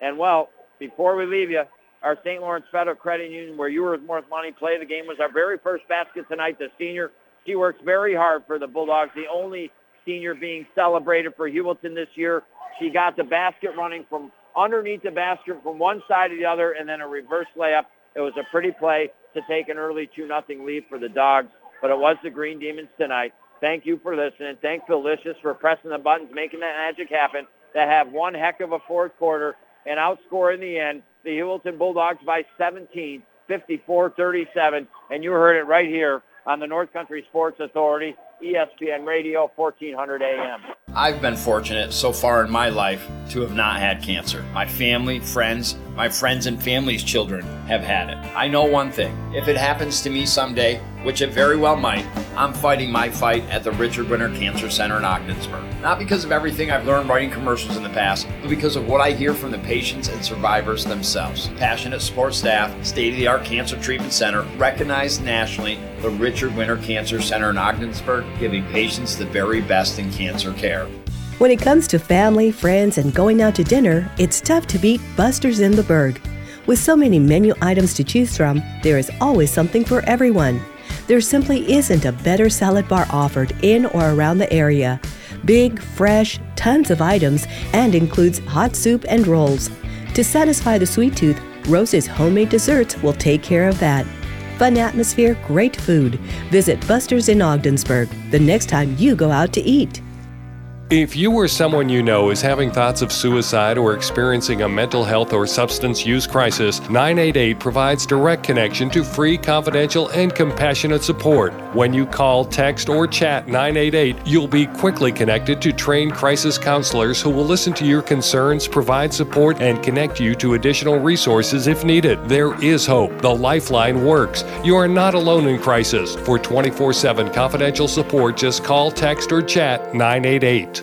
And, 0.01 0.17
well, 0.17 0.49
before 0.79 1.15
we 1.15 1.25
leave 1.25 1.49
you, 1.49 1.63
our 2.01 2.17
St. 2.23 2.41
Lawrence 2.41 2.65
Federal 2.71 2.95
Credit 2.95 3.31
Union, 3.31 3.57
where 3.57 3.69
you 3.69 3.81
were 3.81 3.97
worth 3.97 4.25
money, 4.29 4.51
play 4.51 4.77
the 4.77 4.85
game 4.85 5.07
was 5.07 5.17
our 5.21 5.31
very 5.31 5.57
first 5.57 5.87
basket 5.87 6.25
tonight. 6.29 6.59
The 6.59 6.67
senior, 6.77 7.11
she 7.45 7.55
works 7.55 7.79
very 7.85 8.13
hard 8.13 8.43
for 8.45 8.59
the 8.59 8.67
Bulldogs. 8.67 9.11
The 9.15 9.25
only 9.33 9.71
senior 10.05 10.35
being 10.35 10.65
celebrated 10.75 11.33
for 11.37 11.49
Heuvelton 11.49 11.95
this 11.95 12.09
year. 12.15 12.43
She 12.79 12.89
got 12.89 13.15
the 13.15 13.23
basket 13.23 13.71
running 13.77 14.05
from 14.09 14.31
underneath 14.55 15.03
the 15.03 15.11
basket 15.11 15.61
from 15.63 15.79
one 15.79 16.01
side 16.07 16.29
to 16.29 16.37
the 16.37 16.45
other, 16.45 16.71
and 16.73 16.87
then 16.87 17.01
a 17.01 17.07
reverse 17.07 17.47
layup. 17.57 17.85
It 18.15 18.21
was 18.21 18.33
a 18.37 18.43
pretty 18.51 18.71
play 18.71 19.09
to 19.33 19.41
take 19.47 19.69
an 19.69 19.77
early 19.77 20.09
2 20.15 20.27
nothing 20.27 20.65
lead 20.65 20.85
for 20.87 20.99
the 20.99 21.09
Dogs, 21.09 21.49
but 21.81 21.89
it 21.89 21.97
was 21.97 22.17
the 22.23 22.29
Green 22.29 22.59
Demons 22.59 22.89
tonight. 22.97 23.33
Thank 23.59 23.85
you 23.85 23.99
for 24.03 24.15
listening. 24.15 24.57
Thank 24.61 24.85
Felicious 24.85 25.37
for 25.41 25.53
pressing 25.53 25.89
the 25.89 25.97
buttons, 25.97 26.29
making 26.33 26.59
that 26.59 26.75
magic 26.75 27.09
happen. 27.09 27.47
To 27.73 27.79
have 27.79 28.11
one 28.11 28.35
heck 28.35 28.61
of 28.61 28.71
a 28.71 28.79
fourth 28.87 29.17
quarter 29.17 29.55
and 29.87 29.97
outscore 29.97 30.53
in 30.53 30.59
the 30.59 30.77
end 30.77 31.01
the 31.23 31.31
Heuvelton 31.31 31.77
Bulldogs 31.77 32.19
by 32.25 32.45
17, 32.57 33.23
54-37, 33.49 34.87
and 35.09 35.23
you 35.23 35.31
heard 35.31 35.57
it 35.57 35.63
right 35.63 35.87
here 35.87 36.21
on 36.45 36.59
the 36.59 36.67
North 36.67 36.91
Country 36.91 37.25
Sports 37.29 37.59
Authority, 37.59 38.15
ESPN 38.43 39.05
Radio, 39.05 39.49
1400 39.55 40.21
AM. 40.21 40.82
I've 40.95 41.23
been 41.23 41.35
fortunate 41.35 41.91
so 41.91 42.13
far 42.13 42.45
in 42.45 42.51
my 42.51 42.69
life 42.69 43.09
to 43.29 43.41
have 43.41 43.55
not 43.55 43.79
had 43.79 44.03
cancer. 44.03 44.43
My 44.53 44.67
family, 44.67 45.19
friends, 45.19 45.75
my 45.95 46.07
friends 46.07 46.45
and 46.45 46.61
family's 46.61 47.03
children 47.03 47.41
have 47.65 47.81
had 47.81 48.11
it. 48.11 48.17
I 48.35 48.47
know 48.47 48.65
one 48.65 48.91
thing 48.91 49.17
if 49.33 49.47
it 49.47 49.57
happens 49.57 50.03
to 50.03 50.11
me 50.11 50.27
someday, 50.27 50.77
which 51.01 51.21
it 51.21 51.31
very 51.31 51.57
well 51.57 51.75
might, 51.75 52.05
I'm 52.35 52.51
fighting 52.51 52.91
my 52.91 53.11
fight 53.11 53.47
at 53.51 53.63
the 53.63 53.71
Richard 53.73 54.09
Winter 54.09 54.27
Cancer 54.29 54.67
Center 54.67 54.97
in 54.97 55.05
Ogdensburg. 55.05 55.63
Not 55.83 55.99
because 55.99 56.25
of 56.25 56.31
everything 56.31 56.71
I've 56.71 56.87
learned 56.87 57.07
writing 57.07 57.29
commercials 57.29 57.77
in 57.77 57.83
the 57.83 57.89
past, 57.89 58.27
but 58.41 58.49
because 58.49 58.75
of 58.75 58.87
what 58.87 59.01
I 59.01 59.11
hear 59.11 59.35
from 59.35 59.51
the 59.51 59.59
patients 59.59 60.07
and 60.07 60.25
survivors 60.25 60.83
themselves. 60.83 61.49
Passionate 61.57 62.01
support 62.01 62.33
staff, 62.33 62.71
state 62.83 63.13
of 63.13 63.19
the 63.19 63.27
art 63.27 63.43
cancer 63.43 63.79
treatment 63.79 64.13
center, 64.13 64.41
recognized 64.57 65.23
nationally, 65.23 65.77
the 66.01 66.09
Richard 66.09 66.55
Winter 66.55 66.77
Cancer 66.77 67.21
Center 67.21 67.51
in 67.51 67.57
Ogdensburg, 67.59 68.25
giving 68.39 68.65
patients 68.69 69.15
the 69.15 69.25
very 69.25 69.61
best 69.61 69.99
in 69.99 70.11
cancer 70.11 70.53
care. 70.53 70.87
When 71.37 71.51
it 71.51 71.61
comes 71.61 71.87
to 71.89 71.99
family, 71.99 72.51
friends, 72.51 72.97
and 72.97 73.13
going 73.13 73.43
out 73.43 73.53
to 73.55 73.63
dinner, 73.63 74.09
it's 74.17 74.41
tough 74.41 74.65
to 74.67 74.79
beat 74.79 75.01
Buster's 75.15 75.59
in 75.59 75.73
the 75.73 75.83
Berg. 75.83 76.19
With 76.65 76.79
so 76.79 76.95
many 76.95 77.19
menu 77.19 77.53
items 77.61 77.93
to 77.95 78.03
choose 78.03 78.35
from, 78.35 78.63
there 78.81 78.97
is 78.97 79.11
always 79.21 79.51
something 79.51 79.85
for 79.85 80.01
everyone. 80.05 80.59
There 81.07 81.21
simply 81.21 81.73
isn't 81.73 82.05
a 82.05 82.11
better 82.11 82.49
salad 82.49 82.87
bar 82.87 83.05
offered 83.09 83.53
in 83.61 83.85
or 83.87 84.11
around 84.11 84.37
the 84.37 84.51
area. 84.53 85.01
Big, 85.45 85.81
fresh, 85.81 86.39
tons 86.55 86.91
of 86.91 87.01
items, 87.01 87.45
and 87.73 87.93
includes 87.93 88.39
hot 88.39 88.75
soup 88.75 89.03
and 89.09 89.27
rolls. 89.27 89.69
To 90.13 90.23
satisfy 90.23 90.77
the 90.77 90.85
sweet 90.85 91.17
tooth, 91.17 91.41
Rose's 91.67 92.07
homemade 92.07 92.49
desserts 92.49 93.01
will 93.01 93.13
take 93.13 93.41
care 93.41 93.67
of 93.67 93.79
that. 93.79 94.05
Fun 94.57 94.77
atmosphere, 94.77 95.37
great 95.47 95.75
food. 95.75 96.19
Visit 96.51 96.85
Buster's 96.87 97.27
in 97.27 97.41
Ogdensburg 97.41 98.07
the 98.29 98.39
next 98.39 98.69
time 98.69 98.95
you 98.97 99.15
go 99.15 99.31
out 99.31 99.51
to 99.53 99.61
eat. 99.61 100.02
If 100.89 101.15
you 101.15 101.31
or 101.31 101.47
someone 101.47 101.89
you 101.89 102.03
know 102.03 102.29
is 102.29 102.39
having 102.39 102.69
thoughts 102.69 103.01
of 103.01 103.11
suicide 103.11 103.79
or 103.79 103.95
experiencing 103.95 104.61
a 104.61 104.69
mental 104.69 105.03
health 105.03 105.33
or 105.33 105.47
substance 105.47 106.05
use 106.05 106.27
crisis, 106.27 106.81
988 106.81 107.59
provides 107.59 108.05
direct 108.05 108.43
connection 108.43 108.91
to 108.91 109.03
free, 109.03 109.37
confidential, 109.37 110.09
and 110.09 110.35
compassionate 110.35 111.01
support. 111.01 111.51
When 111.73 111.93
you 111.95 112.05
call, 112.05 112.45
text, 112.45 112.89
or 112.89 113.07
chat 113.07 113.47
988, 113.47 114.17
you'll 114.27 114.47
be 114.47 114.67
quickly 114.67 115.11
connected 115.11 115.61
to 115.63 115.73
trained 115.73 116.13
crisis 116.13 116.59
counselors 116.59 117.19
who 117.19 117.31
will 117.31 117.45
listen 117.45 117.73
to 117.73 117.85
your 117.85 118.03
concerns, 118.03 118.67
provide 118.67 119.11
support, 119.11 119.61
and 119.61 119.81
connect 119.81 120.19
you 120.19 120.35
to 120.35 120.53
additional 120.53 120.99
resources 120.99 121.65
if 121.65 121.83
needed. 121.83 122.23
There 122.29 122.61
is 122.63 122.85
hope. 122.85 123.19
The 123.19 123.33
Lifeline 123.33 124.05
works. 124.05 124.43
You 124.63 124.75
are 124.75 124.87
not 124.87 125.15
alone 125.15 125.47
in 125.47 125.59
crisis. 125.59 126.15
For 126.17 126.37
24 126.37 126.93
7 126.93 127.31
confidential 127.31 127.87
support, 127.87 128.37
just 128.37 128.63
call, 128.63 128.91
text, 128.91 129.31
or 129.31 129.41
chat 129.41 129.95
988. 129.95 130.82